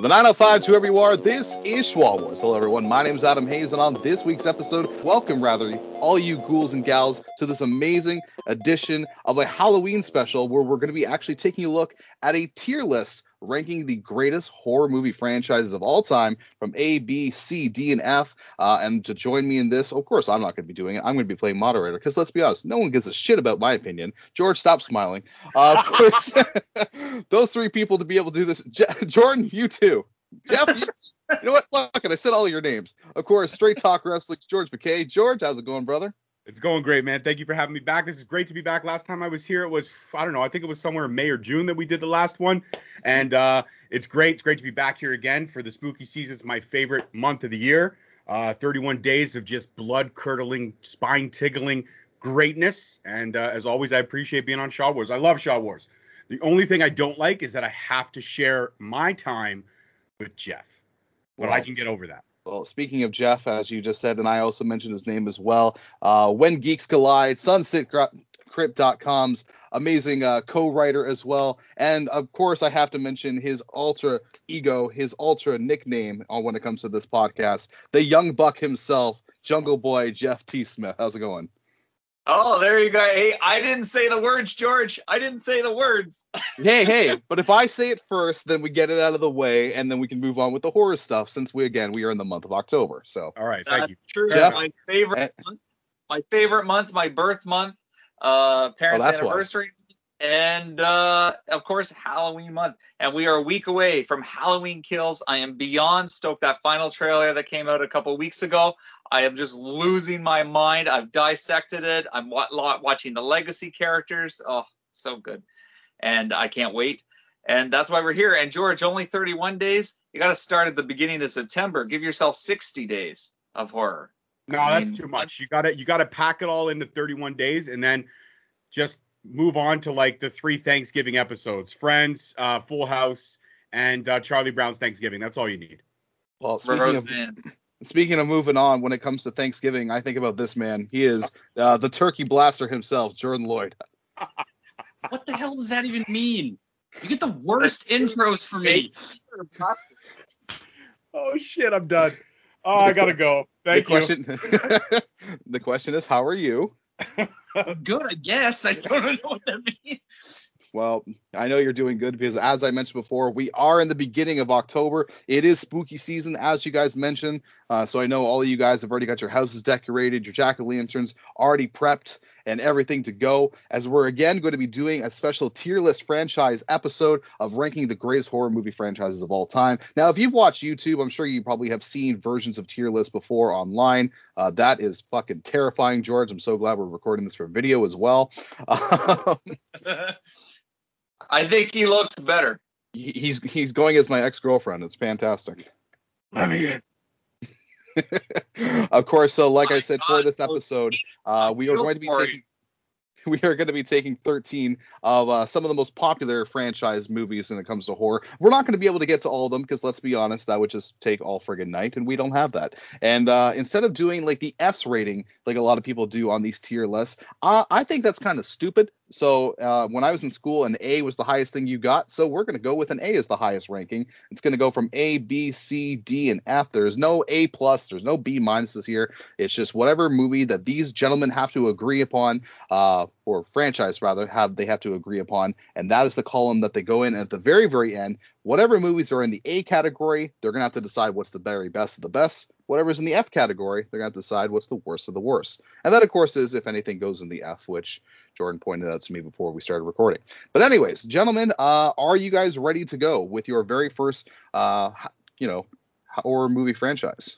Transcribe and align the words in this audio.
The 0.00 0.06
905 0.06 0.60
to 0.60 0.66
whoever 0.70 0.86
you 0.86 0.98
are, 0.98 1.16
this 1.16 1.58
is 1.64 1.92
Schwa 1.92 2.20
Wars. 2.20 2.40
Hello, 2.40 2.54
everyone. 2.54 2.86
My 2.86 3.02
name 3.02 3.16
is 3.16 3.24
Adam 3.24 3.48
Hayes, 3.48 3.72
and 3.72 3.82
on 3.82 3.94
this 3.94 4.24
week's 4.24 4.46
episode, 4.46 4.86
welcome, 5.02 5.42
rather, 5.42 5.74
all 5.98 6.20
you 6.20 6.36
ghouls 6.36 6.72
and 6.72 6.84
gals 6.84 7.20
to 7.38 7.46
this 7.46 7.62
amazing 7.62 8.20
edition 8.46 9.06
of 9.24 9.38
a 9.38 9.44
Halloween 9.44 10.04
special 10.04 10.46
where 10.46 10.62
we're 10.62 10.76
going 10.76 10.86
to 10.86 10.94
be 10.94 11.04
actually 11.04 11.34
taking 11.34 11.64
a 11.64 11.68
look 11.68 11.96
at 12.22 12.36
a 12.36 12.46
tier 12.46 12.84
list 12.84 13.24
ranking 13.48 13.86
the 13.86 13.96
greatest 13.96 14.50
horror 14.50 14.88
movie 14.88 15.12
franchises 15.12 15.72
of 15.72 15.82
all 15.82 16.02
time 16.02 16.36
from 16.58 16.72
A, 16.76 16.98
B, 16.98 17.30
C, 17.30 17.68
D, 17.68 17.92
and 17.92 18.00
F. 18.02 18.36
Uh, 18.58 18.78
and 18.80 19.04
to 19.06 19.14
join 19.14 19.48
me 19.48 19.58
in 19.58 19.70
this, 19.70 19.92
of 19.92 20.04
course, 20.04 20.28
I'm 20.28 20.40
not 20.40 20.56
going 20.56 20.64
to 20.64 20.68
be 20.68 20.74
doing 20.74 20.96
it. 20.96 21.00
I'm 21.00 21.14
going 21.14 21.18
to 21.18 21.24
be 21.24 21.36
playing 21.36 21.58
moderator 21.58 21.98
because 21.98 22.16
let's 22.16 22.30
be 22.30 22.42
honest, 22.42 22.64
no 22.64 22.78
one 22.78 22.90
gives 22.90 23.06
a 23.06 23.12
shit 23.12 23.38
about 23.38 23.58
my 23.58 23.72
opinion. 23.72 24.12
George, 24.34 24.60
stop 24.60 24.82
smiling. 24.82 25.22
Uh, 25.54 25.76
of 25.78 25.84
course, 25.92 26.32
those 27.30 27.50
three 27.50 27.68
people 27.68 27.98
to 27.98 28.04
be 28.04 28.16
able 28.16 28.30
to 28.30 28.38
do 28.38 28.44
this. 28.44 28.62
Je- 28.70 29.06
Jordan, 29.06 29.48
you 29.52 29.68
too. 29.68 30.04
Jeff, 30.48 30.68
you, 30.68 30.82
you 31.40 31.46
know 31.46 31.52
what? 31.52 31.66
Fuck 31.72 32.04
it. 32.04 32.12
I 32.12 32.16
said 32.16 32.32
all 32.32 32.48
your 32.48 32.60
names. 32.60 32.94
Of 33.16 33.24
course, 33.24 33.52
Straight 33.52 33.78
Talk 33.78 34.04
Wrestling, 34.04 34.38
George 34.48 34.70
McKay. 34.70 35.08
George, 35.08 35.40
how's 35.40 35.58
it 35.58 35.64
going, 35.64 35.84
brother? 35.84 36.14
It's 36.48 36.60
going 36.60 36.82
great, 36.82 37.04
man. 37.04 37.22
Thank 37.22 37.38
you 37.38 37.44
for 37.44 37.52
having 37.52 37.74
me 37.74 37.80
back. 37.80 38.06
This 38.06 38.16
is 38.16 38.24
great 38.24 38.46
to 38.46 38.54
be 38.54 38.62
back. 38.62 38.82
Last 38.82 39.04
time 39.04 39.22
I 39.22 39.28
was 39.28 39.44
here, 39.44 39.64
it 39.64 39.68
was 39.68 39.86
I 40.14 40.24
don't 40.24 40.32
know. 40.32 40.40
I 40.40 40.48
think 40.48 40.64
it 40.64 40.66
was 40.66 40.80
somewhere 40.80 41.04
in 41.04 41.14
May 41.14 41.28
or 41.28 41.36
June 41.36 41.66
that 41.66 41.76
we 41.76 41.84
did 41.84 42.00
the 42.00 42.06
last 42.06 42.40
one, 42.40 42.62
and 43.04 43.34
uh, 43.34 43.64
it's 43.90 44.06
great. 44.06 44.32
It's 44.32 44.42
great 44.42 44.56
to 44.56 44.64
be 44.64 44.70
back 44.70 44.96
here 44.96 45.12
again 45.12 45.46
for 45.46 45.62
the 45.62 45.70
spooky 45.70 46.06
season. 46.06 46.32
It's 46.32 46.44
my 46.44 46.58
favorite 46.58 47.06
month 47.12 47.44
of 47.44 47.50
the 47.50 47.58
year. 47.58 47.98
Uh, 48.26 48.54
31 48.54 49.02
days 49.02 49.36
of 49.36 49.44
just 49.44 49.76
blood 49.76 50.14
curdling, 50.14 50.72
spine 50.80 51.28
tickling 51.28 51.84
greatness, 52.18 53.00
and 53.04 53.36
uh, 53.36 53.50
as 53.52 53.66
always, 53.66 53.92
I 53.92 53.98
appreciate 53.98 54.46
being 54.46 54.58
on 54.58 54.70
Shaw 54.70 54.90
Wars. 54.90 55.10
I 55.10 55.16
love 55.16 55.38
Shaw 55.38 55.58
Wars. 55.58 55.88
The 56.28 56.40
only 56.40 56.64
thing 56.64 56.82
I 56.82 56.88
don't 56.88 57.18
like 57.18 57.42
is 57.42 57.52
that 57.52 57.64
I 57.64 57.68
have 57.68 58.10
to 58.12 58.22
share 58.22 58.72
my 58.78 59.12
time 59.12 59.64
with 60.18 60.34
Jeff, 60.34 60.64
but 61.36 61.48
Well, 61.48 61.52
I 61.52 61.60
can 61.60 61.74
get 61.74 61.86
over 61.86 62.06
that. 62.06 62.24
Well, 62.48 62.64
speaking 62.64 63.02
of 63.02 63.10
Jeff, 63.10 63.46
as 63.46 63.70
you 63.70 63.82
just 63.82 64.00
said, 64.00 64.18
and 64.18 64.26
I 64.26 64.38
also 64.38 64.64
mentioned 64.64 64.92
his 64.92 65.06
name 65.06 65.28
as 65.28 65.38
well, 65.38 65.76
uh, 66.00 66.32
When 66.32 66.56
Geeks 66.56 66.86
Collide, 66.86 67.36
SunsetCrypt.com's 67.36 69.44
amazing 69.72 70.24
uh, 70.24 70.40
co-writer 70.40 71.06
as 71.06 71.26
well, 71.26 71.58
and 71.76 72.08
of 72.08 72.32
course 72.32 72.62
I 72.62 72.70
have 72.70 72.90
to 72.92 72.98
mention 72.98 73.38
his 73.38 73.60
alter 73.68 74.22
ego, 74.48 74.88
his 74.88 75.14
ultra 75.18 75.58
nickname 75.58 76.24
on 76.30 76.42
when 76.42 76.56
it 76.56 76.62
comes 76.62 76.80
to 76.82 76.88
this 76.88 77.04
podcast, 77.04 77.68
the 77.92 78.02
young 78.02 78.32
buck 78.32 78.58
himself, 78.58 79.22
Jungle 79.42 79.76
Boy 79.76 80.10
Jeff 80.10 80.46
T. 80.46 80.64
Smith. 80.64 80.96
How's 80.98 81.16
it 81.16 81.20
going? 81.20 81.50
Oh, 82.30 82.60
there 82.60 82.78
you 82.78 82.90
go. 82.90 82.98
Hey, 83.00 83.32
I 83.42 83.62
didn't 83.62 83.84
say 83.84 84.08
the 84.08 84.20
words, 84.20 84.54
George. 84.54 85.00
I 85.08 85.18
didn't 85.18 85.38
say 85.38 85.62
the 85.62 85.72
words. 85.72 86.28
hey, 86.58 86.84
hey, 86.84 87.16
but 87.26 87.38
if 87.38 87.48
I 87.48 87.64
say 87.66 87.88
it 87.88 88.02
first, 88.06 88.46
then 88.46 88.60
we 88.60 88.68
get 88.68 88.90
it 88.90 89.00
out 89.00 89.14
of 89.14 89.20
the 89.20 89.30
way, 89.30 89.72
and 89.72 89.90
then 89.90 89.98
we 89.98 90.08
can 90.08 90.20
move 90.20 90.38
on 90.38 90.52
with 90.52 90.60
the 90.60 90.70
horror 90.70 90.98
stuff. 90.98 91.30
Since 91.30 91.54
we 91.54 91.64
again 91.64 91.92
we 91.92 92.04
are 92.04 92.10
in 92.10 92.18
the 92.18 92.26
month 92.26 92.44
of 92.44 92.52
October, 92.52 93.02
so 93.06 93.32
All 93.34 93.46
right, 93.46 93.66
thank 93.66 93.80
That's 93.80 93.90
you. 93.90 93.96
true. 94.08 94.28
Jeff? 94.28 94.52
My 94.52 94.70
favorite 94.86 95.18
Eh. 95.18 95.28
month. 95.44 95.60
My 96.10 96.22
favorite 96.30 96.64
month, 96.66 96.92
my 96.92 97.08
birth 97.08 97.46
month, 97.46 97.76
uh, 98.20 98.72
parents' 98.72 99.04
Oh, 99.04 99.10
that's 99.10 99.22
why. 99.22 99.28
anniversary, 99.28 99.70
and 100.20 100.80
uh, 100.80 101.32
of 101.48 101.64
course 101.64 101.92
Halloween 101.92 102.52
month. 102.54 102.76
And 102.98 103.14
we 103.14 103.26
are 103.26 103.36
a 103.36 103.42
week 103.42 103.66
away 103.66 104.02
from 104.02 104.22
Halloween 104.22 104.82
Kills. 104.82 105.22
I 105.26 105.38
am 105.38 105.54
beyond 105.54 106.10
stoked. 106.10 106.40
That 106.40 106.60
final 106.62 106.90
trailer 106.90 107.34
that 107.34 107.46
came 107.46 107.68
out 107.68 107.82
a 107.82 107.88
couple 107.88 108.16
weeks 108.16 108.42
ago. 108.42 108.74
I 109.10 109.22
am 109.22 109.36
just 109.36 109.54
losing 109.54 110.22
my 110.22 110.42
mind. 110.42 110.88
I've 110.88 111.12
dissected 111.12 111.84
it. 111.84 112.06
I'm 112.12 112.30
wa- 112.30 112.48
watching 112.50 113.14
the 113.14 113.22
legacy 113.22 113.70
characters. 113.70 114.40
Oh, 114.46 114.64
so 114.90 115.16
good. 115.16 115.42
And 116.00 116.32
I 116.32 116.48
can't 116.48 116.74
wait. 116.74 117.02
And 117.46 117.72
that's 117.72 117.88
why 117.88 118.02
we're 118.02 118.12
here. 118.12 118.34
And 118.34 118.52
George, 118.52 118.82
only 118.82 119.06
31 119.06 119.58
days. 119.58 119.96
You 120.12 120.20
got 120.20 120.28
to 120.28 120.34
start 120.34 120.68
at 120.68 120.76
the 120.76 120.82
beginning 120.82 121.22
of 121.22 121.30
September. 121.30 121.84
Give 121.84 122.02
yourself 122.02 122.36
60 122.36 122.86
days 122.86 123.32
of 123.54 123.70
horror. 123.70 124.10
No, 124.48 124.58
I 124.58 124.78
that's 124.78 124.96
too 124.96 125.06
much. 125.06 125.40
You 125.40 125.46
gotta 125.46 125.76
you 125.76 125.84
gotta 125.84 126.06
pack 126.06 126.40
it 126.40 126.48
all 126.48 126.70
into 126.70 126.86
31 126.86 127.34
days 127.34 127.68
and 127.68 127.84
then 127.84 128.06
just 128.70 128.98
move 129.24 129.56
on 129.56 129.80
to 129.80 129.92
like 129.92 130.20
the 130.20 130.30
three 130.30 130.58
Thanksgiving 130.58 131.16
episodes: 131.16 131.72
Friends, 131.72 132.34
uh, 132.38 132.60
Full 132.60 132.86
House, 132.86 133.38
and 133.72 134.08
uh, 134.08 134.20
Charlie 134.20 134.50
Brown's 134.50 134.78
Thanksgiving. 134.78 135.20
That's 135.20 135.36
all 135.36 135.48
you 135.48 135.58
need. 135.58 135.82
well 136.40 136.58
speaking 136.58 136.96
of 136.96 137.08
Speaking 137.82 138.18
of 138.18 138.26
moving 138.26 138.56
on, 138.56 138.80
when 138.80 138.92
it 138.92 139.00
comes 139.00 139.22
to 139.22 139.30
Thanksgiving, 139.30 139.88
I 139.90 140.00
think 140.00 140.18
about 140.18 140.36
this 140.36 140.56
man. 140.56 140.88
He 140.90 141.04
is 141.04 141.30
uh, 141.56 141.76
the 141.76 141.88
turkey 141.88 142.24
blaster 142.24 142.66
himself, 142.66 143.14
Jordan 143.14 143.46
Lloyd. 143.46 143.74
What 145.10 145.24
the 145.26 145.36
hell 145.36 145.54
does 145.54 145.68
that 145.68 145.84
even 145.84 146.04
mean? 146.08 146.58
You 147.02 147.08
get 147.08 147.20
the 147.20 147.30
worst 147.44 147.88
intros 147.88 148.46
for 148.46 148.58
me. 148.58 148.92
Oh 151.14 151.38
shit, 151.38 151.72
I'm 151.72 151.86
done. 151.86 152.12
Oh, 152.64 152.76
I 152.76 152.92
gotta 152.92 153.14
go. 153.14 153.46
Thank 153.64 153.86
the 153.86 153.90
question, 153.90 154.24
the 155.46 155.58
question 155.58 155.94
is, 155.94 156.04
how 156.04 156.22
are 156.22 156.34
you? 156.34 156.74
Good, 157.84 158.06
I 158.10 158.14
guess. 158.14 158.66
I 158.66 158.72
don't 158.72 159.22
know 159.22 159.30
what 159.30 159.44
that 159.46 159.74
means. 159.84 160.48
Well, 160.72 161.04
I 161.34 161.48
know 161.48 161.56
you're 161.56 161.72
doing 161.72 161.98
good 161.98 162.18
because, 162.18 162.36
as 162.36 162.62
I 162.62 162.70
mentioned 162.70 163.02
before, 163.02 163.30
we 163.30 163.50
are 163.52 163.80
in 163.80 163.88
the 163.88 163.94
beginning 163.94 164.40
of 164.40 164.50
October. 164.50 165.08
It 165.26 165.44
is 165.44 165.58
spooky 165.58 165.96
season, 165.96 166.36
as 166.38 166.64
you 166.66 166.72
guys 166.72 166.94
mentioned. 166.94 167.40
Uh, 167.70 167.86
so 167.86 168.00
I 168.00 168.06
know 168.06 168.24
all 168.24 168.42
of 168.42 168.48
you 168.48 168.58
guys 168.58 168.82
have 168.82 168.90
already 168.90 169.06
got 169.06 169.20
your 169.22 169.30
houses 169.30 169.62
decorated, 169.62 170.26
your 170.26 170.34
jack 170.34 170.60
o' 170.60 170.64
lanterns 170.64 171.14
already 171.38 171.68
prepped, 171.68 172.18
and 172.48 172.60
everything 172.60 173.02
to 173.04 173.12
go. 173.12 173.52
As 173.70 173.86
we're 173.86 174.06
again 174.06 174.38
going 174.38 174.52
to 174.52 174.58
be 174.58 174.66
doing 174.66 175.04
a 175.04 175.10
special 175.10 175.50
tier 175.50 175.78
list 175.80 176.04
franchise 176.06 176.64
episode 176.68 177.22
of 177.38 177.54
ranking 177.54 177.86
the 177.86 177.94
greatest 177.94 178.30
horror 178.30 178.50
movie 178.50 178.70
franchises 178.70 179.22
of 179.22 179.30
all 179.30 179.46
time. 179.46 179.78
Now, 179.96 180.08
if 180.08 180.18
you've 180.18 180.32
watched 180.32 180.62
YouTube, 180.62 181.00
I'm 181.00 181.10
sure 181.10 181.26
you 181.26 181.42
probably 181.42 181.68
have 181.70 181.84
seen 181.84 182.20
versions 182.20 182.58
of 182.58 182.66
tier 182.66 182.90
lists 182.90 183.10
before 183.10 183.52
online. 183.52 184.12
Uh, 184.36 184.50
that 184.52 184.80
is 184.80 185.02
fucking 185.10 185.42
terrifying, 185.42 186.02
George. 186.02 186.30
I'm 186.30 186.38
so 186.38 186.56
glad 186.56 186.78
we're 186.78 186.86
recording 186.86 187.24
this 187.24 187.34
for 187.34 187.46
video 187.46 187.84
as 187.84 187.94
well. 187.94 188.32
Um, 188.66 189.38
I 191.30 191.46
think 191.46 191.74
he 191.74 191.86
looks 191.86 192.16
better. 192.16 192.58
he's 192.94 193.42
he's 193.42 193.72
going 193.72 193.96
as 193.96 194.08
my 194.08 194.22
ex 194.22 194.40
girlfriend. 194.40 194.82
It's 194.82 194.94
fantastic. 194.94 195.70
Let 196.32 196.48
me 196.48 196.66
in. 196.66 196.82
Of 198.90 199.06
course, 199.06 199.34
so 199.34 199.50
like 199.50 199.70
I 199.70 199.76
My 199.76 199.80
said 199.80 200.00
for 200.06 200.22
this 200.22 200.40
episode, 200.40 200.94
uh, 201.26 201.52
we 201.56 201.68
are 201.68 201.76
going 201.76 201.94
to 201.94 202.00
be 202.00 202.08
taking 202.08 202.42
we 203.26 203.40
are 203.42 203.54
going 203.54 203.66
to 203.66 203.72
be 203.72 203.82
taking 203.82 204.16
13 204.16 204.76
of 205.02 205.28
uh, 205.28 205.46
some 205.46 205.64
of 205.64 205.68
the 205.68 205.74
most 205.74 205.94
popular 205.94 206.44
franchise 206.44 207.10
movies 207.10 207.50
when 207.50 207.58
it 207.58 207.66
comes 207.66 207.86
to 207.86 207.94
horror. 207.94 208.22
We're 208.38 208.50
not 208.50 208.64
going 208.64 208.72
to 208.72 208.78
be 208.78 208.86
able 208.86 209.00
to 209.00 209.06
get 209.06 209.22
to 209.22 209.28
all 209.28 209.46
of 209.46 209.52
them 209.52 209.62
because 209.62 209.84
let's 209.84 210.00
be 210.00 210.14
honest, 210.14 210.46
that 210.46 210.58
would 210.58 210.70
just 210.70 211.00
take 211.00 211.20
all 211.20 211.40
friggin' 211.40 211.68
night, 211.68 211.96
and 211.96 212.06
we 212.06 212.16
don't 212.16 212.32
have 212.32 212.52
that. 212.52 212.76
And 213.02 213.28
uh, 213.28 213.52
instead 213.54 213.84
of 213.84 213.94
doing 213.94 214.24
like 214.24 214.40
the 214.40 214.54
S 214.58 214.86
rating, 214.86 215.24
like 215.46 215.56
a 215.56 215.62
lot 215.62 215.78
of 215.78 215.84
people 215.84 216.06
do 216.06 216.30
on 216.30 216.42
these 216.42 216.58
tier 216.58 216.86
lists, 216.86 217.22
uh, 217.42 217.64
I 217.70 217.84
think 217.84 218.04
that's 218.04 218.18
kind 218.18 218.38
of 218.38 218.46
stupid. 218.46 218.90
So 219.10 219.52
uh, 219.52 219.88
when 219.88 220.04
I 220.04 220.10
was 220.10 220.22
in 220.22 220.30
school, 220.30 220.64
an 220.64 220.76
A 220.80 221.02
was 221.02 221.16
the 221.16 221.24
highest 221.24 221.52
thing 221.52 221.66
you 221.66 221.78
got. 221.78 222.10
So 222.10 222.26
we're 222.26 222.44
going 222.44 222.56
to 222.56 222.62
go 222.62 222.74
with 222.74 222.90
an 222.90 223.00
A 223.00 223.14
as 223.16 223.26
the 223.26 223.36
highest 223.36 223.68
ranking. 223.68 224.06
It's 224.30 224.40
going 224.40 224.52
to 224.52 224.58
go 224.58 224.70
from 224.70 224.90
A, 224.92 225.18
B, 225.18 225.52
C, 225.52 225.96
D, 225.96 226.30
and 226.30 226.42
F. 226.46 226.70
There's 226.70 226.98
no 226.98 227.24
A 227.28 227.46
plus. 227.46 227.86
There's 227.86 228.04
no 228.04 228.16
B 228.16 228.38
minuses 228.38 228.84
here. 228.84 229.14
It's 229.38 229.54
just 229.54 229.74
whatever 229.74 230.10
movie 230.10 230.44
that 230.44 230.64
these 230.66 230.92
gentlemen 230.92 231.30
have 231.30 231.52
to 231.52 231.68
agree 231.68 232.00
upon, 232.00 232.42
uh, 232.70 233.06
or 233.24 233.44
franchise 233.44 234.02
rather, 234.02 234.26
have 234.26 234.56
they 234.56 234.66
have 234.66 234.80
to 234.80 234.94
agree 234.94 235.18
upon, 235.18 235.54
and 235.76 235.90
that 235.90 236.06
is 236.06 236.14
the 236.14 236.22
column 236.22 236.62
that 236.62 236.72
they 236.72 236.82
go 236.82 237.02
in. 237.02 237.14
And 237.14 237.22
at 237.22 237.30
the 237.30 237.38
very, 237.38 237.66
very 237.66 237.94
end, 237.94 238.18
whatever 238.42 238.80
movies 238.80 239.12
are 239.12 239.22
in 239.22 239.30
the 239.30 239.42
A 239.44 239.62
category, 239.62 240.32
they're 240.40 240.52
going 240.52 240.60
to 240.60 240.64
have 240.64 240.72
to 240.72 240.80
decide 240.80 241.10
what's 241.10 241.30
the 241.30 241.38
very 241.38 241.68
best 241.68 241.98
of 241.98 242.02
the 242.02 242.08
best. 242.08 242.50
Whatever's 242.66 242.98
in 242.98 243.04
the 243.06 243.14
F 243.14 243.30
category, 243.30 243.86
they're 243.90 244.00
going 244.00 244.12
to 244.12 244.18
to 244.18 244.18
decide 244.18 244.50
what's 244.50 244.66
the 244.66 244.80
worst 244.84 245.08
of 245.08 245.14
the 245.14 245.20
worst. 245.20 245.60
And 245.84 245.94
that, 245.94 246.02
of 246.02 246.10
course, 246.10 246.36
is 246.36 246.54
if 246.54 246.66
anything 246.66 246.98
goes 246.98 247.22
in 247.22 247.28
the 247.28 247.42
F, 247.42 247.68
which 247.68 248.02
Jordan 248.38 248.60
pointed 248.60 248.88
out 248.88 249.02
to 249.02 249.12
me 249.12 249.20
before 249.20 249.52
we 249.52 249.60
started 249.60 249.82
recording. 249.82 250.22
But 250.52 250.62
anyways, 250.62 251.02
gentlemen, 251.02 251.52
uh, 251.58 251.92
are 251.98 252.16
you 252.16 252.30
guys 252.30 252.56
ready 252.56 252.84
to 252.86 252.96
go 252.96 253.20
with 253.20 253.48
your 253.48 253.64
very 253.64 253.90
first, 253.90 254.30
uh, 254.54 254.92
you 255.40 255.48
know, 255.48 255.66
horror 256.08 256.48
movie 256.48 256.72
franchise? 256.72 257.36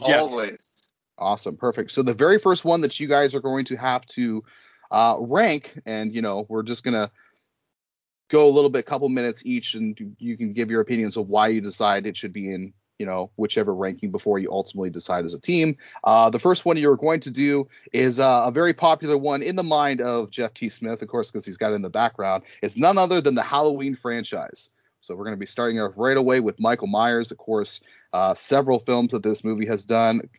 Yes. 0.00 0.30
Always. 0.30 0.76
Awesome, 1.18 1.58
perfect. 1.58 1.92
So 1.92 2.02
the 2.02 2.14
very 2.14 2.38
first 2.38 2.64
one 2.64 2.80
that 2.80 2.98
you 2.98 3.06
guys 3.06 3.34
are 3.34 3.40
going 3.40 3.66
to 3.66 3.76
have 3.76 4.06
to 4.06 4.42
uh, 4.90 5.18
rank, 5.20 5.78
and 5.84 6.14
you 6.14 6.22
know, 6.22 6.46
we're 6.48 6.62
just 6.62 6.82
gonna 6.82 7.10
go 8.28 8.48
a 8.48 8.50
little 8.50 8.70
bit, 8.70 8.86
couple 8.86 9.08
minutes 9.10 9.44
each, 9.44 9.74
and 9.74 9.98
you- 10.00 10.16
you 10.18 10.36
can 10.38 10.54
give 10.54 10.70
your 10.70 10.80
opinions 10.80 11.18
of 11.18 11.28
why 11.28 11.48
you 11.48 11.60
decide 11.60 12.06
it 12.06 12.16
should 12.16 12.32
be 12.32 12.52
in, 12.52 12.72
you 13.02 13.06
know, 13.06 13.32
whichever 13.34 13.74
ranking 13.74 14.12
before 14.12 14.38
you 14.38 14.48
ultimately 14.52 14.88
decide 14.88 15.24
as 15.24 15.34
a 15.34 15.40
team. 15.40 15.76
Uh, 16.04 16.30
the 16.30 16.38
first 16.38 16.64
one 16.64 16.76
you're 16.76 16.96
going 16.96 17.18
to 17.18 17.32
do 17.32 17.66
is 17.92 18.20
uh, 18.20 18.44
a 18.46 18.52
very 18.52 18.72
popular 18.72 19.18
one 19.18 19.42
in 19.42 19.56
the 19.56 19.64
mind 19.64 20.00
of 20.00 20.30
Jeff 20.30 20.54
T. 20.54 20.68
Smith, 20.68 21.02
of 21.02 21.08
course, 21.08 21.28
because 21.28 21.44
he's 21.44 21.56
got 21.56 21.72
it 21.72 21.74
in 21.74 21.82
the 21.82 21.90
background. 21.90 22.44
It's 22.62 22.76
none 22.76 22.98
other 22.98 23.20
than 23.20 23.34
the 23.34 23.42
Halloween 23.42 23.96
franchise. 23.96 24.70
So 25.00 25.16
we're 25.16 25.24
going 25.24 25.34
to 25.34 25.40
be 25.40 25.46
starting 25.46 25.80
off 25.80 25.94
right 25.96 26.16
away 26.16 26.38
with 26.38 26.60
Michael 26.60 26.86
Myers, 26.86 27.32
of 27.32 27.38
course. 27.38 27.80
Uh, 28.12 28.34
several 28.34 28.78
films 28.78 29.10
that 29.10 29.24
this 29.24 29.42
movie 29.42 29.66
has 29.66 29.84
done 29.84 30.30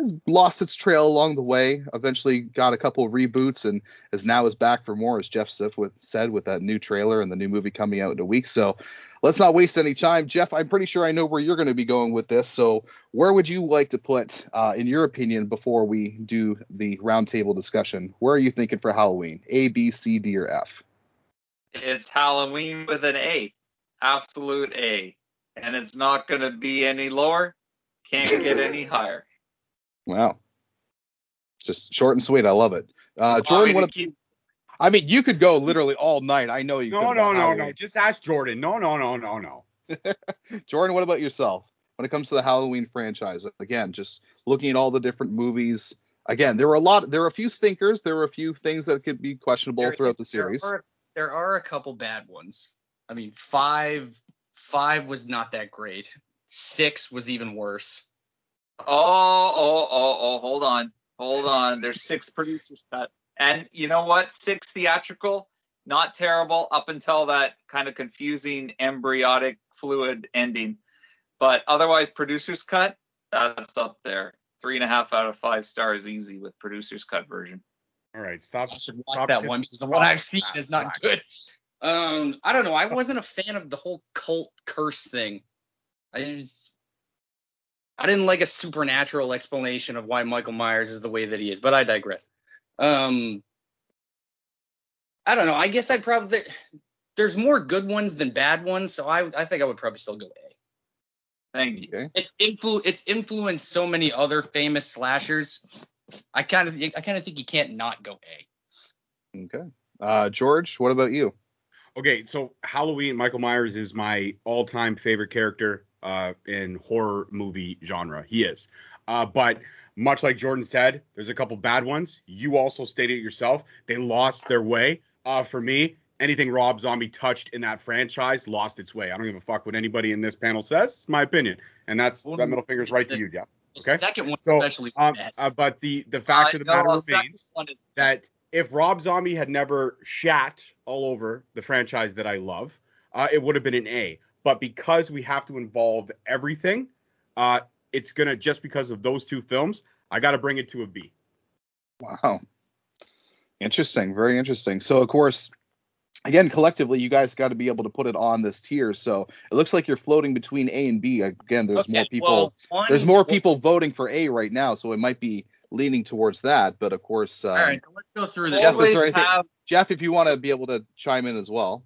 has 0.00 0.14
lost 0.26 0.60
its 0.62 0.74
trail 0.74 1.06
along 1.06 1.36
the 1.36 1.42
way. 1.42 1.82
Eventually 1.94 2.40
got 2.40 2.72
a 2.72 2.76
couple 2.76 3.08
reboots 3.08 3.64
and 3.64 3.80
is 4.12 4.24
now 4.26 4.46
is 4.46 4.54
back 4.54 4.84
for 4.84 4.96
more, 4.96 5.18
as 5.18 5.28
Jeff 5.28 5.48
Siff 5.48 5.76
with, 5.78 5.92
said, 5.98 6.30
with 6.30 6.44
that 6.46 6.62
new 6.62 6.78
trailer 6.78 7.20
and 7.20 7.30
the 7.30 7.36
new 7.36 7.48
movie 7.48 7.70
coming 7.70 8.00
out 8.00 8.12
in 8.12 8.20
a 8.20 8.24
week. 8.24 8.46
So 8.46 8.76
let's 9.22 9.38
not 9.38 9.54
waste 9.54 9.78
any 9.78 9.94
time. 9.94 10.26
Jeff, 10.26 10.52
I'm 10.52 10.68
pretty 10.68 10.86
sure 10.86 11.04
I 11.04 11.12
know 11.12 11.26
where 11.26 11.40
you're 11.40 11.56
going 11.56 11.68
to 11.68 11.74
be 11.74 11.84
going 11.84 12.12
with 12.12 12.28
this. 12.28 12.48
So 12.48 12.84
where 13.12 13.32
would 13.32 13.48
you 13.48 13.64
like 13.64 13.90
to 13.90 13.98
put, 13.98 14.44
uh, 14.52 14.72
in 14.76 14.86
your 14.86 15.04
opinion, 15.04 15.46
before 15.46 15.84
we 15.84 16.18
do 16.24 16.58
the 16.70 16.96
roundtable 16.98 17.54
discussion? 17.54 18.14
Where 18.18 18.34
are 18.34 18.38
you 18.38 18.50
thinking 18.50 18.78
for 18.78 18.92
Halloween? 18.92 19.40
A, 19.48 19.68
B, 19.68 19.90
C, 19.90 20.18
D, 20.18 20.36
or 20.36 20.48
F? 20.50 20.82
It's 21.72 22.08
Halloween 22.08 22.86
with 22.86 23.04
an 23.04 23.14
A, 23.16 23.54
absolute 24.02 24.72
A, 24.74 25.14
and 25.56 25.76
it's 25.76 25.94
not 25.94 26.26
going 26.26 26.40
to 26.40 26.50
be 26.50 26.84
any 26.84 27.10
lower. 27.10 27.54
Can't 28.10 28.42
get 28.42 28.58
any 28.58 28.82
higher. 28.82 29.24
Wow. 30.06 30.38
Just 31.62 31.92
short 31.92 32.16
and 32.16 32.22
sweet. 32.22 32.46
I 32.46 32.50
love 32.50 32.72
it. 32.72 32.90
Uh, 33.18 33.40
Jordan, 33.40 33.74
what? 33.74 33.92
keep, 33.92 34.14
I 34.78 34.88
mean, 34.88 35.08
you 35.08 35.22
could 35.22 35.38
go 35.38 35.58
literally 35.58 35.94
all 35.94 36.22
night. 36.22 36.48
I 36.48 36.62
know 36.62 36.80
you. 36.80 36.90
No, 36.90 37.08
could 37.08 37.16
no, 37.16 37.32
no, 37.32 37.52
no. 37.52 37.72
Just 37.72 37.96
ask 37.96 38.22
Jordan. 38.22 38.60
No, 38.60 38.78
no, 38.78 38.96
no, 38.96 39.16
no, 39.16 39.38
no. 39.38 39.64
Jordan, 40.66 40.94
what 40.94 41.02
about 41.02 41.20
yourself? 41.20 41.66
When 41.96 42.06
it 42.06 42.08
comes 42.08 42.30
to 42.30 42.34
the 42.34 42.42
Halloween 42.42 42.88
franchise, 42.90 43.46
again, 43.60 43.92
just 43.92 44.22
looking 44.46 44.70
at 44.70 44.76
all 44.76 44.90
the 44.90 45.00
different 45.00 45.32
movies. 45.32 45.94
Again, 46.24 46.56
there 46.56 46.66
were 46.66 46.74
a 46.74 46.80
lot. 46.80 47.10
There 47.10 47.20
were 47.20 47.26
a 47.26 47.32
few 47.32 47.50
stinkers. 47.50 48.00
There 48.00 48.16
were 48.16 48.24
a 48.24 48.28
few 48.28 48.54
things 48.54 48.86
that 48.86 49.04
could 49.04 49.20
be 49.20 49.34
questionable 49.34 49.82
There- 49.82 49.94
throughout 49.94 50.16
the 50.16 50.24
series. 50.24 50.62
There 50.62 50.70
are, 50.70 50.84
there 51.14 51.30
are 51.30 51.56
a 51.56 51.62
couple 51.62 51.92
bad 51.94 52.26
ones. 52.26 52.74
I 53.08 53.14
mean, 53.14 53.32
five 53.32 54.14
five 54.52 55.06
was 55.06 55.28
not 55.28 55.52
that 55.52 55.70
great. 55.70 56.16
Six 56.46 57.12
was 57.12 57.28
even 57.28 57.54
worse. 57.54 58.09
Oh, 58.86 59.52
oh, 59.56 59.88
oh, 59.90 60.18
oh, 60.20 60.38
hold 60.38 60.64
on. 60.64 60.92
Hold 61.18 61.46
on. 61.46 61.80
There's 61.80 62.02
six 62.02 62.30
producers 62.30 62.82
cut. 62.92 63.10
And 63.38 63.68
you 63.72 63.88
know 63.88 64.04
what? 64.04 64.32
Six 64.32 64.72
theatrical, 64.72 65.48
not 65.86 66.14
terrible 66.14 66.68
up 66.70 66.88
until 66.88 67.26
that 67.26 67.54
kind 67.68 67.88
of 67.88 67.94
confusing 67.94 68.74
embryotic 68.80 69.58
fluid 69.74 70.28
ending. 70.34 70.78
But 71.38 71.64
otherwise, 71.66 72.10
producers 72.10 72.62
cut, 72.62 72.96
that's 73.32 73.78
up 73.78 73.98
there. 74.04 74.34
Three 74.60 74.74
and 74.76 74.84
a 74.84 74.88
half 74.88 75.14
out 75.14 75.26
of 75.26 75.36
five 75.36 75.64
stars 75.64 76.06
easy 76.06 76.38
with 76.38 76.58
producers 76.58 77.04
cut 77.04 77.26
version. 77.28 77.62
All 78.14 78.20
right, 78.20 78.42
stop. 78.42 78.68
I 78.72 78.76
should 78.76 78.96
watch 79.06 79.16
stop 79.16 79.28
that 79.28 79.44
one 79.44 79.62
because 79.62 79.78
the 79.78 79.86
the 79.86 79.92
one. 79.92 80.02
I've 80.02 80.20
seen 80.20 80.42
is 80.54 80.68
not 80.68 81.00
good. 81.00 81.22
Um, 81.80 82.36
I 82.44 82.52
don't 82.52 82.64
know. 82.64 82.74
I 82.74 82.86
wasn't 82.86 83.18
a 83.18 83.22
fan 83.22 83.56
of 83.56 83.70
the 83.70 83.76
whole 83.76 84.02
cult 84.14 84.52
curse 84.66 85.08
thing. 85.08 85.42
I 86.12 86.18
just, 86.20 86.69
I 88.00 88.06
didn't 88.06 88.24
like 88.24 88.40
a 88.40 88.46
supernatural 88.46 89.34
explanation 89.34 89.98
of 89.98 90.06
why 90.06 90.22
Michael 90.22 90.54
Myers 90.54 90.90
is 90.90 91.02
the 91.02 91.10
way 91.10 91.26
that 91.26 91.38
he 91.38 91.52
is, 91.52 91.60
but 91.60 91.74
I 91.74 91.84
digress. 91.84 92.30
Um, 92.78 93.42
I 95.26 95.34
don't 95.34 95.46
know. 95.46 95.54
I 95.54 95.68
guess 95.68 95.90
I'd 95.90 96.02
probably 96.02 96.38
there's 97.16 97.36
more 97.36 97.60
good 97.60 97.86
ones 97.86 98.16
than 98.16 98.30
bad 98.30 98.64
ones, 98.64 98.94
so 98.94 99.06
I 99.06 99.30
I 99.36 99.44
think 99.44 99.62
I 99.62 99.66
would 99.66 99.76
probably 99.76 99.98
still 99.98 100.16
go 100.16 100.26
A. 100.26 100.54
Thank 101.52 101.80
you. 101.80 102.10
It's 102.14 102.32
influ 102.40 102.80
it's 102.86 103.06
influenced 103.06 103.68
so 103.68 103.86
many 103.86 104.12
other 104.12 104.40
famous 104.40 104.86
slashers. 104.86 105.86
I 106.32 106.42
kind 106.42 106.68
of 106.68 106.82
I 106.82 107.00
kind 107.02 107.18
of 107.18 107.24
think 107.24 107.38
you 107.38 107.44
can't 107.44 107.74
not 107.74 108.02
go 108.02 108.18
A. 109.34 109.38
Okay. 109.44 109.70
Uh, 110.00 110.30
George, 110.30 110.80
what 110.80 110.90
about 110.90 111.12
you? 111.12 111.34
Okay, 111.98 112.24
so 112.24 112.54
Halloween, 112.62 113.16
Michael 113.16 113.40
Myers 113.40 113.76
is 113.76 113.92
my 113.92 114.34
all-time 114.44 114.96
favorite 114.96 115.30
character 115.30 115.84
uh, 116.02 116.32
in 116.46 116.76
horror 116.76 117.26
movie 117.30 117.78
genre. 117.84 118.24
He 118.26 118.44
is. 118.44 118.68
Uh, 119.08 119.26
but 119.26 119.60
much 119.96 120.22
like 120.22 120.36
Jordan 120.36 120.64
said, 120.64 121.02
there's 121.14 121.28
a 121.28 121.34
couple 121.34 121.56
bad 121.56 121.84
ones. 121.84 122.22
You 122.26 122.56
also 122.56 122.84
stated 122.84 123.18
it 123.18 123.22
yourself. 123.22 123.64
They 123.86 123.96
lost 123.96 124.48
their 124.48 124.62
way. 124.62 125.00
Uh, 125.26 125.42
for 125.42 125.60
me, 125.60 125.96
anything 126.20 126.50
Rob 126.50 126.80
Zombie 126.80 127.08
touched 127.08 127.50
in 127.50 127.60
that 127.62 127.80
franchise 127.80 128.46
lost 128.48 128.78
its 128.78 128.94
way. 128.94 129.10
I 129.10 129.16
don't 129.16 129.26
give 129.26 129.36
a 129.36 129.40
fuck 129.40 129.66
what 129.66 129.74
anybody 129.74 130.12
in 130.12 130.20
this 130.20 130.36
panel 130.36 130.62
says. 130.62 130.90
It's 130.90 131.08
my 131.08 131.22
opinion, 131.22 131.58
and 131.86 131.98
that's 131.98 132.24
Well, 132.24 132.36
that 132.36 132.48
middle 132.48 132.64
finger's 132.64 132.90
right 132.90 133.06
to 133.08 133.18
you, 133.18 133.28
Jeff. 133.28 133.46
Okay. 133.78 133.98
second 133.98 134.28
one 134.28 134.40
So, 134.40 134.60
especially 134.62 134.92
Um, 134.96 135.14
uh, 135.38 135.50
but 135.50 135.80
the 135.80 136.04
the 136.08 136.20
fact 136.20 136.54
I 136.54 136.58
of 136.58 136.58
the 136.60 136.64
know 136.64 136.84
matter 136.84 137.00
remains 137.06 137.34
is- 137.34 137.76
that 137.94 138.28
if 138.52 138.72
Rob 138.72 139.00
Zombie 139.00 139.34
had 139.34 139.48
never 139.48 139.96
shat 140.02 140.64
all 140.84 141.04
over 141.04 141.44
the 141.54 141.62
franchise 141.62 142.14
that 142.14 142.26
I 142.26 142.36
love, 142.36 142.78
uh, 143.12 143.28
it 143.30 143.40
would 143.42 143.54
have 143.54 143.62
been 143.62 143.74
an 143.74 143.86
A. 143.86 144.18
But 144.42 144.60
because 144.60 145.10
we 145.10 145.22
have 145.22 145.44
to 145.46 145.58
involve 145.58 146.10
everything, 146.26 146.88
uh, 147.36 147.60
it's 147.92 148.12
gonna 148.12 148.36
just 148.36 148.62
because 148.62 148.90
of 148.90 149.02
those 149.02 149.24
two 149.26 149.42
films, 149.42 149.82
I 150.10 150.20
got 150.20 150.32
to 150.32 150.38
bring 150.38 150.58
it 150.58 150.68
to 150.68 150.82
a 150.82 150.86
B. 150.86 151.12
Wow. 152.00 152.40
Interesting. 153.60 154.14
Very 154.14 154.38
interesting. 154.38 154.80
So, 154.80 155.02
of 155.02 155.08
course, 155.08 155.50
again, 156.24 156.48
collectively, 156.48 156.98
you 156.98 157.08
guys 157.10 157.34
got 157.34 157.48
to 157.48 157.54
be 157.54 157.68
able 157.68 157.84
to 157.84 157.90
put 157.90 158.06
it 158.06 158.16
on 158.16 158.42
this 158.42 158.60
tier. 158.60 158.94
So 158.94 159.28
it 159.50 159.54
looks 159.54 159.72
like 159.74 159.86
you're 159.86 159.96
floating 159.98 160.32
between 160.32 160.68
A 160.70 160.86
and 160.88 161.00
B. 161.00 161.20
Again, 161.20 161.66
there's 161.66 161.88
more 161.88 162.06
people. 162.06 162.28
well, 162.28 162.54
one- 162.70 162.86
there's 162.88 163.04
more 163.04 163.24
people 163.24 163.56
voting 163.56 163.92
for 163.92 164.08
A 164.08 164.28
right 164.28 164.50
now, 164.50 164.74
so 164.74 164.92
it 164.92 164.98
might 164.98 165.20
be 165.20 165.44
leaning 165.70 166.02
towards 166.04 166.40
that. 166.40 166.78
But 166.78 166.92
of 166.92 167.02
course, 167.02 167.44
um, 167.44 167.50
All 167.50 167.56
right, 167.56 167.80
let's 167.94 168.10
go 168.16 168.26
through 168.26 168.50
this. 168.50 168.60
Jeff, 168.60 168.74
is 168.80 168.94
there 168.94 169.02
anything- 169.04 169.24
have 169.24 169.46
Jeff, 169.66 169.90
if 169.90 170.02
you 170.02 170.10
want 170.10 170.28
to 170.28 170.36
be 170.36 170.50
able 170.50 170.66
to 170.66 170.84
chime 170.96 171.26
in 171.26 171.36
as 171.36 171.50
well. 171.50 171.84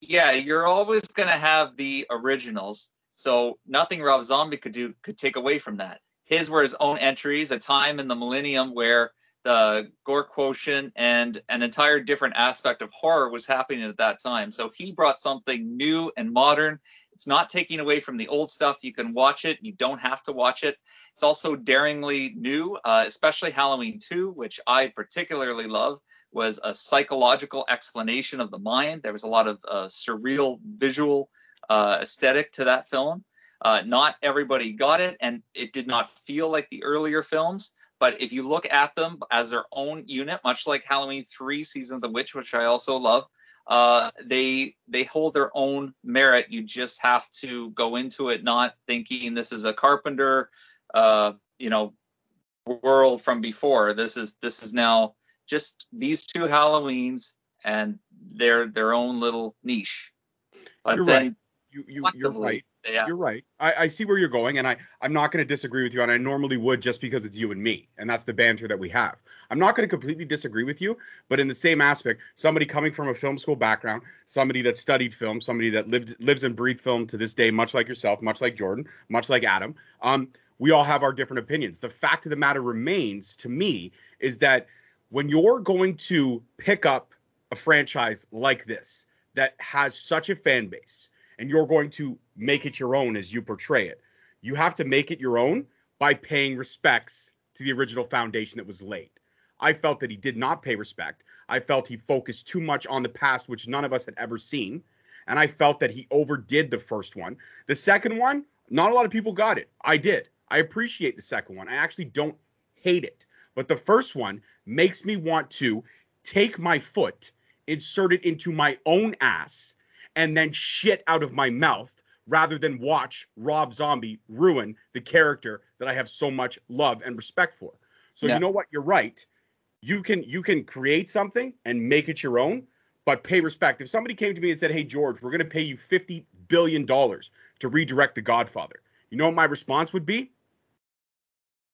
Yeah, 0.00 0.32
you're 0.32 0.66
always 0.66 1.06
gonna 1.08 1.30
have 1.32 1.76
the 1.76 2.06
originals. 2.10 2.90
So 3.14 3.58
nothing 3.66 4.00
Rob 4.00 4.24
Zombie 4.24 4.56
could 4.56 4.72
do 4.72 4.94
could 5.02 5.18
take 5.18 5.36
away 5.36 5.58
from 5.58 5.76
that. 5.76 6.00
His 6.24 6.48
were 6.48 6.62
his 6.62 6.76
own 6.78 6.98
entries, 6.98 7.50
a 7.50 7.58
time 7.58 8.00
in 8.00 8.08
the 8.08 8.16
millennium 8.16 8.74
where 8.74 9.12
the 9.42 9.90
gore 10.04 10.24
quotient 10.24 10.92
and 10.96 11.40
an 11.48 11.62
entire 11.62 12.00
different 12.00 12.36
aspect 12.36 12.82
of 12.82 12.90
horror 12.92 13.30
was 13.30 13.46
happening 13.46 13.82
at 13.84 13.96
that 13.98 14.22
time. 14.22 14.50
So 14.50 14.70
he 14.74 14.92
brought 14.92 15.18
something 15.18 15.76
new 15.76 16.12
and 16.16 16.32
modern. 16.32 16.78
It's 17.12 17.26
not 17.26 17.48
taking 17.48 17.80
away 17.80 18.00
from 18.00 18.16
the 18.16 18.28
old 18.28 18.50
stuff. 18.50 18.78
You 18.82 18.92
can 18.92 19.14
watch 19.14 19.44
it. 19.44 19.58
You 19.62 19.72
don't 19.72 20.00
have 20.00 20.22
to 20.24 20.32
watch 20.32 20.62
it. 20.62 20.76
It's 21.14 21.22
also 21.22 21.56
daringly 21.56 22.34
new, 22.36 22.78
uh, 22.84 23.04
especially 23.06 23.50
Halloween 23.50 23.98
2, 23.98 24.30
which 24.30 24.60
I 24.66 24.88
particularly 24.88 25.66
love 25.66 26.00
was 26.32 26.60
a 26.62 26.74
psychological 26.74 27.64
explanation 27.68 28.40
of 28.40 28.50
the 28.50 28.58
mind. 28.58 29.02
There 29.02 29.12
was 29.12 29.24
a 29.24 29.28
lot 29.28 29.48
of 29.48 29.58
uh, 29.68 29.86
surreal 29.86 30.58
visual 30.64 31.30
uh, 31.68 31.98
aesthetic 32.02 32.52
to 32.52 32.64
that 32.64 32.88
film. 32.88 33.24
Uh, 33.62 33.82
not 33.84 34.16
everybody 34.22 34.72
got 34.72 35.00
it, 35.00 35.16
and 35.20 35.42
it 35.54 35.72
did 35.72 35.86
not 35.86 36.08
feel 36.26 36.50
like 36.50 36.68
the 36.70 36.84
earlier 36.84 37.22
films. 37.22 37.74
But 37.98 38.22
if 38.22 38.32
you 38.32 38.48
look 38.48 38.66
at 38.70 38.94
them 38.94 39.18
as 39.30 39.50
their 39.50 39.64
own 39.70 40.04
unit, 40.06 40.40
much 40.42 40.66
like 40.66 40.84
Halloween 40.84 41.24
3: 41.24 41.62
Season 41.62 41.96
of 41.96 42.02
the 42.02 42.08
Witch, 42.08 42.34
which 42.34 42.54
I 42.54 42.64
also 42.64 42.96
love, 42.96 43.26
uh, 43.66 44.10
they 44.24 44.74
they 44.88 45.04
hold 45.04 45.34
their 45.34 45.50
own 45.54 45.94
merit. 46.02 46.46
You 46.48 46.62
just 46.62 47.02
have 47.02 47.30
to 47.42 47.70
go 47.70 47.96
into 47.96 48.30
it 48.30 48.42
not 48.42 48.74
thinking 48.86 49.34
this 49.34 49.52
is 49.52 49.66
a 49.66 49.74
Carpenter, 49.74 50.48
uh, 50.94 51.32
you 51.58 51.68
know, 51.68 51.92
world 52.64 53.22
from 53.22 53.42
before. 53.42 53.92
This 53.92 54.16
is 54.16 54.36
this 54.40 54.62
is 54.62 54.72
now 54.72 55.14
just 55.50 55.88
these 55.92 56.24
two 56.24 56.44
Halloweens 56.44 57.34
and 57.64 57.98
their 58.32 58.68
their 58.68 58.94
own 58.94 59.20
little 59.20 59.56
niche. 59.62 60.12
But 60.84 60.96
You're 60.96 61.06
then 61.06 61.22
right. 61.22 61.34
You, 61.72 61.84
you 61.86 62.04
you're 62.14 62.30
right. 62.30 62.64
Yeah. 62.88 63.06
You're 63.06 63.16
right. 63.16 63.44
I, 63.60 63.74
I 63.80 63.86
see 63.88 64.06
where 64.06 64.16
you're 64.16 64.30
going, 64.30 64.56
and 64.56 64.66
I, 64.66 64.78
I'm 65.02 65.12
not 65.12 65.32
going 65.32 65.44
to 65.44 65.48
disagree 65.48 65.82
with 65.82 65.92
you, 65.92 66.00
and 66.00 66.10
I 66.10 66.16
normally 66.16 66.56
would 66.56 66.80
just 66.80 67.02
because 67.02 67.26
it's 67.26 67.36
you 67.36 67.52
and 67.52 67.62
me, 67.62 67.88
and 67.98 68.08
that's 68.08 68.24
the 68.24 68.32
banter 68.32 68.66
that 68.68 68.78
we 68.78 68.88
have. 68.88 69.16
I'm 69.50 69.58
not 69.58 69.74
going 69.74 69.86
to 69.86 69.90
completely 69.90 70.24
disagree 70.24 70.64
with 70.64 70.80
you, 70.80 70.96
but 71.28 71.38
in 71.38 71.46
the 71.46 71.54
same 71.54 71.82
aspect, 71.82 72.22
somebody 72.36 72.64
coming 72.64 72.90
from 72.90 73.08
a 73.08 73.14
film 73.14 73.36
school 73.36 73.54
background, 73.54 74.02
somebody 74.24 74.62
that 74.62 74.78
studied 74.78 75.14
film, 75.14 75.42
somebody 75.42 75.68
that 75.70 75.88
lived 75.88 76.16
lives 76.20 76.42
and 76.42 76.56
breathed 76.56 76.80
film 76.80 77.06
to 77.08 77.18
this 77.18 77.34
day, 77.34 77.50
much 77.50 77.74
like 77.74 77.86
yourself, 77.86 78.22
much 78.22 78.40
like 78.40 78.56
Jordan, 78.56 78.86
much 79.10 79.28
like 79.28 79.44
Adam, 79.44 79.74
um, 80.00 80.28
we 80.58 80.70
all 80.70 80.84
have 80.84 81.02
our 81.02 81.12
different 81.12 81.40
opinions. 81.40 81.80
The 81.80 81.90
fact 81.90 82.24
of 82.26 82.30
the 82.30 82.36
matter 82.36 82.62
remains, 82.62 83.36
to 83.36 83.48
me, 83.48 83.92
is 84.20 84.38
that 84.38 84.68
when 85.10 85.28
you're 85.28 85.60
going 85.60 85.96
to 85.96 86.42
pick 86.56 86.86
up 86.86 87.12
a 87.50 87.56
franchise 87.56 88.26
like 88.32 88.64
this 88.64 89.06
that 89.34 89.54
has 89.58 89.98
such 89.98 90.30
a 90.30 90.36
fan 90.36 90.68
base 90.68 91.10
and 91.38 91.50
you're 91.50 91.66
going 91.66 91.90
to 91.90 92.18
make 92.36 92.64
it 92.64 92.78
your 92.78 92.94
own 92.94 93.16
as 93.16 93.32
you 93.32 93.42
portray 93.42 93.88
it. 93.88 94.00
You 94.40 94.54
have 94.54 94.74
to 94.76 94.84
make 94.84 95.10
it 95.10 95.20
your 95.20 95.38
own 95.38 95.66
by 95.98 96.14
paying 96.14 96.56
respects 96.56 97.32
to 97.54 97.64
the 97.64 97.72
original 97.72 98.04
foundation 98.04 98.58
that 98.58 98.66
was 98.66 98.82
laid. 98.82 99.10
I 99.58 99.72
felt 99.74 100.00
that 100.00 100.10
he 100.10 100.16
did 100.16 100.36
not 100.36 100.62
pay 100.62 100.76
respect. 100.76 101.24
I 101.48 101.60
felt 101.60 101.88
he 101.88 101.96
focused 101.96 102.48
too 102.48 102.60
much 102.60 102.86
on 102.86 103.02
the 103.02 103.08
past, 103.08 103.48
which 103.48 103.68
none 103.68 103.84
of 103.84 103.92
us 103.92 104.06
had 104.06 104.14
ever 104.16 104.38
seen. 104.38 104.82
And 105.26 105.38
I 105.38 105.48
felt 105.48 105.80
that 105.80 105.90
he 105.90 106.06
overdid 106.10 106.70
the 106.70 106.78
first 106.78 107.16
one. 107.16 107.36
The 107.66 107.74
second 107.74 108.16
one, 108.16 108.44
not 108.70 108.92
a 108.92 108.94
lot 108.94 109.04
of 109.04 109.10
people 109.10 109.32
got 109.32 109.58
it. 109.58 109.68
I 109.82 109.96
did. 109.96 110.28
I 110.48 110.58
appreciate 110.58 111.16
the 111.16 111.22
second 111.22 111.56
one. 111.56 111.68
I 111.68 111.76
actually 111.76 112.06
don't 112.06 112.36
hate 112.74 113.04
it. 113.04 113.26
But 113.54 113.68
the 113.68 113.76
first 113.76 114.14
one 114.16 114.42
makes 114.70 115.04
me 115.04 115.16
want 115.16 115.50
to 115.50 115.84
take 116.22 116.58
my 116.58 116.78
foot, 116.78 117.32
insert 117.66 118.12
it 118.12 118.24
into 118.24 118.52
my 118.52 118.78
own 118.86 119.14
ass, 119.20 119.74
and 120.16 120.36
then 120.36 120.52
shit 120.52 121.02
out 121.06 121.22
of 121.22 121.32
my 121.32 121.50
mouth 121.50 121.94
rather 122.26 122.58
than 122.58 122.78
watch 122.78 123.28
Rob 123.36 123.72
Zombie 123.72 124.20
ruin 124.28 124.76
the 124.92 125.00
character 125.00 125.62
that 125.78 125.88
I 125.88 125.94
have 125.94 126.08
so 126.08 126.30
much 126.30 126.58
love 126.68 127.02
and 127.04 127.16
respect 127.16 127.54
for. 127.54 127.72
So 128.14 128.26
Yeah. 128.26 128.34
you 128.34 128.40
know 128.40 128.50
what? 128.50 128.66
You're 128.70 128.82
right. 128.82 129.24
You 129.82 130.02
can 130.02 130.22
you 130.22 130.42
can 130.42 130.64
create 130.64 131.08
something 131.08 131.54
and 131.64 131.88
make 131.88 132.08
it 132.08 132.22
your 132.22 132.38
own, 132.38 132.66
but 133.04 133.24
pay 133.24 133.40
respect. 133.40 133.80
If 133.80 133.88
somebody 133.88 134.14
came 134.14 134.34
to 134.34 134.40
me 134.40 134.50
and 134.50 134.60
said, 134.60 134.70
"Hey 134.70 134.84
George, 134.84 135.20
we're 135.22 135.30
going 135.30 135.40
to 135.40 135.44
pay 135.44 135.62
you 135.62 135.76
50 135.76 136.26
billion 136.48 136.84
dollars 136.84 137.30
to 137.60 137.68
redirect 137.68 138.14
The 138.14 138.22
Godfather," 138.22 138.82
you 139.08 139.16
know 139.16 139.26
what 139.26 139.34
my 139.34 139.46
response 139.46 139.92
would 139.92 140.06
be? 140.06 140.32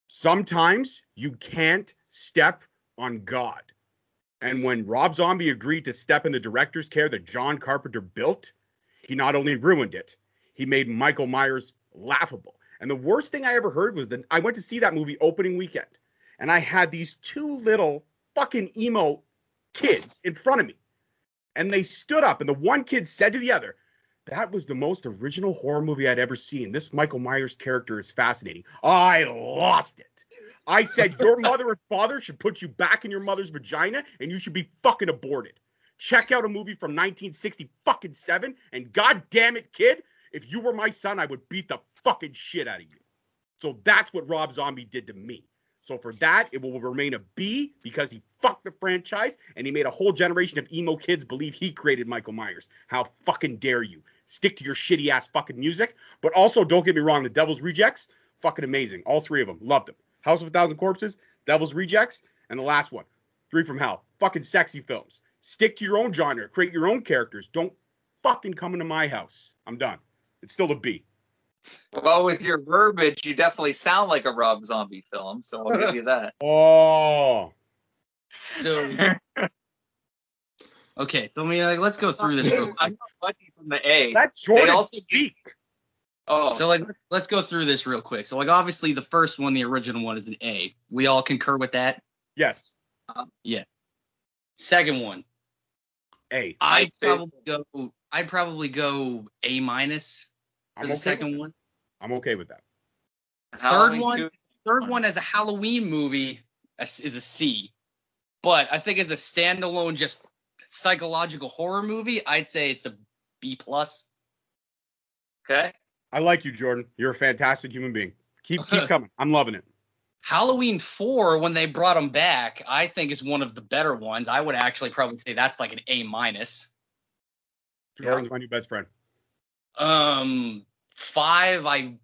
Sometimes 0.07 1.03
you 1.15 1.33
can't 1.33 1.93
step 2.07 2.63
on 2.97 3.23
God. 3.23 3.61
And 4.41 4.63
when 4.63 4.85
Rob 4.85 5.15
Zombie 5.15 5.49
agreed 5.49 5.85
to 5.85 5.93
step 5.93 6.25
in 6.25 6.31
the 6.31 6.39
director's 6.39 6.87
care 6.87 7.09
that 7.09 7.25
John 7.25 7.57
Carpenter 7.57 8.01
built, 8.01 8.51
he 9.01 9.15
not 9.15 9.35
only 9.35 9.55
ruined 9.55 9.95
it, 9.95 10.15
he 10.53 10.65
made 10.65 10.87
Michael 10.87 11.27
Myers 11.27 11.73
laughable. 11.93 12.55
And 12.79 12.89
the 12.89 12.95
worst 12.95 13.31
thing 13.31 13.45
I 13.45 13.55
ever 13.55 13.71
heard 13.71 13.95
was 13.95 14.07
that 14.09 14.25
I 14.29 14.39
went 14.39 14.55
to 14.55 14.61
see 14.61 14.79
that 14.79 14.93
movie 14.93 15.17
opening 15.19 15.57
weekend, 15.57 15.87
and 16.39 16.51
I 16.51 16.59
had 16.59 16.91
these 16.91 17.15
two 17.15 17.47
little 17.47 18.05
fucking 18.35 18.71
emo 18.77 19.23
kids 19.73 20.21
in 20.23 20.35
front 20.35 20.61
of 20.61 20.67
me. 20.67 20.75
And 21.55 21.71
they 21.71 21.81
stood 21.81 22.23
up, 22.23 22.39
and 22.39 22.47
the 22.47 22.53
one 22.53 22.83
kid 22.83 23.07
said 23.07 23.33
to 23.33 23.39
the 23.39 23.51
other, 23.51 23.75
That 24.25 24.51
was 24.51 24.67
the 24.67 24.75
most 24.75 25.07
original 25.07 25.53
horror 25.53 25.81
movie 25.81 26.07
I'd 26.07 26.19
ever 26.19 26.35
seen. 26.35 26.71
This 26.71 26.93
Michael 26.93 27.17
Myers 27.17 27.55
character 27.55 27.97
is 27.97 28.11
fascinating. 28.11 28.63
I 28.83 29.23
lost 29.23 29.99
it. 29.99 30.25
I 30.67 30.83
said, 30.83 31.15
Your 31.21 31.37
mother 31.37 31.69
and 31.69 31.79
father 31.89 32.19
should 32.19 32.39
put 32.39 32.61
you 32.61 32.67
back 32.67 33.05
in 33.05 33.11
your 33.11 33.21
mother's 33.21 33.49
vagina, 33.49 34.03
and 34.19 34.29
you 34.29 34.37
should 34.37 34.53
be 34.53 34.69
fucking 34.83 35.09
aborted. 35.09 35.59
Check 35.97 36.31
out 36.31 36.45
a 36.45 36.49
movie 36.49 36.75
from 36.75 36.91
1960 36.91 37.69
fucking 37.85 38.13
seven, 38.13 38.55
and 38.73 38.91
god 38.91 39.23
damn 39.29 39.55
it, 39.55 39.71
kid, 39.73 40.03
if 40.33 40.51
you 40.51 40.59
were 40.59 40.73
my 40.73 40.89
son, 40.89 41.19
I 41.19 41.25
would 41.25 41.47
beat 41.49 41.69
the 41.69 41.79
fucking 42.03 42.33
shit 42.33 42.67
out 42.67 42.81
of 42.81 42.85
you. 42.85 42.97
So 43.55 43.79
that's 43.83 44.13
what 44.13 44.29
Rob 44.29 44.53
Zombie 44.53 44.85
did 44.85 45.07
to 45.07 45.13
me. 45.13 45.45
So 45.81 45.97
for 45.97 46.13
that, 46.15 46.49
it 46.51 46.61
will 46.61 46.81
remain 46.81 47.13
a 47.13 47.19
B 47.35 47.73
because 47.81 48.11
he 48.11 48.21
fucked 48.41 48.65
the 48.65 48.73
franchise 48.79 49.37
and 49.55 49.65
he 49.65 49.71
made 49.71 49.85
a 49.85 49.89
whole 49.89 50.11
generation 50.11 50.59
of 50.59 50.67
emo 50.71 50.97
kids 50.97 51.23
believe 51.23 51.53
he 51.53 51.71
created 51.71 52.07
Michael 52.07 52.33
Myers. 52.33 52.67
How 52.87 53.05
fucking 53.23 53.57
dare 53.57 53.83
you? 53.83 54.03
Stick 54.25 54.57
to 54.57 54.65
your 54.65 54.75
shitty 54.75 55.07
ass 55.07 55.29
fucking 55.29 55.57
music. 55.57 55.95
But 56.19 56.33
also, 56.33 56.65
don't 56.65 56.85
get 56.85 56.95
me 56.95 57.01
wrong, 57.01 57.23
the 57.23 57.29
Devil's 57.29 57.61
Rejects, 57.61 58.09
fucking 58.41 58.65
amazing. 58.65 59.01
All 59.05 59.21
three 59.21 59.41
of 59.41 59.47
them, 59.47 59.59
loved 59.61 59.87
them. 59.87 59.95
House 60.27 60.41
of 60.41 60.47
a 60.47 60.51
Thousand 60.51 60.77
Corpses, 60.77 61.17
Devil's 61.45 61.73
Rejects, 61.73 62.21
and 62.49 62.59
the 62.59 62.63
last 62.63 62.91
one, 62.91 63.05
Three 63.49 63.63
from 63.63 63.77
Hell. 63.79 64.03
Fucking 64.19 64.43
sexy 64.43 64.81
films. 64.81 65.21
Stick 65.41 65.77
to 65.77 65.85
your 65.85 65.97
own 65.97 66.11
genre. 66.11 66.49
Create 66.49 66.73
your 66.73 66.87
own 66.87 67.01
characters. 67.01 67.47
Don't 67.47 67.71
fucking 68.23 68.53
come 68.53 68.73
into 68.73 68.83
my 68.85 69.07
house. 69.07 69.53
I'm 69.65 69.77
done. 69.77 69.99
It's 70.43 70.51
still 70.51 70.69
a 70.71 70.75
B. 70.75 71.03
Well, 72.03 72.25
with 72.25 72.41
your 72.41 72.59
verbiage, 72.61 73.25
you 73.25 73.35
definitely 73.35 73.73
sound 73.73 74.09
like 74.09 74.25
a 74.25 74.31
Rob 74.31 74.65
Zombie 74.65 75.03
film, 75.11 75.41
so 75.41 75.65
I'll 75.65 75.77
give 75.79 75.95
you 75.95 76.03
that. 76.03 76.33
Oh. 76.43 77.53
So 78.51 78.91
okay, 80.97 81.27
so 81.27 81.43
I 81.43 81.45
mean, 81.45 81.63
like, 81.63 81.79
let's 81.79 81.97
go 81.97 82.11
through 82.11 82.35
this 82.35 82.51
real 82.51 82.65
quick. 82.65 82.75
I'm 82.79 82.91
not 82.91 83.09
lucky 83.29 83.51
from 83.55 83.69
the 83.69 83.79
A. 83.89 84.11
Let 84.11 84.35
Jordan 84.35 84.69
also- 84.71 84.97
speak. 84.97 85.35
Oh, 86.27 86.53
So 86.53 86.67
like, 86.67 86.81
let's 87.09 87.27
go 87.27 87.41
through 87.41 87.65
this 87.65 87.87
real 87.87 88.01
quick. 88.01 88.25
So 88.25 88.37
like, 88.37 88.49
obviously, 88.49 88.93
the 88.93 89.01
first 89.01 89.39
one, 89.39 89.53
the 89.53 89.63
original 89.63 90.03
one, 90.03 90.17
is 90.17 90.27
an 90.27 90.35
A. 90.43 90.75
We 90.91 91.07
all 91.07 91.23
concur 91.23 91.57
with 91.57 91.71
that. 91.73 92.01
Yes. 92.35 92.73
Um, 93.15 93.31
yes. 93.43 93.77
Second 94.55 94.99
one, 95.01 95.23
A. 96.33 96.57
I'd 96.59 96.91
probably 96.99 97.39
go. 97.45 97.93
I'd 98.11 98.27
probably 98.27 98.67
go 98.69 99.25
A 99.43 99.59
minus 99.59 100.29
for 100.75 100.81
I'm 100.81 100.87
the 100.87 100.93
okay 100.93 100.99
second 100.99 101.37
one. 101.39 101.51
I'm 102.01 102.11
okay 102.13 102.35
with 102.35 102.49
that. 102.49 102.61
Halloween 103.59 103.99
third 104.01 104.01
one- 104.01 104.17
two- 104.17 104.29
Third 104.65 104.89
one 104.89 105.05
as 105.05 105.15
a 105.15 105.21
Halloween 105.21 105.85
movie 105.89 106.41
is 106.77 106.99
is 106.99 107.15
a 107.15 107.21
C, 107.21 107.71
but 108.43 108.67
I 108.69 108.79
think 108.79 108.99
as 108.99 109.11
a 109.11 109.15
standalone, 109.15 109.95
just 109.95 110.25
psychological 110.65 111.47
horror 111.47 111.83
movie, 111.83 112.19
I'd 112.27 112.47
say 112.47 112.71
it's 112.71 112.85
a 112.85 112.93
B 113.39 113.55
plus. 113.55 114.09
Okay. 115.49 115.71
I 116.11 116.19
like 116.19 116.45
you, 116.45 116.51
Jordan. 116.51 116.85
You're 116.97 117.11
a 117.11 117.15
fantastic 117.15 117.71
human 117.71 117.93
being. 117.93 118.13
Keep 118.43 118.67
keep 118.67 118.83
coming. 118.87 119.09
I'm 119.17 119.31
loving 119.31 119.55
it. 119.55 119.63
Halloween 120.23 120.79
4, 120.79 121.37
when 121.37 121.53
they 121.53 121.67
brought 121.67 121.95
him 121.95 122.09
back, 122.09 122.61
I 122.67 122.87
think 122.87 123.11
is 123.11 123.23
one 123.23 123.41
of 123.41 123.55
the 123.55 123.61
better 123.61 123.93
ones. 123.93 124.27
I 124.27 124.41
would 124.41 124.55
actually 124.55 124.89
probably 124.89 125.17
say 125.19 125.33
that's 125.33 125.59
like 125.59 125.73
an 125.73 125.79
A 125.87 126.03
minus. 126.03 126.75
Jordan's 128.01 128.29
my 128.29 128.37
new 128.37 128.47
best 128.47 128.67
friend. 128.67 128.87
Um, 129.77 130.65
five, 130.89 131.65
I 131.65 131.95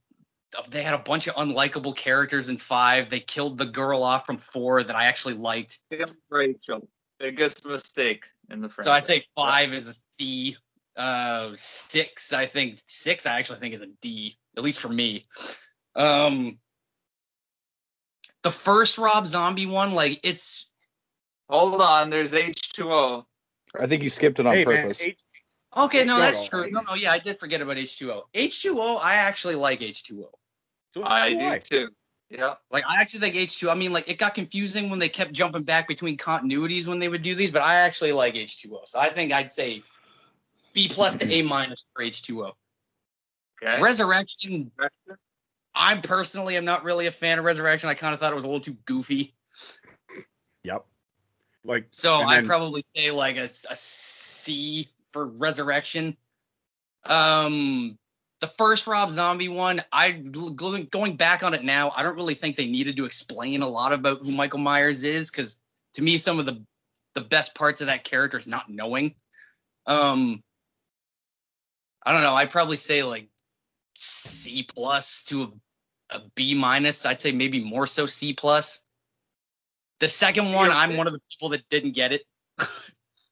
they 0.70 0.84
had 0.84 0.94
a 0.94 1.00
bunch 1.00 1.28
of 1.28 1.36
unlikable 1.36 1.96
characters 1.96 2.50
in 2.50 2.58
five. 2.58 3.10
They 3.10 3.20
killed 3.20 3.58
the 3.58 3.66
girl 3.66 4.04
off 4.04 4.26
from 4.26 4.38
four 4.38 4.84
that 4.84 4.96
I 4.96 5.06
actually 5.06 5.34
liked. 5.36 5.80
Rachel. 6.30 6.88
Biggest 7.20 7.68
mistake 7.68 8.26
in 8.50 8.62
the 8.62 8.70
franchise. 8.70 8.86
So 8.86 8.92
I'd 8.94 9.06
say 9.06 9.26
five 9.36 9.74
is 9.74 9.88
a 9.90 9.94
C. 10.08 10.58
Uh, 10.96 11.52
six, 11.54 12.34
I 12.34 12.46
think 12.46 12.80
six, 12.88 13.26
I 13.26 13.40
actually 13.40 13.60
think 13.60 13.74
is 13.74 13.82
a 13.82 13.88
D, 14.02 14.38
at 14.56 14.64
least 14.64 14.80
for 14.80 14.90
me. 14.90 15.26
Um, 15.96 16.60
the 18.44 18.52
first 18.52 18.98
Rob 18.98 19.26
Zombie 19.26 19.66
one, 19.66 19.94
like 19.94 20.20
it's 20.24 20.74
Hold 21.50 21.82
on, 21.82 22.10
there's 22.10 22.34
H2O. 22.34 23.26
I 23.80 23.88
think 23.88 24.04
you 24.04 24.10
skipped 24.10 24.40
it 24.40 24.46
on 24.46 24.56
hey 24.56 24.66
purpose. 24.66 25.02
man, 25.02 25.10
H- 25.10 25.26
Okay, 25.76 26.06
no, 26.06 26.18
that's 26.20 26.48
true. 26.48 26.68
No, 26.70 26.82
no, 26.82 26.94
yeah, 26.94 27.12
I 27.12 27.20
did 27.20 27.40
forget 27.40 27.62
about 27.62 27.78
H2O. 27.78 28.24
H2O, 28.34 29.00
I 29.04 29.16
actually 29.16 29.56
like 29.56 29.80
H2O. 29.80 30.28
so 30.94 31.04
I 31.04 31.34
do 31.34 31.40
do 31.40 31.60
too. 31.60 31.90
Yeah. 32.30 32.56
Like, 32.72 32.84
I 32.88 33.02
actually 33.02 33.20
think 33.22 33.36
H2O. 33.36 33.72
I 33.72 33.76
mean, 33.76 33.92
like, 33.92 34.10
it 34.10 34.18
got 34.18 34.34
confusing 34.36 34.90
when 34.90 35.00
they 35.00 35.10
kept 35.10 35.32
jumping 35.32 35.64
back 35.64 35.88
between 35.88 36.18
continuities 36.18 36.88
when 36.88 37.00
they 37.00 37.08
would 37.08 37.22
do 37.24 37.34
these, 37.36 37.52
but 37.52 37.62
I 37.64 37.76
actually 37.78 38.12
like 38.14 38.36
H2O. 38.36 38.88
So 38.88 39.00
I 39.00 39.10
think 39.10 39.32
I'd 39.32 39.52
say 39.52 39.84
B 40.74 40.88
plus 40.90 41.18
to 41.18 41.32
A 41.32 41.42
minus 41.44 41.84
for 41.94 42.04
H2O. 42.04 42.54
Okay. 43.62 43.82
Resurrection, 43.82 44.72
I 45.74 45.96
personally 45.98 46.58
am 46.58 46.66
not 46.66 46.84
really 46.84 47.06
a 47.06 47.12
fan 47.12 47.40
of 47.40 47.46
Resurrection. 47.46 47.90
I 47.90 47.94
kind 47.94 48.14
of 48.14 48.20
thought 48.20 48.32
it 48.32 48.36
was 48.36 48.44
a 48.44 48.48
little 48.48 48.62
too 48.62 48.78
goofy. 48.86 49.34
Yep. 50.64 50.86
Like 51.66 51.88
So 51.92 52.16
I'd 52.16 52.46
probably 52.46 52.84
say 52.96 53.12
like 53.12 53.38
a, 53.38 53.44
a 53.44 53.76
C 53.76 54.88
for 55.12 55.26
Resurrection. 55.26 56.18
Um, 57.06 57.98
the 58.42 58.48
first 58.48 58.88
Rob 58.88 59.12
Zombie 59.12 59.48
one, 59.48 59.80
I 59.92 60.12
going 60.12 60.88
going 60.92 61.16
back 61.16 61.44
on 61.44 61.54
it 61.54 61.64
now, 61.64 61.92
I 61.96 62.04
don't 62.04 62.16
really 62.16 62.34
think 62.34 62.58
they 62.58 62.68
needed 62.68 62.98
to 62.98 63.06
explain 63.06 63.62
a 63.62 63.68
lot 63.68 63.94
about 63.94 64.20
who 64.20 64.36
Michael 64.36 64.60
Myers 64.60 65.04
is 65.04 65.32
because 65.32 65.62
to 65.94 66.02
me, 66.02 66.18
some 66.18 66.40
of 66.40 66.46
the 66.46 66.62
the 67.14 67.22
best 67.22 67.56
parts 67.56 67.80
of 67.82 67.88
that 67.88 68.04
character 68.04 68.38
is 68.38 68.48
not 68.48 68.70
knowing. 68.70 69.16
Um, 69.86 70.44
I 72.06 72.12
don't 72.14 72.22
know. 72.22 72.34
I'd 72.34 72.50
probably 72.52 72.78
say 72.78 73.04
like 73.04 73.30
C 73.96 74.64
plus 74.64 75.26
to 75.26 75.54
a, 76.12 76.18
a 76.18 76.22
B 76.36 76.54
minus. 76.56 77.06
I'd 77.06 77.20
say 77.20 77.32
maybe 77.32 77.64
more 77.64 77.88
so 77.88 78.06
C 78.06 78.34
plus. 78.34 78.86
The 80.00 80.10
second 80.10 80.52
one, 80.52 80.70
I'm 80.72 80.98
one 80.98 81.08
of 81.08 81.14
the 81.14 81.22
people 81.32 81.50
that 81.50 81.68
didn't 81.70 81.92
get 81.92 82.12
it. 82.12 82.24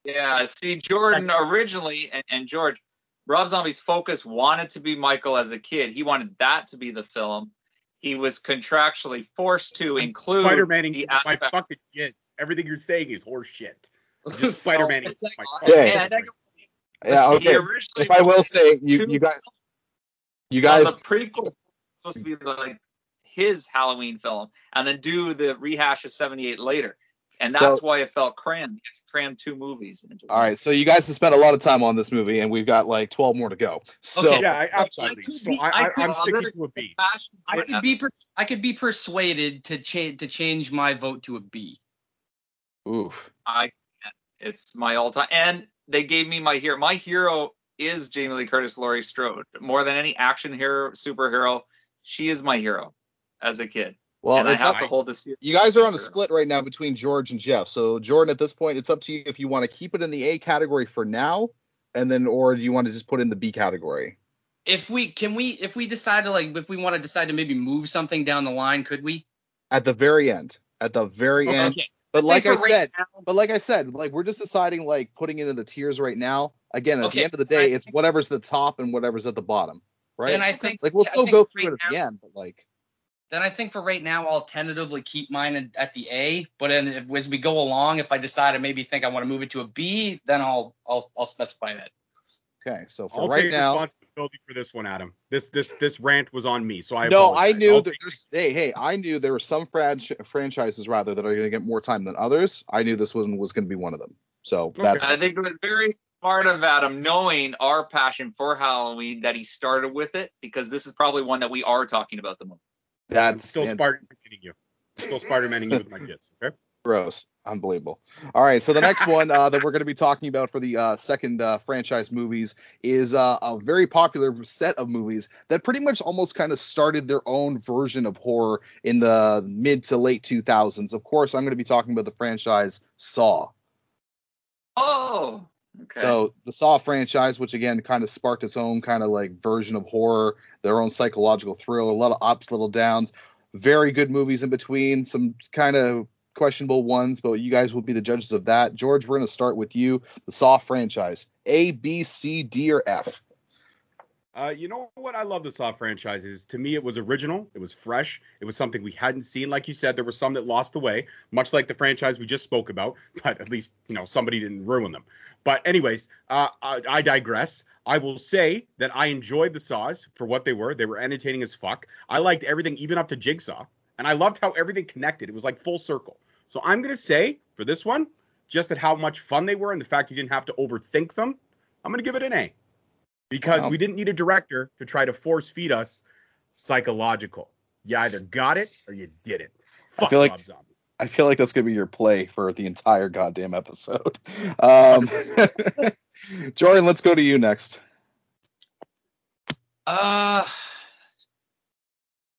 Yeah. 0.03 0.45
See, 0.45 0.77
Jordan 0.77 1.29
originally 1.29 2.09
and, 2.11 2.23
and 2.29 2.47
George, 2.47 2.81
Rob 3.27 3.49
Zombie's 3.49 3.79
focus 3.79 4.25
wanted 4.25 4.71
to 4.71 4.79
be 4.79 4.95
Michael 4.95 5.37
as 5.37 5.51
a 5.51 5.59
kid. 5.59 5.91
He 5.91 6.01
wanted 6.03 6.35
that 6.39 6.67
to 6.67 6.77
be 6.77 6.91
the 6.91 7.03
film. 7.03 7.51
He 7.99 8.15
was 8.15 8.39
contractually 8.39 9.27
forced 9.35 9.75
to 9.75 9.97
include 9.97 10.45
Spider-Man 10.45 10.91
the 10.91 11.07
my 11.25 11.37
fucking 11.51 11.77
yes. 11.93 12.33
Everything 12.39 12.65
you're 12.65 12.77
saying 12.77 13.11
is 13.11 13.23
horseshit. 13.23 13.73
Just 14.39 14.61
Spider-Man 14.61 15.03
Oh, 15.07 15.13
my 15.37 15.45
the 15.65 15.71
second- 15.81 16.09
brain. 16.09 16.23
Yeah, 17.05 17.29
He 17.31 17.35
okay. 17.37 17.55
originally 17.55 17.79
If 17.97 18.11
I 18.11 18.21
will 18.21 18.43
say, 18.43 18.79
you 18.83 19.05
you 19.07 19.19
guys, 19.19 19.39
you 20.49 20.61
guys, 20.61 20.85
the 20.95 21.03
prequel 21.03 21.43
was 22.03 22.15
supposed 22.15 22.25
to 22.25 22.37
be 22.37 22.45
like 22.45 22.77
his 23.23 23.65
Halloween 23.73 24.17
film, 24.17 24.49
and 24.73 24.87
then 24.87 24.99
do 24.99 25.33
the 25.33 25.55
rehash 25.57 26.03
of 26.05 26.11
'78 26.11 26.59
later, 26.59 26.97
and 27.39 27.53
that's 27.53 27.79
So- 27.79 27.87
why 27.87 27.99
it 28.01 28.11
felt 28.11 28.35
crammed. 28.35 28.79
It's 28.91 29.01
crammed 29.09 29.39
two 29.39 29.55
movies 29.55 30.05
into 30.09 30.25
all 30.29 30.37
right. 30.37 30.59
So 30.59 30.69
you 30.69 30.83
guys 30.85 31.07
have 31.07 31.15
spent 31.15 31.33
a 31.33 31.37
lot 31.37 31.53
of 31.53 31.61
time 31.61 31.81
on 31.81 31.95
this 31.95 32.11
movie, 32.11 32.39
and 32.39 32.51
we've 32.51 32.65
got 32.65 32.87
like 32.87 33.09
12 33.09 33.35
more 33.37 33.49
to 33.49 33.55
go. 33.55 33.81
So 34.01 34.27
Okay. 34.33 34.41
Yeah, 34.41 34.53
I, 34.53 34.69
absolutely. 34.71 35.23
could 35.23 35.33
So 35.33 35.51
be- 35.51 35.59
I, 35.61 35.69
I 35.69 35.83
I, 35.85 35.89
could- 35.89 36.03
I'm 36.03 36.13
sticking 36.13 36.51
to 36.51 36.63
a 36.65 36.67
B. 36.69 36.95
I 36.99 37.61
could 37.61 37.81
be 37.81 37.95
per- 37.95 38.09
I 38.37 38.45
could 38.45 38.61
be 38.61 38.73
persuaded 38.73 39.63
to 39.65 39.77
change 39.79 40.17
to 40.19 40.27
change 40.27 40.71
my 40.71 40.93
vote 40.93 41.23
to 41.23 41.37
a 41.37 41.39
B. 41.39 41.79
oof. 42.87 43.31
I. 43.45 43.71
It's 44.43 44.75
my 44.75 44.95
all-time, 44.95 45.27
and 45.31 45.67
they 45.87 46.03
gave 46.03 46.27
me 46.27 46.39
my 46.39 46.55
hero. 46.57 46.77
My 46.77 46.95
hero 46.95 47.51
is 47.77 48.09
Jamie 48.09 48.35
Lee 48.35 48.47
Curtis, 48.47 48.77
Laurie 48.77 49.01
Strode. 49.01 49.45
More 49.59 49.83
than 49.83 49.95
any 49.95 50.15
action 50.15 50.53
hero, 50.53 50.91
superhero, 50.91 51.61
she 52.03 52.29
is 52.29 52.43
my 52.43 52.57
hero 52.57 52.93
as 53.41 53.59
a 53.59 53.67
kid, 53.67 53.95
Well, 54.21 54.37
and 54.37 54.47
I 54.47 54.53
it's 54.53 54.61
have 54.61 54.75
up, 54.75 54.81
to 54.81 54.87
hold 54.87 55.07
this. 55.07 55.27
you 55.39 55.55
guys 55.55 55.77
are 55.77 55.87
on 55.87 55.93
a 55.93 55.97
split 55.97 56.29
right 56.29 56.47
now 56.47 56.61
between 56.61 56.95
George 56.95 57.31
and 57.31 57.39
Jeff. 57.39 57.67
So 57.67 57.99
Jordan, 57.99 58.31
at 58.31 58.37
this 58.37 58.53
point, 58.53 58.77
it's 58.77 58.89
up 58.89 59.01
to 59.01 59.13
you 59.13 59.23
if 59.25 59.39
you 59.39 59.47
want 59.47 59.63
to 59.63 59.67
keep 59.67 59.95
it 59.95 60.01
in 60.01 60.11
the 60.11 60.23
A 60.29 60.39
category 60.39 60.85
for 60.85 61.05
now, 61.05 61.49
and 61.95 62.11
then, 62.11 62.27
or 62.27 62.55
do 62.55 62.61
you 62.61 62.71
want 62.71 62.87
to 62.87 62.93
just 62.93 63.07
put 63.07 63.19
in 63.19 63.29
the 63.29 63.35
B 63.35 63.51
category? 63.51 64.17
if 64.65 64.89
we 64.89 65.07
can 65.07 65.35
we 65.35 65.47
if 65.47 65.75
we 65.75 65.87
decide 65.87 66.25
to 66.25 66.31
like 66.31 66.55
if 66.55 66.69
we 66.69 66.77
want 66.77 66.95
to 66.95 67.01
decide 67.01 67.29
to 67.29 67.33
maybe 67.33 67.55
move 67.55 67.89
something 67.89 68.23
down 68.23 68.43
the 68.43 68.51
line, 68.51 68.83
could 68.83 69.03
we? 69.03 69.25
At 69.69 69.85
the 69.85 69.93
very 69.93 70.31
end. 70.31 70.57
At 70.79 70.93
the 70.93 71.05
very 71.05 71.47
end. 71.47 71.75
But 72.13 72.23
like 72.23 72.45
I 72.45 72.51
right 72.51 72.59
said, 72.67 72.91
now- 72.97 73.05
but 73.25 73.35
like 73.35 73.51
I 73.51 73.57
said, 73.57 73.93
like 73.93 74.11
we're 74.11 74.23
just 74.23 74.39
deciding 74.39 74.85
like 74.85 75.13
putting 75.15 75.39
it 75.39 75.47
in 75.47 75.55
the 75.55 75.63
tiers 75.63 75.99
right 75.99 76.17
now. 76.17 76.53
Again, 76.73 76.99
at 76.99 77.05
Okay, 77.05 77.19
the 77.19 77.23
end 77.25 77.33
of 77.33 77.37
the 77.39 77.45
day, 77.45 77.71
I 77.71 77.75
it's 77.75 77.85
whatever's 77.91 78.27
the 78.27 78.39
top 78.39 78.79
and 78.79 78.93
whatever's 78.93 79.25
at 79.25 79.35
the 79.35 79.41
bottom, 79.41 79.81
right? 80.17 80.33
And 80.33 80.43
I 80.43 80.51
think 80.53 80.79
like 80.83 80.93
we'll 80.93 81.05
still 81.05 81.25
go 81.25 81.43
through 81.43 81.63
it 81.63 81.69
right 81.69 81.73
at 81.85 81.91
the 81.91 81.97
end, 81.97 82.19
but 82.21 82.31
like 82.33 82.65
Then 83.29 83.41
I 83.41 83.49
think 83.49 83.71
for 83.71 83.81
right 83.81 84.01
now, 84.03 84.25
I'll 84.25 84.41
tentatively 84.41 85.01
keep 85.01 85.31
mine 85.31 85.55
at, 85.55 85.75
at 85.77 85.93
the 85.93 86.07
A. 86.11 86.45
But 86.57 86.69
then 86.69 86.87
if, 86.89 87.13
as 87.13 87.29
we 87.29 87.37
go 87.37 87.61
along, 87.61 87.99
if 87.99 88.11
I 88.11 88.17
decide 88.17 88.55
I 88.55 88.57
maybe 88.57 88.83
think 88.83 89.05
I 89.05 89.07
want 89.09 89.23
to 89.25 89.29
move 89.29 89.41
it 89.41 89.51
to 89.51 89.61
a 89.61 89.67
B, 89.67 90.19
then 90.25 90.41
I'll 90.41 90.75
I'll 90.87 91.09
I'll 91.17 91.25
specify 91.25 91.73
that. 91.75 91.91
Okay. 92.65 92.83
So 92.87 93.07
for 93.07 93.21
I'll 93.21 93.27
right 93.27 93.41
take 93.43 93.51
now, 93.51 93.73
responsibility 93.73 94.39
for 94.47 94.53
this 94.53 94.73
one, 94.73 94.85
Adam. 94.85 95.13
This 95.29 95.49
this 95.49 95.73
this 95.73 95.99
rant 95.99 96.31
was 96.33 96.45
on 96.45 96.65
me, 96.65 96.81
so 96.81 96.95
I 96.97 97.07
no, 97.09 97.33
I 97.33 97.47
apologize. 97.47 97.59
knew 97.59 97.75
I'll 97.75 97.81
that 97.81 97.89
take- 97.91 97.99
there's 98.01 98.27
hey 98.31 98.53
hey 98.53 98.73
I 98.75 98.95
knew 98.95 99.19
there 99.19 99.31
were 99.31 99.39
some 99.39 99.65
franch- 99.65 100.25
franchises 100.25 100.87
rather 100.87 101.13
that 101.15 101.25
are 101.25 101.31
going 101.33 101.43
to 101.45 101.49
get 101.49 101.61
more 101.63 101.81
time 101.81 102.03
than 102.03 102.15
others. 102.17 102.63
I 102.71 102.83
knew 102.83 102.95
this 102.95 103.13
one 103.15 103.37
was 103.37 103.51
going 103.51 103.65
to 103.65 103.69
be 103.69 103.75
one 103.75 103.93
of 103.93 103.99
them. 103.99 104.15
So 104.43 104.65
Okay. 104.67 104.81
that's 104.81 105.03
I 105.03 105.17
think 105.17 105.37
it 105.37 105.41
was 105.41 105.53
very 105.61 105.93
smart 106.19 106.47
of 106.47 106.63
Adam, 106.63 107.01
knowing 107.01 107.55
our 107.59 107.85
passion 107.85 108.31
for 108.31 108.55
Halloween, 108.55 109.21
that 109.21 109.35
he 109.35 109.43
started 109.43 109.93
with 109.93 110.15
it 110.15 110.31
because 110.41 110.69
this 110.69 110.85
is 110.87 110.93
probably 110.93 111.21
one 111.23 111.39
that 111.41 111.49
we 111.51 111.63
are 111.63 111.85
talking 111.85 112.19
about 112.19 112.39
the 112.39 112.45
most. 112.45 112.61
I'm 113.09 113.15
that's 113.15 113.47
still 113.47 113.63
and- 113.63 113.71
Spider-Maning 113.77 114.39
you. 114.41 114.53
Still 114.97 115.19
Spider-Maning 115.19 115.71
you 115.71 115.77
with 115.79 115.89
my 115.89 115.99
kids. 115.99 116.29
Okay. 116.43 116.55
Gross. 116.83 117.27
Unbelievable. 117.45 117.99
All 118.33 118.43
right. 118.43 118.61
So 118.61 118.73
the 118.73 118.81
next 118.81 119.07
one 119.07 119.29
uh, 119.31 119.49
that 119.49 119.63
we're 119.63 119.71
going 119.71 119.79
to 119.79 119.85
be 119.85 119.93
talking 119.93 120.29
about 120.29 120.49
for 120.49 120.59
the 120.59 120.77
uh, 120.77 120.95
second 120.95 121.41
uh, 121.41 121.57
franchise 121.59 122.11
movies 122.11 122.55
is 122.83 123.13
uh, 123.13 123.37
a 123.41 123.59
very 123.59 123.87
popular 123.87 124.43
set 124.43 124.75
of 124.77 124.89
movies 124.89 125.29
that 125.49 125.63
pretty 125.63 125.79
much 125.79 126.01
almost 126.01 126.35
kind 126.35 126.51
of 126.51 126.59
started 126.59 127.07
their 127.07 127.21
own 127.27 127.57
version 127.57 128.05
of 128.05 128.17
horror 128.17 128.61
in 128.83 128.99
the 128.99 129.43
mid 129.47 129.83
to 129.85 129.97
late 129.97 130.23
2000s. 130.23 130.93
Of 130.93 131.03
course, 131.03 131.33
I'm 131.33 131.41
going 131.41 131.51
to 131.51 131.55
be 131.55 131.63
talking 131.63 131.93
about 131.93 132.05
the 132.05 132.11
franchise 132.11 132.81
Saw. 132.97 133.49
Oh, 134.77 135.47
okay. 135.83 135.99
So 135.99 136.33
the 136.45 136.51
Saw 136.51 136.77
franchise, 136.77 137.39
which 137.39 137.53
again 137.53 137.81
kind 137.81 138.03
of 138.03 138.09
sparked 138.09 138.43
its 138.43 138.57
own 138.57 138.81
kind 138.81 139.03
of 139.03 139.09
like 139.09 139.41
version 139.41 139.75
of 139.75 139.85
horror, 139.85 140.35
their 140.63 140.79
own 140.79 140.89
psychological 140.89 141.55
thrill, 141.55 141.89
a 141.89 141.91
lot 141.91 142.11
of 142.11 142.17
ups, 142.21 142.51
little 142.51 142.69
downs, 142.69 143.13
very 143.53 143.91
good 143.91 144.09
movies 144.09 144.43
in 144.43 144.49
between, 144.49 145.03
some 145.03 145.35
kind 145.51 145.75
of 145.75 146.07
questionable 146.35 146.83
ones, 146.83 147.21
but 147.21 147.33
you 147.33 147.51
guys 147.51 147.73
will 147.73 147.81
be 147.81 147.93
the 147.93 148.01
judges 148.01 148.31
of 148.31 148.45
that. 148.45 148.75
George, 148.75 149.07
we're 149.07 149.17
going 149.17 149.27
to 149.27 149.31
start 149.31 149.57
with 149.57 149.75
you. 149.75 150.01
The 150.25 150.31
Saw 150.31 150.57
franchise, 150.57 151.27
A, 151.45 151.71
B, 151.71 152.03
C, 152.03 152.43
D, 152.43 152.71
or 152.71 152.83
F. 152.85 153.21
Uh, 154.33 154.53
you 154.55 154.69
know 154.69 154.89
what 154.95 155.13
I 155.13 155.23
love 155.23 155.43
the 155.43 155.51
Saw 155.51 155.73
franchise 155.73 156.23
is 156.23 156.45
to 156.45 156.57
me 156.57 156.75
it 156.75 156.83
was 156.83 156.97
original, 156.97 157.49
it 157.53 157.59
was 157.59 157.73
fresh, 157.73 158.21
it 158.39 158.45
was 158.45 158.55
something 158.55 158.81
we 158.81 158.93
hadn't 158.93 159.23
seen. 159.23 159.49
Like 159.49 159.67
you 159.67 159.73
said, 159.73 159.97
there 159.97 160.05
were 160.05 160.13
some 160.13 160.33
that 160.35 160.47
lost 160.47 160.75
away, 160.77 161.07
much 161.31 161.51
like 161.51 161.67
the 161.67 161.73
franchise 161.73 162.17
we 162.17 162.25
just 162.25 162.45
spoke 162.45 162.69
about, 162.69 162.95
but 163.23 163.41
at 163.41 163.49
least 163.49 163.73
you 163.87 163.95
know 163.95 164.05
somebody 164.05 164.39
didn't 164.39 164.65
ruin 164.65 164.93
them. 164.93 165.03
But 165.43 165.67
anyways, 165.67 166.07
uh, 166.29 166.47
I, 166.61 166.81
I 166.87 167.01
digress. 167.01 167.65
I 167.85 167.97
will 167.97 168.17
say 168.17 168.67
that 168.77 168.95
I 168.95 169.07
enjoyed 169.07 169.53
the 169.53 169.59
Saws 169.59 170.07
for 170.15 170.25
what 170.25 170.45
they 170.45 170.53
were. 170.53 170.75
They 170.75 170.85
were 170.85 170.99
entertaining 170.99 171.41
as 171.41 171.53
fuck. 171.53 171.87
I 172.07 172.19
liked 172.19 172.43
everything, 172.43 172.77
even 172.77 172.97
up 172.97 173.09
to 173.09 173.17
Jigsaw, 173.17 173.65
and 173.97 174.07
I 174.07 174.13
loved 174.13 174.39
how 174.41 174.51
everything 174.51 174.85
connected. 174.85 175.29
It 175.29 175.33
was 175.33 175.43
like 175.43 175.61
full 175.63 175.79
circle. 175.79 176.17
So 176.47 176.61
I'm 176.63 176.81
gonna 176.81 176.95
say 176.95 177.39
for 177.55 177.63
this 177.65 177.85
one, 177.85 178.07
just 178.47 178.71
at 178.71 178.77
how 178.77 178.95
much 178.95 179.19
fun 179.21 179.45
they 179.45 179.55
were 179.55 179.71
and 179.71 179.79
the 179.81 179.85
fact 179.85 180.09
you 180.09 180.15
didn't 180.15 180.31
have 180.31 180.45
to 180.45 180.53
overthink 180.59 181.13
them, 181.13 181.35
I'm 181.83 181.91
gonna 181.91 182.03
give 182.03 182.15
it 182.15 182.23
an 182.23 182.33
A 182.33 182.53
because 183.29 183.63
Wow. 183.63 183.69
we 183.69 183.77
didn't 183.77 183.95
need 183.95 184.09
a 184.09 184.13
director 184.13 184.69
to 184.79 184.85
try 184.85 185.05
to 185.05 185.13
force 185.13 185.49
feed 185.49 185.71
us 185.71 186.03
psychological. 186.53 187.49
You 187.85 187.97
either 187.97 188.19
got 188.19 188.57
it 188.57 188.75
or 188.87 188.93
you 188.93 189.07
didn't. 189.23 189.51
I 189.99 190.07
feel 190.07 190.19
like- 190.19 190.31
Rob 190.31 190.43
Zombie. 190.43 190.65
I 190.99 191.07
feel 191.07 191.25
like 191.25 191.39
that's 191.39 191.51
going 191.51 191.65
to 191.65 191.67
be 191.67 191.73
your 191.73 191.87
play 191.87 192.27
for 192.27 192.53
the 192.53 192.67
entire 192.67 193.09
goddamn 193.09 193.55
episode. 193.55 194.19
Um, 194.59 195.09
Jordan, 196.55 196.85
let's 196.85 197.01
go 197.01 197.15
to 197.15 197.21
you 197.21 197.39
next. 197.39 197.79
Uh, 199.87 200.43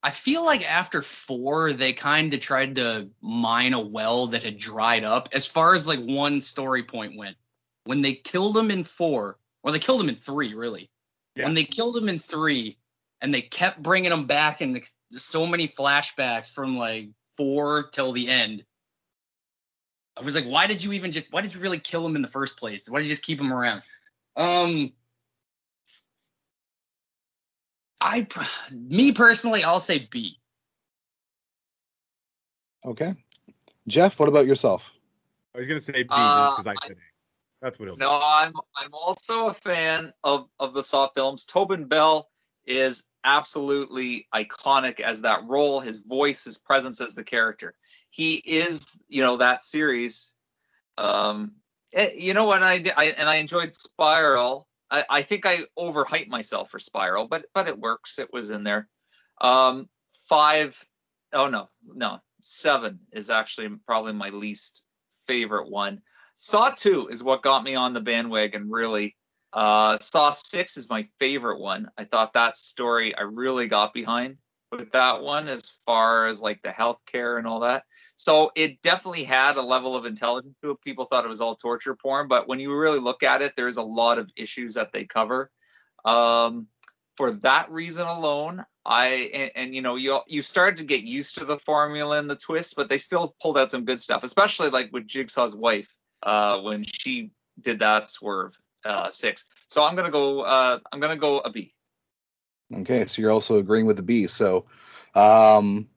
I 0.03 0.11
feel 0.11 0.45
like 0.45 0.69
after 0.69 1.01
four, 1.01 1.73
they 1.73 1.93
kind 1.93 2.35
of 2.35 2.41
tried 2.41 2.77
to 2.77 3.09
mine 3.21 3.73
a 3.73 3.81
well 3.81 4.29
that 4.29 4.43
had 4.43 4.57
dried 4.57 5.05
up. 5.05 5.29
As 5.33 5.47
far 5.47 5.75
as 5.75 5.87
like 5.87 6.01
one 6.01 6.41
story 6.41 6.83
point 6.83 7.17
went, 7.17 7.37
when 7.85 8.03
they 8.03 8.15
killed 8.15 8.57
him 8.57 8.71
in 8.71 8.83
four, 8.83 9.39
or 9.63 9.71
they 9.71 9.79
killed 9.79 10.01
him 10.01 10.09
in 10.09 10.17
three, 10.17 10.55
really. 10.55 10.91
Yeah. 11.37 11.45
When 11.45 11.55
they 11.55 11.65
killed 11.65 11.97
him 11.97 12.09
in 12.09 12.19
three, 12.19 12.77
and 13.21 13.33
they 13.33 13.43
kept 13.43 13.81
bringing 13.81 14.11
him 14.11 14.27
back 14.27 14.61
in 14.61 14.73
the, 14.73 14.85
so 15.11 15.47
many 15.47 15.69
flashbacks 15.69 16.53
from 16.53 16.77
like 16.77 17.11
four 17.37 17.89
till 17.91 18.11
the 18.13 18.29
end. 18.29 18.65
I 20.17 20.23
was 20.23 20.35
like, 20.35 20.45
why 20.45 20.67
did 20.67 20.83
you 20.83 20.93
even 20.93 21.13
just? 21.13 21.33
Why 21.33 21.41
did 21.41 21.55
you 21.55 21.61
really 21.61 21.79
kill 21.79 22.05
him 22.05 22.17
in 22.17 22.23
the 22.23 22.29
first 22.29 22.59
place? 22.59 22.91
Why 22.91 22.99
did 22.99 23.05
you 23.05 23.13
just 23.13 23.25
keep 23.25 23.41
him 23.41 23.53
around? 23.53 23.83
Um, 24.37 24.93
I, 28.03 28.27
me 28.73 29.13
personally, 29.13 29.63
I'll 29.63 29.81
say 29.81 30.09
B. 30.11 30.39
Okay. 32.85 33.15
Jeff, 33.87 34.19
what 34.19 34.29
about 34.29 34.47
yourself? 34.47 34.91
I 35.55 35.59
was 35.59 35.69
gonna 35.69 35.81
say 35.81 36.03
B 36.03 36.09
Uh, 36.11 36.45
just 36.45 36.57
because 36.57 36.67
I 36.67 36.75
said 36.87 36.97
A. 36.97 37.01
That's 37.61 37.79
what 37.79 37.87
it'll 37.87 37.99
No, 37.99 38.21
I'm 38.23 38.53
I'm 38.77 38.93
also 38.93 39.49
a 39.49 39.55
fan 39.55 40.13
of 40.25 40.49
of 40.59 40.75
the 40.75 40.83
Saw 40.83 41.09
films. 41.09 41.47
Tobin 41.47 41.87
Bell 41.87 42.29
is 42.67 43.09
absolutely 43.25 44.27
iconic 44.35 45.01
as 45.01 45.23
that 45.23 45.45
role, 45.47 45.81
his 45.81 46.01
voice, 46.01 46.45
his 46.45 46.59
presence 46.59 47.01
as 47.01 47.15
the 47.15 47.25
character. 47.25 47.75
He 48.11 48.35
is, 48.35 49.03
you 49.09 49.23
know, 49.23 49.37
that 49.37 49.63
series. 49.63 50.35
Um, 50.99 51.53
eh, 51.93 52.11
you 52.17 52.35
know 52.35 52.47
what 52.47 52.63
I, 52.63 52.79
did- 52.79 52.95
I 52.97 53.05
and 53.07 53.29
I 53.29 53.37
enjoyed 53.37 53.73
Spiral. 53.75 54.67
I, 54.93 55.05
I 55.09 55.23
think 55.23 55.47
I 55.47 55.61
overhyped 55.77 56.29
myself 56.29 56.71
for 56.71 56.79
Spiral, 56.79 57.27
but 57.27 57.47
but 57.55 57.67
it 57.67 57.79
works. 57.79 58.19
It 58.19 58.33
was 58.33 58.51
in 58.51 58.63
there. 58.63 58.89
Um, 59.41 59.89
five, 60.29 60.79
oh 61.33 61.49
no, 61.49 61.69
no, 61.85 62.21
seven 62.43 63.01
is 63.11 63.31
actually 63.31 63.69
probably 63.87 64.13
my 64.13 64.29
least 64.29 64.83
favorite 65.27 65.71
one. 65.71 66.03
Saw 66.37 66.71
2 66.71 67.09
is 67.09 67.23
what 67.23 67.43
got 67.43 67.63
me 67.63 67.75
on 67.77 67.93
the 67.93 68.01
bandwagon, 68.01 68.69
really. 68.69 69.17
Uh, 69.53 69.97
Saw 69.97 70.33
6 70.33 70.77
is 70.77 70.91
my 70.91 71.05
favorite 71.19 71.61
one. 71.61 71.89
I 71.97 72.05
thought 72.05 72.33
that 72.33 72.57
story 72.57 73.15
I 73.15 73.23
really 73.23 73.69
got 73.69 73.95
behind 73.95 74.39
with 74.73 74.93
that 74.93 75.23
one 75.23 75.49
as 75.49 75.69
far 75.87 76.27
as 76.27 76.41
like 76.41 76.63
the 76.63 76.71
healthcare 76.71 77.39
and 77.39 77.47
all 77.47 77.61
that. 77.61 77.85
So 78.17 78.51
it 78.57 78.83
definitely 78.83 79.25
had 79.25 79.57
a 79.57 79.63
level 79.63 79.95
of 79.97 80.07
intelligence 80.07 80.57
to 80.63 80.73
it. 80.73 80.81
People 80.83 81.05
thought 81.05 81.25
it 81.25 81.29
was 81.29 81.41
all 81.41 81.55
torture 81.55 81.95
porn, 81.95 82.29
but 82.29 82.49
when 82.49 82.59
you 82.59 82.75
really 82.75 82.99
look 82.99 83.23
at 83.23 83.43
it, 83.43 83.55
there's 83.57 83.77
a 83.77 83.83
lot 83.83 84.19
of 84.19 84.31
issues 84.37 84.75
that 84.75 84.93
they 84.93 85.05
cover. 85.05 85.51
Um, 86.05 86.67
for 87.17 87.33
that 87.33 87.71
reason 87.71 88.07
alone, 88.07 88.65
I 88.85 89.31
and, 89.35 89.51
and 89.55 89.75
you 89.75 89.83
know 89.83 89.97
you 89.97 90.21
you 90.27 90.43
started 90.43 90.79
to 90.79 90.85
get 90.85 91.05
used 91.05 91.39
to 91.39 91.45
the 91.45 91.59
formula 91.59 92.19
and 92.19 92.29
the 92.29 92.37
twist, 92.37 92.75
but 92.75 92.89
they 92.89 92.99
still 92.99 93.35
pulled 93.41 93.59
out 93.59 93.71
some 93.71 93.85
good 93.85 94.01
stuff, 94.01 94.25
especially 94.25 94.71
like 94.71 94.91
with 94.93 95.07
Jigsaw's 95.07 95.55
wife 95.55 95.95
uh, 96.23 96.61
when 96.61 96.83
she 96.83 97.31
did 97.61 97.81
that 97.81 98.09
swerve 98.09 98.57
uh, 98.85 99.11
six. 99.11 99.47
So 99.69 99.85
I'm 99.85 99.95
gonna 99.95 100.11
go 100.11 100.41
uh, 100.41 100.79
I'm 100.91 101.01
gonna 101.01 101.17
go 101.17 101.41
a 101.41 101.51
B. 101.51 101.75
Okay, 102.75 103.07
so 103.07 103.21
you're 103.21 103.31
also 103.31 103.59
agreeing 103.59 103.87
with 103.87 103.97
the 103.97 104.03
B. 104.03 104.27
So, 104.27 104.65
um, 105.15 105.89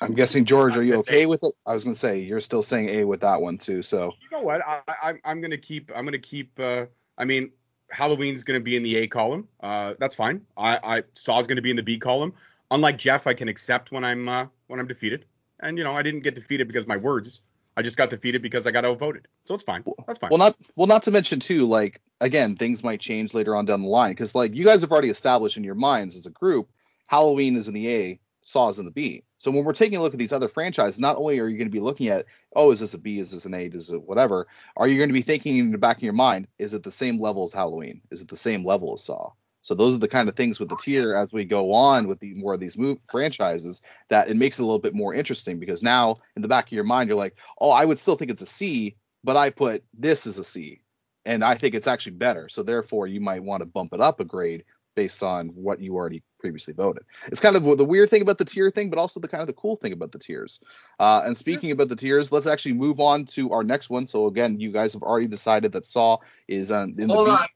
I'm 0.00 0.12
guessing 0.12 0.44
George, 0.44 0.76
are 0.76 0.82
you 0.82 0.96
okay 0.96 1.26
with 1.26 1.42
it? 1.44 1.54
I 1.66 1.72
was 1.72 1.84
gonna 1.84 1.94
say 1.94 2.20
you're 2.20 2.40
still 2.40 2.62
saying 2.62 2.88
A 2.90 3.04
with 3.04 3.20
that 3.20 3.40
one 3.40 3.58
too. 3.58 3.82
So, 3.82 4.12
You 4.20 4.36
know 4.36 4.42
what? 4.42 4.60
I, 4.66 5.14
I'm 5.24 5.40
gonna 5.40 5.56
keep. 5.56 5.90
I'm 5.96 6.04
gonna 6.04 6.18
keep. 6.18 6.58
Uh, 6.58 6.86
I 7.16 7.24
mean, 7.24 7.50
Halloween's 7.90 8.44
gonna 8.44 8.60
be 8.60 8.76
in 8.76 8.82
the 8.82 8.96
A 8.96 9.06
column. 9.06 9.48
Uh, 9.60 9.94
that's 9.98 10.14
fine. 10.14 10.42
I 10.56 10.78
I 10.82 11.02
Saw's 11.14 11.46
gonna 11.46 11.62
be 11.62 11.70
in 11.70 11.76
the 11.76 11.82
B 11.82 11.98
column. 11.98 12.34
Unlike 12.70 12.98
Jeff, 12.98 13.26
I 13.26 13.34
can 13.34 13.48
accept 13.48 13.92
when 13.92 14.04
I'm 14.04 14.28
uh, 14.28 14.46
when 14.66 14.80
I'm 14.80 14.86
defeated. 14.86 15.24
And 15.60 15.78
you 15.78 15.84
know, 15.84 15.92
I 15.92 16.02
didn't 16.02 16.20
get 16.20 16.34
defeated 16.34 16.66
because 16.66 16.86
my 16.86 16.96
words. 16.96 17.40
I 17.76 17.82
just 17.82 17.96
got 17.96 18.10
defeated 18.10 18.42
because 18.42 18.66
I 18.66 18.70
got 18.70 18.84
outvoted. 18.84 19.26
So 19.44 19.54
it's 19.54 19.64
fine. 19.64 19.84
That's 20.06 20.18
fine. 20.18 20.30
well, 20.30 20.38
not 20.38 20.56
well, 20.76 20.86
not 20.86 21.02
to 21.04 21.10
mention 21.10 21.40
too, 21.40 21.66
like 21.66 22.00
again, 22.20 22.56
things 22.56 22.84
might 22.84 23.00
change 23.00 23.34
later 23.34 23.56
on 23.56 23.64
down 23.64 23.82
the 23.82 23.88
line 23.88 24.12
because 24.12 24.34
like 24.34 24.54
you 24.54 24.64
guys 24.64 24.80
have 24.82 24.92
already 24.92 25.10
established 25.10 25.56
in 25.56 25.64
your 25.64 25.74
minds 25.74 26.16
as 26.16 26.26
a 26.26 26.30
group, 26.30 26.68
Halloween 27.06 27.56
is 27.56 27.68
in 27.68 27.74
the 27.74 27.90
A, 27.90 28.20
Saw 28.42 28.68
is 28.68 28.78
in 28.78 28.84
the 28.84 28.90
B. 28.90 29.24
So 29.38 29.50
when 29.50 29.64
we're 29.64 29.72
taking 29.72 29.98
a 29.98 30.02
look 30.02 30.14
at 30.14 30.18
these 30.18 30.32
other 30.32 30.48
franchises, 30.48 31.00
not 31.00 31.16
only 31.16 31.38
are 31.38 31.48
you 31.48 31.58
going 31.58 31.68
to 31.68 31.72
be 31.72 31.80
looking 31.80 32.08
at, 32.08 32.26
oh, 32.54 32.70
is 32.70 32.80
this 32.80 32.94
a 32.94 32.98
B, 32.98 33.18
is 33.18 33.30
this 33.30 33.44
an 33.44 33.54
A, 33.54 33.66
is 33.66 33.90
it 33.90 34.02
whatever, 34.02 34.46
are 34.76 34.88
you 34.88 34.96
going 34.96 35.08
to 35.08 35.14
be 35.14 35.22
thinking 35.22 35.58
in 35.58 35.70
the 35.70 35.78
back 35.78 35.96
of 35.96 36.02
your 36.02 36.12
mind, 36.12 36.46
is 36.58 36.74
it 36.74 36.82
the 36.82 36.90
same 36.90 37.20
level 37.20 37.44
as 37.44 37.52
Halloween? 37.52 38.00
Is 38.10 38.22
it 38.22 38.28
the 38.28 38.36
same 38.36 38.64
level 38.64 38.94
as 38.94 39.02
Saw? 39.02 39.32
So 39.64 39.74
those 39.74 39.94
are 39.94 39.98
the 39.98 40.08
kind 40.08 40.28
of 40.28 40.36
things 40.36 40.60
with 40.60 40.68
the 40.68 40.76
tier 40.76 41.14
as 41.14 41.32
we 41.32 41.46
go 41.46 41.72
on 41.72 42.06
with 42.06 42.20
the 42.20 42.34
more 42.34 42.52
of 42.52 42.60
these 42.60 42.76
move 42.76 42.98
franchises 43.10 43.80
that 44.10 44.28
it 44.28 44.36
makes 44.36 44.58
it 44.58 44.62
a 44.62 44.64
little 44.66 44.78
bit 44.78 44.94
more 44.94 45.14
interesting 45.14 45.58
because 45.58 45.82
now 45.82 46.18
in 46.36 46.42
the 46.42 46.48
back 46.48 46.66
of 46.66 46.72
your 46.72 46.84
mind 46.84 47.08
you're 47.08 47.16
like, 47.16 47.38
oh, 47.58 47.70
I 47.70 47.86
would 47.86 47.98
still 47.98 48.14
think 48.14 48.30
it's 48.30 48.42
a 48.42 48.46
C, 48.46 48.94
but 49.24 49.38
I 49.38 49.48
put 49.48 49.82
this 49.94 50.26
as 50.26 50.38
a 50.38 50.44
C, 50.44 50.82
and 51.24 51.42
I 51.42 51.54
think 51.54 51.74
it's 51.74 51.86
actually 51.86 52.16
better. 52.16 52.50
So 52.50 52.62
therefore 52.62 53.06
you 53.06 53.22
might 53.22 53.42
want 53.42 53.62
to 53.62 53.66
bump 53.66 53.94
it 53.94 54.02
up 54.02 54.20
a 54.20 54.24
grade 54.24 54.64
based 54.94 55.22
on 55.22 55.48
what 55.48 55.80
you 55.80 55.94
already 55.94 56.22
previously 56.38 56.74
voted. 56.74 57.04
It's 57.28 57.40
kind 57.40 57.56
of 57.56 57.64
the 57.64 57.86
weird 57.86 58.10
thing 58.10 58.20
about 58.20 58.36
the 58.36 58.44
tier 58.44 58.70
thing, 58.70 58.90
but 58.90 58.98
also 58.98 59.18
the 59.18 59.28
kind 59.28 59.40
of 59.40 59.46
the 59.46 59.54
cool 59.54 59.76
thing 59.76 59.94
about 59.94 60.12
the 60.12 60.18
tiers. 60.18 60.60
Uh, 61.00 61.22
and 61.24 61.38
speaking 61.38 61.70
about 61.70 61.88
the 61.88 61.96
tiers, 61.96 62.30
let's 62.30 62.46
actually 62.46 62.74
move 62.74 63.00
on 63.00 63.24
to 63.24 63.50
our 63.50 63.64
next 63.64 63.88
one. 63.88 64.04
So 64.04 64.26
again, 64.26 64.60
you 64.60 64.72
guys 64.72 64.92
have 64.92 65.02
already 65.02 65.26
decided 65.26 65.72
that 65.72 65.86
Saw 65.86 66.18
is 66.48 66.70
on 66.70 66.96
in 66.98 67.08
Hold 67.08 67.28
the 67.28 67.32
on, 67.32 67.46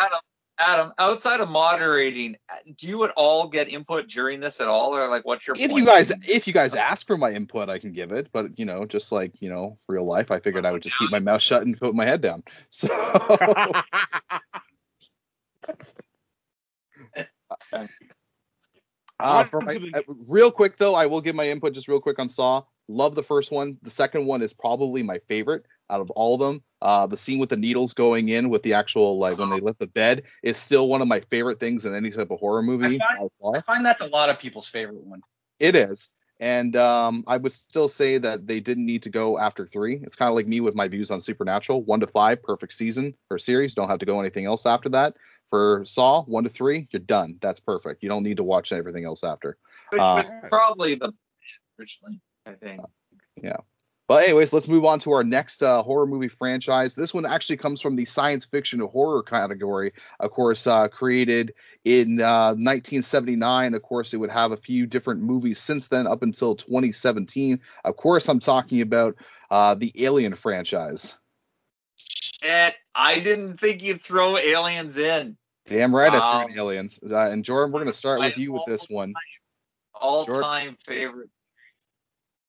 Adam. 0.00 0.20
Adam, 0.58 0.92
outside 0.98 1.40
of 1.40 1.50
moderating, 1.50 2.36
do 2.76 2.88
you 2.88 3.04
at 3.04 3.10
all 3.16 3.48
get 3.48 3.68
input 3.68 4.08
during 4.08 4.40
this 4.40 4.60
at 4.60 4.68
all, 4.68 4.96
or 4.96 5.08
like 5.10 5.26
what's 5.26 5.46
your? 5.46 5.54
if 5.58 5.70
point? 5.70 5.80
you 5.80 5.84
guys 5.84 6.10
if 6.26 6.46
you 6.46 6.52
guys 6.52 6.74
ask 6.74 7.06
for 7.06 7.18
my 7.18 7.30
input, 7.30 7.68
I 7.68 7.78
can 7.78 7.92
give 7.92 8.10
it. 8.10 8.30
But 8.32 8.58
you 8.58 8.64
know, 8.64 8.86
just 8.86 9.12
like 9.12 9.42
you 9.42 9.50
know, 9.50 9.78
real 9.86 10.04
life, 10.04 10.30
I 10.30 10.40
figured 10.40 10.64
I 10.64 10.72
would 10.72 10.82
just 10.82 10.98
keep 10.98 11.10
my 11.10 11.18
mouth 11.18 11.42
shut 11.42 11.62
and 11.62 11.78
put 11.78 11.94
my 11.94 12.06
head 12.06 12.20
down. 12.20 12.42
So 12.70 12.88
Uh, 19.18 19.44
for 19.44 19.60
my, 19.62 19.74
to 19.74 19.78
the- 19.78 19.96
uh, 19.96 20.14
real 20.30 20.50
quick 20.50 20.76
though, 20.76 20.94
I 20.94 21.06
will 21.06 21.20
give 21.20 21.34
my 21.34 21.48
input 21.48 21.72
just 21.72 21.88
real 21.88 22.00
quick 22.00 22.18
on 22.18 22.28
Saw. 22.28 22.62
Love 22.88 23.14
the 23.14 23.22
first 23.22 23.50
one. 23.50 23.78
The 23.82 23.90
second 23.90 24.26
one 24.26 24.42
is 24.42 24.52
probably 24.52 25.02
my 25.02 25.18
favorite 25.20 25.64
out 25.90 26.00
of 26.00 26.10
all 26.10 26.34
of 26.34 26.40
them. 26.40 26.62
Uh, 26.82 27.06
the 27.06 27.16
scene 27.16 27.38
with 27.38 27.48
the 27.48 27.56
needles 27.56 27.94
going 27.94 28.28
in 28.28 28.48
with 28.50 28.62
the 28.62 28.74
actual 28.74 29.18
like 29.18 29.38
when 29.38 29.50
they 29.50 29.60
lift 29.60 29.78
the 29.78 29.86
bed 29.86 30.24
is 30.42 30.56
still 30.58 30.88
one 30.88 31.00
of 31.02 31.08
my 31.08 31.20
favorite 31.20 31.58
things 31.58 31.84
in 31.84 31.94
any 31.94 32.10
type 32.10 32.30
of 32.30 32.38
horror 32.38 32.62
movie. 32.62 32.84
I 33.00 33.16
find- 33.18 33.30
I 33.56 33.60
find 33.60 33.86
that's 33.86 34.00
a 34.02 34.06
lot 34.06 34.28
of 34.28 34.38
people's 34.38 34.68
favorite 34.68 35.02
one. 35.04 35.22
It 35.58 35.74
is. 35.74 36.08
And 36.38 36.76
um, 36.76 37.24
I 37.26 37.38
would 37.38 37.52
still 37.52 37.88
say 37.88 38.18
that 38.18 38.46
they 38.46 38.60
didn't 38.60 38.84
need 38.84 39.04
to 39.04 39.08
go 39.08 39.38
after 39.38 39.66
three. 39.66 40.00
It's 40.02 40.16
kind 40.16 40.28
of 40.28 40.34
like 40.34 40.46
me 40.46 40.60
with 40.60 40.74
my 40.74 40.86
views 40.86 41.10
on 41.10 41.18
Supernatural. 41.18 41.82
One 41.82 42.00
to 42.00 42.06
five, 42.06 42.42
perfect 42.42 42.74
season 42.74 43.14
or 43.30 43.38
series. 43.38 43.72
Don't 43.72 43.88
have 43.88 44.00
to 44.00 44.06
go 44.06 44.20
anything 44.20 44.44
else 44.44 44.66
after 44.66 44.90
that. 44.90 45.16
For 45.48 45.82
Saw, 45.86 46.24
one 46.24 46.44
to 46.44 46.50
three, 46.50 46.88
you're 46.90 47.00
done. 47.00 47.38
That's 47.40 47.60
perfect. 47.60 48.02
You 48.02 48.10
don't 48.10 48.22
need 48.22 48.36
to 48.36 48.44
watch 48.44 48.70
everything 48.70 49.06
else 49.06 49.24
after. 49.24 49.56
Which 49.88 50.02
uh, 50.02 50.16
was 50.16 50.30
probably 50.50 50.96
the 50.96 51.14
originally, 51.80 52.20
I 52.44 52.52
think. 52.52 52.82
But 54.08 54.24
anyways, 54.24 54.52
let's 54.52 54.68
move 54.68 54.84
on 54.84 55.00
to 55.00 55.12
our 55.12 55.24
next 55.24 55.62
uh, 55.62 55.82
horror 55.82 56.06
movie 56.06 56.28
franchise. 56.28 56.94
This 56.94 57.12
one 57.12 57.26
actually 57.26 57.56
comes 57.56 57.80
from 57.80 57.96
the 57.96 58.04
science 58.04 58.44
fiction 58.44 58.80
horror 58.80 59.22
category. 59.22 59.92
Of 60.20 60.30
course, 60.30 60.66
uh, 60.66 60.86
created 60.88 61.54
in 61.84 62.20
uh, 62.20 62.54
1979. 62.54 63.74
Of 63.74 63.82
course, 63.82 64.14
it 64.14 64.18
would 64.18 64.30
have 64.30 64.52
a 64.52 64.56
few 64.56 64.86
different 64.86 65.22
movies 65.22 65.58
since 65.58 65.88
then, 65.88 66.06
up 66.06 66.22
until 66.22 66.54
2017. 66.54 67.60
Of 67.84 67.96
course, 67.96 68.28
I'm 68.28 68.40
talking 68.40 68.80
about 68.80 69.16
uh, 69.50 69.74
the 69.74 69.92
Alien 70.04 70.36
franchise. 70.36 71.16
Shit, 71.96 72.74
I 72.94 73.18
didn't 73.20 73.54
think 73.54 73.82
you'd 73.82 74.00
throw 74.00 74.36
aliens 74.36 74.98
in. 74.98 75.36
Damn 75.64 75.94
right, 75.94 76.12
I 76.12 76.44
threw 76.44 76.52
in 76.52 76.58
Aliens. 76.58 77.00
Uh, 77.02 77.16
and 77.16 77.44
Jordan, 77.44 77.72
we're 77.72 77.80
going 77.80 77.92
to 77.92 77.96
start 77.96 78.20
with 78.20 78.38
you 78.38 78.52
with 78.52 78.62
this 78.66 78.88
one. 78.88 79.14
All-time 79.94 80.76
favorite. 80.84 81.30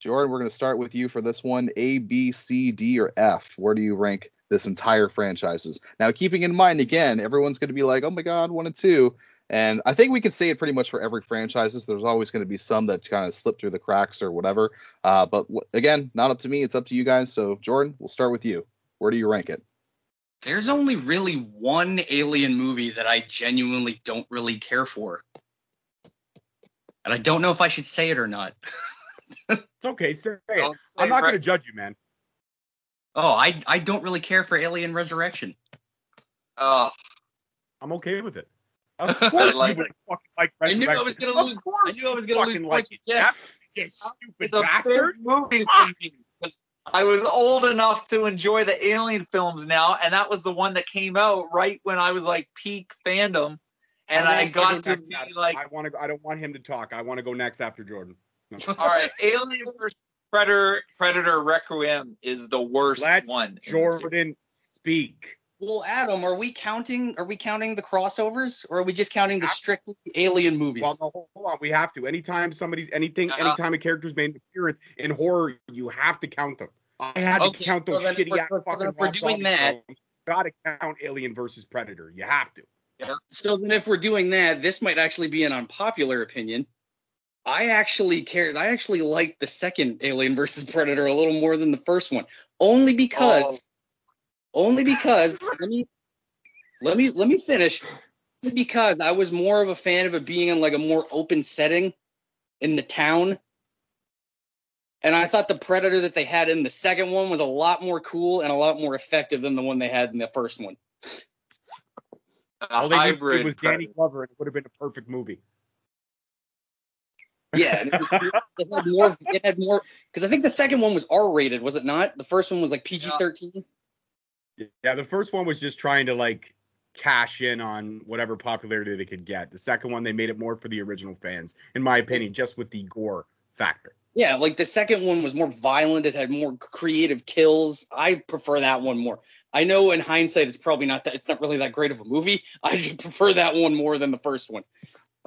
Jordan, 0.07 0.31
we're 0.31 0.39
going 0.39 0.49
to 0.49 0.55
start 0.55 0.77
with 0.77 0.95
you 0.95 1.09
for 1.09 1.19
this 1.19 1.43
one. 1.43 1.69
A, 1.75 1.97
B, 1.97 2.31
C, 2.31 2.71
D, 2.71 2.97
or 2.97 3.11
F. 3.17 3.53
Where 3.57 3.75
do 3.75 3.81
you 3.81 3.93
rank 3.93 4.31
this 4.49 4.65
entire 4.65 5.09
franchises? 5.09 5.81
Now, 5.99 6.13
keeping 6.13 6.43
in 6.43 6.55
mind, 6.55 6.79
again, 6.79 7.19
everyone's 7.19 7.57
going 7.57 7.67
to 7.67 7.73
be 7.73 7.83
like, 7.83 8.05
oh 8.05 8.09
my 8.09 8.21
God, 8.21 8.49
one 8.49 8.67
and 8.67 8.73
two. 8.73 9.17
And 9.49 9.81
I 9.85 9.93
think 9.93 10.13
we 10.13 10.21
can 10.21 10.31
say 10.31 10.47
it 10.47 10.59
pretty 10.59 10.71
much 10.71 10.91
for 10.91 11.01
every 11.01 11.21
franchises. 11.21 11.85
There's 11.85 12.05
always 12.05 12.31
going 12.31 12.41
to 12.41 12.47
be 12.47 12.55
some 12.55 12.85
that 12.85 13.09
kind 13.09 13.25
of 13.25 13.35
slip 13.35 13.59
through 13.59 13.71
the 13.71 13.79
cracks 13.79 14.21
or 14.21 14.31
whatever. 14.31 14.71
Uh, 15.03 15.25
but 15.25 15.47
w- 15.47 15.59
again, 15.73 16.09
not 16.13 16.31
up 16.31 16.39
to 16.39 16.49
me. 16.49 16.63
It's 16.63 16.75
up 16.75 16.85
to 16.85 16.95
you 16.95 17.03
guys. 17.03 17.33
So, 17.33 17.57
Jordan, 17.59 17.95
we'll 17.99 18.07
start 18.07 18.31
with 18.31 18.45
you. 18.45 18.65
Where 18.99 19.11
do 19.11 19.17
you 19.17 19.29
rank 19.29 19.49
it? 19.49 19.61
There's 20.43 20.69
only 20.69 20.95
really 20.95 21.33
one 21.33 21.99
alien 22.09 22.55
movie 22.55 22.91
that 22.91 23.07
I 23.07 23.25
genuinely 23.27 23.99
don't 24.05 24.27
really 24.29 24.55
care 24.55 24.85
for. 24.85 25.19
And 27.03 27.13
I 27.13 27.17
don't 27.17 27.41
know 27.41 27.51
if 27.51 27.59
I 27.59 27.67
should 27.67 27.85
say 27.85 28.09
it 28.09 28.17
or 28.19 28.27
not. 28.27 28.53
it's 29.49 29.69
okay, 29.85 30.13
say 30.13 30.37
it. 30.49 30.77
I'm 30.97 31.09
not 31.09 31.15
right- 31.15 31.21
going 31.21 31.33
to 31.33 31.39
judge 31.39 31.67
you, 31.67 31.73
man. 31.75 31.95
Oh, 33.15 33.33
I 33.33 33.59
I 33.65 33.79
don't 33.79 34.03
really 34.03 34.19
care 34.19 34.43
for 34.43 34.57
Alien 34.57 34.93
Resurrection. 34.93 35.55
Oh, 36.57 36.89
I'm 37.81 37.91
okay 37.93 38.21
with 38.21 38.37
it. 38.37 38.47
Of 38.99 39.19
course 39.19 39.53
like 39.55 39.77
you 39.77 39.83
would 39.83 39.91
fucking 40.09 40.31
like 40.39 40.53
I 40.59 40.73
knew 40.73 40.89
I 40.89 40.97
was 40.97 41.15
gonna 41.17 41.39
Of 41.39 41.45
lose- 41.45 41.57
course 41.59 41.77
I 41.87 41.91
knew 41.91 42.11
I 42.11 42.15
was 42.15 42.25
gonna 42.25 42.39
lose 42.47 42.55
fucking 42.55 42.67
like 42.67 42.85
it. 42.91 42.99
You 43.75 43.89
stupid 43.89 44.33
it's 44.39 44.57
bastard. 44.59 45.17
movie 45.21 45.65
for 45.65 45.87
me. 46.01 46.13
I 46.91 47.03
was 47.03 47.21
old 47.23 47.65
enough 47.65 48.07
to 48.07 48.25
enjoy 48.25 48.63
the 48.63 48.87
Alien 48.87 49.25
films 49.31 49.67
now, 49.67 49.97
and 50.03 50.13
that 50.13 50.29
was 50.31 50.41
the 50.41 50.51
one 50.53 50.73
that 50.75 50.87
came 50.87 51.15
out 51.17 51.47
right 51.53 51.79
when 51.83 51.99
I 51.99 52.11
was 52.11 52.25
like 52.25 52.49
peak 52.55 52.91
fandom, 53.05 53.59
and 54.07 54.27
I 54.27 54.39
wanna 54.39 54.51
got 54.51 54.83
go 54.83 54.93
to 54.95 54.97
be 55.01 55.13
after- 55.13 55.33
like, 55.35 55.57
I 55.57 55.65
want 55.69 55.91
to. 55.91 55.99
I 55.99 56.07
don't 56.07 56.23
want 56.23 56.39
him 56.39 56.53
to 56.53 56.59
talk. 56.59 56.91
I 56.93 57.01
want 57.03 57.17
to 57.19 57.23
go 57.23 57.33
next 57.33 57.61
after 57.61 57.83
Jordan. 57.83 58.15
No. 58.51 58.57
all 58.67 58.87
right, 58.87 59.09
Alien 59.21 59.61
vs 59.77 59.95
Predator 60.31 60.81
Predator 60.97 61.43
Requiem 61.43 62.17
is 62.21 62.49
the 62.49 62.61
worst 62.61 63.03
Let 63.03 63.25
one. 63.27 63.49
in 63.49 63.55
the 63.55 63.61
series. 63.63 63.99
Jordan 64.01 64.35
speak. 64.47 65.35
Well, 65.59 65.83
Adam, 65.87 66.23
are 66.23 66.37
we 66.37 66.53
counting? 66.53 67.15
Are 67.17 67.25
we 67.25 67.35
counting 67.35 67.73
the 67.75 67.81
crossovers, 67.81 68.65
or 68.69 68.79
are 68.79 68.83
we 68.83 68.93
just 68.93 69.11
counting 69.11 69.39
the 69.39 69.47
strictly 69.47 69.95
Alien 70.15 70.55
movies? 70.57 70.83
Well, 70.83 70.97
no, 71.01 71.11
hold 71.33 71.45
on. 71.45 71.57
We 71.59 71.69
have 71.71 71.91
to. 71.93 72.05
Anytime 72.05 72.51
somebody's 72.51 72.89
anything, 72.93 73.31
Uh-huh. 73.31 73.47
anytime 73.47 73.73
a 73.73 73.77
character's 73.79 74.15
made 74.15 74.31
an 74.35 74.41
appearance 74.51 74.79
in 74.97 75.11
horror, 75.11 75.55
you 75.71 75.89
have 75.89 76.19
to 76.19 76.27
count 76.27 76.59
them. 76.59 76.69
I 76.99 77.19
had 77.19 77.41
to 77.41 77.51
count 77.63 77.85
those 77.87 78.03
well 78.03 78.13
shitty 78.13 78.37
ass 78.37 78.63
fucking 78.65 78.87
if 78.87 78.95
we're 78.97 79.11
doing 79.11 79.43
that- 79.43 79.81
films. 79.87 79.99
Gotta 80.27 80.51
count 80.65 80.97
Alien 81.01 81.33
versus 81.33 81.63
Predator. 81.65 82.11
You 82.13 82.25
have 82.25 82.53
to. 82.55 82.63
So 83.29 83.55
then, 83.57 83.71
if 83.71 83.87
we're 83.87 83.97
doing 83.97 84.31
that, 84.31 84.61
this 84.61 84.81
might 84.81 84.97
actually 84.97 85.29
be 85.29 85.43
an 85.43 85.53
unpopular 85.53 86.21
opinion. 86.21 86.67
I 87.47 87.67
actually 87.67 88.23
cared. 88.23 88.57
I 88.57 88.67
actually 88.67 89.01
liked 89.01 89.39
the 89.39 89.47
second 89.47 90.01
Alien 90.03 90.35
versus 90.35 90.69
Predator 90.69 91.05
a 91.05 91.13
little 91.13 91.39
more 91.39 91.55
than 91.55 91.71
the 91.71 91.77
first 91.77 92.11
one, 92.11 92.25
only 92.59 92.93
because, 92.93 93.63
oh. 94.53 94.65
only 94.65 94.83
because. 94.83 95.39
let 95.57 95.69
me, 95.69 95.87
let 96.81 96.97
me, 96.97 97.09
let 97.09 97.29
me 97.29 97.37
finish. 97.37 97.81
Because 98.41 98.97
I 98.99 99.13
was 99.13 99.31
more 99.31 99.61
of 99.61 99.69
a 99.69 99.75
fan 99.75 100.07
of 100.07 100.13
it 100.13 100.25
being 100.25 100.49
in 100.49 100.59
like 100.59 100.73
a 100.73 100.77
more 100.77 101.05
open 101.09 101.41
setting 101.41 101.93
in 102.59 102.75
the 102.75 102.81
town. 102.81 103.39
And 105.01 105.15
I 105.15 105.25
thought 105.25 105.47
the 105.47 105.55
Predator 105.55 106.01
that 106.01 106.13
they 106.13 106.25
had 106.25 106.49
in 106.49 106.63
the 106.63 106.69
second 106.69 107.11
one 107.11 107.29
was 107.29 107.39
a 107.39 107.45
lot 107.45 107.81
more 107.81 108.01
cool 108.01 108.41
and 108.41 108.51
a 108.51 108.55
lot 108.55 108.77
more 108.77 108.93
effective 108.93 109.41
than 109.41 109.55
the 109.55 109.61
one 109.61 109.79
they 109.79 109.87
had 109.87 110.11
in 110.11 110.17
the 110.17 110.29
first 110.33 110.61
one. 110.61 110.75
A 112.59 112.73
All 112.73 112.89
they 112.89 112.97
needed 112.97 113.15
hybrid 113.15 113.41
it 113.41 113.45
was 113.45 113.55
Danny 113.55 113.87
Glover, 113.87 114.23
and 114.23 114.31
it 114.31 114.35
would 114.37 114.47
have 114.47 114.53
been 114.53 114.65
a 114.65 114.83
perfect 114.83 115.07
movie. 115.07 115.39
Yeah, 117.55 117.79
and 117.79 117.93
it, 117.93 118.01
was- 118.01 118.41
it 118.59 118.67
had 118.75 118.87
more. 118.87 119.15
It 119.33 119.45
had 119.45 119.55
more 119.57 119.81
because 120.11 120.27
I 120.27 120.29
think 120.29 120.43
the 120.43 120.49
second 120.49 120.81
one 120.81 120.93
was 120.93 121.05
R 121.09 121.31
rated, 121.33 121.61
was 121.61 121.75
it 121.75 121.85
not? 121.85 122.17
The 122.17 122.23
first 122.23 122.51
one 122.51 122.61
was 122.61 122.71
like 122.71 122.83
PG 122.83 123.09
thirteen. 123.17 123.63
Yeah, 124.83 124.95
the 124.95 125.03
first 125.05 125.33
one 125.33 125.45
was 125.45 125.59
just 125.59 125.79
trying 125.79 126.07
to 126.07 126.15
like 126.15 126.53
cash 126.93 127.41
in 127.41 127.61
on 127.61 128.01
whatever 128.05 128.35
popularity 128.35 128.95
they 128.95 129.05
could 129.05 129.23
get. 129.25 129.51
The 129.51 129.59
second 129.59 129.91
one, 129.91 130.03
they 130.03 130.13
made 130.13 130.29
it 130.29 130.39
more 130.39 130.55
for 130.55 130.67
the 130.67 130.81
original 130.81 131.15
fans, 131.15 131.55
in 131.75 131.83
my 131.83 131.99
opinion, 131.99 132.33
just 132.33 132.57
with 132.57 132.69
the 132.71 132.83
gore 132.83 133.25
factor. 133.55 133.93
Yeah, 134.15 134.37
like 134.37 134.57
the 134.57 134.65
second 134.65 135.05
one 135.05 135.21
was 135.21 135.35
more 135.35 135.49
violent. 135.51 136.07
It 136.07 136.15
had 136.15 136.31
more 136.31 136.57
creative 136.57 137.23
kills. 137.23 137.85
I 137.95 138.19
prefer 138.27 138.61
that 138.61 138.81
one 138.81 138.97
more. 138.97 139.19
I 139.53 139.63
know 139.65 139.91
in 139.91 139.99
hindsight 139.99 140.47
it's 140.47 140.57
probably 140.57 140.87
not 140.87 141.03
that. 141.03 141.13
It's 141.13 141.29
not 141.29 141.39
really 141.39 141.57
that 141.57 141.71
great 141.71 141.91
of 141.91 142.01
a 142.01 142.05
movie. 142.05 142.41
I 142.63 142.77
just 142.77 142.99
prefer 142.99 143.33
that 143.33 143.53
one 143.55 143.75
more 143.75 143.99
than 143.99 144.09
the 144.09 144.17
first 144.17 144.49
one. 144.49 144.63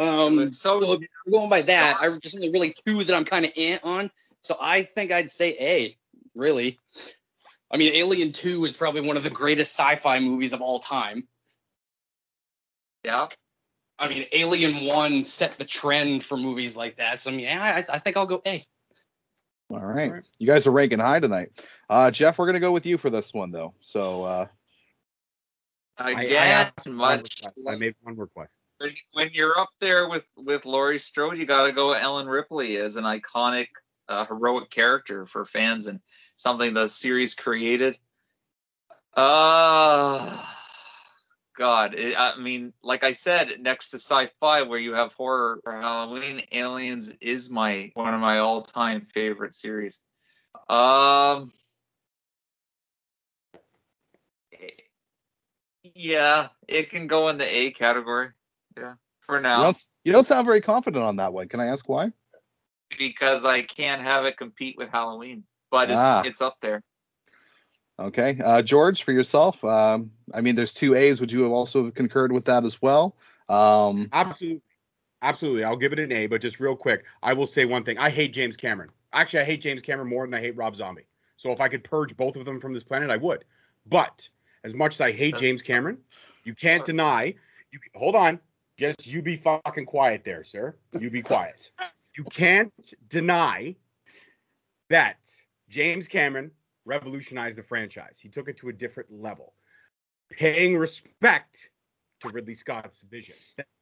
Um, 0.01 0.53
So- 0.53 0.81
so, 0.81 0.93
if 0.95 1.01
we're 1.27 1.33
going 1.33 1.51
by 1.51 1.63
that, 1.63 1.99
I 2.01 2.09
just 2.19 2.35
only 2.35 2.51
really 2.51 2.75
two 2.87 3.05
that 3.05 3.15
I'm 3.15 3.25
kind 3.25 3.45
of 3.45 3.53
ant 3.57 3.85
on. 3.85 4.11
So 4.41 4.57
I 4.61 4.83
think 4.83 5.13
I'd 5.13 5.31
say 5.31 5.57
A. 5.61 5.97
Really. 6.35 6.79
I 7.71 7.77
mean, 7.77 7.93
Alien 7.95 8.33
Two 8.33 8.65
is 8.65 8.73
probably 8.73 9.03
one 9.03 9.17
of 9.17 9.23
the 9.23 9.31
greatest 9.31 9.79
sci-fi 9.79 10.21
movies 10.21 10.55
of 10.55 10.63
all 10.63 10.79
time. 10.79 11.29
Yeah. 13.05 13.29
I 13.99 14.09
mean, 14.09 14.25
Alien 14.33 14.87
One 14.87 15.25
set 15.25 15.59
the 15.59 15.65
trend 15.65 16.25
for 16.25 16.37
movies 16.37 16.77
like 16.77 16.97
that. 16.97 17.19
So 17.21 17.31
I 17.31 17.35
mean, 17.35 17.45
yeah, 17.45 17.63
I, 17.63 17.95
I 17.95 17.99
think 17.99 18.17
I'll 18.17 18.27
go 18.27 18.41
A. 18.47 18.65
All 19.71 19.79
right. 19.79 20.09
All 20.09 20.15
right. 20.15 20.25
You 20.39 20.47
guys 20.47 20.67
are 20.67 20.73
ranking 20.73 20.99
high 20.99 21.21
tonight. 21.21 21.51
Uh, 21.89 22.11
Jeff, 22.11 22.39
we're 22.39 22.47
going 22.47 22.55
to 22.55 22.61
go 22.61 22.73
with 22.73 22.87
you 22.87 22.99
for 22.99 23.11
this 23.11 23.33
one, 23.33 23.53
though. 23.53 23.75
So, 23.81 24.25
uh, 24.25 24.47
I, 25.97 26.13
I 26.15 26.23
Again, 26.23 26.73
asked 26.77 26.89
much. 26.89 27.43
I 27.69 27.77
made 27.77 27.95
one 28.01 28.17
request. 28.17 28.59
When, 29.13 29.31
you're 29.33 29.59
up 29.59 29.71
there 29.81 30.09
with 30.09 30.27
with 30.37 30.65
Laurie 30.65 30.99
Strode, 30.99 31.39
you 31.39 31.47
got 31.47 31.67
to 31.67 31.73
go 31.73 31.93
Ellen 31.93 32.27
Ripley 32.27 32.77
as 32.77 32.97
an 32.97 33.05
iconic, 33.05 33.69
uh, 34.09 34.25
heroic 34.27 34.71
character 34.71 35.27
for 35.27 35.45
fans 35.45 35.87
and 35.87 36.01
something 36.37 36.75
the 36.75 36.89
series 36.89 37.35
created. 37.35 37.99
Uh 39.15 40.47
God, 41.61 41.95
it, 41.95 42.17
I 42.19 42.39
mean, 42.39 42.73
like 42.83 43.05
I 43.05 43.13
said, 43.13 43.61
next 43.61 43.91
to 43.91 43.97
sci-fi, 43.97 44.63
where 44.63 44.79
you 44.79 44.95
have 44.95 45.13
horror 45.13 45.61
or 45.63 45.73
Halloween, 45.73 46.43
Aliens 46.53 47.15
is 47.21 47.51
my 47.51 47.91
one 47.93 48.15
of 48.15 48.21
my 48.21 48.39
all-time 48.39 49.03
favorite 49.03 49.55
series. 49.55 50.01
Um, 50.71 51.53
yeah, 55.83 56.49
it 56.67 56.89
can 56.89 57.09
go 57.09 57.29
in 57.29 57.37
the 57.37 57.45
A 57.45 57.73
category 57.73 58.31
Yeah. 58.81 58.95
For 59.21 59.37
You 59.37 59.43
now, 59.43 59.63
don't, 59.65 59.85
you 60.05 60.13
don't 60.13 60.25
sound 60.25 60.47
very 60.47 60.61
confident 60.61 61.05
on 61.05 61.17
that 61.17 61.33
one. 61.33 61.49
Can 61.49 61.61
I 61.61 61.67
ask 61.67 61.89
why? 61.89 62.13
because 62.99 63.45
I 63.45 63.63
can't 63.63 64.03
have 64.03 64.25
it 64.25 64.37
compete 64.37 64.77
with 64.77 64.89
Halloween, 64.91 65.45
but 65.71 65.91
it's 65.91 65.99
Ah. 65.99 66.23
it's 66.25 66.41
up 66.41 66.57
there. 66.61 66.83
Okay, 67.99 68.39
uh, 68.43 68.63
George, 68.63 69.03
for 69.03 69.13
yourself. 69.13 69.63
Um, 69.63 70.11
I 70.33 70.41
mean, 70.41 70.55
there's 70.55 70.73
two 70.73 70.95
A's. 70.95 71.21
Would 71.21 71.31
you 71.31 71.43
have 71.43 71.53
also 71.53 71.91
concurred 71.91 72.33
with 72.33 72.47
that 72.47 72.65
as 72.65 72.81
well? 72.81 73.17
Um, 73.49 74.09
Absolutely. 74.13 74.63
Absolutely. 75.23 75.65
I'll 75.65 75.77
give 75.77 75.93
it 75.93 75.99
an 75.99 76.11
A, 76.13 76.27
but 76.27 76.41
just 76.41 76.61
real 76.61 76.75
quick, 76.75 77.05
I 77.23 77.35
will 77.35 77.47
say 77.47 77.67
one 77.67 77.85
thing. 77.85 77.99
I 77.99 78.09
hate 78.09 78.33
James 78.33 78.57
Cameron. 78.57 78.89
Actually, 79.13 79.41
I 79.41 79.45
hate 79.45 79.61
James 79.61 79.83
Cameron 79.83 80.09
more 80.09 80.27
than 80.27 80.33
I 80.33 80.41
hate 80.41 80.57
Rob 80.57 80.75
Zombie. 80.75 81.05
So 81.37 81.53
if 81.53 81.61
I 81.61 81.69
could 81.69 81.85
purge 81.85 82.17
both 82.17 82.37
of 82.37 82.47
them 82.47 82.59
from 82.59 82.73
this 82.73 82.83
planet, 82.83 83.11
I 83.11 83.19
would. 83.19 83.45
But 83.85 84.27
as 84.65 84.73
much 84.73 84.95
as 84.95 85.03
I 85.03 85.13
hate 85.13 85.37
James 85.37 85.63
Cameron, 85.63 85.99
you 86.45 86.55
can't 86.55 86.85
deny. 86.87 87.35
You 87.71 87.81
hold 87.95 88.17
on. 88.17 88.41
Just 88.81 89.07
you 89.07 89.21
be 89.21 89.37
fucking 89.37 89.85
quiet 89.85 90.25
there, 90.25 90.43
sir. 90.43 90.75
You 90.99 91.11
be 91.11 91.21
quiet. 91.21 91.71
You 92.17 92.25
can't 92.25 92.95
deny 93.11 93.77
that 94.89 95.19
James 95.69 96.09
Cameron 96.09 96.51
revolutionized 96.87 97.59
the 97.59 97.63
franchise. 97.63 98.19
He 98.19 98.31
took 98.31 98.49
it 98.49 98.57
to 98.57 98.71
a 98.71 98.73
different 98.73 99.13
level. 99.13 99.53
Paying 100.31 100.79
respect 100.79 101.73
to 102.21 102.31
Ridley 102.31 102.55
Scott's 102.55 103.03
vision. 103.03 103.35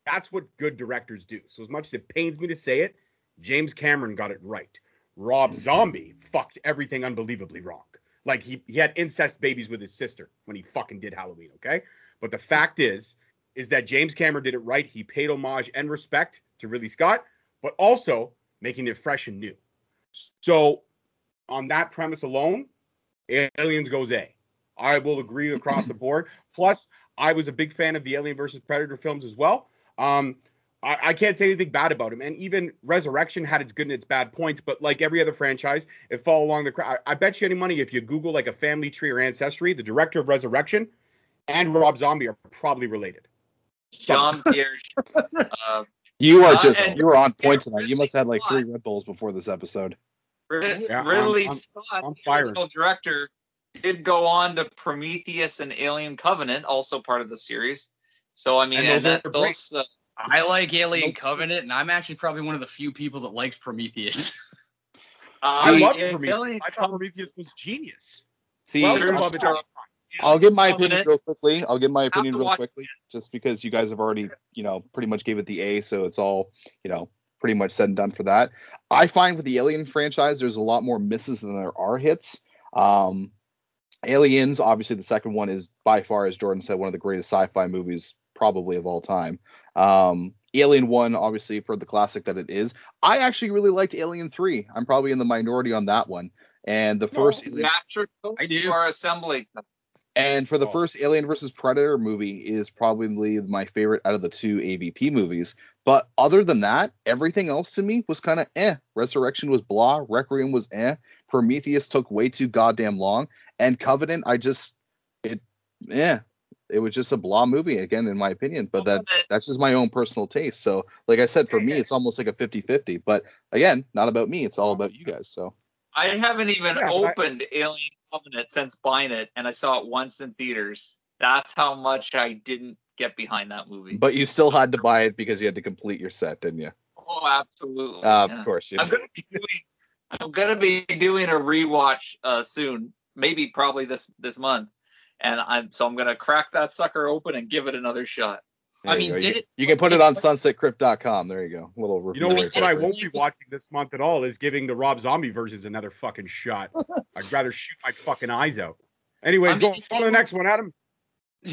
That's 0.04 0.32
what 0.32 0.44
good 0.56 0.76
directors 0.76 1.24
do. 1.24 1.42
So 1.46 1.62
as 1.62 1.68
much 1.68 1.86
as 1.86 1.94
it 1.94 2.08
pains 2.08 2.40
me 2.40 2.48
to 2.48 2.56
say 2.56 2.80
it, 2.80 2.96
James 3.40 3.74
Cameron 3.74 4.16
got 4.16 4.32
it 4.32 4.40
right. 4.42 4.80
Rob 5.14 5.54
Zombie 5.54 6.14
fucked 6.32 6.58
everything 6.64 7.04
unbelievably 7.04 7.60
wrong. 7.60 7.84
Like 8.24 8.42
he, 8.42 8.64
he 8.66 8.78
had 8.78 8.94
incest 8.96 9.40
babies 9.40 9.68
with 9.68 9.80
his 9.80 9.94
sister 9.94 10.28
when 10.46 10.56
he 10.56 10.62
fucking 10.62 10.98
did 10.98 11.14
Halloween, 11.14 11.50
okay? 11.54 11.84
But 12.20 12.32
the 12.32 12.38
fact 12.38 12.80
is, 12.80 13.16
is 13.58 13.68
that 13.70 13.88
James 13.88 14.14
Cameron 14.14 14.44
did 14.44 14.54
it 14.54 14.58
right. 14.58 14.86
He 14.86 15.02
paid 15.02 15.30
homage 15.30 15.68
and 15.74 15.90
respect 15.90 16.42
to 16.60 16.68
Ridley 16.68 16.88
Scott, 16.88 17.24
but 17.60 17.74
also 17.76 18.30
making 18.62 18.86
it 18.86 18.96
fresh 18.96 19.26
and 19.26 19.40
new. 19.40 19.54
So 20.42 20.82
on 21.48 21.66
that 21.68 21.90
premise 21.90 22.22
alone, 22.22 22.66
Aliens 23.28 23.88
goes 23.88 24.12
A. 24.12 24.32
I 24.78 24.98
will 24.98 25.18
agree 25.18 25.52
across 25.52 25.86
the 25.86 25.94
board. 25.94 26.28
Plus, 26.54 26.88
I 27.18 27.32
was 27.32 27.48
a 27.48 27.52
big 27.52 27.72
fan 27.72 27.96
of 27.96 28.04
the 28.04 28.14
Alien 28.14 28.36
versus 28.36 28.60
Predator 28.60 28.96
films 28.96 29.24
as 29.24 29.34
well. 29.34 29.68
Um, 29.98 30.36
I, 30.84 30.96
I 31.06 31.12
can't 31.12 31.36
say 31.36 31.46
anything 31.46 31.70
bad 31.70 31.90
about 31.90 32.12
him. 32.12 32.20
And 32.20 32.36
even 32.36 32.72
Resurrection 32.84 33.44
had 33.44 33.60
its 33.60 33.72
good 33.72 33.88
and 33.88 33.92
its 33.92 34.04
bad 34.04 34.32
points, 34.32 34.60
but 34.60 34.80
like 34.80 35.02
every 35.02 35.20
other 35.20 35.32
franchise, 35.32 35.88
it 36.10 36.22
fall 36.22 36.44
along 36.44 36.62
the. 36.62 36.72
I, 36.84 36.98
I 37.08 37.14
bet 37.16 37.40
you 37.40 37.46
any 37.46 37.56
money 37.56 37.80
if 37.80 37.92
you 37.92 38.00
Google 38.02 38.30
like 38.30 38.46
a 38.46 38.52
family 38.52 38.88
tree 38.88 39.10
or 39.10 39.18
ancestry, 39.18 39.72
the 39.72 39.82
director 39.82 40.20
of 40.20 40.28
Resurrection 40.28 40.86
and 41.48 41.74
Rob 41.74 41.98
Zombie 41.98 42.28
are 42.28 42.36
probably 42.52 42.86
related. 42.86 43.27
Jean 43.92 44.42
Pierre. 44.42 44.66
uh, 45.16 45.82
you 46.18 46.44
are 46.44 46.54
Uh, 46.54 46.62
just 46.62 46.96
you 46.96 47.06
were 47.06 47.16
on 47.16 47.32
point 47.32 47.62
tonight. 47.62 47.86
You 47.86 47.96
must 47.96 48.12
have 48.14 48.20
had 48.20 48.26
like 48.26 48.42
three 48.48 48.64
Red 48.64 48.82
Bulls 48.82 49.04
before 49.04 49.32
this 49.32 49.48
episode. 49.48 49.96
Rid- 50.50 50.82
Yeah, 50.82 50.98
I'm- 50.98 51.06
Ridley 51.06 51.44
I'm- 51.44 51.52
Scott, 51.54 51.84
I'm 51.92 52.14
the 52.14 52.20
fired. 52.24 52.46
original 52.48 52.68
director, 52.74 53.28
did 53.82 54.02
go 54.02 54.26
on 54.26 54.56
to 54.56 54.68
Prometheus 54.76 55.60
and 55.60 55.72
Alien 55.72 56.16
Covenant, 56.16 56.64
also 56.64 57.00
part 57.00 57.20
of 57.20 57.28
the 57.28 57.36
series. 57.36 57.90
So 58.32 58.58
I 58.58 58.66
mean, 58.66 58.80
And 58.80 58.88
and 58.88 59.04
that, 59.04 59.32
those, 59.32 59.72
uh, 59.74 59.82
I 60.16 60.46
like 60.48 60.72
Alien 60.74 61.12
Covenant, 61.12 61.62
and 61.62 61.72
I'm 61.72 61.90
actually 61.90 62.16
probably 62.16 62.42
one 62.42 62.54
of 62.54 62.60
the 62.60 62.66
few 62.66 62.92
people 62.92 63.20
that 63.20 63.32
likes 63.32 63.58
Prometheus. 63.58 64.36
I 65.42 65.76
uh, 65.76 65.78
love 65.78 65.96
Alien 65.98 66.18
Prometheus. 66.18 66.60
I 66.66 66.70
thought 66.70 66.90
Prometheus 66.90 67.32
was 67.36 67.52
genius. 67.52 68.24
See, 68.64 68.82
Well, 68.82 68.94
there's 68.94 69.06
there's 69.06 69.20
I'll- 70.20 70.36
above 70.36 70.42
its 70.44 70.44
a- 70.44 70.48
own. 70.48 70.48
I'll 70.48 70.48
give 70.48 70.54
my 70.54 70.70
Covenant. 70.70 70.92
opinion 70.92 71.06
real 71.08 71.18
quickly. 71.18 71.64
I'll 71.64 71.78
give 71.78 71.90
my 71.90 72.04
opinion 72.04 72.34
real 72.36 72.44
watch 72.46 72.56
quickly, 72.56 72.88
just 73.10 73.32
because 73.32 73.62
you 73.64 73.70
guys 73.70 73.90
have 73.90 74.00
already, 74.00 74.30
you 74.52 74.62
know, 74.62 74.80
pretty 74.92 75.06
much 75.06 75.24
gave 75.24 75.38
it 75.38 75.46
the 75.46 75.60
A, 75.60 75.80
so 75.80 76.04
it's 76.04 76.18
all, 76.18 76.50
you 76.84 76.90
know, 76.90 77.08
pretty 77.40 77.54
much 77.54 77.70
said 77.72 77.88
and 77.88 77.96
done 77.96 78.10
for 78.10 78.24
that. 78.24 78.50
I 78.90 79.06
find 79.06 79.36
with 79.36 79.44
the 79.44 79.58
Alien 79.58 79.86
franchise, 79.86 80.40
there's 80.40 80.56
a 80.56 80.60
lot 80.62 80.82
more 80.82 80.98
misses 80.98 81.40
than 81.40 81.56
there 81.56 81.76
are 81.78 81.96
hits. 81.96 82.40
Um, 82.72 83.32
Aliens, 84.04 84.60
obviously, 84.60 84.96
the 84.96 85.02
second 85.02 85.32
one 85.34 85.48
is 85.48 85.70
by 85.84 86.02
far, 86.02 86.24
as 86.26 86.36
Jordan 86.36 86.62
said, 86.62 86.78
one 86.78 86.86
of 86.86 86.92
the 86.92 86.98
greatest 86.98 87.30
sci-fi 87.32 87.66
movies 87.66 88.14
probably 88.34 88.76
of 88.76 88.86
all 88.86 89.00
time. 89.00 89.40
Um, 89.74 90.34
Alien 90.54 90.88
One, 90.88 91.14
obviously, 91.14 91.60
for 91.60 91.76
the 91.76 91.84
classic 91.84 92.24
that 92.24 92.38
it 92.38 92.48
is. 92.48 92.74
I 93.02 93.18
actually 93.18 93.50
really 93.50 93.70
liked 93.70 93.94
Alien 93.94 94.30
Three. 94.30 94.66
I'm 94.74 94.86
probably 94.86 95.10
in 95.10 95.18
the 95.18 95.24
minority 95.24 95.72
on 95.72 95.86
that 95.86 96.08
one. 96.08 96.30
And 96.64 97.00
the 97.00 97.08
first 97.08 97.46
Alien- 97.46 97.62
Master 97.62 98.08
I 98.38 98.46
do. 98.46 98.70
Our 98.70 98.88
assembly. 98.88 99.48
And 100.18 100.48
for 100.48 100.58
the 100.58 100.66
Oh. 100.66 100.70
first 100.70 101.00
Alien 101.00 101.26
versus 101.26 101.50
Predator 101.52 101.96
movie 101.96 102.38
is 102.38 102.68
probably 102.70 103.40
my 103.40 103.64
favorite 103.64 104.02
out 104.04 104.14
of 104.14 104.20
the 104.22 104.28
two 104.28 104.58
AVP 104.58 105.10
movies. 105.12 105.54
But 105.86 106.08
other 106.18 106.44
than 106.44 106.60
that, 106.60 106.92
everything 107.06 107.48
else 107.48 107.70
to 107.76 107.82
me 107.82 108.04
was 108.08 108.20
kind 108.20 108.40
of 108.40 108.48
eh. 108.56 108.76
Resurrection 108.96 109.50
was 109.50 109.62
blah. 109.62 110.04
Requiem 110.08 110.52
was 110.52 110.68
eh. 110.72 110.96
Prometheus 111.28 111.88
took 111.88 112.10
way 112.10 112.28
too 112.28 112.48
goddamn 112.48 112.98
long. 112.98 113.28
And 113.58 113.78
Covenant, 113.78 114.24
I 114.26 114.36
just 114.36 114.74
it 115.22 115.40
eh. 115.90 116.18
It 116.70 116.80
was 116.80 116.94
just 116.94 117.12
a 117.12 117.16
blah 117.16 117.46
movie 117.46 117.78
again, 117.78 118.08
in 118.08 118.18
my 118.18 118.28
opinion. 118.30 118.66
But 118.70 118.84
that 118.86 119.04
that's 119.30 119.46
just 119.46 119.60
my 119.60 119.72
own 119.74 119.88
personal 119.88 120.26
taste. 120.26 120.60
So, 120.60 120.84
like 121.06 121.20
I 121.20 121.26
said, 121.26 121.48
for 121.48 121.60
me, 121.60 121.72
it's 121.74 121.92
almost 121.92 122.18
like 122.18 122.26
a 122.26 122.32
50-50. 122.34 123.02
But 123.06 123.22
again, 123.52 123.84
not 123.94 124.08
about 124.08 124.28
me. 124.28 124.44
It's 124.44 124.58
all 124.58 124.72
about 124.72 124.92
you 124.92 125.04
guys. 125.06 125.28
So 125.28 125.54
I 125.98 126.16
haven't 126.16 126.50
even 126.50 126.76
Yeah, 126.76 126.88
but 126.88 127.04
I- 127.04 127.10
opened 127.10 127.44
Alien 127.52 127.90
Covenant 128.12 128.50
since 128.50 128.76
buying 128.76 129.10
it, 129.10 129.30
and 129.34 129.46
I 129.48 129.50
saw 129.50 129.80
it 129.80 129.86
once 129.86 130.20
in 130.20 130.34
theaters. 130.34 130.98
That's 131.18 131.52
how 131.54 131.74
much 131.74 132.14
I 132.14 132.34
didn't 132.34 132.78
get 132.96 133.16
behind 133.16 133.50
that 133.50 133.68
movie. 133.68 133.96
but 133.96 134.14
you 134.14 134.24
still 134.26 134.50
had 134.50 134.72
to 134.72 134.78
buy 134.78 135.02
it 135.02 135.16
because 135.16 135.40
you 135.40 135.46
had 135.46 135.56
to 135.56 135.62
complete 135.62 136.00
your 136.00 136.10
set, 136.10 136.40
didn't 136.40 136.60
you? 136.60 136.70
oh, 136.96 137.26
absolutely. 137.26 138.02
Uh, 138.02 138.28
yeah. 138.28 138.38
Of 138.38 138.44
course. 138.44 138.70
You 138.70 138.78
I'm 138.80 138.88
gonna 138.88 139.08
be 139.14 139.24
doing. 139.30 139.60
I'm 140.10 140.30
gonna 140.30 140.56
be 140.56 140.82
doing 140.82 141.26
a 141.26 141.32
rewatch 141.32 142.16
uh, 142.22 142.42
soon, 142.42 142.92
maybe 143.16 143.48
probably 143.48 143.84
this 143.84 144.12
this 144.18 144.38
month, 144.38 144.68
and 145.20 145.40
I'm 145.40 145.70
so 145.72 145.86
I'm 145.86 145.96
gonna 145.96 146.16
crack 146.16 146.52
that 146.52 146.72
sucker 146.72 147.06
open 147.08 147.34
and 147.34 147.48
give 147.48 147.66
it 147.66 147.74
another 147.74 148.06
shot. 148.06 148.40
There 148.84 148.94
I 148.94 148.98
mean, 148.98 149.10
go. 149.10 149.14
did 149.16 149.24
you, 149.24 149.34
it- 149.36 149.44
you 149.56 149.66
can 149.66 149.76
put 149.76 149.92
it 149.92 150.00
on 150.00 150.14
sunsetcrypt.com. 150.14 151.28
There 151.28 151.44
you 151.44 151.56
go. 151.58 151.72
A 151.76 151.80
little 151.80 152.00
review. 152.00 152.22
You 152.22 152.28
know 152.28 152.34
I 152.34 152.44
what, 152.44 152.54
what 152.54 152.64
I 152.64 152.74
won't 152.74 152.96
be 153.00 153.08
watching 153.12 153.46
this 153.50 153.72
month 153.72 153.94
at 153.94 154.00
all 154.00 154.24
is 154.24 154.38
giving 154.38 154.66
the 154.66 154.76
Rob 154.76 155.00
Zombie 155.00 155.30
versions 155.30 155.64
another 155.64 155.90
fucking 155.90 156.26
shot. 156.26 156.70
I'd 157.16 157.32
rather 157.32 157.50
shoot 157.50 157.76
my 157.84 157.92
fucking 157.92 158.30
eyes 158.30 158.58
out. 158.58 158.76
Anyways, 159.22 159.56
I 159.56 159.58
go 159.60 159.68
on 159.68 159.74
to 160.00 160.04
the 160.04 160.10
next 160.12 160.32
one, 160.32 160.46
Adam. 160.46 160.72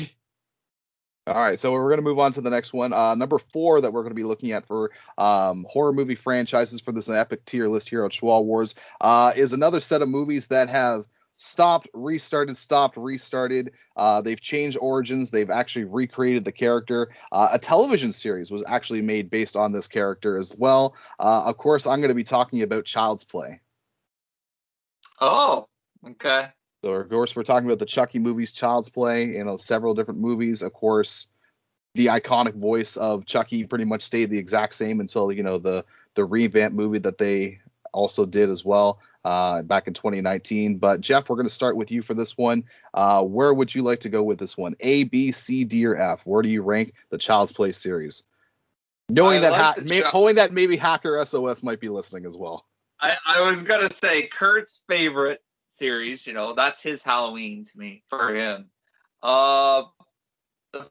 All 1.27 1.33
right, 1.33 1.59
so 1.59 1.71
we're 1.71 1.89
going 1.89 1.97
to 1.97 2.03
move 2.03 2.19
on 2.19 2.33
to 2.33 2.41
the 2.41 2.51
next 2.51 2.71
one. 2.71 2.93
Uh, 2.93 3.15
number 3.15 3.39
four 3.39 3.81
that 3.81 3.91
we're 3.91 4.03
going 4.03 4.11
to 4.11 4.15
be 4.15 4.23
looking 4.23 4.51
at 4.51 4.67
for 4.67 4.91
um, 5.17 5.65
horror 5.67 5.91
movie 5.91 6.13
franchises 6.13 6.81
for 6.81 6.91
this 6.91 7.09
epic 7.09 7.43
tier 7.45 7.67
list 7.67 7.89
here 7.89 8.05
at 8.05 8.11
Schwal 8.11 8.45
Wars 8.45 8.75
uh, 9.01 9.33
is 9.35 9.51
another 9.51 9.79
set 9.79 10.03
of 10.03 10.09
movies 10.09 10.47
that 10.47 10.69
have 10.69 11.05
stopped, 11.37 11.87
restarted, 11.93 12.57
stopped, 12.57 12.97
restarted. 12.97 13.71
Uh, 13.95 14.21
they've 14.21 14.41
changed 14.41 14.77
origins. 14.79 15.29
They've 15.29 15.49
actually 15.49 15.85
recreated 15.85 16.45
the 16.45 16.51
character. 16.51 17.09
Uh, 17.31 17.49
a 17.51 17.59
television 17.59 18.11
series 18.11 18.51
was 18.51 18.63
actually 18.67 19.01
made 19.01 19.29
based 19.29 19.55
on 19.55 19.71
this 19.71 19.87
character 19.87 20.37
as 20.37 20.55
well. 20.57 20.95
Uh, 21.19 21.43
of 21.45 21.57
course, 21.57 21.85
I'm 21.87 21.99
going 21.99 22.09
to 22.09 22.15
be 22.15 22.23
talking 22.23 22.61
about 22.61 22.85
Child's 22.85 23.23
Play. 23.23 23.59
Oh, 25.19 25.67
okay. 26.07 26.49
So 26.83 26.91
of 26.91 27.09
course 27.09 27.35
we're 27.35 27.43
talking 27.43 27.67
about 27.67 27.79
the 27.79 27.85
Chucky 27.85 28.19
movies, 28.19 28.51
Child's 28.51 28.89
Play, 28.89 29.25
you 29.25 29.43
know, 29.43 29.57
several 29.57 29.93
different 29.93 30.19
movies. 30.19 30.61
Of 30.61 30.73
course, 30.73 31.27
the 31.95 32.07
iconic 32.07 32.53
voice 32.55 32.97
of 32.97 33.25
Chucky 33.25 33.63
pretty 33.63 33.85
much 33.85 34.03
stayed 34.03 34.29
the 34.29 34.37
exact 34.37 34.75
same 34.75 34.99
until 34.99 35.31
you 35.31 35.41
know 35.41 35.57
the 35.57 35.83
the 36.13 36.25
revamp 36.25 36.73
movie 36.73 36.99
that 36.99 37.17
they 37.17 37.59
also 37.95 38.25
did 38.25 38.49
as 38.49 38.63
well 38.63 38.99
uh, 39.23 39.63
back 39.63 39.87
in 39.87 39.93
2019. 39.93 40.77
But 40.77 41.01
Jeff, 41.01 41.29
we're 41.29 41.37
going 41.37 41.47
to 41.47 41.53
start 41.53 41.77
with 41.77 41.91
you 41.91 42.01
for 42.01 42.13
this 42.13 42.37
one. 42.37 42.65
Uh, 42.93 43.23
where 43.23 43.53
would 43.53 43.73
you 43.73 43.81
like 43.81 44.01
to 44.01 44.09
go 44.09 44.21
with 44.21 44.37
this 44.37 44.57
one? 44.57 44.75
A, 44.81 45.05
B, 45.05 45.31
C, 45.31 45.63
D, 45.63 45.85
or 45.85 45.97
F? 45.97 46.27
Where 46.27 46.41
do 46.41 46.49
you 46.49 46.61
rank 46.61 46.93
the 47.09 47.17
Child's 47.17 47.53
Play 47.53 47.71
series? 47.71 48.23
Knowing 49.09 49.37
I 49.37 49.49
that, 49.49 49.53
ha- 49.53 49.83
may- 49.87 50.03
knowing 50.13 50.35
that 50.35 50.51
maybe 50.51 50.77
Hacker 50.77 51.23
SOS 51.25 51.63
might 51.63 51.79
be 51.79 51.89
listening 51.89 52.25
as 52.25 52.37
well. 52.37 52.65
I, 52.99 53.15
I 53.25 53.47
was 53.47 53.61
gonna 53.61 53.91
say 53.91 54.23
Kurt's 54.23 54.83
favorite 54.87 55.41
series. 55.67 56.25
You 56.25 56.33
know, 56.33 56.53
that's 56.53 56.81
his 56.81 57.03
Halloween 57.03 57.65
to 57.65 57.77
me 57.77 58.03
for 58.07 58.33
him. 58.33 58.69
Uh, 59.21 59.83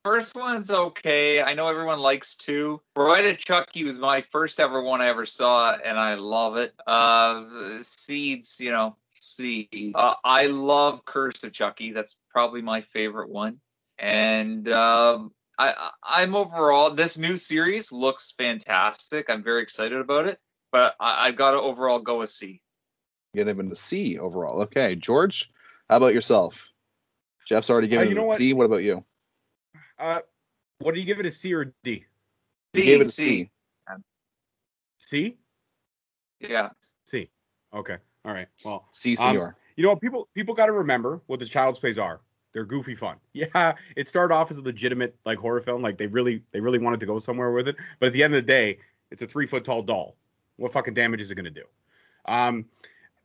first 0.05 0.37
one's 0.37 0.71
okay. 0.71 1.43
I 1.43 1.55
know 1.55 1.69
everyone 1.69 1.99
likes 2.01 2.37
two. 2.37 2.81
Bride 2.95 3.27
of 3.27 3.39
Chucky 3.39 3.85
was 3.85 3.99
my 3.99 4.21
first 4.21 4.61
ever 4.61 4.83
one 4.83 5.01
I 5.01 5.07
ever 5.09 5.27
saw, 5.27 5.75
and 5.75 5.99
I 5.99 6.15
love 6.15 6.57
it. 6.57 6.75
Uh, 6.87 7.79
Seeds, 7.81 8.61
you 8.61 8.71
know, 8.71 8.97
Seed. 9.21 9.93
Uh, 9.95 10.15
I 10.23 10.47
love 10.47 11.05
Curse 11.05 11.43
of 11.45 11.53
Chucky. 11.53 11.93
That's 11.93 12.21
probably 12.31 12.63
my 12.63 12.83
favorite 12.83 13.31
one. 13.31 13.59
And 13.99 14.69
um, 14.69 15.33
I, 15.59 15.71
I- 15.73 16.23
I'm 16.23 16.35
overall 16.37 16.91
this 16.91 17.17
new 17.19 17.37
series 17.37 17.91
looks 17.93 18.33
fantastic. 18.33 19.31
I'm 19.31 19.43
very 19.43 19.63
excited 19.63 19.99
about 19.99 20.27
it 20.27 20.39
but 20.73 20.97
I, 20.99 21.29
I've 21.29 21.37
got 21.37 21.53
to 21.53 21.59
overall 21.61 22.01
go 22.01 22.19
with 22.19 22.31
C. 22.31 22.61
Get 23.33 23.47
him 23.47 23.61
into 23.61 23.77
C 23.77 24.19
overall. 24.19 24.63
Okay, 24.63 24.97
George, 24.97 25.53
how 25.89 25.99
about 25.99 26.15
yourself? 26.15 26.69
Jeff's 27.47 27.71
already 27.71 27.87
given 27.87 28.09
Uh, 28.09 28.11
you 28.11 28.17
it 28.17 28.19
know 28.19 28.25
a 28.25 28.27
what? 28.27 28.39
C. 28.39 28.53
What 28.55 28.65
about 28.65 28.83
you? 28.83 29.05
Uh, 29.99 30.21
what 30.79 30.95
do 30.95 31.01
you 31.01 31.07
give 31.07 31.21
it 31.21 31.27
a 31.27 31.31
C 31.31 31.55
or 31.55 31.73
D? 31.83 32.05
You 32.75 32.83
C, 32.83 32.85
gave 32.85 33.01
it 33.01 33.07
a 33.07 33.11
C. 33.11 33.51
C. 33.89 33.97
C? 34.99 35.37
Yeah. 36.41 36.71
C. 37.07 37.31
Okay. 37.73 37.97
All 38.25 38.33
right. 38.33 38.49
Well, 38.65 38.89
C, 38.93 39.17
Um, 39.17 39.35
senor. 39.35 39.57
you 39.77 39.83
know 39.83 39.91
what? 39.91 40.01
People 40.01 40.29
people 40.35 40.55
got 40.55 40.67
to 40.67 40.73
remember 40.73 41.21
what 41.27 41.41
the 41.41 41.47
Child's 41.47 41.79
Plays 41.79 41.99
are. 41.99 42.21
They're 42.53 42.65
goofy 42.65 42.95
fun. 42.95 43.17
Yeah, 43.33 43.75
it 43.97 44.09
started 44.09 44.35
off 44.35 44.51
as 44.51 44.59
a 44.59 44.63
legitimate 44.63 45.17
like 45.25 45.39
horror 45.39 45.61
film. 45.61 45.83
Like 45.83 45.99
they 45.99 46.07
really 46.07 46.43
they 46.53 46.61
really 46.61 46.79
wanted 46.79 47.01
to 47.01 47.07
go 47.07 47.19
somewhere 47.19 47.51
with 47.53 47.69
it. 47.69 47.77
But 47.99 48.07
at 48.09 48.13
the 48.13 48.23
end 48.23 48.35
of 48.35 48.39
the 48.45 48.47
day, 48.47 48.79
it's 49.11 49.23
a 49.23 49.27
three 49.27 49.47
foot 49.47 49.65
tall 49.65 49.83
doll. 49.83 50.17
What 50.57 50.73
fucking 50.73 50.95
damage 50.95 51.21
is 51.21 51.31
it 51.31 51.35
gonna 51.35 51.51
do? 51.51 51.65
Um, 52.27 52.67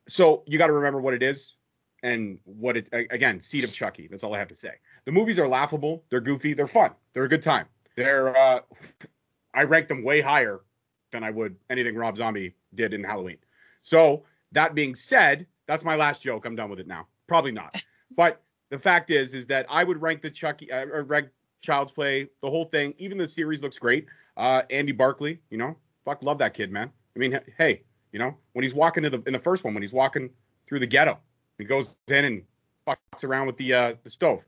so 0.07 0.43
you 0.47 0.57
got 0.57 0.67
to 0.67 0.73
remember 0.73 0.99
what 0.99 1.13
it 1.13 1.21
is 1.23 1.55
and 2.03 2.39
what 2.45 2.77
it 2.77 2.89
again. 2.91 3.41
Seed 3.41 3.63
of 3.63 3.73
Chucky. 3.73 4.07
That's 4.07 4.23
all 4.23 4.33
I 4.33 4.39
have 4.39 4.47
to 4.49 4.55
say. 4.55 4.71
The 5.05 5.11
movies 5.11 5.39
are 5.39 5.47
laughable. 5.47 6.03
They're 6.09 6.21
goofy. 6.21 6.53
They're 6.53 6.67
fun. 6.67 6.91
They're 7.13 7.23
a 7.23 7.29
good 7.29 7.41
time. 7.41 7.65
They're 7.95 8.35
uh, 8.35 8.61
I 9.53 9.63
rank 9.63 9.87
them 9.87 10.03
way 10.03 10.21
higher 10.21 10.61
than 11.11 11.23
I 11.23 11.31
would 11.31 11.55
anything 11.69 11.95
Rob 11.95 12.17
Zombie 12.17 12.55
did 12.73 12.93
in 12.93 13.03
Halloween. 13.03 13.37
So 13.81 14.23
that 14.51 14.75
being 14.75 14.95
said, 14.95 15.47
that's 15.67 15.83
my 15.83 15.95
last 15.95 16.21
joke. 16.21 16.45
I'm 16.45 16.55
done 16.55 16.69
with 16.69 16.79
it 16.79 16.87
now. 16.87 17.07
Probably 17.27 17.51
not. 17.51 17.83
but 18.17 18.41
the 18.69 18.77
fact 18.77 19.11
is, 19.11 19.33
is 19.33 19.47
that 19.47 19.65
I 19.69 19.83
would 19.83 20.01
rank 20.01 20.21
the 20.21 20.29
Chucky, 20.29 20.71
uh, 20.71 20.85
rank 20.85 21.29
Child's 21.61 21.91
Play, 21.91 22.29
the 22.41 22.49
whole 22.49 22.65
thing. 22.65 22.93
Even 22.97 23.17
the 23.17 23.27
series 23.27 23.61
looks 23.61 23.77
great. 23.77 24.07
Uh, 24.37 24.63
Andy 24.69 24.91
Barkley, 24.91 25.39
you 25.49 25.57
know, 25.57 25.75
fuck, 26.05 26.23
love 26.23 26.37
that 26.37 26.53
kid, 26.53 26.71
man. 26.71 26.91
I 27.15 27.19
mean, 27.19 27.39
hey, 27.57 27.83
you 28.11 28.19
know, 28.19 28.35
when 28.53 28.63
he's 28.63 28.73
walking 28.73 29.03
to 29.03 29.09
the 29.09 29.21
in 29.25 29.33
the 29.33 29.39
first 29.39 29.63
one, 29.63 29.73
when 29.73 29.83
he's 29.83 29.93
walking 29.93 30.29
through 30.67 30.79
the 30.79 30.87
ghetto, 30.87 31.19
he 31.59 31.65
goes 31.65 31.97
in 32.09 32.25
and 32.25 32.43
fucks 32.87 33.23
around 33.23 33.45
with 33.45 33.57
the 33.57 33.73
uh, 33.73 33.93
the 34.03 34.09
stove. 34.09 34.39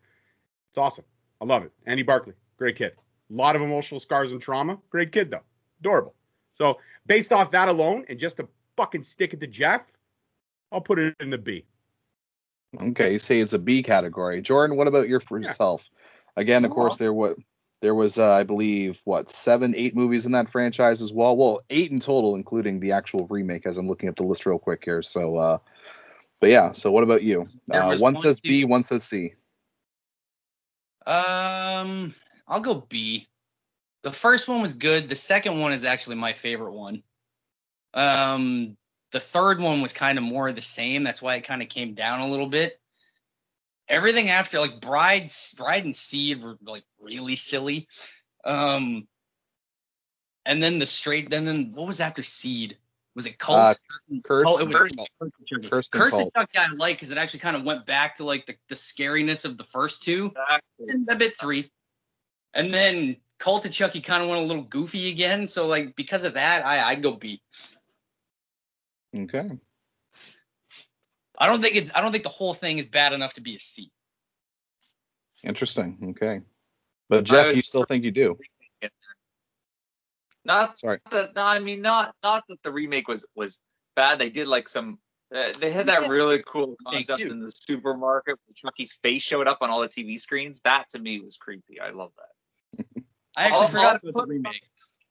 It's 0.72 0.78
awesome. 0.78 1.06
I 1.40 1.46
love 1.46 1.64
it. 1.64 1.72
Andy 1.86 2.04
Barkley, 2.04 2.34
great 2.58 2.76
kid. 2.76 2.94
A 3.30 3.34
lot 3.34 3.56
of 3.56 3.62
emotional 3.62 4.00
scars 4.00 4.32
and 4.32 4.42
trauma. 4.42 4.80
Great 4.90 5.12
kid 5.12 5.30
though. 5.30 5.44
Adorable. 5.80 6.16
So 6.54 6.80
based 7.06 7.32
off 7.32 7.52
that 7.52 7.70
alone, 7.70 8.06
and 8.10 8.20
just 8.20 8.38
to 8.38 8.48
fucking 8.78 9.04
stick 9.04 9.34
it 9.34 9.40
to 9.42 9.48
Jeff, 9.48 9.84
I'll 10.72 10.82
put 10.82 11.00
it 11.00 11.16
in 11.20 11.30
the 11.30 11.38
B. 11.38 11.66
Okay, 12.80 13.14
you 13.14 13.20
say 13.20 13.40
it's 13.40 13.54
a 13.54 13.60
B 13.60 13.84
category. 13.84 14.42
Jordan, 14.42 14.78
what 14.78 14.88
about 14.88 15.10
your 15.10 15.20
for 15.20 15.38
Yeah. 15.38 15.48
yourself? 15.48 15.90
Again, 16.38 16.64
of 16.64 16.72
Oh. 16.72 16.76
course, 16.76 16.98
there 16.98 17.14
what 17.14 17.38
there 17.82 17.96
was, 17.96 18.20
uh, 18.20 18.32
I 18.32 18.44
believe, 18.44 19.02
what 19.06 19.32
seven, 19.32 19.74
eight 19.76 19.96
movies 19.96 20.28
in 20.28 20.34
that 20.34 20.48
franchise 20.48 21.02
as 21.02 21.12
well. 21.12 21.36
Well, 21.36 21.62
eight 21.72 21.92
in 21.92 22.00
total, 22.00 22.36
including 22.36 22.80
the 22.80 22.92
actual 22.92 23.26
remake. 23.28 23.66
As 23.66 23.78
I'm 23.78 23.88
looking 23.88 24.08
up 24.08 24.16
the 24.16 24.24
list 24.24 24.46
real 24.46 24.60
quick 24.60 24.86
here. 24.86 25.02
So, 25.02 25.36
uh, 25.38 25.58
but 26.42 26.50
yeah. 26.50 26.74
So, 26.74 26.92
what 26.92 27.04
about 27.04 27.24
you? 27.24 27.46
Uh, 27.72 27.96
one 27.98 28.18
says 28.18 28.42
two- 28.42 28.50
B, 28.50 28.66
one 28.66 28.84
says 28.84 29.04
C. 29.04 29.36
Um, 31.08 32.14
I'll 32.48 32.62
go 32.62 32.86
B. 32.90 33.28
The 34.04 34.12
first 34.12 34.48
one 34.48 34.62
was 34.62 34.74
good. 34.74 35.08
The 35.08 35.16
second 35.16 35.60
one 35.60 35.72
is 35.72 35.86
actually 35.86 36.18
my 36.18 36.34
favorite 36.34 36.74
one. 36.74 37.04
Um, 37.94 38.76
the 39.12 39.20
third 39.20 39.60
one 39.60 39.82
was 39.82 39.94
kind 39.94 40.18
of 40.18 40.24
more 40.24 40.48
of 40.48 40.56
the 40.56 40.62
same. 40.62 41.04
That's 41.04 41.22
why 41.22 41.36
it 41.36 41.44
kind 41.44 41.62
of 41.62 41.70
came 41.70 41.94
down 41.94 42.22
a 42.22 42.28
little 42.28 42.48
bit. 42.48 42.80
Everything 43.88 44.30
after, 44.30 44.60
like 44.60 44.80
Bride's, 44.80 45.54
Bride 45.56 45.84
and 45.84 45.96
Seed 45.96 46.42
were 46.42 46.58
like 46.64 46.84
really 47.00 47.36
silly. 47.36 47.88
Um, 48.46 49.08
and 50.46 50.64
then 50.64 50.80
the 50.80 50.86
straight, 50.86 51.30
then 51.30 51.46
then 51.46 51.72
what 51.76 51.88
was 51.88 52.00
after 52.00 52.24
Seed? 52.24 52.78
Was 53.16 53.26
it 53.26 53.38
Cult? 53.38 53.60
Uh, 53.60 53.74
Curse. 54.24 54.46
Oh, 54.48 54.60
it 54.60 54.68
was 54.68 54.78
Curse. 54.78 54.92
Curse 54.92 55.10
and 55.22 55.48
Chucky. 55.48 55.70
Curse 55.70 55.90
Curse 55.90 56.14
and 56.14 56.32
Chucky 56.34 56.58
I 56.58 56.74
like 56.78 56.96
because 56.96 57.12
it 57.12 57.18
actually 57.18 57.42
kind 57.42 57.56
of 57.58 57.64
went 57.64 57.86
back 57.86 58.16
to 58.16 58.24
like 58.24 58.46
the, 58.46 58.56
the 58.70 58.76
scariness 58.76 59.44
of 59.46 59.58
the 59.58 59.66
first 59.66 60.04
two 60.04 60.32
and 60.80 61.10
a 61.10 61.16
bit 61.16 61.34
three. 61.40 61.70
And 62.54 62.74
then 62.74 63.18
Cult 63.38 63.66
of 63.66 63.72
Chucky 63.72 64.02
kind 64.02 64.24
of 64.24 64.30
went 64.30 64.42
a 64.42 64.46
little 64.46 64.64
goofy 64.64 65.12
again. 65.12 65.48
So 65.48 65.68
like 65.68 65.96
because 65.96 66.24
of 66.24 66.36
that, 66.36 66.66
I 66.66 66.82
I'd 66.90 67.04
go 67.04 67.14
B. 67.14 67.42
Okay. 69.16 69.50
I 71.38 71.48
don't 71.48 71.62
think 71.62 71.76
it's 71.76 71.94
I 71.96 72.02
don't 72.02 72.12
think 72.12 72.24
the 72.24 72.30
whole 72.30 72.54
thing 72.54 72.78
is 72.78 72.88
bad 72.88 73.14
enough 73.14 73.34
to 73.34 73.42
be 73.42 73.56
a 73.56 73.60
C. 73.60 73.92
Interesting. 75.44 76.12
Okay. 76.12 76.42
But 77.10 77.26
Jeff, 77.26 77.48
was- 77.48 77.56
you 77.58 77.62
still 77.62 77.84
think 77.84 78.06
you 78.06 78.12
do? 78.12 78.38
Not 80.46 80.80
Sorry. 80.80 81.00
that. 81.12 81.36
No, 81.36 81.44
I 81.46 81.60
mean, 81.60 81.82
not 81.82 82.16
not 82.24 82.44
that 82.50 82.62
the 82.64 82.72
remake 82.72 83.08
was 83.08 83.26
was 83.36 83.60
bad. 83.96 84.20
They 84.20 84.30
did 84.30 84.48
like 84.48 84.68
some. 84.68 85.00
Uh, 85.34 85.54
they 85.60 85.72
had 85.72 85.86
that 85.88 86.02
Yeah. 86.04 86.08
really 86.10 86.44
cool 86.46 86.76
concept 86.86 87.22
in 87.22 87.40
the 87.40 87.52
supermarket 87.56 88.38
where 88.46 88.54
Chucky's 88.56 88.94
face 88.94 89.22
showed 89.22 89.48
up 89.48 89.60
on 89.62 89.70
all 89.70 89.80
the 89.82 89.88
TV 89.88 90.18
screens. 90.20 90.60
That 90.66 90.90
to 90.90 91.00
me 91.00 91.20
was 91.22 91.38
creepy. 91.38 91.80
I 91.80 91.92
love 91.92 92.12
that. 92.18 92.86
I 93.38 93.46
actually 93.46 93.62
I'll- 93.62 93.68
forgot 93.68 94.02
I'll 94.04 94.10
about 94.10 94.28
the 94.28 94.34
remake. 94.34 94.62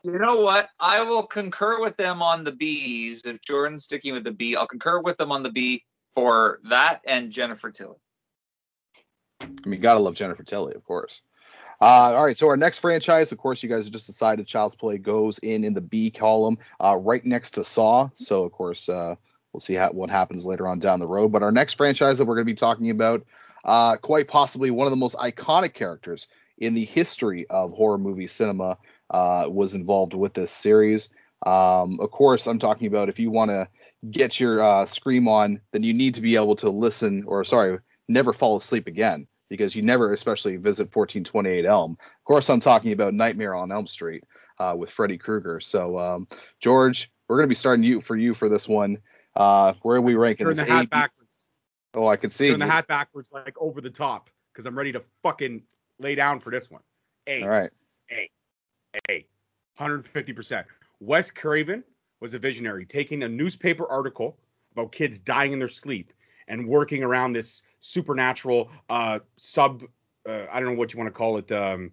You 0.03 0.19
know 0.19 0.41
what? 0.43 0.69
I 0.81 1.03
will 1.03 1.27
concur 1.27 1.81
with 1.81 1.97
them 1.99 2.23
on 2.23 2.43
the 2.43 2.53
B's. 2.53 3.27
If 3.27 3.41
Jordan's 3.43 3.85
sticking 3.85 4.15
with 4.15 4.25
the 4.25 4.33
B, 4.33 4.57
I'll 4.57 4.67
concur 4.67 5.01
with 5.01 5.19
them 5.19 5.31
on 5.31 5.43
the 5.43 5.51
B 5.53 5.85
for 6.15 6.59
that 6.71 7.03
and 7.07 7.31
Jennifer 7.31 7.71
Tilly. 7.71 7.99
I 9.43 9.47
mean, 9.67 9.81
gotta 9.81 10.01
love 10.01 10.15
Jennifer 10.15 10.43
Tilly, 10.43 10.75
of 10.75 10.85
course. 10.85 11.23
Uh, 11.81 12.13
all 12.15 12.25
right, 12.25 12.37
so 12.37 12.47
our 12.49 12.59
next 12.59 12.79
franchise, 12.79 13.33
of 13.33 13.39
course, 13.39 13.63
you 13.63 13.69
guys 13.69 13.89
just 13.89 14.07
decided 14.07 14.47
Child's 14.47 14.75
Play 14.75 14.99
goes 14.99 15.39
in 15.39 15.65
in 15.65 15.73
the 15.73 15.81
B 15.81 16.11
column, 16.11 16.59
uh, 16.79 16.99
right 17.01 17.25
next 17.25 17.53
to 17.53 17.65
Saw. 17.65 18.09
So, 18.15 18.43
of 18.43 18.53
course, 18.53 18.91
uh, 18.91 19.15
we'll 19.53 19.61
see 19.61 19.75
how, 19.75 19.91
what 19.91 20.11
happens 20.11 20.45
later 20.45 20.67
on 20.67 20.79
down 20.79 21.01
the 21.01 21.07
road. 21.07 21.33
But 21.33 21.43
our 21.43 21.53
next 21.53 21.75
franchise 21.75 22.19
that 22.19 22.27
we're 22.27 22.35
going 22.35 22.47
to 22.47 22.53
be 22.53 22.55
talking 22.55 22.91
about, 22.91 23.25
uh, 23.65 23.97
quite 23.97 24.29
possibly 24.29 24.71
one 24.71 24.87
of 24.87 24.91
the 24.91 24.97
most 24.97 25.17
iconic 25.17 25.73
characters 25.73 26.29
in 26.59 26.75
the 26.75 26.85
history 26.85 27.47
of 27.49 27.73
horror 27.73 27.99
movie 27.99 28.27
cinema, 28.27 28.77
uh, 29.09 29.47
was 29.49 29.75
involved 29.75 30.13
with 30.13 30.35
this 30.35 30.51
series. 30.51 31.09
Um, 31.47 31.99
of 32.01 32.11
course, 32.11 32.47
I'm 32.47 32.59
talking 32.59 32.89
about 32.89 33.09
if 33.09 33.19
you 33.19 33.31
want 33.31 33.53
to 33.53 33.69
get 34.11 34.39
your 34.39 34.63
uh, 34.63 34.85
scream 34.85 35.29
on, 35.29 35.63
then 35.73 35.83
you 35.83 35.95
need 35.95 36.17
to 36.17 36.21
be 36.21 36.37
able 36.37 36.57
to 36.57 36.69
listen, 36.69 37.25
or 37.27 37.43
sorry, 37.45 37.79
never 38.07 38.35
fall 38.35 38.57
asleep 38.57 38.87
again 38.87 39.27
because 39.51 39.75
you 39.77 39.83
never 39.83 40.13
especially 40.13 40.57
visit 40.57 40.85
1428 40.85 41.67
Elm. 41.67 41.99
Of 42.01 42.25
course, 42.25 42.49
I'm 42.49 42.61
talking 42.61 42.93
about 42.93 43.13
Nightmare 43.13 43.55
on 43.55 43.71
Elm 43.71 43.87
Street 43.87 44.25
uh, 44.59 44.75
with 44.79 44.89
Freddy 44.89 45.19
Krueger. 45.19 45.61
So, 45.61 45.99
um, 45.99 46.29
George, 46.61 47.11
we're 47.29 47.37
going 47.37 47.49
to 47.49 47.51
be 47.51 47.57
starting 47.57 47.85
you 47.85 48.01
for 48.01 48.17
you 48.17 48.33
for 48.33 48.49
this 48.49 48.69
one. 48.69 48.99
Uh, 49.37 49.75
where 49.83 49.99
are 49.99 50.01
we 50.01 50.15
ranking 50.15 50.47
Turn 50.47 50.57
this? 50.57 50.65
the 50.65 50.73
hat 50.73 50.85
A, 50.85 50.89
backwards. 50.89 51.49
Oh, 51.93 52.07
I 52.07 52.17
can 52.17 52.31
see. 52.31 52.51
Turn 52.51 52.61
the 52.61 52.67
hat 52.67 52.87
backwards 52.87 53.29
like 53.33 53.55
over 53.61 53.81
the 53.81 53.91
top 53.91 54.31
because 54.53 54.65
I'm 54.67 54.79
ready 54.79 54.93
to 54.93 55.03
fucking 55.23 55.63
lay 55.99 56.15
down 56.15 56.41
for 56.41 56.51
this 56.51 56.71
one. 56.71 56.83
A. 57.27 57.43
All 57.43 57.49
right. 57.49 57.71
A. 59.09 59.27
150%. 59.79 60.65
Wes 61.01 61.31
Craven 61.31 61.85
was 62.21 62.35
a 62.35 62.39
visionary, 62.39 62.85
taking 62.85 63.23
a 63.23 63.29
newspaper 63.29 63.87
article 63.91 64.37
about 64.73 64.93
kids 64.93 65.19
dying 65.19 65.53
in 65.53 65.59
their 65.59 65.69
sleep 65.69 66.13
and 66.51 66.67
working 66.67 67.03
around 67.03 67.33
this 67.33 67.63
supernatural 67.79 68.71
uh, 68.91 69.21
sub, 69.37 69.85
uh, 70.29 70.47
I 70.53 70.61
don't 70.61 70.71
know 70.71 70.79
what 70.79 70.93
you 70.93 70.99
want 70.99 71.09
to 71.09 71.17
call 71.17 71.39
it, 71.39 71.51
um, 71.53 71.93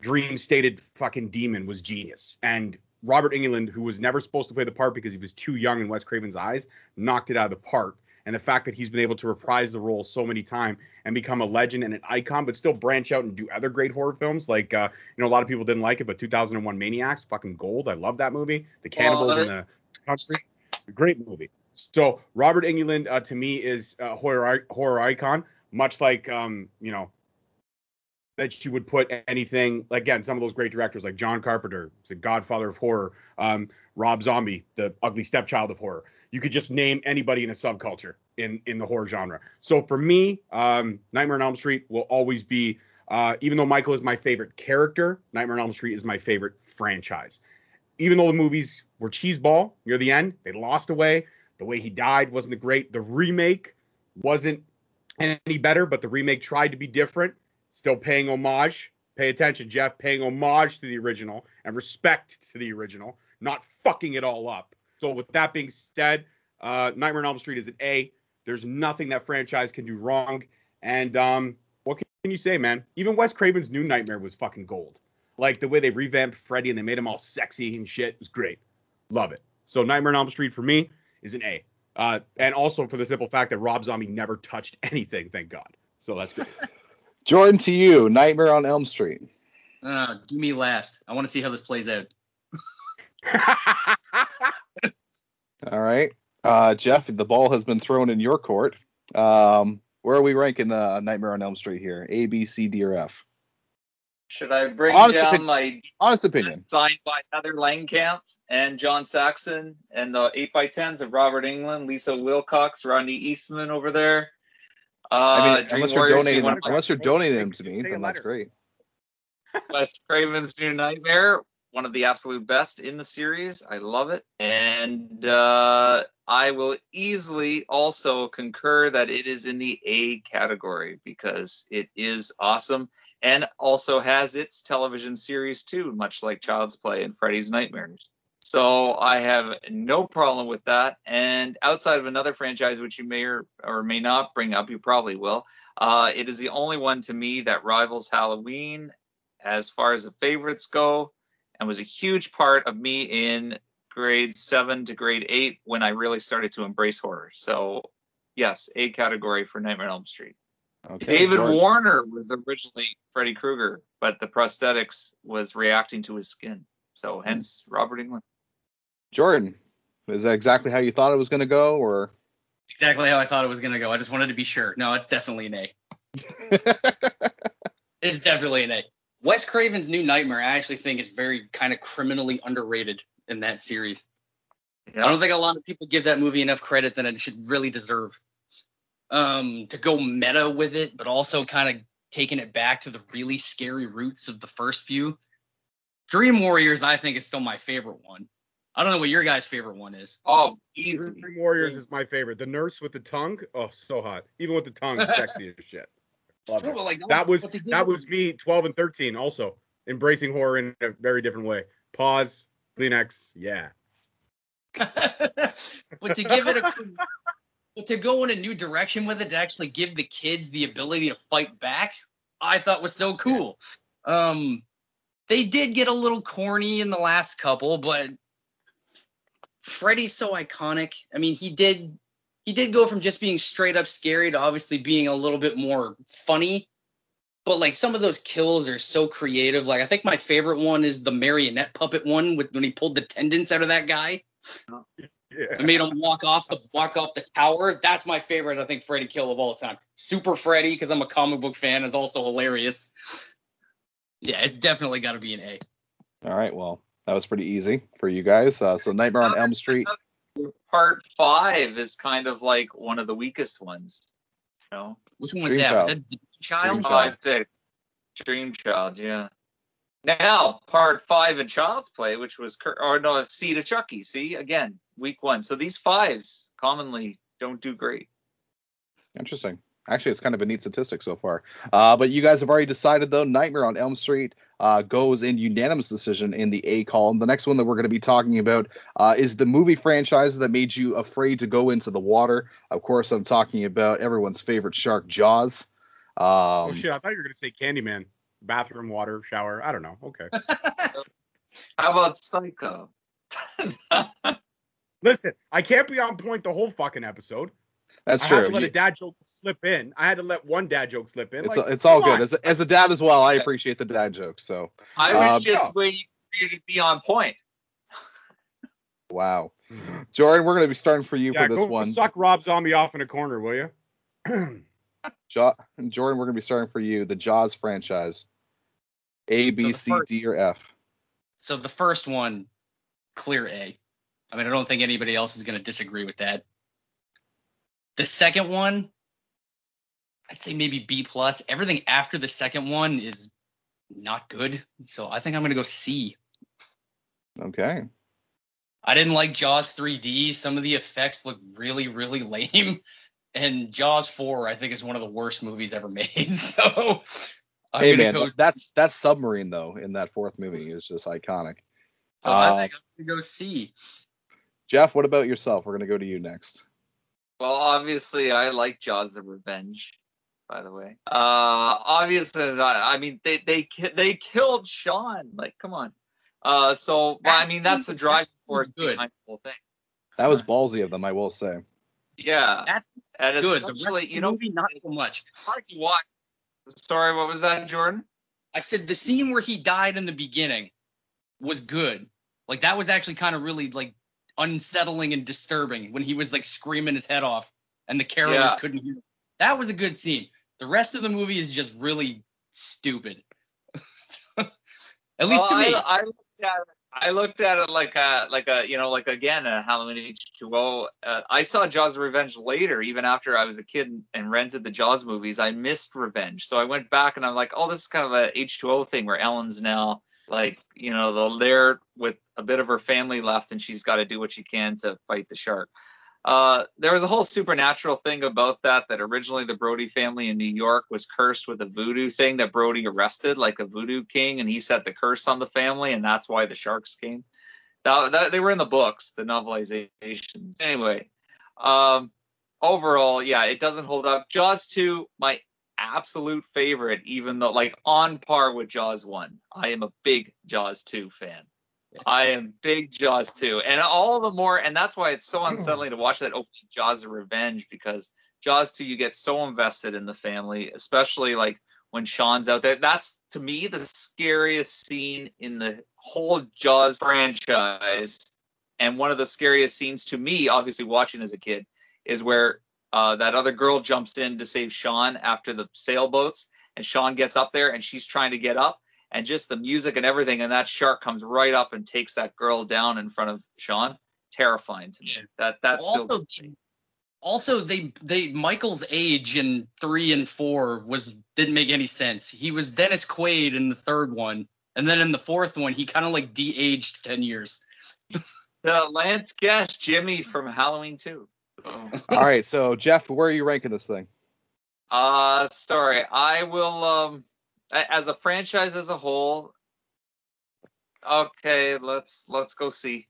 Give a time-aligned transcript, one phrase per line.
[0.00, 2.38] dream stated fucking demon was genius.
[2.42, 5.56] And Robert Englund, who was never supposed to play the part because he was too
[5.56, 6.66] young in Wes Craven's eyes,
[6.96, 7.96] knocked it out of the park.
[8.24, 11.14] And the fact that he's been able to reprise the role so many times and
[11.14, 14.14] become a legend and an icon, but still branch out and do other great horror
[14.14, 14.48] films.
[14.48, 17.54] Like, uh, you know, a lot of people didn't like it, but 2001 Maniacs, fucking
[17.54, 17.88] gold.
[17.88, 18.66] I love that movie.
[18.82, 19.66] The cannibals in the
[20.06, 20.44] country,
[20.92, 21.50] great movie.
[21.76, 26.92] So Robert Englund uh, to me, is a horror horror icon, much like, um, you
[26.92, 27.10] know,
[28.36, 32.14] that you would put anything again some of those great directors like John Carpenter, the
[32.14, 36.04] Godfather of horror, um, Rob Zombie, the ugly stepchild of horror.
[36.30, 39.40] You could just name anybody in a subculture in in the horror genre.
[39.60, 43.94] So for me, um, Nightmare on Elm Street will always be, uh, even though Michael
[43.94, 47.40] is my favorite character, Nightmare on Elm Street is my favorite franchise.
[47.98, 51.24] Even though the movies were cheeseball near the end, they lost away.
[51.58, 52.92] The way he died wasn't great.
[52.92, 53.74] The remake
[54.20, 54.62] wasn't
[55.18, 57.34] any better, but the remake tried to be different
[57.76, 58.92] still paying homage.
[59.16, 64.14] Pay attention, Jeff, paying homage to the original and respect to the original, not fucking
[64.14, 64.74] it all up.
[64.98, 66.24] So, with that being said,
[66.60, 68.12] uh, Nightmare on Elm Street is an A.
[68.44, 70.44] There's nothing that franchise can do wrong.
[70.82, 72.84] And um, what can you say, man?
[72.96, 74.98] Even Wes Craven's new Nightmare was fucking gold.
[75.38, 78.28] Like the way they revamped Freddy and they made him all sexy and shit was
[78.28, 78.58] great.
[79.10, 79.42] Love it.
[79.66, 80.90] So Nightmare on Elm Street for me
[81.26, 81.62] is an A.
[81.94, 85.76] Uh, and also for the simple fact that Rob Zombie never touched anything, thank God.
[85.98, 86.48] So that's good.
[87.24, 89.22] Jordan, to you, Nightmare on Elm Street.
[89.82, 91.04] Uh, do me last.
[91.08, 92.06] I want to see how this plays out.
[95.70, 96.12] All right.
[96.44, 98.76] Uh, Jeff, the ball has been thrown in your court.
[99.14, 102.06] Um, where are we ranking uh, Nightmare on Elm Street here?
[102.08, 103.24] A, B, C, D, or F?
[104.28, 105.46] Should I bring Honest down opinion.
[105.46, 106.64] my Honest opinion.
[106.68, 111.86] signed by Heather Langenkamp and John Saxon and the eight by tens of Robert Englund,
[111.86, 114.30] Lisa Wilcox, Rodney Eastman over there.
[115.10, 118.02] Uh, I mean, Dream unless you're donating them, unless you're donating them to me, then
[118.02, 118.48] that's great.
[119.70, 121.40] Wes Craven's New Nightmare,
[121.76, 123.62] one of the absolute best in the series.
[123.62, 124.24] I love it.
[124.40, 131.66] And uh, I will easily also concur that it is in the A category because
[131.70, 132.88] it is awesome
[133.20, 138.08] and also has its television series too, much like Child's Play and Freddy's Nightmares.
[138.40, 140.96] So I have no problem with that.
[141.04, 144.78] And outside of another franchise, which you may or, or may not bring up, you
[144.78, 145.44] probably will.
[145.76, 148.94] Uh, it is the only one to me that rivals Halloween
[149.44, 151.12] as far as the favorites go
[151.58, 153.58] and was a huge part of me in
[153.90, 157.30] grade seven to grade eight when I really started to embrace horror.
[157.32, 157.90] So,
[158.34, 160.36] yes, A category for Nightmare on Elm Street.
[160.88, 161.06] Okay.
[161.06, 161.56] David Jordan.
[161.56, 166.64] Warner was originally Freddy Krueger, but the prosthetics was reacting to his skin.
[166.94, 167.28] So, hmm.
[167.28, 168.20] hence Robert Englund.
[169.12, 169.54] Jordan,
[170.08, 172.12] is that exactly how you thought it was going to go, or?
[172.70, 173.92] Exactly how I thought it was gonna go.
[173.92, 174.74] I just wanted to be sure.
[174.76, 175.70] No, it's definitely an A.
[178.02, 178.84] It's definitely an A.
[179.26, 183.58] Wes Craven's New Nightmare, I actually think is very kind of criminally underrated in that
[183.58, 184.06] series.
[184.96, 187.48] I don't think a lot of people give that movie enough credit that it should
[187.48, 188.16] really deserve.
[189.10, 193.00] Um, to go meta with it, but also kind of taking it back to the
[193.12, 195.18] really scary roots of the first few.
[196.08, 198.28] Dream Warriors, I think, is still my favorite one.
[198.76, 200.20] I don't know what your guys' favorite one is.
[200.24, 200.98] Oh, easy.
[200.98, 202.38] Dream Warriors is my favorite.
[202.38, 204.24] The nurse with the tongue, oh, so hot.
[204.38, 205.88] Even with the tongue, sexy as shit.
[206.48, 206.76] Love No, it.
[206.76, 209.56] like, That was but to give that was me, 12 and 13, also
[209.88, 211.64] embracing horror in a very different way.
[211.92, 212.46] Pause,
[212.78, 213.68] Kleenex, yeah.
[214.78, 216.72] but to give it a
[217.76, 220.64] but to go in a new direction with it to actually give the kids the
[220.64, 221.94] ability to fight back
[222.42, 223.58] i thought was so cool
[224.04, 224.62] um
[225.28, 228.10] they did get a little corny in the last couple but
[229.60, 231.96] freddy's so iconic i mean he did
[232.46, 235.56] he did go from just being straight up scary to obviously being a little bit
[235.58, 236.66] more funny
[237.44, 240.84] but like some of those kills are so creative like i think my favorite one
[240.84, 244.22] is the marionette puppet one with when he pulled the tendons out of that guy
[245.30, 245.46] Yeah.
[245.58, 247.78] and made him walk off the walk off the tower.
[247.82, 249.76] That's my favorite, I think, Freddy kill of all time.
[249.96, 252.94] Super Freddy, because I'm a comic book fan, is also hilarious.
[254.20, 255.58] Yeah, it's definitely got to be an A.
[256.24, 256.54] All right.
[256.54, 258.62] Well, that was pretty easy for you guys.
[258.62, 259.86] Uh, so Nightmare on Elm Street.
[260.70, 264.00] Part five is kind of like one of the weakest ones.
[264.70, 264.98] You know?
[265.18, 265.70] Which one was Dream that?
[265.70, 265.84] Child.
[265.84, 266.70] Was that the Child?
[266.70, 267.04] Dream Child.
[267.04, 267.50] Five, six.
[268.24, 269.28] Dream Child, yeah.
[270.04, 274.02] Now, part five in Child's Play, which was, Cur- or no, C to Chucky.
[274.02, 275.42] See, again, week one.
[275.42, 278.08] So these fives commonly don't do great.
[279.18, 279.58] Interesting.
[279.88, 281.42] Actually, it's kind of a neat statistic so far.
[281.72, 283.24] Uh, but you guys have already decided, though.
[283.24, 287.18] Nightmare on Elm Street uh, goes in unanimous decision in the A column.
[287.18, 290.38] The next one that we're going to be talking about uh, is the movie franchise
[290.38, 292.50] that made you afraid to go into the water.
[292.70, 295.66] Of course, I'm talking about everyone's favorite shark, Jaws.
[296.16, 298.06] Um, oh shit, I thought you were gonna say Candyman.
[298.42, 299.64] Bathroom, water, shower.
[299.64, 299.96] I don't know.
[300.02, 300.28] Okay.
[301.78, 302.90] How about Psycho?
[305.02, 307.50] Listen, I can't be on point the whole fucking episode.
[308.06, 308.36] That's I true.
[308.38, 309.92] had to let You- a dad joke slip in.
[309.96, 311.44] I had to let one dad joke slip in.
[311.44, 312.20] it's, like, it's all come good.
[312.22, 314.42] As a, as a dad as well, I appreciate the dad jokes.
[314.44, 315.70] So, I was Um, just Yeah.
[315.74, 317.36] waiting for you to be on point.
[319.10, 319.52] wow.
[320.12, 321.86] Jordan, we're going to be starting for you yeah, for this go one.
[321.86, 323.70] suck Rob Zombie off in a corner, will you?
[325.28, 325.54] Jo-
[325.88, 327.04] Jordan, we're going to be starting for you.
[327.04, 328.26] The Jaws franchise.
[329.28, 330.72] A, B, the C, first- D, or F.
[331.38, 332.46] So the first one,
[333.14, 333.76] clear A.
[334.32, 336.44] I mean, I don't think anybody else is going to disagree with that.
[337.96, 338.90] The second one,
[340.30, 341.42] I'd say maybe B plus.
[341.48, 343.30] Everything after the second one is
[343.94, 344.62] not good.
[344.84, 346.16] So I think I'm going to go C.
[347.40, 347.82] Okay.
[348.84, 350.34] I didn't like Jaws 3D.
[350.34, 352.20] Some of the effects look really, really
[352.52, 352.80] lame.
[353.34, 356.06] And Jaws 4, I think, is one of the worst movies ever made.
[356.34, 357.02] So
[357.72, 358.24] I'm hey gonna man, go.
[358.24, 361.56] that- that's that submarine though in that fourth movie is just iconic.
[362.20, 363.72] so I uh, think I'm gonna go C.
[364.68, 365.66] Jeff, what about yourself?
[365.66, 366.64] We're gonna go to you next.
[367.38, 369.98] Well, obviously, I like Jaws: The Revenge.
[370.48, 370.96] by the way.
[371.06, 371.12] Uh,
[371.84, 375.30] obviously, I I mean, they they ki- they killed Sean.
[375.34, 375.92] Like, come on.
[376.42, 378.94] Uh, so well, I mean, that's the driving force Good.
[378.94, 379.52] behind the whole thing.
[380.18, 381.64] That was ballsy of them, I will say.
[382.16, 383.62] Yeah, That's and good.
[383.62, 385.24] The rest especially, of the you know, movie, not so much.
[385.36, 386.04] hard to watch.
[386.68, 388.04] Sorry, what was that, Jordan?
[388.54, 390.70] I said the scene where he died in the beginning
[391.40, 392.06] was good.
[392.48, 393.94] Like that was actually kind of really like
[394.38, 397.50] unsettling and disturbing when he was like screaming his head off
[397.88, 398.56] and the carolers Yeah.
[398.58, 398.96] couldn't hear.
[399.38, 400.28] That was a good scene.
[400.58, 403.22] The rest of the movie is just really stupid.
[404.38, 405.74] At least to Well, me.
[405.74, 406.68] I, I looked at it.
[406.98, 410.86] I looked at it like a like a you know like again a Halloween H2O.
[411.02, 414.30] Uh, I saw Jaws of Revenge later, even after I was a kid and, and
[414.30, 415.38] rented the Jaws movies.
[415.38, 418.12] I missed Revenge, so I went back and I'm like, oh, this is kind of
[418.12, 422.66] a H2O thing where Ellen's now like you know the there with a bit of
[422.68, 425.68] her family left, and she's got to do what she can to fight the shark.
[426.24, 428.86] Uh, there was a whole supernatural thing about that.
[428.88, 432.52] That originally the Brody family in New York was cursed with a voodoo thing that
[432.52, 436.04] Brody arrested, like a voodoo king, and he set the curse on the family, and
[436.04, 437.24] that's why the sharks came.
[437.84, 440.60] That, that they were in the books, the novelizations.
[440.60, 441.08] Anyway,
[441.56, 442.10] um,
[442.60, 444.28] overall, yeah, it doesn't hold up.
[444.28, 445.38] Jaws 2, my
[445.78, 449.38] absolute favorite, even though like on par with Jaws 1.
[449.54, 451.42] I am a big Jaws 2 fan.
[452.04, 453.60] I am big Jaws 2.
[453.60, 455.52] And all the more, and that's why it's so hmm.
[455.52, 458.12] unsettling to watch that opening Jaws of Revenge because
[458.42, 461.58] Jaws 2, you get so invested in the family, especially like
[461.90, 462.76] when Sean's out there.
[462.76, 468.18] That's to me the scariest scene in the whole Jaws franchise.
[468.78, 471.64] And one of the scariest scenes to me, obviously watching as a kid,
[472.04, 472.60] is where
[472.92, 477.36] uh, that other girl jumps in to save Sean after the sailboats, and Sean gets
[477.36, 478.78] up there and she's trying to get up,
[479.10, 482.36] and just the music and everything, and that shark comes right up and takes that
[482.36, 483.96] girl down in front of Sean.
[484.32, 485.16] Terrifying to me.
[485.38, 486.52] That that's also, still
[487.26, 492.30] also they they Michael's age in three and four was didn't make any sense.
[492.30, 495.86] He was Dennis Quaid in the third one, and then in the fourth one he
[495.86, 497.64] kind of like de-aged ten years.
[498.62, 501.28] the Lance Guest Jimmy from Halloween 2.
[501.64, 504.06] All right, so Jeff, where are you ranking this thing?
[504.90, 506.02] Uh, sorry.
[506.10, 506.84] I will.
[506.84, 507.24] Um,
[507.72, 509.52] as a franchise as a whole.
[511.08, 513.06] Okay, let's let's go see.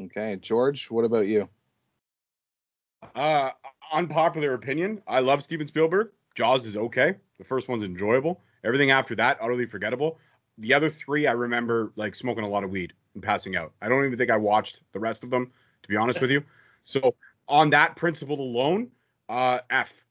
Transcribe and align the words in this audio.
Okay, 0.00 0.36
George, 0.40 0.90
what 0.90 1.04
about 1.04 1.26
you? 1.26 1.48
Uh, 3.14 3.50
unpopular 3.92 4.54
opinion. 4.54 5.02
I 5.06 5.20
love 5.20 5.42
Steven 5.42 5.66
Spielberg. 5.66 6.10
Jaws 6.34 6.66
is 6.66 6.76
okay. 6.76 7.16
The 7.38 7.44
first 7.44 7.68
one's 7.68 7.84
enjoyable. 7.84 8.40
Everything 8.64 8.90
after 8.90 9.14
that, 9.16 9.38
utterly 9.40 9.66
forgettable. 9.66 10.18
The 10.58 10.74
other 10.74 10.90
three, 10.90 11.26
I 11.26 11.32
remember 11.32 11.92
like 11.96 12.14
smoking 12.14 12.44
a 12.44 12.48
lot 12.48 12.64
of 12.64 12.70
weed 12.70 12.92
and 13.14 13.22
passing 13.22 13.56
out. 13.56 13.72
I 13.80 13.88
don't 13.88 14.04
even 14.04 14.18
think 14.18 14.30
I 14.30 14.36
watched 14.36 14.80
the 14.92 15.00
rest 15.00 15.24
of 15.24 15.30
them, 15.30 15.52
to 15.82 15.88
be 15.88 15.96
honest 15.96 16.20
with 16.20 16.30
you. 16.30 16.42
So 16.84 17.14
on 17.48 17.70
that 17.70 17.96
principle 17.96 18.40
alone, 18.40 18.90
uh, 19.28 19.60
F, 19.70 20.04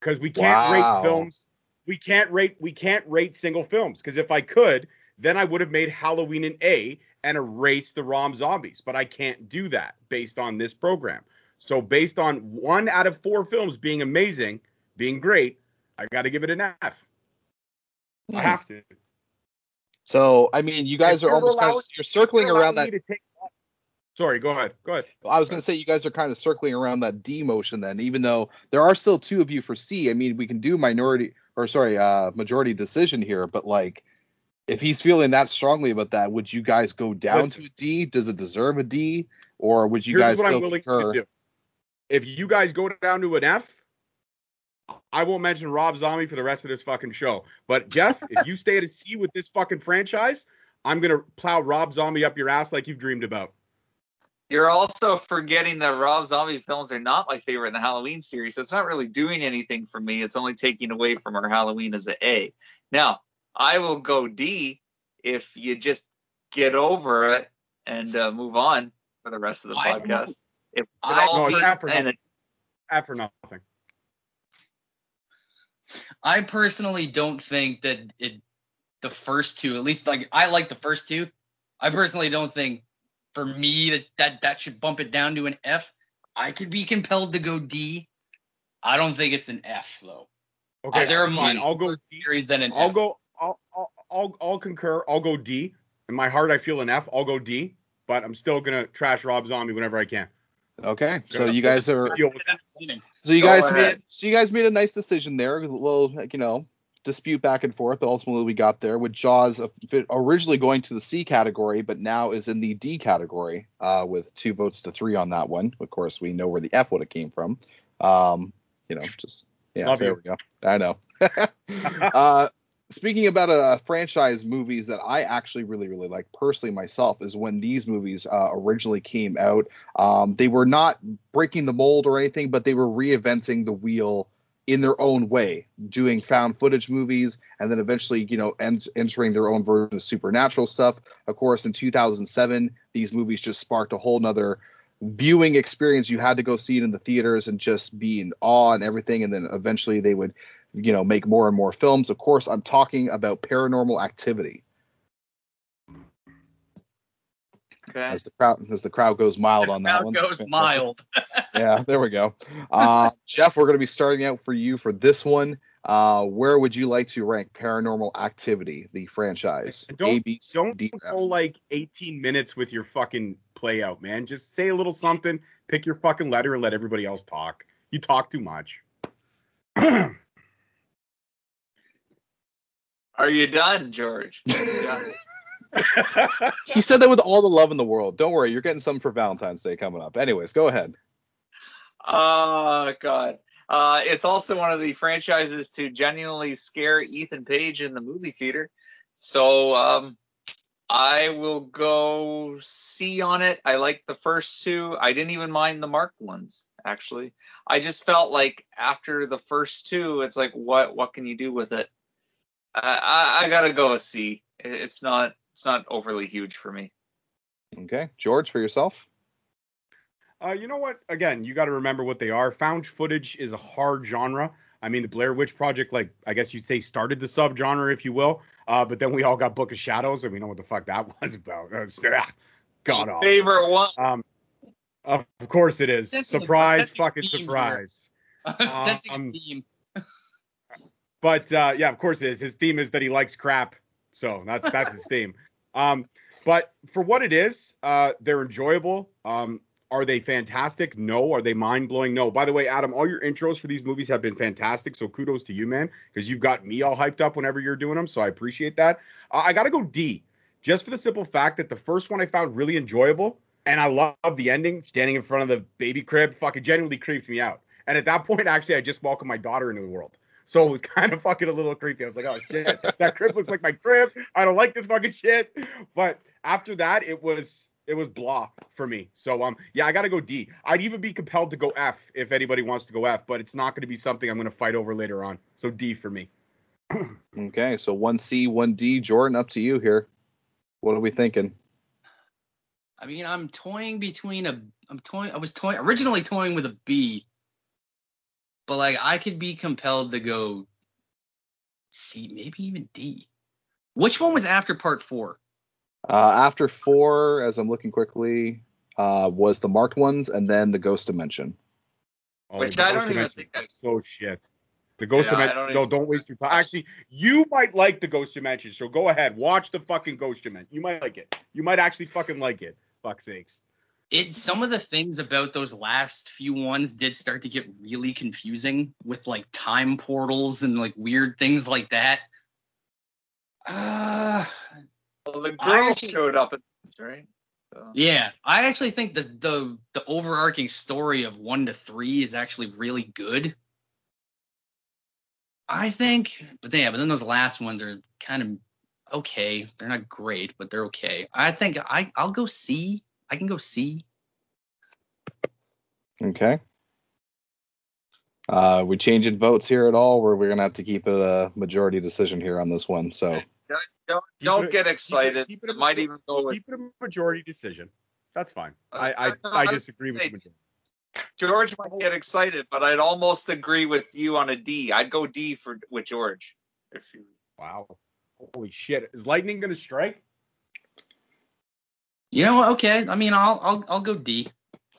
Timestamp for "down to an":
42.88-43.44, 85.10-85.56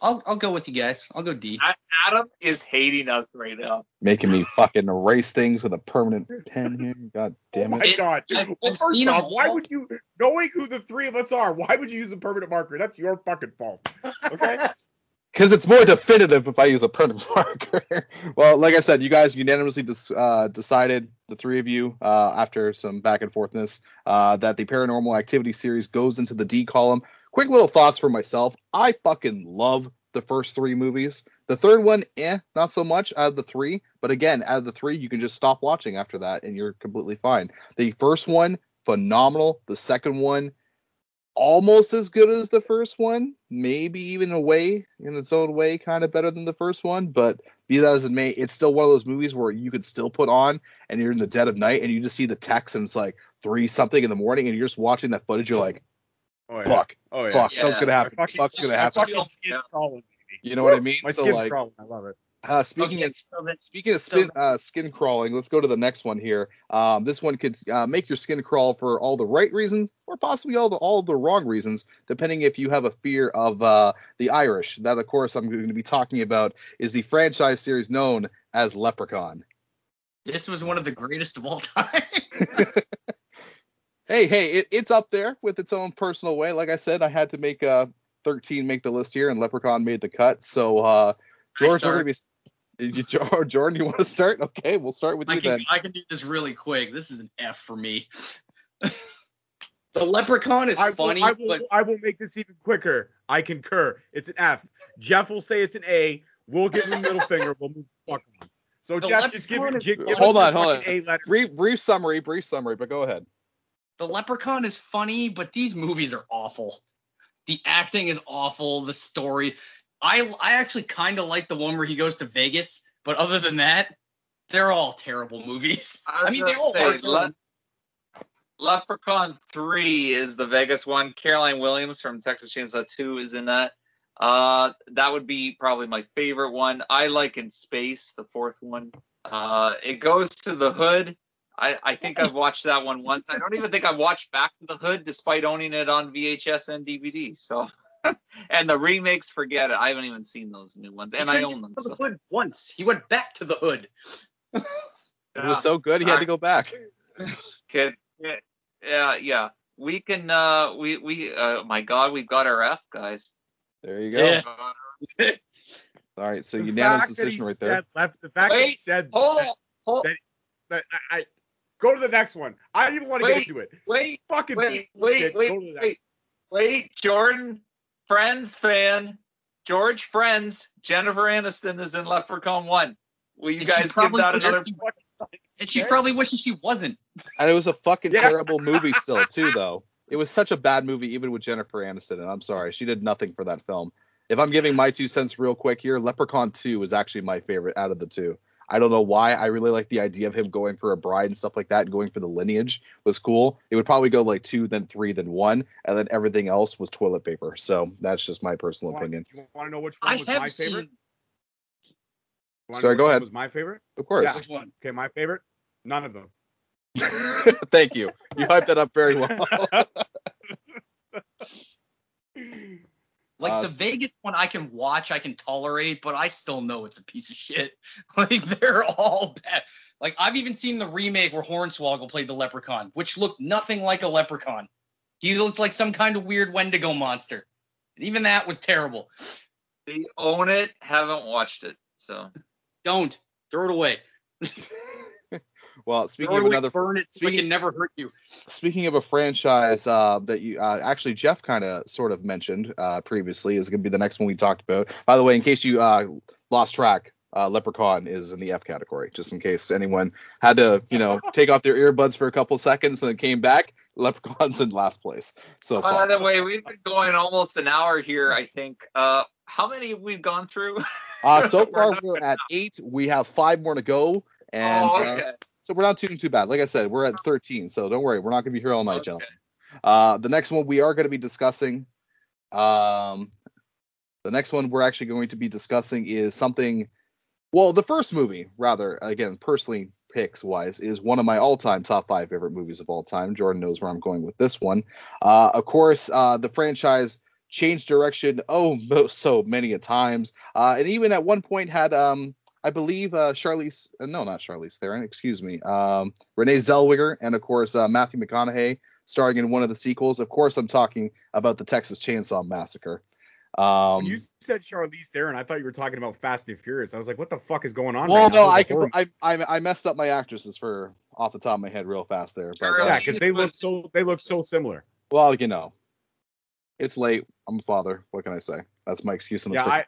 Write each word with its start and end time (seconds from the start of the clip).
I'll 0.02 0.22
I'll 0.26 0.36
go 0.36 0.54
with 0.54 0.68
you 0.68 0.74
guys. 0.76 1.08
I'll 1.16 1.24
go 1.24 1.34
D. 1.34 1.60
Adam 2.08 2.28
is 2.42 2.62
hating 2.62 3.08
us 3.10 3.32
right 3.34 3.58
now. 3.58 3.86
making 4.02 4.30
me 4.32 4.44
fucking 4.44 4.88
erase 4.88 5.32
things 5.32 5.64
with 5.64 5.74
a 5.74 5.78
permanent 5.78 6.28
pen 6.48 6.78
here. 6.80 6.96
God 7.14 7.36
damn 7.54 7.74
oh 7.74 7.78
my 7.78 7.84
it. 7.84 7.92
It- 7.94 7.98
god. 7.98 8.24
I've- 8.36 8.56
Well, 8.62 8.74
first 8.74 9.00
seen 9.00 9.08
'em 9.08 9.16
off, 9.16 9.32
why 9.32 9.50
would 9.50 9.70
you 9.72 9.88
knowing 10.20 10.50
who 10.54 10.68
the 10.68 10.80
three 10.80 11.08
of 11.08 11.16
us 11.16 11.32
are, 11.32 11.54
why 11.54 11.76
would 11.76 11.92
you 11.92 12.00
use 12.00 12.12
a 12.12 12.18
permanent 12.18 12.50
marker? 12.52 12.78
That's 12.78 13.00
your 13.00 13.18
fucking 13.26 13.52
fault. 13.58 13.88
Okay? 14.32 14.58
Because 15.34 15.52
it's 15.52 15.66
more 15.66 15.84
definitive 15.84 16.48
if 16.48 16.60
I 16.60 16.66
use 16.66 16.84
a 16.84 16.90
permanent 16.90 17.26
marker. 17.36 18.08
well, 18.38 18.56
like 18.56 18.76
I 18.76 18.82
said, 18.82 19.02
you 19.02 19.10
guys 19.10 19.36
unanimously 19.36 19.82
dis- 19.82 20.12
uh, 20.12 20.48
decided, 20.50 21.08
the 21.28 21.36
three 21.36 21.58
of 21.58 21.68
you, 21.68 21.98
uh, 22.04 22.34
after 22.38 22.72
some 22.72 23.00
back 23.02 23.24
and 23.24 23.34
forthness, 23.34 23.80
uh, 24.06 24.38
that 24.38 24.58
the 24.58 24.66
Paranormal 24.66 25.18
Activity 25.18 25.52
series 25.52 25.88
goes 25.88 26.20
into 26.20 26.36
the 26.36 26.46
D 26.46 26.66
column. 26.66 27.02
Quick 27.34 27.50
little 27.50 27.68
thoughts 27.68 27.98
for 27.98 28.10
myself. 28.10 28.56
I 28.74 28.92
fucking 29.04 29.46
love 29.48 29.90
the 30.14 30.22
first 30.22 30.54
three 30.54 30.76
movies. 30.76 31.24
The 31.48 31.58
third 31.58 31.84
one, 31.84 32.04
eh, 32.16 32.38
not 32.56 32.72
so 32.72 32.84
much 32.84 33.12
out 33.18 33.30
of 33.30 33.36
the 33.36 33.42
three. 33.42 33.82
But 34.02 34.12
again, 34.12 34.44
out 34.46 34.60
of 34.60 34.66
the 34.66 34.72
three, 34.72 34.98
you 34.98 35.10
can 35.10 35.20
just 35.20 35.34
stop 35.34 35.64
watching 35.64 35.98
after 35.98 36.20
that 36.20 36.44
and 36.44 36.56
you're 36.56 36.74
completely 36.74 37.16
fine. 37.16 37.50
The 37.76 37.90
first 37.90 38.28
one, 38.28 38.60
phenomenal. 38.86 39.62
The 39.66 39.76
second 39.76 40.20
one, 40.20 40.52
almost 41.34 41.92
as 41.94 42.10
good 42.10 42.30
as 42.30 42.50
the 42.50 42.62
first 42.62 43.00
one, 43.00 43.34
maybe 43.50 44.00
even 44.12 44.32
a 44.32 44.40
way 44.40 44.86
in 45.00 45.16
its 45.18 45.34
own 45.34 45.54
way, 45.54 45.80
kind 45.80 46.04
of 46.04 46.12
better 46.12 46.30
than 46.30 46.46
the 46.46 46.54
first 46.54 46.84
one. 46.84 47.08
But 47.08 47.42
be 47.68 47.80
that 47.80 47.94
as 47.94 48.06
it 48.06 48.12
may, 48.12 48.30
it's 48.30 48.54
still 48.54 48.76
one 48.76 48.86
of 48.86 48.92
those 48.92 49.08
movies 49.08 49.34
where 49.34 49.50
you 49.50 49.72
could 49.72 49.84
still 49.84 50.12
put 50.12 50.30
on 50.30 50.62
and 50.88 51.02
you're 51.02 51.12
in 51.12 51.18
the 51.18 51.26
dead 51.26 51.48
of 51.48 51.58
night 51.58 51.82
and 51.82 51.92
you 51.92 52.00
just 52.00 52.16
see 52.16 52.28
the 52.28 52.36
text 52.36 52.76
and 52.76 52.84
it's 52.84 52.96
like 52.96 53.16
three 53.42 53.66
something 53.66 54.04
in 54.04 54.12
the 54.12 54.16
morning 54.16 54.48
and 54.48 54.56
you're 54.56 54.68
just 54.68 54.78
watching 54.78 55.10
that 55.12 55.26
footage. 55.26 55.50
You're 55.50 55.60
like, 55.60 55.82
Oh 56.50 56.58
yeah. 56.60 56.64
fuck, 56.64 56.96
Oh 57.12 57.26
yeah. 57.26 57.32
fuck, 57.32 57.54
Yeah. 57.54 57.60
something's 57.62 57.80
gonna 57.80 57.92
happen. 57.94 58.16
fucking- 58.18 58.38
Fuck's 58.38 58.60
gonna 58.60 58.78
happen. 58.78 59.00
fucking 59.02 59.24
skin's 59.26 59.64
crawling. 59.72 60.02
baby. 60.02 60.50
You 60.50 60.56
know 60.56 60.64
what 60.64 60.74
I 60.76 60.80
mean? 60.80 60.98
My 61.04 61.12
so 61.12 61.24
skin's 61.24 61.38
like, 61.38 61.50
crawling. 61.50 61.74
I 61.80 61.84
love 61.84 62.06
it. 62.06 62.16
uh, 62.46 62.62
speaking 62.64 62.98
Okay, 62.98 63.06
of 63.06 63.12
so 63.14 63.24
that- 63.46 63.64
Speaking 63.64 63.94
of 63.94 64.02
So- 64.02 64.18
skin, 64.18 64.30
uh, 64.36 64.58
skin 64.58 64.92
crawling, 64.92 65.32
let's 65.34 65.48
go 65.48 65.62
to 65.62 65.68
the 65.68 65.78
next 65.78 66.04
one 66.04 66.20
here. 66.20 66.50
Um, 66.70 67.06
this 67.06 67.22
one 67.22 67.38
could 67.38 67.56
uh, 67.70 67.88
make 67.88 68.10
your 68.10 68.18
skin 68.18 68.42
crawl 68.44 68.74
for 68.74 69.00
all 69.00 69.16
the 69.16 69.26
right 69.26 69.52
reasons, 69.54 69.92
or 70.08 70.18
possibly 70.18 70.58
all 70.58 70.68
the 70.70 70.76
all 70.76 71.02
the 71.02 71.16
wrong 71.16 71.48
reasons, 71.48 71.86
depending 72.08 72.42
if 72.42 72.60
you 72.60 72.70
have 72.70 72.84
a 72.84 72.92
fear 72.92 73.30
of 73.30 73.62
uh, 73.62 73.94
the 74.18 74.32
Irish. 74.32 74.76
That, 74.78 74.98
of 74.98 75.08
course, 75.08 75.36
I'm 75.38 75.50
going 75.50 75.70
to 75.70 75.74
be 75.74 75.84
talking 75.84 76.22
about 76.22 76.54
is 76.78 76.92
the 76.92 77.02
franchise 77.04 77.62
series 77.62 77.90
known 77.90 78.30
as 78.54 78.76
Leprechaun. 78.76 79.46
this 80.26 80.48
was 80.50 80.64
one 80.64 80.78
of 80.78 80.84
the 80.84 80.92
greatest 80.92 81.38
of 81.38 81.46
all 81.46 81.60
time. 81.62 82.02
Hey, 84.14 84.28
hey, 84.28 84.52
it, 84.52 84.68
it's 84.70 84.92
up 84.92 85.10
there 85.10 85.38
with 85.42 85.58
its 85.58 85.74
own 85.74 85.92
personal 85.92 86.38
way. 86.38 86.52
Like 86.52 86.70
I 86.70 86.76
said, 86.76 87.02
I 87.02 87.10
had 87.10 87.32
to 87.32 87.40
make 87.40 87.64
uh, 87.64 87.88
13 88.26 88.68
make 88.68 88.84
the 88.84 88.92
list 88.92 89.12
here, 89.12 89.30
and 89.30 89.40
Leprechaun 89.40 89.84
made 89.84 90.02
the 90.02 90.08
cut. 90.08 90.44
So, 90.44 90.78
uh, 90.78 91.14
George, 91.58 91.84
we're 91.84 92.04
going 92.04 92.14
to 92.14 92.24
be. 92.78 92.92
Did 92.92 93.12
you, 93.12 93.46
Jordan, 93.48 93.80
you 93.80 93.86
want 93.86 93.98
to 93.98 94.06
start? 94.06 94.40
Okay, 94.40 94.78
we'll 94.78 94.92
start 94.92 95.18
with 95.18 95.32
I 95.32 95.34
you 95.34 95.42
can, 95.42 95.50
then. 95.50 95.60
I 95.68 95.80
can 95.80 95.90
do 95.90 96.02
this 96.12 96.24
really 96.24 96.54
quick. 96.54 96.94
This 96.94 97.10
is 97.10 97.22
an 97.22 97.30
F 97.40 97.58
for 97.58 97.76
me. 97.76 98.08
the 98.82 100.06
Leprechaun 100.06 100.70
is 100.70 100.80
I 100.80 100.90
will, 100.90 100.96
funny, 100.96 101.24
I 101.24 101.32
will, 101.32 101.48
but 101.48 101.64
I 101.72 101.82
will 101.82 101.98
make 102.04 102.20
this 102.20 102.38
even 102.38 102.54
quicker. 102.64 103.10
I 103.28 103.42
concur. 103.42 104.00
It's 104.12 104.30
an 104.30 104.36
F. 104.38 104.62
Jeff 105.00 105.32
will 105.32 105.42
say 105.42 105.62
it's 105.62 105.74
an 105.74 105.86
A. 105.88 106.24
We'll 106.46 106.70
give 106.70 106.86
him 106.86 107.00
a 107.00 107.02
middle 107.02 107.20
finger. 107.20 107.56
We'll 107.58 107.70
move 107.70 107.86
the 108.06 108.14
fuck 108.14 108.22
on. 108.44 108.50
So 108.84 109.00
The 109.00 109.08
Jeff, 109.08 109.32
just 109.32 109.50
give, 109.50 109.58
Leprechaun 109.58 109.80
give, 109.80 110.00
is- 110.02 110.06
give 110.06 110.18
Hold 110.20 110.38
us 110.38 110.40
your 110.40 110.46
on, 110.46 110.54
hold 110.54 110.78
on. 110.78 110.84
A 110.86 111.02
letter. 111.02 111.24
Brief, 111.26 111.58
brief 111.58 111.80
summary, 111.80 112.20
brief 112.20 112.46
summary, 112.46 112.76
but 112.76 112.90
go 112.90 113.02
ahead. 113.02 113.26
The 113.98 114.08
Leprechaun 114.08 114.66
is 114.66 114.78
funny, 114.78 115.30
but 115.30 115.54
these 115.54 115.76
movies 115.76 116.14
are 116.14 116.26
awful. 116.30 116.76
The 117.48 117.60
acting 117.66 118.08
is 118.08 118.22
awful. 118.26 118.82
The 118.82 118.94
story, 118.94 119.54
I 120.02 120.30
I 120.42 120.54
actually 120.54 120.84
kind 120.84 121.20
of 121.20 121.28
like 121.28 121.48
the 121.48 121.58
one 121.58 121.78
where 121.78 121.86
he 121.86 121.96
goes 121.96 122.18
to 122.18 122.26
Vegas, 122.26 122.90
but 123.04 123.18
other 123.18 123.40
than 123.40 123.58
that, 123.58 123.96
they're 124.50 124.72
all 124.72 124.94
terrible 124.94 125.46
movies. 125.46 126.04
I 126.08 126.28
I 126.28 126.32
mean, 126.32 126.44
they 126.46 126.54
all 126.54 126.74
are. 126.78 126.98
Le- 127.04 127.34
Leprechaun 128.60 129.38
3 129.52 130.14
is 130.14 130.36
the 130.36 130.46
Vegas 130.46 130.88
one. 130.88 131.12
Caroline 131.14 131.60
Williams 131.60 132.00
from 132.00 132.22
Texas 132.22 132.54
Chainsaw 132.54 132.86
2 132.86 133.18
is 133.18 133.34
in 133.34 133.46
that. 133.46 133.74
Uh, 134.20 134.72
that 134.92 135.12
would 135.12 135.28
be 135.28 135.56
probably 135.60 135.88
my 135.88 136.06
favorite 136.16 136.52
one. 136.52 136.84
I 136.90 137.08
like 137.08 137.38
In 137.38 137.50
Space, 137.50 138.14
the 138.16 138.24
fourth 138.26 138.58
one. 138.62 138.92
Uh, 139.26 139.74
it 139.84 140.00
goes 140.00 140.30
to 140.30 140.56
the 140.56 140.72
hood. 140.72 141.18
I, 141.58 141.78
I 141.84 141.96
think 141.96 142.20
I've 142.20 142.34
watched 142.34 142.64
that 142.64 142.84
one 142.84 143.04
once. 143.04 143.26
I 143.30 143.38
don't 143.38 143.54
even 143.56 143.70
think 143.72 143.86
I've 143.86 143.98
watched 144.00 144.32
Back 144.32 144.52
to 144.60 144.66
the 144.66 144.78
Hood 144.78 145.04
despite 145.04 145.44
owning 145.44 145.74
it 145.74 145.88
on 145.88 146.12
VHS 146.14 146.70
and 146.70 146.86
DVD. 146.86 147.38
So, 147.38 147.68
and 148.50 148.68
the 148.70 148.78
remakes, 148.78 149.30
forget 149.30 149.70
it. 149.70 149.78
I 149.78 149.90
haven't 149.90 150.06
even 150.06 150.24
seen 150.24 150.52
those 150.52 150.76
new 150.76 150.92
ones, 150.94 151.14
and 151.14 151.30
He 151.30 151.38
I 151.38 151.44
own 151.44 151.50
just 151.50 151.62
them. 151.62 151.74
go 151.76 151.84
to 151.84 151.90
So. 151.90 151.96
the 151.96 152.04
hood 152.04 152.20
once. 152.32 152.74
He 152.76 152.84
went 152.84 153.08
back 153.08 153.34
to 153.36 153.46
the 153.46 153.56
hood. 153.56 153.88
It 155.36 155.44
was 155.44 155.64
so 155.64 155.80
good, 155.80 156.00
he 156.02 156.08
had 156.08 156.20
to 156.20 156.28
go 156.28 156.38
back. 156.38 156.72
Kid. 157.68 157.96
Yeah, 158.20 158.36
yeah, 158.86 159.16
yeah. 159.16 159.50
We 159.78 160.00
can. 160.00 160.30
Uh, 160.30 160.76
we 160.76 160.98
we. 160.98 161.34
Uh, 161.34 161.64
my 161.64 161.82
God, 161.82 162.14
we've 162.14 162.28
got 162.28 162.46
our 162.46 162.62
F 162.62 162.80
guys. 162.92 163.34
There 163.82 164.00
you 164.00 164.12
go. 164.12 164.20
Yeah. 164.20 164.42
All 166.18 166.24
right, 166.24 166.46
so 166.46 166.58
The 166.60 166.66
unanimous 166.66 167.02
fact 167.08 167.18
that 167.18 167.24
decision 167.26 167.46
right 167.46 167.60
there. 167.60 167.84
Left, 167.96 168.16
the 168.22 168.30
fact 168.30 168.54
that 168.54 168.62
he 168.62 168.76
said 168.76 169.10
Hold 169.12 169.40
that, 169.40 169.48
on. 169.48 169.54
Hold. 169.88 170.06
that- 170.06 170.18
that 170.70 170.84
I, 171.10 171.18
I 171.18 171.26
go 171.84 171.94
to 171.94 172.00
the 172.00 172.08
next 172.08 172.36
one. 172.36 172.56
I 172.74 172.86
don't 172.88 172.96
even 172.96 173.10
want 173.10 173.22
to 173.24 173.26
Wait, 173.28 173.34
get 173.40 173.48
into 173.50 173.60
it. 173.60 173.70
Wait. 173.88 174.22
Fucking 174.30 174.56
Wait. 174.58 174.90
bullshit. 174.96 175.36
Wait. 175.36 175.50
Go 175.50 175.60
Wait. 175.60 175.76
Wait. 175.82 176.00
Wait. 176.52 176.96
Jordan, 176.96 177.62
Friends 178.08 178.58
fan, 178.58 179.18
George 179.66 180.06
Friends, 180.06 180.70
Jennifer 180.82 181.22
Aniston 181.22 181.80
is 181.82 181.94
in 181.96 182.06
Leprechaun 182.06 182.66
One. 182.66 182.98
Will 183.38 183.52
you 183.52 183.60
And 183.62 183.68
guys 183.70 183.84
give 183.84 183.92
probably 183.92 184.22
that 184.22 184.34
would- 184.34 184.44
another? 184.44 184.66
And 185.60 185.70
she 185.70 185.84
probably 185.84 186.12
wishes 186.12 186.40
she 186.40 186.58
wasn't. 186.64 186.98
And 187.40 187.50
it 187.50 187.54
was 187.54 187.68
a 187.68 187.74
fucking 187.74 188.12
Yeah. 188.12 188.22
terrible 188.28 188.60
movie 188.60 188.92
still, 188.94 189.26
too, 189.26 189.52
though. 189.54 189.84
It 190.10 190.18
was 190.18 190.30
such 190.30 190.52
a 190.52 190.58
bad 190.58 190.86
movie, 190.86 191.14
even 191.14 191.32
with 191.32 191.42
Jennifer 191.42 191.84
Aniston, 191.84 192.20
and 192.20 192.30
I'm 192.30 192.42
sorry, 192.42 192.72
she 192.74 192.86
did 192.86 193.02
nothing 193.04 193.34
for 193.34 193.46
that 193.46 193.66
film. 193.66 193.92
If 194.30 194.40
I'm 194.40 194.52
giving 194.52 194.76
my 194.76 194.92
two 194.92 195.08
cents 195.08 195.40
real 195.40 195.56
quick 195.56 195.80
here, 195.82 195.98
Leprechaun 196.00 196.52
2 196.52 196.82
is 196.84 196.92
actually 196.92 197.22
my 197.22 197.40
favorite 197.40 197.78
out 197.78 197.92
of 197.92 198.00
the 198.00 198.08
two. 198.08 198.38
I 198.70 198.80
don't 198.80 198.92
know 198.92 199.02
why. 199.02 199.34
I 199.34 199.48
really 199.48 199.72
like 199.72 199.90
the 199.90 200.00
idea 200.00 200.28
of 200.28 200.34
him 200.34 200.50
going 200.50 200.78
for 200.78 200.92
a 200.92 200.98
bride 200.98 201.28
and 201.28 201.38
stuff 201.38 201.56
like 201.56 201.70
that, 201.70 201.82
and 201.82 201.92
going 201.92 202.10
for 202.10 202.20
the 202.20 202.28
lineage 202.28 202.82
was 203.04 203.20
cool. 203.20 203.60
It 203.70 203.76
would 203.76 203.86
probably 203.86 204.10
go 204.10 204.22
like 204.22 204.44
two, 204.44 204.68
then 204.68 204.88
three, 204.88 205.12
then 205.12 205.30
one, 205.30 205.66
and 205.86 205.98
then 205.98 206.08
everything 206.12 206.48
else 206.48 206.80
was 206.80 206.90
toilet 206.90 207.24
paper. 207.24 207.56
So 207.56 207.92
that's 208.00 208.26
just 208.26 208.44
my 208.44 208.56
personal 208.56 208.96
opinion. 208.96 209.26
You 209.34 209.46
want 209.54 209.68
to 209.68 209.72
know 209.72 209.80
which 209.80 209.98
one 210.02 210.14
I 210.14 210.18
was 210.18 210.28
have 210.28 210.42
my 210.42 210.48
seen 210.48 210.68
favorite? 210.68 210.90
Sorry, 212.80 212.82
know 212.82 212.82
go 212.82 212.90
which 212.90 213.00
one 213.00 213.10
ahead. 213.10 213.22
Was 213.22 213.32
my 213.32 213.48
favorite? 213.50 213.82
Of 213.98 214.06
course. 214.06 214.24
Yeah. 214.26 214.36
which 214.36 214.48
one. 214.48 214.72
Okay, 214.82 214.92
my 214.92 215.10
favorite. 215.10 215.42
None 215.86 216.06
of 216.06 216.14
them. 216.14 216.30
Thank 217.72 217.96
you. 217.96 218.08
You 218.38 218.48
hyped 218.48 218.68
that 218.68 218.78
up 218.78 218.94
very 218.94 219.16
well. 219.20 219.48
Like 223.44 223.52
Uh, 223.52 223.62
the 223.64 223.68
Vegas 223.68 224.14
one, 224.22 224.36
I 224.36 224.48
can 224.48 224.72
watch, 224.72 225.12
I 225.12 225.20
can 225.20 225.36
tolerate, 225.36 226.02
but 226.02 226.16
I 226.16 226.30
still 226.30 226.62
know 226.62 226.86
it's 226.86 226.98
a 226.98 227.04
piece 227.04 227.30
of 227.30 227.36
shit. 227.36 227.72
Like 228.18 228.42
they're 228.42 228.86
all 228.86 229.36
bad. 229.44 229.64
Like 230.00 230.16
I've 230.18 230.38
even 230.38 230.54
seen 230.54 230.80
the 230.80 230.88
remake 230.88 231.34
where 231.34 231.44
Hornswoggle 231.44 232.10
played 232.10 232.28
the 232.28 232.34
Leprechaun, 232.34 232.92
which 232.94 233.18
looked 233.18 233.42
nothing 233.42 233.84
like 233.84 234.02
a 234.02 234.08
leprechaun. 234.08 234.70
He 235.20 235.38
looked 235.38 235.60
like 235.60 235.74
some 235.74 235.92
kind 235.92 236.16
of 236.16 236.24
weird 236.24 236.54
Wendigo 236.54 236.94
monster. 236.94 237.46
And 237.98 238.06
even 238.06 238.24
that 238.24 238.48
was 238.48 238.60
terrible. 238.62 239.10
They 239.86 240.06
own 240.18 240.48
it. 240.48 240.72
Haven't 240.82 241.26
watched 241.26 241.66
it. 241.66 241.76
So 241.98 242.30
Don't 242.86 243.18
throw 243.52 243.66
it 243.66 243.76
away. 243.76 243.98
well, 245.86 246.08
speaking 246.08 246.36
Throw 246.36 246.46
it 246.46 246.48
of 246.48 246.52
another 246.54 246.72
burn 246.72 246.98
it 246.98 247.10
so 247.10 247.18
it 247.18 247.20
speaking- 247.20 247.40
can 247.40 247.50
never 247.50 247.72
hurt 247.72 247.92
you. 247.96 248.12
Speaking 248.26 248.88
of 248.88 248.96
a 248.96 249.02
franchise 249.02 249.88
uh, 249.88 250.20
that 250.24 250.42
you 250.42 250.60
uh, 250.60 250.80
actually 250.84 251.14
Jeff 251.14 251.42
kind 251.42 251.64
of 251.64 251.88
sort 251.88 252.12
of 252.12 252.24
mentioned 252.24 252.74
uh, 252.78 253.02
previously 253.02 253.58
is 253.58 253.70
going 253.70 253.80
to 253.80 253.84
be 253.84 253.92
the 253.92 253.98
next 253.98 254.20
one 254.20 254.28
we 254.28 254.36
talked 254.36 254.62
about. 254.62 254.90
By 255.06 255.18
the 255.18 255.24
way, 255.24 255.36
in 255.36 255.42
case 255.42 255.64
you 255.64 255.82
uh, 255.82 256.06
lost 256.50 256.76
track, 256.76 257.12
uh, 257.36 257.50
Leprechaun 257.50 258.08
is 258.08 258.32
in 258.32 258.40
the 258.40 258.52
F 258.52 258.64
category. 258.64 259.10
Just 259.14 259.34
in 259.34 259.40
case 259.40 259.72
anyone 259.72 260.12
had 260.42 260.58
to, 260.58 260.84
you 260.90 261.00
know, 261.00 261.20
take 261.34 261.50
off 261.50 261.62
their 261.62 261.76
earbuds 261.76 262.16
for 262.16 262.28
a 262.28 262.32
couple 262.32 262.58
seconds 262.58 263.02
and 263.02 263.10
then 263.10 263.18
came 263.18 263.42
back, 263.42 263.74
Leprechaun's 263.96 264.62
in 264.62 264.70
last 264.70 265.02
place. 265.02 265.34
So 265.62 265.82
by 265.82 265.92
far. 265.92 266.08
the 266.08 266.20
way, 266.20 266.42
we've 266.42 266.64
been 266.66 266.78
going 266.84 267.16
almost 267.16 267.58
an 267.58 267.68
hour 267.68 268.00
here. 268.00 268.32
I 268.32 268.46
think. 268.46 268.86
Uh, 268.96 269.24
how 269.46 269.68
many 269.68 269.90
have 269.90 270.00
we 270.00 270.18
gone 270.18 270.48
through? 270.48 270.78
Uh, 271.24 271.48
so 271.48 271.66
far 271.74 271.94
we're 272.02 272.18
at 272.18 272.38
eight. 272.50 272.80
We 272.82 273.08
have 273.10 273.28
five 273.28 273.62
more 273.62 273.76
to 273.76 273.82
go, 273.82 274.24
and 274.52 274.90
oh, 274.90 274.96
uh, 274.96 275.14
okay. 275.14 275.32
So 275.64 275.74
we're 275.74 275.84
not 275.84 275.98
doing 275.98 276.18
too 276.18 276.30
bad. 276.30 276.50
Like 276.50 276.60
I 276.62 276.66
said, 276.66 276.90
we're 276.92 277.06
at 277.06 277.20
13, 277.22 277.70
so 277.70 277.90
don't 277.90 278.04
worry, 278.04 278.20
we're 278.20 278.32
not 278.32 278.44
going 278.44 278.54
to 278.54 278.60
be 278.60 278.62
here 278.62 278.74
all 278.74 278.84
night, 278.84 278.98
Okay. 278.98 279.04
gentlemen. 279.06 279.28
Uh, 279.84 280.18
the 280.18 280.30
next 280.30 280.52
one 280.52 280.68
we 280.68 280.82
are 280.82 280.94
going 280.94 281.06
to 281.06 281.10
be 281.10 281.18
discussing, 281.18 281.86
um, 282.52 283.32
the 284.24 284.32
next 284.32 284.54
one 284.54 284.70
we're 284.70 284.84
actually 284.84 285.08
going 285.08 285.30
to 285.30 285.36
be 285.36 285.50
discussing 285.50 286.08
is 286.08 286.36
something. 286.36 286.88
Well, 287.52 287.74
the 287.74 287.84
first 287.84 288.14
movie, 288.14 288.48
rather, 288.58 288.98
again, 289.02 289.38
personally 289.38 289.90
picks 290.14 290.44
wise, 290.44 290.80
is 290.80 291.02
one 291.02 291.20
of 291.20 291.26
my 291.26 291.38
all-time 291.40 291.84
top 291.84 292.08
five 292.08 292.30
favorite 292.30 292.52
movies 292.52 292.80
of 292.80 292.90
all 292.90 293.04
time. 293.04 293.36
Jordan 293.36 293.60
knows 293.62 293.82
where 293.82 293.90
I'm 293.92 294.00
going 294.00 294.24
with 294.24 294.38
this 294.38 294.62
one. 294.62 294.84
Uh, 295.22 295.52
of 295.54 295.66
course, 295.66 296.10
uh, 296.12 296.38
the 296.38 296.50
franchise 296.50 297.20
changed 297.50 297.88
direction 297.88 298.42
oh 298.50 298.78
so 299.08 299.44
many 299.44 299.74
a 299.74 299.80
times, 299.80 300.34
uh, 300.56 300.76
and 300.78 300.88
even 300.88 301.12
at 301.12 301.24
one 301.24 301.42
point 301.42 301.70
had 301.70 301.94
um. 301.94 302.36
I 302.64 302.70
believe 302.70 303.14
uh, 303.14 303.34
Charlize, 303.34 303.90
uh, 304.00 304.06
no, 304.06 304.24
not 304.24 304.40
Charlize 304.40 304.78
Theron, 304.78 305.04
excuse 305.04 305.44
me, 305.44 305.60
um, 305.62 306.14
Renee 306.38 306.58
Zellweger, 306.58 307.18
and 307.22 307.36
of 307.36 307.42
course 307.42 307.76
uh, 307.76 307.88
Matthew 307.88 308.20
McConaughey 308.20 308.80
starring 309.06 309.38
in 309.38 309.50
one 309.50 309.64
of 309.64 309.70
the 309.70 309.76
sequels. 309.76 310.20
Of 310.20 310.30
course, 310.30 310.58
I'm 310.58 310.68
talking 310.68 311.12
about 311.34 311.58
the 311.58 311.66
Texas 311.66 312.00
Chainsaw 312.00 312.46
Massacre. 312.46 313.02
Um, 313.58 314.06
you 314.06 314.18
said 314.42 314.62
Charlize 314.62 315.10
Theron, 315.10 315.36
I 315.36 315.44
thought 315.44 315.60
you 315.60 315.66
were 315.66 315.72
talking 315.72 315.98
about 315.98 316.16
Fast 316.16 316.50
and 316.50 316.60
Furious. 316.60 316.94
I 316.94 316.98
was 316.98 317.08
like, 317.08 317.20
what 317.20 317.30
the 317.30 317.38
fuck 317.38 317.66
is 317.66 317.74
going 317.74 317.96
on? 317.96 318.10
well, 318.10 318.24
right 318.24 318.34
no, 318.34 318.48
I, 318.48 318.60
is 318.60 318.72
a 318.72 318.74
horror 318.74 318.90
can, 318.90 319.10
I, 319.22 319.36
I 319.36 319.58
I 319.58 319.60
messed 319.60 319.86
up 319.86 319.96
my 319.96 320.08
actresses 320.08 320.58
for 320.58 320.96
off 321.16 321.34
the 321.34 321.40
top 321.40 321.56
of 321.56 321.60
my 321.60 321.70
head 321.70 321.86
real 321.86 322.06
fast 322.06 322.36
there. 322.36 322.54
But, 322.60 322.66
uh, 322.66 322.86
Yeah, 322.86 323.00
because 323.00 323.20
they 323.20 323.32
look 323.32 323.54
so 323.54 323.92
they 323.94 324.04
look 324.04 324.22
so 324.22 324.42
similar. 324.42 324.86
well, 325.12 325.36
you 325.36 325.48
know, 325.48 325.74
it's 326.80 326.98
late. 326.98 327.26
I'm 327.48 327.60
a 327.60 327.62
father. 327.62 328.04
What 328.12 328.24
can 328.24 328.34
I 328.34 328.40
say? 328.40 328.62
That's 328.88 329.04
my 329.04 329.14
excuse. 329.14 329.46
And 329.46 329.54
Yeah, 329.54 329.66
I-. 329.66 329.86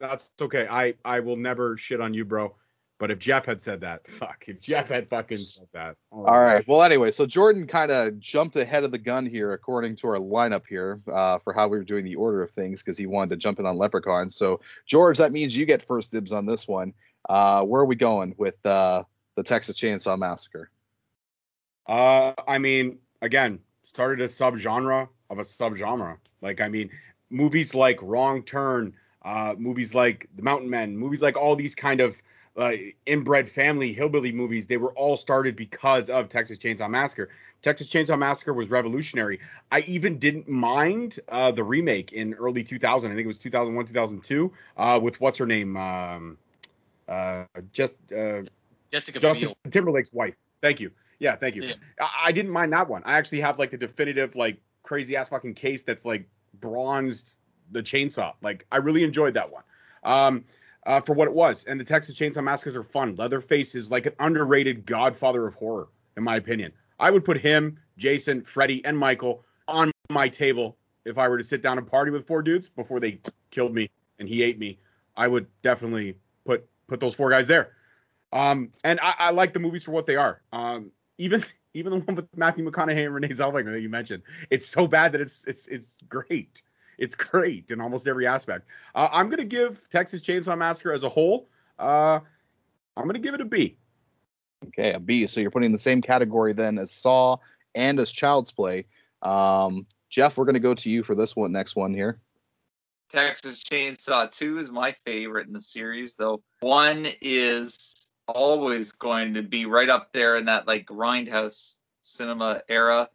That's 0.00 0.30
okay. 0.40 0.66
I 0.68 0.94
I 1.04 1.20
will 1.20 1.36
never 1.36 1.76
shit 1.76 2.00
on 2.00 2.14
you, 2.14 2.24
bro. 2.24 2.54
But 2.98 3.10
if 3.10 3.18
Jeff 3.18 3.46
had 3.46 3.60
said 3.60 3.80
that, 3.80 4.06
fuck. 4.08 4.44
If 4.46 4.60
Jeff 4.60 4.88
had 4.88 5.08
fucking 5.08 5.38
said 5.38 5.68
that. 5.72 5.96
Oh, 6.12 6.26
All 6.26 6.40
right. 6.40 6.66
Well, 6.68 6.82
anyway, 6.82 7.10
so 7.10 7.26
Jordan 7.26 7.66
kind 7.66 7.90
of 7.90 8.20
jumped 8.20 8.56
ahead 8.56 8.84
of 8.84 8.92
the 8.92 8.98
gun 8.98 9.26
here, 9.26 9.52
according 9.54 9.96
to 9.96 10.08
our 10.08 10.18
lineup 10.18 10.66
here, 10.66 11.00
uh, 11.12 11.38
for 11.38 11.52
how 11.52 11.66
we 11.66 11.78
were 11.78 11.84
doing 11.84 12.04
the 12.04 12.14
order 12.14 12.42
of 12.42 12.50
things, 12.50 12.82
because 12.82 12.98
he 12.98 13.06
wanted 13.06 13.30
to 13.30 13.36
jump 13.36 13.58
in 13.58 13.66
on 13.66 13.76
Leprechaun. 13.76 14.28
So, 14.28 14.60
George, 14.86 15.16
that 15.18 15.32
means 15.32 15.56
you 15.56 15.64
get 15.64 15.82
first 15.82 16.12
dibs 16.12 16.30
on 16.30 16.44
this 16.44 16.68
one. 16.68 16.92
Uh, 17.28 17.64
where 17.64 17.80
are 17.80 17.86
we 17.86 17.96
going 17.96 18.34
with 18.36 18.64
uh, 18.66 19.04
the 19.34 19.42
Texas 19.42 19.80
Chainsaw 19.80 20.18
Massacre? 20.18 20.70
Uh, 21.86 22.34
I 22.46 22.58
mean, 22.58 22.98
again, 23.22 23.60
started 23.84 24.22
a 24.22 24.28
subgenre 24.28 25.08
of 25.30 25.38
a 25.38 25.42
subgenre. 25.42 26.18
Like, 26.42 26.60
I 26.60 26.68
mean, 26.68 26.90
movies 27.30 27.74
like 27.74 28.02
Wrong 28.02 28.42
Turn, 28.42 28.94
uh, 29.22 29.54
movies 29.58 29.94
like 29.94 30.28
The 30.36 30.42
Mountain 30.42 30.70
Men, 30.70 30.96
movies 30.96 31.22
like 31.22 31.36
all 31.36 31.56
these 31.56 31.74
kind 31.74 32.00
of 32.00 32.20
uh, 32.56 32.72
inbred 33.06 33.48
family 33.48 33.92
hillbilly 33.92 34.32
movies, 34.32 34.66
they 34.66 34.76
were 34.76 34.92
all 34.94 35.16
started 35.16 35.56
because 35.56 36.10
of 36.10 36.28
Texas 36.28 36.58
Chainsaw 36.58 36.90
Massacre. 36.90 37.30
Texas 37.62 37.88
Chainsaw 37.88 38.18
Massacre 38.18 38.54
was 38.54 38.70
revolutionary. 38.70 39.40
I 39.70 39.80
even 39.80 40.18
didn't 40.18 40.48
mind 40.48 41.20
uh, 41.28 41.52
the 41.52 41.62
remake 41.62 42.12
in 42.12 42.34
early 42.34 42.62
2000. 42.62 43.10
I 43.10 43.14
think 43.14 43.24
it 43.24 43.28
was 43.28 43.38
2001, 43.38 43.86
2002, 43.86 44.52
uh, 44.76 44.98
with 45.02 45.20
what's 45.20 45.38
her 45.38 45.46
name, 45.46 45.76
um, 45.76 46.38
uh, 47.08 47.44
just 47.72 47.96
uh, 48.12 48.42
Jessica 48.90 49.20
Justin 49.20 49.48
Biel. 49.48 49.70
Timberlake's 49.70 50.12
wife. 50.12 50.38
Thank 50.62 50.80
you. 50.80 50.90
Yeah, 51.18 51.36
thank 51.36 51.54
you. 51.54 51.62
Yeah. 51.62 51.74
I, 52.00 52.10
I 52.26 52.32
didn't 52.32 52.50
mind 52.50 52.72
that 52.72 52.88
one. 52.88 53.02
I 53.04 53.18
actually 53.18 53.40
have 53.40 53.58
like 53.58 53.70
the 53.70 53.78
definitive 53.78 54.34
like 54.36 54.58
crazy 54.82 55.16
ass 55.16 55.28
fucking 55.28 55.54
case 55.54 55.82
that's 55.82 56.04
like 56.04 56.28
bronzed 56.60 57.34
the 57.70 57.82
chainsaw. 57.82 58.34
Like 58.42 58.66
I 58.70 58.78
really 58.78 59.04
enjoyed 59.04 59.34
that 59.34 59.50
one. 59.52 59.62
Um, 60.02 60.44
uh, 60.86 61.00
for 61.00 61.14
what 61.14 61.28
it 61.28 61.34
was. 61.34 61.64
And 61.64 61.78
the 61.78 61.84
Texas 61.84 62.16
Chainsaw 62.16 62.42
Massacres 62.42 62.76
are 62.76 62.82
fun. 62.82 63.14
Leatherface 63.16 63.74
is 63.74 63.90
like 63.90 64.06
an 64.06 64.14
underrated 64.18 64.86
godfather 64.86 65.46
of 65.46 65.54
horror, 65.54 65.88
in 66.16 66.24
my 66.24 66.36
opinion. 66.36 66.72
I 66.98 67.10
would 67.10 67.24
put 67.24 67.38
him, 67.38 67.78
Jason, 67.96 68.42
Freddy, 68.42 68.84
and 68.84 68.96
Michael 68.96 69.44
on 69.68 69.90
my 70.10 70.28
table 70.28 70.76
if 71.04 71.18
I 71.18 71.28
were 71.28 71.38
to 71.38 71.44
sit 71.44 71.62
down 71.62 71.78
and 71.78 71.86
party 71.86 72.10
with 72.10 72.26
four 72.26 72.42
dudes 72.42 72.68
before 72.68 73.00
they 73.00 73.20
killed 73.50 73.74
me 73.74 73.90
and 74.18 74.28
he 74.28 74.42
ate 74.42 74.58
me. 74.58 74.78
I 75.16 75.28
would 75.28 75.46
definitely 75.62 76.16
put 76.44 76.66
put 76.86 77.00
those 77.00 77.14
four 77.14 77.30
guys 77.30 77.46
there. 77.46 77.72
Um, 78.32 78.70
and 78.84 79.00
I, 79.00 79.14
I 79.18 79.30
like 79.30 79.52
the 79.52 79.60
movies 79.60 79.84
for 79.84 79.92
what 79.92 80.06
they 80.06 80.16
are. 80.16 80.40
Um, 80.52 80.92
even 81.18 81.44
even 81.74 81.92
the 81.92 81.98
one 82.00 82.16
with 82.16 82.28
Matthew 82.36 82.68
McConaughey 82.68 83.04
and 83.04 83.14
Renee 83.14 83.28
Zellweger 83.28 83.72
that 83.72 83.80
you 83.80 83.88
mentioned, 83.88 84.22
it's 84.50 84.66
so 84.66 84.86
bad 84.86 85.12
that 85.12 85.20
it's 85.20 85.44
it's 85.44 85.66
it's 85.68 85.96
great. 86.08 86.62
It's 87.00 87.14
great 87.16 87.72
in 87.72 87.80
almost 87.80 88.06
every 88.06 88.28
aspect. 88.28 88.68
Uh, 88.94 89.08
I'm 89.10 89.28
gonna 89.28 89.44
give 89.44 89.88
Texas 89.88 90.20
Chainsaw 90.20 90.56
Massacre 90.56 90.92
as 90.92 91.02
a 91.02 91.08
whole. 91.08 91.48
Uh, 91.78 92.20
I'm 92.96 93.06
gonna 93.06 93.18
give 93.18 93.34
it 93.34 93.40
a 93.40 93.44
B. 93.44 93.76
Okay, 94.68 94.92
a 94.92 95.00
B. 95.00 95.26
So 95.26 95.40
you're 95.40 95.50
putting 95.50 95.66
in 95.66 95.72
the 95.72 95.78
same 95.78 96.02
category 96.02 96.52
then 96.52 96.78
as 96.78 96.92
Saw 96.92 97.38
and 97.74 97.98
as 97.98 98.12
Child's 98.12 98.52
Play. 98.52 98.86
Um, 99.22 99.86
Jeff, 100.08 100.36
we're 100.36 100.44
going 100.44 100.54
to 100.54 100.60
go 100.60 100.74
to 100.74 100.90
you 100.90 101.02
for 101.02 101.14
this 101.14 101.34
one, 101.36 101.52
next 101.52 101.76
one 101.76 101.94
here. 101.94 102.20
Texas 103.08 103.62
Chainsaw 103.62 104.30
2 104.30 104.58
is 104.58 104.70
my 104.70 104.94
favorite 105.04 105.46
in 105.46 105.52
the 105.52 105.60
series, 105.60 106.16
though. 106.16 106.42
One 106.60 107.06
is 107.20 108.12
always 108.28 108.92
going 108.92 109.34
to 109.34 109.42
be 109.42 109.66
right 109.66 109.88
up 109.88 110.12
there 110.12 110.36
in 110.36 110.44
that 110.44 110.66
like 110.66 110.86
grindhouse 110.86 111.78
cinema 112.02 112.62
era. 112.68 113.08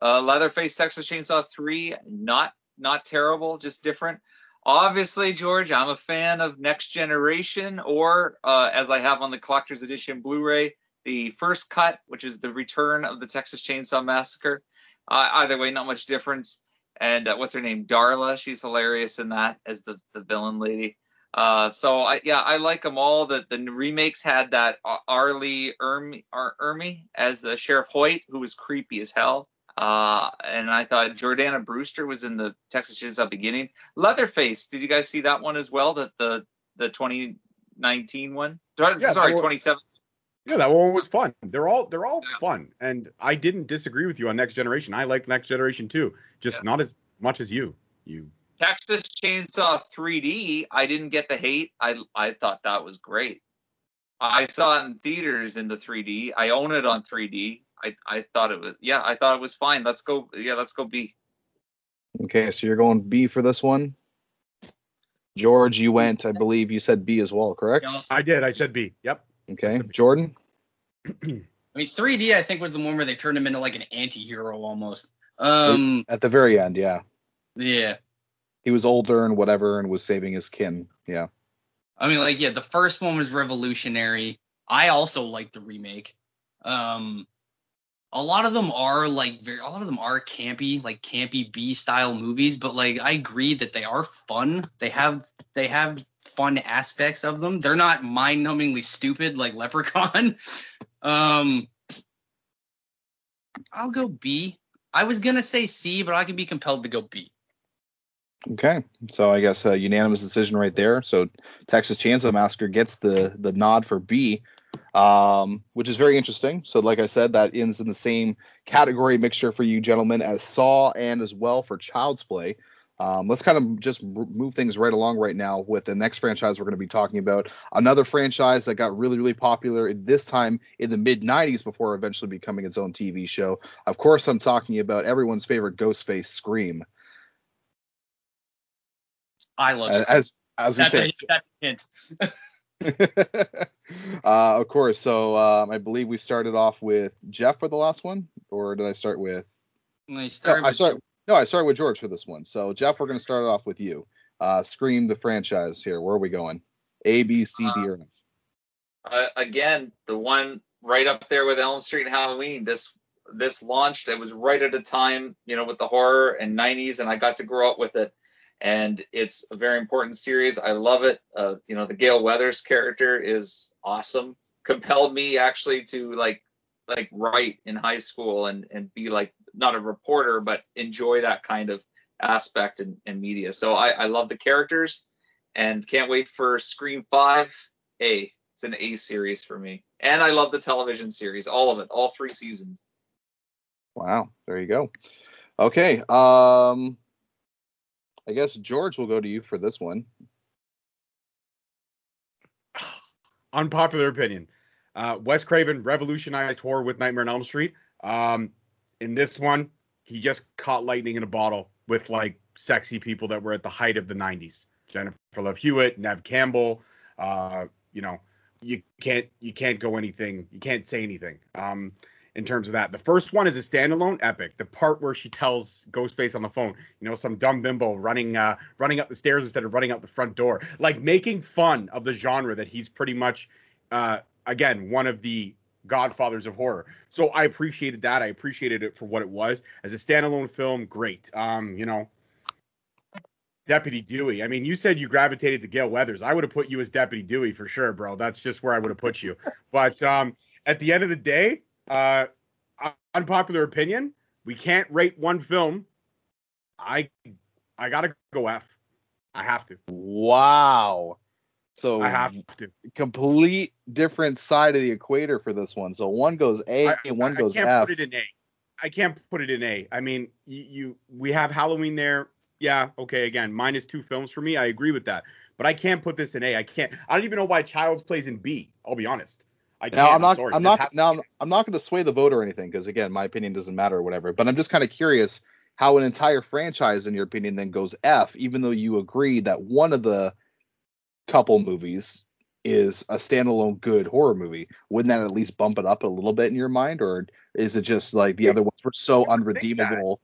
Uh, 0.00 0.20
Leatherface 0.22 0.76
Texas 0.76 1.08
Chainsaw 1.08 1.44
3, 1.44 1.94
not 2.08 2.52
not 2.82 3.04
terrible, 3.04 3.58
just 3.58 3.82
different. 3.82 4.20
Obviously, 4.64 5.32
George, 5.32 5.72
I'm 5.72 5.88
a 5.88 5.96
fan 5.96 6.40
of 6.40 6.60
Next 6.60 6.90
Generation, 6.90 7.80
or 7.80 8.36
uh, 8.44 8.70
as 8.72 8.90
I 8.90 8.98
have 8.98 9.22
on 9.22 9.30
the 9.30 9.38
collector's 9.38 9.82
edition 9.82 10.20
Blu-ray, 10.20 10.74
the 11.04 11.30
first 11.30 11.70
cut, 11.70 11.98
which 12.06 12.22
is 12.22 12.40
the 12.40 12.52
return 12.52 13.04
of 13.04 13.18
the 13.18 13.26
Texas 13.26 13.66
Chainsaw 13.66 14.04
Massacre. 14.04 14.62
Uh, 15.08 15.28
either 15.32 15.58
way, 15.58 15.70
not 15.70 15.86
much 15.86 16.06
difference. 16.06 16.62
And 17.00 17.26
uh, 17.26 17.36
what's 17.36 17.54
her 17.54 17.60
name? 17.60 17.86
Darla. 17.86 18.38
She's 18.38 18.60
hilarious 18.60 19.18
in 19.18 19.30
that 19.30 19.58
as 19.66 19.82
the 19.82 19.98
the 20.14 20.20
villain 20.20 20.60
lady. 20.60 20.96
Uh, 21.34 21.70
so 21.70 22.02
I, 22.02 22.20
yeah, 22.22 22.40
I 22.40 22.58
like 22.58 22.82
them 22.82 22.98
all. 22.98 23.26
The 23.26 23.44
the 23.48 23.58
remakes 23.58 24.22
had 24.22 24.52
that 24.52 24.76
Ar- 24.84 25.00
R. 25.08 25.34
Lee 25.34 25.72
Ermey, 25.80 26.24
Ar- 26.32 26.54
Ermey 26.60 27.06
as 27.14 27.40
the 27.40 27.56
Sheriff 27.56 27.88
Hoyt, 27.90 28.20
who 28.28 28.38
was 28.38 28.54
creepy 28.54 29.00
as 29.00 29.10
hell. 29.10 29.48
Uh, 29.76 30.30
and 30.44 30.70
I 30.70 30.84
thought 30.84 31.16
Jordana 31.16 31.64
Brewster 31.64 32.06
was 32.06 32.24
in 32.24 32.36
the 32.36 32.54
Texas 32.70 33.00
Chainsaw 33.00 33.30
beginning. 33.30 33.70
Leatherface, 33.96 34.68
did 34.68 34.82
you 34.82 34.88
guys 34.88 35.08
see 35.08 35.22
that 35.22 35.40
one 35.40 35.56
as 35.56 35.70
well? 35.70 35.94
That 35.94 36.10
the 36.18 36.46
the 36.76 36.88
2019 36.88 38.34
one? 38.34 38.60
Sorry, 38.78 39.00
Yeah, 39.00 39.12
sorry 39.12 39.34
that 39.34 39.40
27. 39.40 39.78
Yeah, 40.46 40.56
that 40.56 40.70
one 40.70 40.92
was 40.92 41.06
fun. 41.06 41.34
They're 41.42 41.68
all 41.68 41.86
they're 41.86 42.04
all 42.04 42.22
Yeah. 42.22 42.38
fun, 42.38 42.72
and 42.80 43.08
I 43.20 43.34
didn't 43.34 43.66
disagree 43.66 44.06
with 44.06 44.18
you 44.18 44.28
on 44.28 44.36
Next 44.36 44.54
Generation. 44.54 44.92
I 44.92 45.04
like 45.04 45.28
Next 45.28 45.48
Generation 45.48 45.88
too, 45.88 46.14
just 46.40 46.58
Yeah. 46.58 46.62
not 46.64 46.80
as 46.80 46.94
much 47.20 47.40
as 47.40 47.50
you. 47.52 47.74
You 48.04 48.30
Texas 48.58 49.02
Chainsaw 49.02 49.80
3D, 49.96 50.66
I 50.70 50.86
didn't 50.86 51.10
get 51.10 51.28
the 51.28 51.36
hate. 51.36 51.72
I 51.80 52.00
I 52.14 52.32
thought 52.32 52.62
that 52.64 52.84
was 52.84 52.98
great. 52.98 53.42
I 54.20 54.46
saw 54.46 54.80
it 54.80 54.86
in 54.86 54.94
theaters 54.98 55.56
in 55.56 55.66
the 55.66 55.76
3D. 55.76 56.32
I 56.36 56.50
own 56.50 56.70
it 56.70 56.86
on 56.86 57.02
3D. 57.02 57.62
I 57.82 57.96
I 58.06 58.24
thought 58.34 58.52
it 58.52 58.60
was 58.60 58.74
yeah, 58.80 59.02
I 59.04 59.14
thought 59.14 59.36
it 59.36 59.40
was 59.40 59.54
fine. 59.54 59.82
Let's 59.82 60.02
go 60.02 60.28
yeah, 60.34 60.54
let's 60.54 60.72
go 60.72 60.84
B. 60.84 61.14
Okay, 62.24 62.50
so 62.50 62.66
you're 62.66 62.76
going 62.76 63.00
B 63.00 63.26
for 63.26 63.42
this 63.42 63.62
one. 63.62 63.94
George, 65.36 65.78
you 65.78 65.92
went, 65.92 66.26
I 66.26 66.32
believe 66.32 66.70
you 66.70 66.78
said 66.78 67.06
B 67.06 67.20
as 67.20 67.32
well, 67.32 67.54
correct? 67.54 67.88
I 68.10 68.20
did. 68.20 68.44
I 68.44 68.50
said 68.50 68.72
B. 68.72 68.92
Yep. 69.02 69.24
Okay, 69.52 69.80
Jordan. 69.90 70.36
I 71.06 71.78
mean, 71.78 71.86
3D 71.86 72.34
I 72.34 72.42
think 72.42 72.60
was 72.60 72.74
the 72.74 72.84
one 72.84 72.96
where 72.96 73.06
they 73.06 73.14
turned 73.14 73.38
him 73.38 73.46
into 73.46 73.58
like 73.58 73.74
an 73.74 73.84
anti-hero 73.92 74.60
almost. 74.60 75.12
Um, 75.38 76.04
At 76.08 76.20
the 76.20 76.28
very 76.28 76.58
end, 76.58 76.76
yeah. 76.76 77.00
yeah. 77.56 77.96
He 78.62 78.70
was 78.70 78.84
older 78.84 79.24
and 79.24 79.36
whatever 79.36 79.80
and 79.80 79.88
was 79.88 80.04
saving 80.04 80.34
his 80.34 80.48
kin. 80.48 80.88
Yeah. 81.06 81.28
I 81.98 82.08
mean, 82.08 82.18
like, 82.18 82.40
yeah, 82.40 82.50
the 82.50 82.60
first 82.60 83.00
one 83.00 83.16
was 83.16 83.32
revolutionary. 83.32 84.38
I 84.68 84.88
also 84.88 85.24
like 85.24 85.50
the 85.52 85.60
remake. 85.60 86.14
Um, 86.64 87.26
a 88.12 88.22
lot 88.22 88.46
of 88.46 88.52
them 88.52 88.70
are 88.70 89.08
like 89.08 89.40
very, 89.40 89.58
a 89.58 89.64
lot 89.64 89.80
of 89.80 89.86
them 89.86 89.98
are 89.98 90.20
campy, 90.20 90.82
like 90.82 91.00
campy 91.00 91.50
B 91.50 91.74
style 91.74 92.14
movies. 92.14 92.58
But 92.58 92.74
like, 92.74 93.00
I 93.00 93.12
agree 93.12 93.54
that 93.54 93.72
they 93.72 93.84
are 93.84 94.04
fun. 94.04 94.64
They 94.78 94.90
have 94.90 95.24
they 95.54 95.68
have 95.68 96.04
fun 96.18 96.58
aspects 96.58 97.24
of 97.24 97.40
them. 97.40 97.60
They're 97.60 97.76
not 97.76 98.04
mind 98.04 98.46
numbingly 98.46 98.84
stupid 98.84 99.38
like 99.38 99.54
Leprechaun. 99.54 100.36
um, 101.02 101.66
I'll 103.72 103.92
go 103.92 104.08
B. 104.08 104.58
I 104.92 105.04
was 105.04 105.20
gonna 105.20 105.42
say 105.42 105.66
C, 105.66 106.02
but 106.02 106.14
I 106.14 106.24
can 106.24 106.36
be 106.36 106.44
compelled 106.46 106.82
to 106.82 106.90
go 106.90 107.00
B. 107.00 107.30
Okay, 108.50 108.84
so 109.08 109.30
I 109.30 109.40
guess 109.40 109.64
a 109.64 109.78
unanimous 109.78 110.20
decision 110.20 110.56
right 110.56 110.74
there. 110.74 111.00
So 111.00 111.28
Texas 111.66 111.96
Chainsaw 111.96 112.32
Massacre 112.32 112.68
gets 112.68 112.96
the 112.96 113.34
the 113.38 113.52
nod 113.52 113.86
for 113.86 113.98
B, 113.98 114.42
um, 114.94 115.64
which 115.72 115.88
is 115.88 115.96
very 115.96 116.16
interesting. 116.16 116.62
So 116.64 116.80
like 116.80 116.98
I 116.98 117.06
said, 117.06 117.32
that 117.32 117.54
ends 117.54 117.80
in 117.80 117.88
the 117.88 117.94
same 117.94 118.36
category 118.66 119.18
mixture 119.18 119.52
for 119.52 119.62
you 119.62 119.80
gentlemen 119.80 120.22
as 120.22 120.42
Saw 120.42 120.90
and 120.90 121.22
as 121.22 121.34
well 121.34 121.62
for 121.62 121.76
Child's 121.78 122.22
Play. 122.22 122.56
Um, 122.98 123.26
let's 123.26 123.42
kind 123.42 123.58
of 123.58 123.80
just 123.80 124.02
move 124.02 124.54
things 124.54 124.78
right 124.78 124.92
along 124.92 125.18
right 125.18 125.34
now 125.34 125.60
with 125.60 125.86
the 125.86 125.94
next 125.94 126.18
franchise 126.18 126.58
we're 126.60 126.66
going 126.66 126.72
to 126.72 126.76
be 126.76 126.86
talking 126.86 127.18
about. 127.18 127.50
Another 127.72 128.04
franchise 128.04 128.66
that 128.66 128.74
got 128.74 128.96
really, 128.96 129.16
really 129.16 129.34
popular 129.34 129.92
this 129.92 130.24
time 130.24 130.60
in 130.78 130.90
the 130.90 130.98
mid 130.98 131.22
90s 131.22 131.64
before 131.64 131.94
eventually 131.94 132.28
becoming 132.28 132.64
its 132.64 132.78
own 132.78 132.92
TV 132.92 133.28
show. 133.28 133.60
Of 133.86 133.96
course, 133.98 134.28
I'm 134.28 134.38
talking 134.38 134.78
about 134.78 135.04
everyone's 135.04 135.46
favorite 135.46 135.76
Ghostface 135.76 136.26
Scream. 136.26 136.84
I 139.56 139.72
love. 139.72 139.90
As, 139.90 140.02
as, 140.02 140.32
as 140.58 140.78
we 140.78 140.84
that's, 140.84 140.92
say, 140.92 141.08
a, 141.08 141.26
that's 141.28 141.82
a 142.20 142.26
hint. 142.80 143.66
uh, 144.24 144.60
of 144.60 144.68
course. 144.68 144.98
So 144.98 145.36
um, 145.36 145.70
I 145.70 145.78
believe 145.78 146.08
we 146.08 146.18
started 146.18 146.54
off 146.54 146.80
with 146.82 147.12
Jeff 147.30 147.58
for 147.58 147.68
the 147.68 147.76
last 147.76 148.04
one, 148.04 148.28
or 148.50 148.76
did 148.76 148.86
I 148.86 148.92
start 148.92 149.18
with? 149.18 149.44
When 150.06 150.18
I 150.18 150.22
No, 150.22 150.28
started 150.28 150.64
I 150.64 150.68
with 150.68 150.76
start. 150.76 151.00
No, 151.28 151.34
I 151.34 151.44
started 151.44 151.66
with 151.66 151.76
George 151.76 152.00
for 152.00 152.08
this 152.08 152.26
one. 152.26 152.44
So 152.44 152.72
Jeff, 152.72 152.98
we're 152.98 153.06
going 153.06 153.18
to 153.18 153.22
start 153.22 153.44
it 153.44 153.48
off 153.48 153.66
with 153.66 153.80
you. 153.80 154.06
Uh, 154.40 154.62
Scream 154.62 155.06
the 155.06 155.14
franchise 155.14 155.82
here. 155.82 156.00
Where 156.00 156.16
are 156.16 156.18
we 156.18 156.28
going? 156.28 156.62
A, 157.04 157.22
B, 157.22 157.44
C, 157.44 157.70
D, 157.70 157.86
or 157.88 157.94
F? 157.94 158.06
uh, 159.04 159.26
again, 159.36 159.92
the 160.06 160.18
one 160.18 160.60
right 160.82 161.06
up 161.06 161.28
there 161.28 161.46
with 161.46 161.58
Elm 161.58 161.80
Street 161.80 162.06
and 162.06 162.14
Halloween. 162.14 162.64
This 162.64 162.96
this 163.34 163.62
launched. 163.62 164.08
It 164.08 164.18
was 164.18 164.32
right 164.32 164.62
at 164.62 164.74
a 164.74 164.80
time, 164.80 165.36
you 165.46 165.56
know, 165.56 165.64
with 165.64 165.78
the 165.78 165.86
horror 165.86 166.32
and 166.32 166.58
90s, 166.58 166.98
and 166.98 167.08
I 167.08 167.16
got 167.16 167.36
to 167.36 167.44
grow 167.44 167.70
up 167.70 167.78
with 167.78 167.96
it. 167.96 168.12
And 168.64 169.02
it's 169.12 169.44
a 169.50 169.56
very 169.56 169.78
important 169.78 170.16
series. 170.16 170.56
I 170.56 170.70
love 170.70 171.02
it. 171.02 171.20
Uh, 171.36 171.56
you 171.66 171.74
know, 171.74 171.86
the 171.86 171.96
Gale 171.96 172.22
Weathers 172.22 172.60
character 172.60 173.18
is 173.18 173.74
awesome. 173.82 174.36
Compelled 174.64 175.12
me 175.12 175.36
actually 175.36 175.82
to 175.86 176.12
like 176.12 176.44
like 176.86 177.08
write 177.12 177.58
in 177.64 177.74
high 177.74 177.98
school 177.98 178.46
and 178.46 178.66
and 178.70 178.94
be 178.94 179.10
like 179.10 179.34
not 179.52 179.74
a 179.74 179.80
reporter, 179.80 180.40
but 180.40 180.62
enjoy 180.76 181.22
that 181.22 181.42
kind 181.42 181.70
of 181.70 181.82
aspect 182.20 182.78
in, 182.78 182.98
in 183.04 183.20
media. 183.20 183.52
So 183.52 183.74
I, 183.74 183.88
I 183.88 184.06
love 184.06 184.28
the 184.28 184.36
characters 184.36 185.08
and 185.56 185.86
can't 185.86 186.08
wait 186.08 186.28
for 186.28 186.60
Scream 186.60 187.04
Five. 187.10 187.52
A 188.00 188.32
It's 188.54 188.62
an 188.62 188.76
A 188.78 188.94
series 188.96 189.44
for 189.44 189.58
me, 189.58 189.82
and 189.98 190.22
I 190.22 190.30
love 190.30 190.52
the 190.52 190.60
television 190.60 191.10
series, 191.10 191.48
all 191.48 191.72
of 191.72 191.80
it, 191.80 191.88
all 191.90 192.08
three 192.08 192.28
seasons. 192.28 192.86
Wow, 193.96 194.28
there 194.46 194.60
you 194.60 194.68
go. 194.68 194.90
Okay, 195.58 196.02
um, 196.08 196.96
I 198.28 198.32
guess 198.32 198.54
George 198.54 198.98
will 198.98 199.06
go 199.06 199.20
to 199.20 199.28
you 199.28 199.40
for 199.40 199.58
this 199.58 199.80
one. 199.80 200.04
Unpopular 203.52 204.08
opinion. 204.08 204.48
Uh, 204.94 205.18
Wes 205.22 205.44
Craven 205.44 205.82
revolutionized 205.82 206.60
horror 206.60 206.82
with 206.82 206.98
Nightmare 206.98 207.22
on 207.22 207.28
Elm 207.28 207.42
Street. 207.42 207.72
Um, 208.04 208.50
in 209.00 209.14
this 209.14 209.38
one, 209.38 209.70
he 210.02 210.20
just 210.20 210.54
caught 210.56 210.84
lightning 210.84 211.16
in 211.16 211.22
a 211.22 211.26
bottle 211.26 211.70
with 211.88 212.10
like 212.10 212.38
sexy 212.54 212.98
people 212.98 213.28
that 213.28 213.42
were 213.42 213.52
at 213.52 213.62
the 213.62 213.68
height 213.68 213.96
of 213.96 214.08
the 214.08 214.14
90s. 214.14 214.66
Jennifer 214.88 215.16
Love 215.38 215.56
Hewitt, 215.56 215.98
Neve 215.98 216.22
Campbell. 216.22 216.82
Uh, 217.18 217.66
you 217.92 218.02
know, 218.02 218.20
you 218.60 218.82
can't 219.00 219.26
you 219.40 219.52
can't 219.52 219.78
go 219.78 219.96
anything. 219.96 220.46
You 220.50 220.60
can't 220.60 220.84
say 220.84 221.02
anything. 221.02 221.38
Um, 221.54 221.92
in 222.34 222.44
terms 222.44 222.68
of 222.68 222.72
that. 222.72 222.92
The 222.92 222.98
first 222.98 223.32
one 223.32 223.46
is 223.46 223.56
a 223.56 223.60
standalone 223.60 224.18
epic. 224.22 224.56
The 224.56 224.64
part 224.64 225.02
where 225.02 225.14
she 225.14 225.28
tells 225.28 225.86
Ghostface 225.90 226.34
on 226.34 226.42
the 226.42 226.48
phone, 226.48 226.74
you 227.00 227.08
know, 227.08 227.14
some 227.14 227.36
dumb 227.36 227.60
bimbo 227.60 227.94
running 227.94 228.36
uh, 228.36 228.56
running 228.78 229.00
up 229.00 229.08
the 229.08 229.14
stairs 229.14 229.44
instead 229.44 229.64
of 229.64 229.74
running 229.74 229.90
out 229.90 230.00
the 230.00 230.08
front 230.08 230.34
door, 230.34 230.62
like 230.78 231.00
making 231.00 231.42
fun 231.42 231.88
of 231.90 232.04
the 232.04 232.12
genre 232.12 232.54
that 232.54 232.68
he's 232.68 232.88
pretty 232.88 233.14
much, 233.14 233.48
uh, 233.90 234.18
again, 234.46 234.90
one 234.90 235.06
of 235.06 235.20
the 235.20 235.54
godfathers 235.86 236.46
of 236.46 236.54
horror. 236.54 236.86
So 237.10 237.28
I 237.28 237.44
appreciated 237.44 238.02
that. 238.02 238.22
I 238.22 238.26
appreciated 238.26 238.82
it 238.82 238.96
for 238.96 239.04
what 239.04 239.22
it 239.22 239.28
was 239.28 239.62
as 239.84 239.92
a 239.92 239.96
standalone 239.96 240.50
film. 240.50 240.86
Great. 240.86 241.30
Um, 241.34 241.76
you 241.76 241.86
know. 241.86 242.08
Deputy 243.68 244.02
Dewey. 244.02 244.42
I 244.42 244.48
mean, 244.48 244.64
you 244.64 244.74
said 244.74 244.98
you 244.98 245.06
gravitated 245.06 245.60
to 245.60 245.68
Gale 245.68 245.88
Weathers. 245.88 246.20
I 246.20 246.32
would 246.32 246.42
have 246.42 246.52
put 246.52 246.68
you 246.68 246.80
as 246.80 246.88
Deputy 246.88 247.22
Dewey 247.22 247.52
for 247.52 247.68
sure, 247.68 247.92
bro. 247.92 248.16
That's 248.16 248.40
just 248.40 248.60
where 248.60 248.74
I 248.74 248.80
would 248.80 248.90
have 248.90 248.98
put 248.98 249.22
you. 249.22 249.36
But 249.70 250.02
um, 250.02 250.36
at 250.66 250.80
the 250.80 250.92
end 250.92 251.04
of 251.04 251.10
the 251.10 251.16
day, 251.16 251.62
uh, 251.88 252.26
unpopular 253.14 253.62
opinion, 253.62 254.12
we 254.44 254.54
can't 254.54 254.88
rate 254.90 255.18
one 255.18 255.40
film. 255.40 255.86
I 256.78 257.08
I 257.78 257.88
gotta 257.90 258.14
go 258.32 258.48
F. 258.48 258.64
I 259.34 259.42
have 259.42 259.64
to. 259.66 259.78
Wow. 259.88 261.18
So 261.74 262.02
I 262.02 262.08
have 262.08 262.34
to. 262.56 262.70
complete 262.94 263.72
different 263.92 264.38
side 264.38 264.76
of 264.76 264.82
the 264.82 264.90
equator 264.90 265.38
for 265.38 265.52
this 265.52 265.74
one. 265.74 265.94
So 265.94 266.08
one 266.08 266.36
goes 266.36 266.62
A 266.66 266.88
I, 266.88 266.96
and 267.06 267.16
one 267.16 267.32
I 267.32 267.40
goes 267.40 267.54
can't 267.54 267.68
F. 267.68 267.88
put 267.88 267.98
it 267.98 268.00
in 268.00 268.14
A. 268.14 268.24
I 268.82 268.88
can't 268.88 269.18
put 269.30 269.40
it 269.40 269.50
in 269.50 269.62
A. 269.62 269.86
I 269.90 270.00
mean, 270.00 270.28
you, 270.46 270.62
you 270.62 270.96
we 271.08 271.32
have 271.32 271.50
Halloween 271.50 271.94
there. 271.94 272.28
Yeah, 272.60 272.90
okay. 272.98 273.26
Again, 273.26 273.52
minus 273.52 273.86
two 273.86 274.02
films 274.02 274.30
for 274.30 274.40
me. 274.40 274.56
I 274.56 274.66
agree 274.66 274.90
with 274.92 275.04
that. 275.06 275.24
But 275.56 275.66
I 275.66 275.74
can't 275.74 276.02
put 276.02 276.16
this 276.16 276.34
in 276.34 276.42
A. 276.42 276.56
I 276.56 276.62
can't. 276.62 276.92
I 277.08 277.16
don't 277.16 277.24
even 277.24 277.36
know 277.36 277.44
why 277.44 277.62
Child's 277.62 278.02
Plays 278.02 278.26
in 278.26 278.36
B. 278.36 278.70
I'll 278.86 278.94
be 278.94 279.06
honest. 279.06 279.46
I 279.82 279.90
can't. 279.90 279.96
Now 279.96 280.10
I'm 280.12 280.20
not. 280.20 280.36
sorry. 280.36 280.54
I'm 280.54 280.62
not. 280.62 280.94
Now 280.94 281.12
I'm, 281.12 281.20
I'm 281.40 281.48
not 281.48 281.66
going 281.66 281.72
to 281.72 281.78
sway 281.80 282.04
the 282.04 282.12
vote 282.12 282.32
or 282.32 282.42
anything 282.42 282.70
because 282.70 282.86
again, 282.86 283.10
my 283.10 283.24
opinion 283.24 283.52
doesn't 283.52 283.74
matter 283.74 283.96
or 283.96 284.02
whatever. 284.02 284.32
But 284.32 284.46
I'm 284.46 284.56
just 284.56 284.70
kind 284.70 284.84
of 284.84 284.90
curious 284.90 285.40
how 285.76 285.98
an 285.98 286.04
entire 286.04 286.40
franchise, 286.40 287.06
in 287.06 287.14
your 287.14 287.24
opinion, 287.24 287.56
then 287.56 287.70
goes 287.70 287.94
F, 288.04 288.36
even 288.36 288.62
though 288.62 288.70
you 288.70 288.98
agree 288.98 289.40
that 289.40 289.60
one 289.60 289.92
of 289.92 290.02
the 290.02 290.34
couple 291.26 291.58
movies 291.58 292.24
is 292.64 293.04
a 293.08 293.16
standalone 293.16 293.80
good 293.80 294.06
horror 294.06 294.34
movie. 294.34 294.68
Wouldn't 294.88 295.08
that 295.08 295.22
at 295.22 295.32
least 295.32 295.56
bump 295.56 295.78
it 295.78 295.86
up 295.86 296.04
a 296.04 296.06
little 296.06 296.32
bit 296.32 296.46
in 296.46 296.54
your 296.54 296.68
mind, 296.68 297.02
or 297.02 297.26
is 297.54 297.74
it 297.74 297.82
just 297.82 298.14
like 298.14 298.36
the 298.36 298.44
Yeah, 298.44 298.50
other 298.50 298.62
ones 298.62 298.80
were 298.84 298.92
so 298.94 299.24
you 299.24 299.30
would 299.30 299.54
think 299.54 299.78
that. 299.78 299.92
unredeemable? 299.92 300.20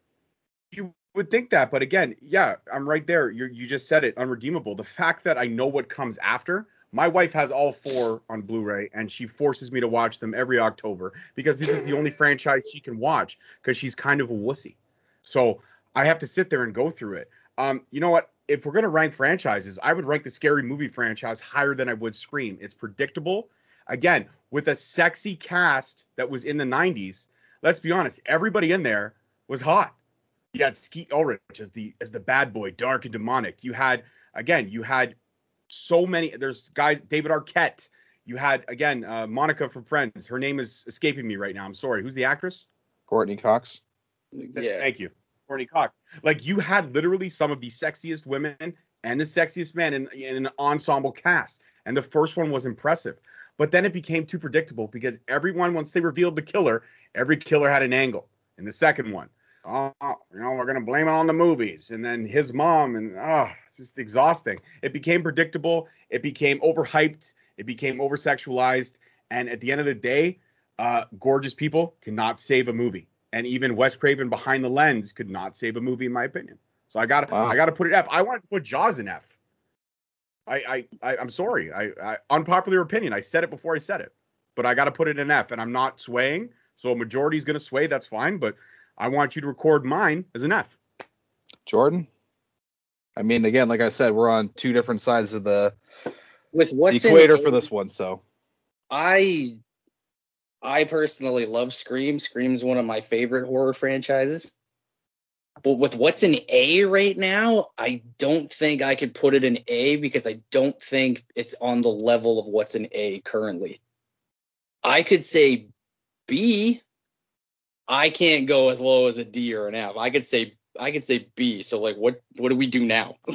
You 0.71 0.95
would 1.15 1.31
think 1.31 1.51
that, 1.51 1.73
but 1.73 1.83
again, 1.83 2.15
yeah, 2.21 2.57
I'm 2.73 2.89
right 2.89 3.07
there. 3.07 3.31
You 3.31 3.47
you 3.47 3.67
just 3.67 3.89
said 3.89 4.05
it, 4.05 4.17
unredeemable. 4.17 4.77
The 4.77 4.85
fact 4.85 5.25
that 5.25 5.37
I 5.37 5.47
know 5.47 5.67
what 5.67 5.89
comes 5.89 6.19
after. 6.19 6.69
My 6.93 7.09
wife 7.09 7.33
has 7.35 7.51
all 7.51 7.73
four 7.73 8.23
on 8.31 8.43
Blu-ray, 8.43 8.91
and 8.95 9.11
she 9.11 9.27
forces 9.27 9.71
me 9.71 9.81
to 9.81 9.89
watch 9.89 10.21
them 10.21 10.35
every 10.35 10.59
October 10.59 11.13
because 11.35 11.59
this 11.59 11.69
is 11.69 11.85
the 11.85 11.97
only 11.97 12.11
franchise 12.23 12.69
she 12.73 12.81
can 12.81 12.99
watch 12.99 13.39
because 13.61 13.77
she's 13.77 13.95
kind 13.95 14.21
of 14.21 14.31
a 14.31 14.35
wussy. 14.35 14.77
So 15.23 15.61
I 15.95 16.07
have 16.07 16.19
to 16.19 16.27
sit 16.27 16.49
there 16.49 16.65
and 16.65 16.75
go 16.75 16.91
through 16.91 17.19
it. 17.19 17.31
Um, 17.59 17.83
you 17.91 18.01
know 18.01 18.11
what? 18.11 18.31
If 18.47 18.65
we're 18.65 18.73
gonna 18.73 18.89
rank 18.89 19.13
franchises, 19.13 19.79
I 19.83 19.93
would 19.93 20.07
rank 20.07 20.23
the 20.23 20.31
Scary 20.31 20.63
Movie 20.63 20.89
franchise 20.89 21.41
higher 21.41 21.75
than 21.75 21.89
I 21.89 21.95
would 21.95 22.17
Scream. 22.17 22.57
It's 22.61 22.73
predictable. 22.73 23.49
Again, 23.87 24.27
with 24.51 24.69
a 24.69 24.75
sexy 24.75 25.37
cast 25.37 26.07
that 26.17 26.31
was 26.31 26.45
in 26.45 26.57
the 26.57 26.65
90s. 26.65 27.27
Let's 27.63 27.81
be 27.81 27.93
honest, 27.93 28.21
everybody 28.25 28.73
in 28.73 28.83
there 28.83 29.15
was 29.49 29.61
hot. 29.61 29.95
You 30.53 30.65
had 30.65 30.77
Skeet 30.77 31.13
Ulrich 31.13 31.61
as 31.61 31.71
the 31.71 31.95
as 32.01 32.11
the 32.11 32.21
bad 32.21 32.53
boy, 32.53 32.71
dark 32.71 33.05
and 33.05 33.13
demonic. 33.13 33.59
You 33.63 33.73
had 33.73 34.05
again, 34.35 34.69
you 34.69 34.83
had 34.83 35.15
so 35.69 36.07
many. 36.07 36.35
There's 36.37 36.71
guys, 36.71 37.01
David 37.01 37.31
Arquette. 37.31 37.89
You 38.25 38.37
had 38.37 38.65
again 38.69 39.05
uh, 39.05 39.27
Monica 39.27 39.69
from 39.69 39.85
Friends. 39.85 40.27
Her 40.27 40.39
name 40.39 40.59
is 40.59 40.85
escaping 40.87 41.27
me 41.27 41.37
right 41.37 41.55
now. 41.55 41.65
I'm 41.65 41.75
sorry. 41.75 42.03
Who's 42.03 42.15
the 42.15 42.25
actress? 42.25 42.67
Courteney 43.07 43.37
Cox. 43.37 43.81
Yeah. 44.33 44.79
Thank 44.79 44.99
you, 44.99 45.11
Courteney 45.47 45.67
Cox. 45.67 45.97
Like 46.23 46.45
you 46.45 46.59
had 46.59 46.95
literally 46.95 47.29
some 47.29 47.51
of 47.51 47.61
the 47.61 47.69
sexiest 47.69 48.27
women 48.27 48.75
and 49.05 49.21
the 49.21 49.25
sexiest 49.25 49.75
men 49.75 49.95
in, 49.95 50.09
in 50.13 50.47
an 50.47 50.49
ensemble 50.59 51.13
cast, 51.13 51.63
and 51.87 51.97
the 51.97 52.03
first 52.03 52.37
one 52.37 52.51
was 52.51 52.67
impressive. 52.67 53.19
But 53.57 53.71
then 53.71 53.85
it 53.85 53.93
became 53.93 54.25
too 54.25 54.39
predictable 54.39 54.87
because 54.87 55.19
everyone, 55.27 55.75
once 55.75 55.93
they 55.93 56.01
revealed 56.01 56.37
the 56.37 56.43
killer, 56.43 56.83
every 57.15 57.37
killer 57.37 57.69
had 57.69 57.83
an 57.83 57.93
angle. 57.93 58.29
In 58.57 58.65
the 58.65 58.73
second 58.73 59.13
one, 59.13 59.29
oh, 59.65 59.93
you 60.03 60.41
know, 60.41 60.53
we're 60.53 60.67
gonna 60.67 60.81
blame 60.81 61.09
it 61.09 61.13
on 61.13 61.27
the 61.27 61.33
movies, 61.33 61.91
and 61.91 62.05
then 62.05 62.27
his 62.27 62.53
mom, 62.53 62.97
and 62.97 63.17
oh, 63.17 63.51
just 63.79 63.99
exhausting. 63.99 64.61
It 64.83 64.93
became 64.93 65.23
predictable. 65.23 65.89
It 66.11 66.23
became 66.23 66.61
overhyped. 66.61 67.33
It 67.57 67.65
became 67.65 67.99
oversexualized. 67.99 68.99
And 69.31 69.49
at 69.49 69.61
the 69.61 69.73
end 69.73 69.81
of 69.81 69.87
the 69.87 69.95
day, 69.95 70.41
uh, 70.79 71.05
gorgeous 71.19 71.55
people 71.55 71.95
cannot 72.03 72.39
save 72.39 72.69
a 72.69 72.73
movie. 72.73 73.09
And 73.33 73.47
even 73.47 73.77
Wes 73.77 73.97
Craven 73.97 74.29
behind 74.29 74.65
the 74.65 74.69
lens 74.71 75.13
could 75.13 75.31
not 75.31 75.57
save 75.57 75.77
a 75.77 75.81
movie, 75.81 76.07
in 76.07 76.13
my 76.13 76.25
opinion. 76.25 76.59
So 76.89 76.99
I 76.99 77.07
got 77.07 77.31
Wow. 77.31 77.47
I 77.47 77.57
got 77.57 77.67
to 77.67 77.73
put 77.73 77.87
it 77.87 77.93
F. 77.93 78.07
I 78.11 78.23
wanted 78.23 78.43
to 78.43 78.49
put 78.49 78.63
Jaws 78.63 78.99
in 78.99 79.09
F. 79.09 79.27
I 80.47 80.57
I, 80.57 80.87
I 81.03 81.17
I'm 81.19 81.29
sorry. 81.29 81.73
I, 81.73 81.91
I 82.03 82.17
unpopular 82.31 82.81
opinion. 82.81 83.13
I 83.13 83.21
said 83.21 83.45
it 83.45 83.51
before 83.51 83.75
I 83.75 83.79
said 83.79 84.01
it, 84.01 84.13
but 84.55 84.67
I 84.67 84.75
got 84.75 84.87
to 84.87 84.93
put 84.93 85.09
it 85.09 85.19
in 85.19 85.31
F. 85.31 85.51
And 85.53 85.61
I'm 85.61 85.73
not 85.73 86.01
swaying. 86.01 86.51
So 86.77 86.93
a 86.93 86.97
majority 86.97 87.37
is 87.37 87.45
going 87.45 87.55
to 87.55 87.61
sway. 87.61 87.87
That's 87.87 88.07
fine. 88.07 88.39
But 88.39 88.57
I 88.97 89.09
want 89.09 89.37
you 89.37 89.43
to 89.43 89.49
record 89.49 89.85
mine 89.85 90.25
as 90.35 90.43
an 90.43 90.53
F. 90.53 90.79
Jordan. 91.67 92.09
I 93.17 93.23
mean, 93.23 93.45
again, 93.45 93.69
like 93.69 93.81
I 93.81 93.89
said, 93.89 94.13
we're 94.13 94.31
on 94.31 94.51
two 94.51 94.73
different 94.73 95.01
sides 95.01 95.33
of 95.33 95.45
the 95.45 95.75
With 96.53 96.71
what's 96.71 97.05
in 97.05 97.11
equator 97.11 97.37
for 97.37 97.51
this 97.51 97.71
one. 97.71 97.91
So 97.91 98.23
I 98.91 99.59
I 100.63 100.85
personally 100.85 101.47
love 101.47 101.73
Scream. 101.73 102.19
Scream's 102.19 102.65
one 102.65 102.79
of 102.79 102.85
my 102.87 103.01
favorite 103.01 103.47
horror 103.47 103.73
franchises. 103.73 104.57
But 105.63 105.79
with 105.79 105.97
what's 105.97 106.23
in 106.23 106.37
A 106.49 106.85
right 106.85 107.17
now, 107.17 107.67
I 107.77 108.03
don't 108.19 108.49
think 108.49 108.83
I 108.83 108.95
could 108.95 109.15
put 109.15 109.35
it 109.35 109.45
in 109.45 109.59
A 109.67 109.97
because 109.97 110.27
I 110.27 110.41
don't 110.53 110.81
think 110.81 111.25
it's 111.35 111.55
on 111.61 111.81
the 111.81 111.89
level 111.89 112.39
of 112.39 112.47
what's 112.47 112.77
in 112.77 112.89
A 112.93 113.21
currently. 113.21 113.81
I 114.85 115.03
could 115.03 115.25
say 115.25 115.69
B. 116.29 116.81
I 117.89 118.11
can't 118.11 118.47
go 118.47 118.69
as 118.69 118.81
low 118.81 119.09
as 119.09 119.19
a 119.19 119.25
D 119.25 119.55
or 119.55 119.67
an 119.67 119.75
F. 119.75 119.97
I 119.97 120.11
could 120.11 120.25
say 120.25 120.58
I 120.79 120.91
could 120.93 121.05
say 121.05 121.29
B. 121.35 121.63
So 121.63 121.81
like 121.81 121.97
what 121.97 122.21
what 122.37 122.51
do 122.51 122.57
we 122.57 122.67
do 122.67 122.85
now? 122.85 123.17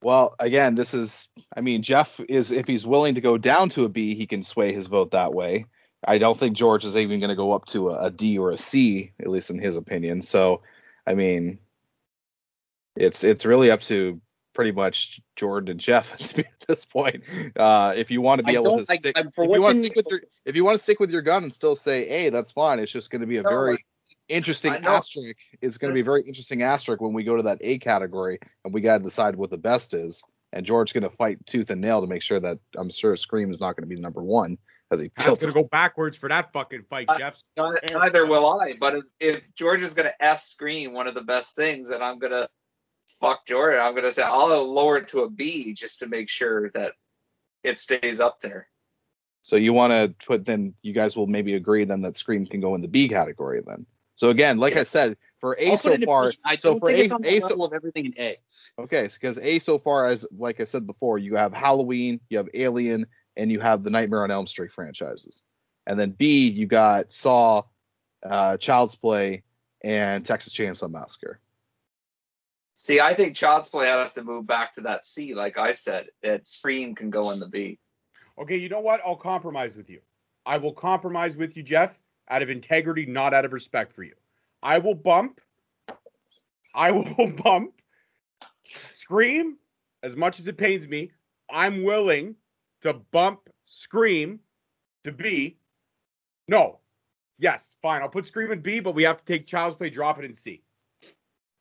Well, 0.00 0.36
again, 0.38 0.74
this 0.76 0.94
is, 0.94 1.28
I 1.56 1.60
mean, 1.60 1.82
Jeff 1.82 2.20
is, 2.28 2.52
if 2.52 2.68
he's 2.68 2.86
willing 2.86 3.16
to 3.16 3.20
go 3.20 3.36
down 3.36 3.68
to 3.70 3.84
a 3.84 3.88
B, 3.88 4.14
he 4.14 4.26
can 4.26 4.44
sway 4.44 4.72
his 4.72 4.86
vote 4.86 5.10
that 5.10 5.34
way. 5.34 5.66
I 6.06 6.18
don't 6.18 6.38
think 6.38 6.56
George 6.56 6.84
is 6.84 6.96
even 6.96 7.18
going 7.18 7.30
to 7.30 7.36
go 7.36 7.52
up 7.52 7.66
to 7.66 7.90
a, 7.90 8.04
a 8.06 8.10
D 8.10 8.38
or 8.38 8.52
a 8.52 8.56
C, 8.56 9.12
at 9.18 9.26
least 9.26 9.50
in 9.50 9.58
his 9.58 9.76
opinion. 9.76 10.22
So, 10.22 10.62
I 11.04 11.14
mean, 11.14 11.58
it's 12.94 13.24
it's 13.24 13.44
really 13.44 13.72
up 13.72 13.80
to 13.82 14.20
pretty 14.54 14.70
much 14.70 15.20
Jordan 15.34 15.72
and 15.72 15.80
Jeff 15.80 16.12
at 16.38 16.46
this 16.68 16.84
point. 16.84 17.24
Uh, 17.56 17.94
if 17.96 18.12
you 18.12 18.20
want 18.20 18.38
to 18.38 18.44
be 18.44 18.52
I 18.52 18.60
able 18.60 18.78
to 18.78 18.84
stick, 18.84 19.16
I- 19.16 19.22
if 19.22 19.36
you 19.36 19.60
want 19.60 19.76
to 19.76 19.82
stick 19.82 19.96
with 19.96 20.06
your, 20.08 20.20
if 20.44 20.54
you 20.54 20.64
want 20.64 20.76
to 20.76 20.82
stick 20.82 21.00
with 21.00 21.10
your 21.10 21.22
gun 21.22 21.42
and 21.42 21.52
still 21.52 21.74
say 21.74 22.26
A, 22.26 22.30
that's 22.30 22.52
fine. 22.52 22.78
It's 22.78 22.92
just 22.92 23.10
going 23.10 23.22
to 23.22 23.26
be 23.26 23.38
a 23.38 23.42
No, 23.42 23.48
very 23.48 23.84
interesting 24.28 24.74
asterisk. 24.74 25.38
It's 25.60 25.78
going 25.78 25.90
to 25.90 25.94
be 25.94 26.00
a 26.00 26.04
very 26.04 26.22
interesting 26.22 26.62
asterisk 26.62 27.00
when 27.00 27.12
we 27.12 27.24
go 27.24 27.36
to 27.36 27.42
that 27.44 27.58
A 27.60 27.78
category 27.78 28.38
and 28.64 28.72
we 28.72 28.80
got 28.80 28.98
to 28.98 29.04
decide 29.04 29.36
what 29.36 29.50
the 29.50 29.58
best 29.58 29.94
is. 29.94 30.22
And 30.52 30.64
George's 30.64 30.92
going 30.92 31.08
to 31.08 31.14
fight 31.16 31.44
tooth 31.46 31.70
and 31.70 31.80
nail 31.80 32.00
to 32.00 32.06
make 32.06 32.22
sure 32.22 32.40
that 32.40 32.58
I'm 32.76 32.90
sure 32.90 33.16
Scream 33.16 33.50
is 33.50 33.60
not 33.60 33.76
going 33.76 33.88
to 33.88 33.94
be 33.94 34.00
number 34.00 34.22
one 34.22 34.58
as 34.90 35.00
he 35.00 35.08
Pat's 35.08 35.24
tilts. 35.26 35.40
gonna 35.42 35.52
go 35.52 35.64
backwards 35.64 36.16
for 36.16 36.28
that 36.28 36.52
fucking 36.52 36.84
fight, 36.88 37.06
I- 37.08 37.18
Jeff. 37.18 37.42
Not- 37.56 37.78
Neither 37.92 38.26
will 38.26 38.60
I. 38.60 38.74
But 38.80 38.94
if, 38.94 39.04
if 39.20 39.42
George 39.54 39.82
is 39.82 39.94
gonna 39.94 40.12
F 40.20 40.40
Scream, 40.40 40.92
one 40.92 41.06
of 41.06 41.14
the 41.14 41.22
best 41.22 41.54
things, 41.54 41.90
then 41.90 42.02
I'm 42.02 42.18
gonna 42.18 42.48
fuck 43.20 43.46
Jordan. 43.46 43.80
I'm 43.80 43.94
gonna 43.94 44.12
say 44.12 44.22
I'll 44.22 44.72
lower 44.72 44.98
it 44.98 45.08
to 45.08 45.20
a 45.22 45.30
B 45.30 45.74
just 45.74 46.00
to 46.00 46.06
make 46.08 46.28
sure 46.28 46.70
that 46.70 46.92
it 47.62 47.78
stays 47.78 48.20
up 48.20 48.40
there. 48.40 48.68
So 49.42 49.56
you 49.56 49.72
want 49.72 49.92
to 49.92 50.14
put 50.26 50.44
then 50.44 50.74
you 50.82 50.92
guys 50.92 51.16
will 51.16 51.26
maybe 51.26 51.54
agree 51.54 51.84
then 51.84 52.02
that 52.02 52.16
Scream 52.16 52.46
can 52.46 52.60
go 52.60 52.74
in 52.74 52.80
the 52.80 52.88
B 52.88 53.08
category 53.08 53.62
then. 53.64 53.86
So 54.18 54.30
again, 54.30 54.58
like 54.58 54.76
I 54.76 54.82
said, 54.82 55.16
for 55.38 55.56
A 55.60 55.66
I'll 55.66 55.78
put 55.78 56.00
so 56.00 56.04
far, 56.04 56.30
B. 56.30 56.38
I 56.44 56.56
so 56.56 56.70
don't 56.70 56.80
for 56.80 56.88
think 56.88 56.98
A, 56.98 57.04
it's 57.04 57.12
on 57.12 57.22
the 57.22 57.36
A 57.36 57.40
so, 57.40 57.64
of 57.64 57.72
everything 57.72 58.06
in 58.06 58.14
A. 58.18 58.36
Okay, 58.76 59.08
because 59.12 59.38
A 59.38 59.60
so 59.60 59.78
far 59.78 60.06
as 60.06 60.26
like 60.36 60.60
I 60.60 60.64
said 60.64 60.88
before, 60.88 61.20
you 61.20 61.36
have 61.36 61.54
Halloween, 61.54 62.18
you 62.28 62.38
have 62.38 62.48
Alien, 62.52 63.06
and 63.36 63.52
you 63.52 63.60
have 63.60 63.84
the 63.84 63.90
Nightmare 63.90 64.24
on 64.24 64.32
Elm 64.32 64.48
Street 64.48 64.72
franchises. 64.72 65.44
And 65.86 65.96
then 65.96 66.10
B, 66.10 66.48
you 66.48 66.66
got 66.66 67.12
Saw, 67.12 67.62
uh, 68.24 68.56
Child's 68.56 68.96
Play, 68.96 69.44
and 69.84 70.26
Texas 70.26 70.52
Chainsaw 70.52 70.90
Massacre. 70.90 71.38
See, 72.74 72.98
I 72.98 73.14
think 73.14 73.36
Child's 73.36 73.68
Play 73.68 73.86
has 73.86 74.14
to 74.14 74.24
move 74.24 74.48
back 74.48 74.72
to 74.72 74.80
that 74.80 75.04
C, 75.04 75.34
like 75.34 75.58
I 75.58 75.70
said. 75.70 76.08
That 76.24 76.44
Scream 76.44 76.96
can 76.96 77.10
go 77.10 77.30
in 77.30 77.38
the 77.38 77.46
B. 77.46 77.78
Okay, 78.36 78.56
you 78.56 78.68
know 78.68 78.80
what? 78.80 79.00
I'll 79.06 79.14
compromise 79.14 79.76
with 79.76 79.88
you. 79.88 80.00
I 80.44 80.56
will 80.56 80.72
compromise 80.72 81.36
with 81.36 81.56
you, 81.56 81.62
Jeff, 81.62 81.96
out 82.30 82.42
of 82.42 82.50
integrity, 82.50 83.06
not 83.06 83.34
out 83.34 83.44
of 83.44 83.52
respect 83.52 83.92
for 83.92 84.02
you. 84.02 84.14
I 84.62 84.78
will 84.78 84.94
bump. 84.94 85.40
I 86.74 86.90
will 87.18 87.32
bump. 87.42 87.72
Scream, 88.90 89.56
as 90.02 90.16
much 90.16 90.38
as 90.38 90.48
it 90.48 90.56
pains 90.56 90.86
me, 90.86 91.10
I'm 91.50 91.82
willing 91.82 92.36
to 92.82 92.94
bump 92.94 93.48
Scream 93.64 94.40
to 95.04 95.12
B. 95.12 95.56
No. 96.48 96.80
Yes, 97.38 97.76
fine. 97.82 98.02
I'll 98.02 98.08
put 98.08 98.26
Scream 98.26 98.50
in 98.50 98.60
B, 98.60 98.80
but 98.80 98.94
we 98.94 99.04
have 99.04 99.16
to 99.18 99.24
take 99.24 99.46
Child's 99.46 99.76
Play, 99.76 99.90
drop 99.90 100.18
it 100.18 100.24
in 100.24 100.34
C. 100.34 100.62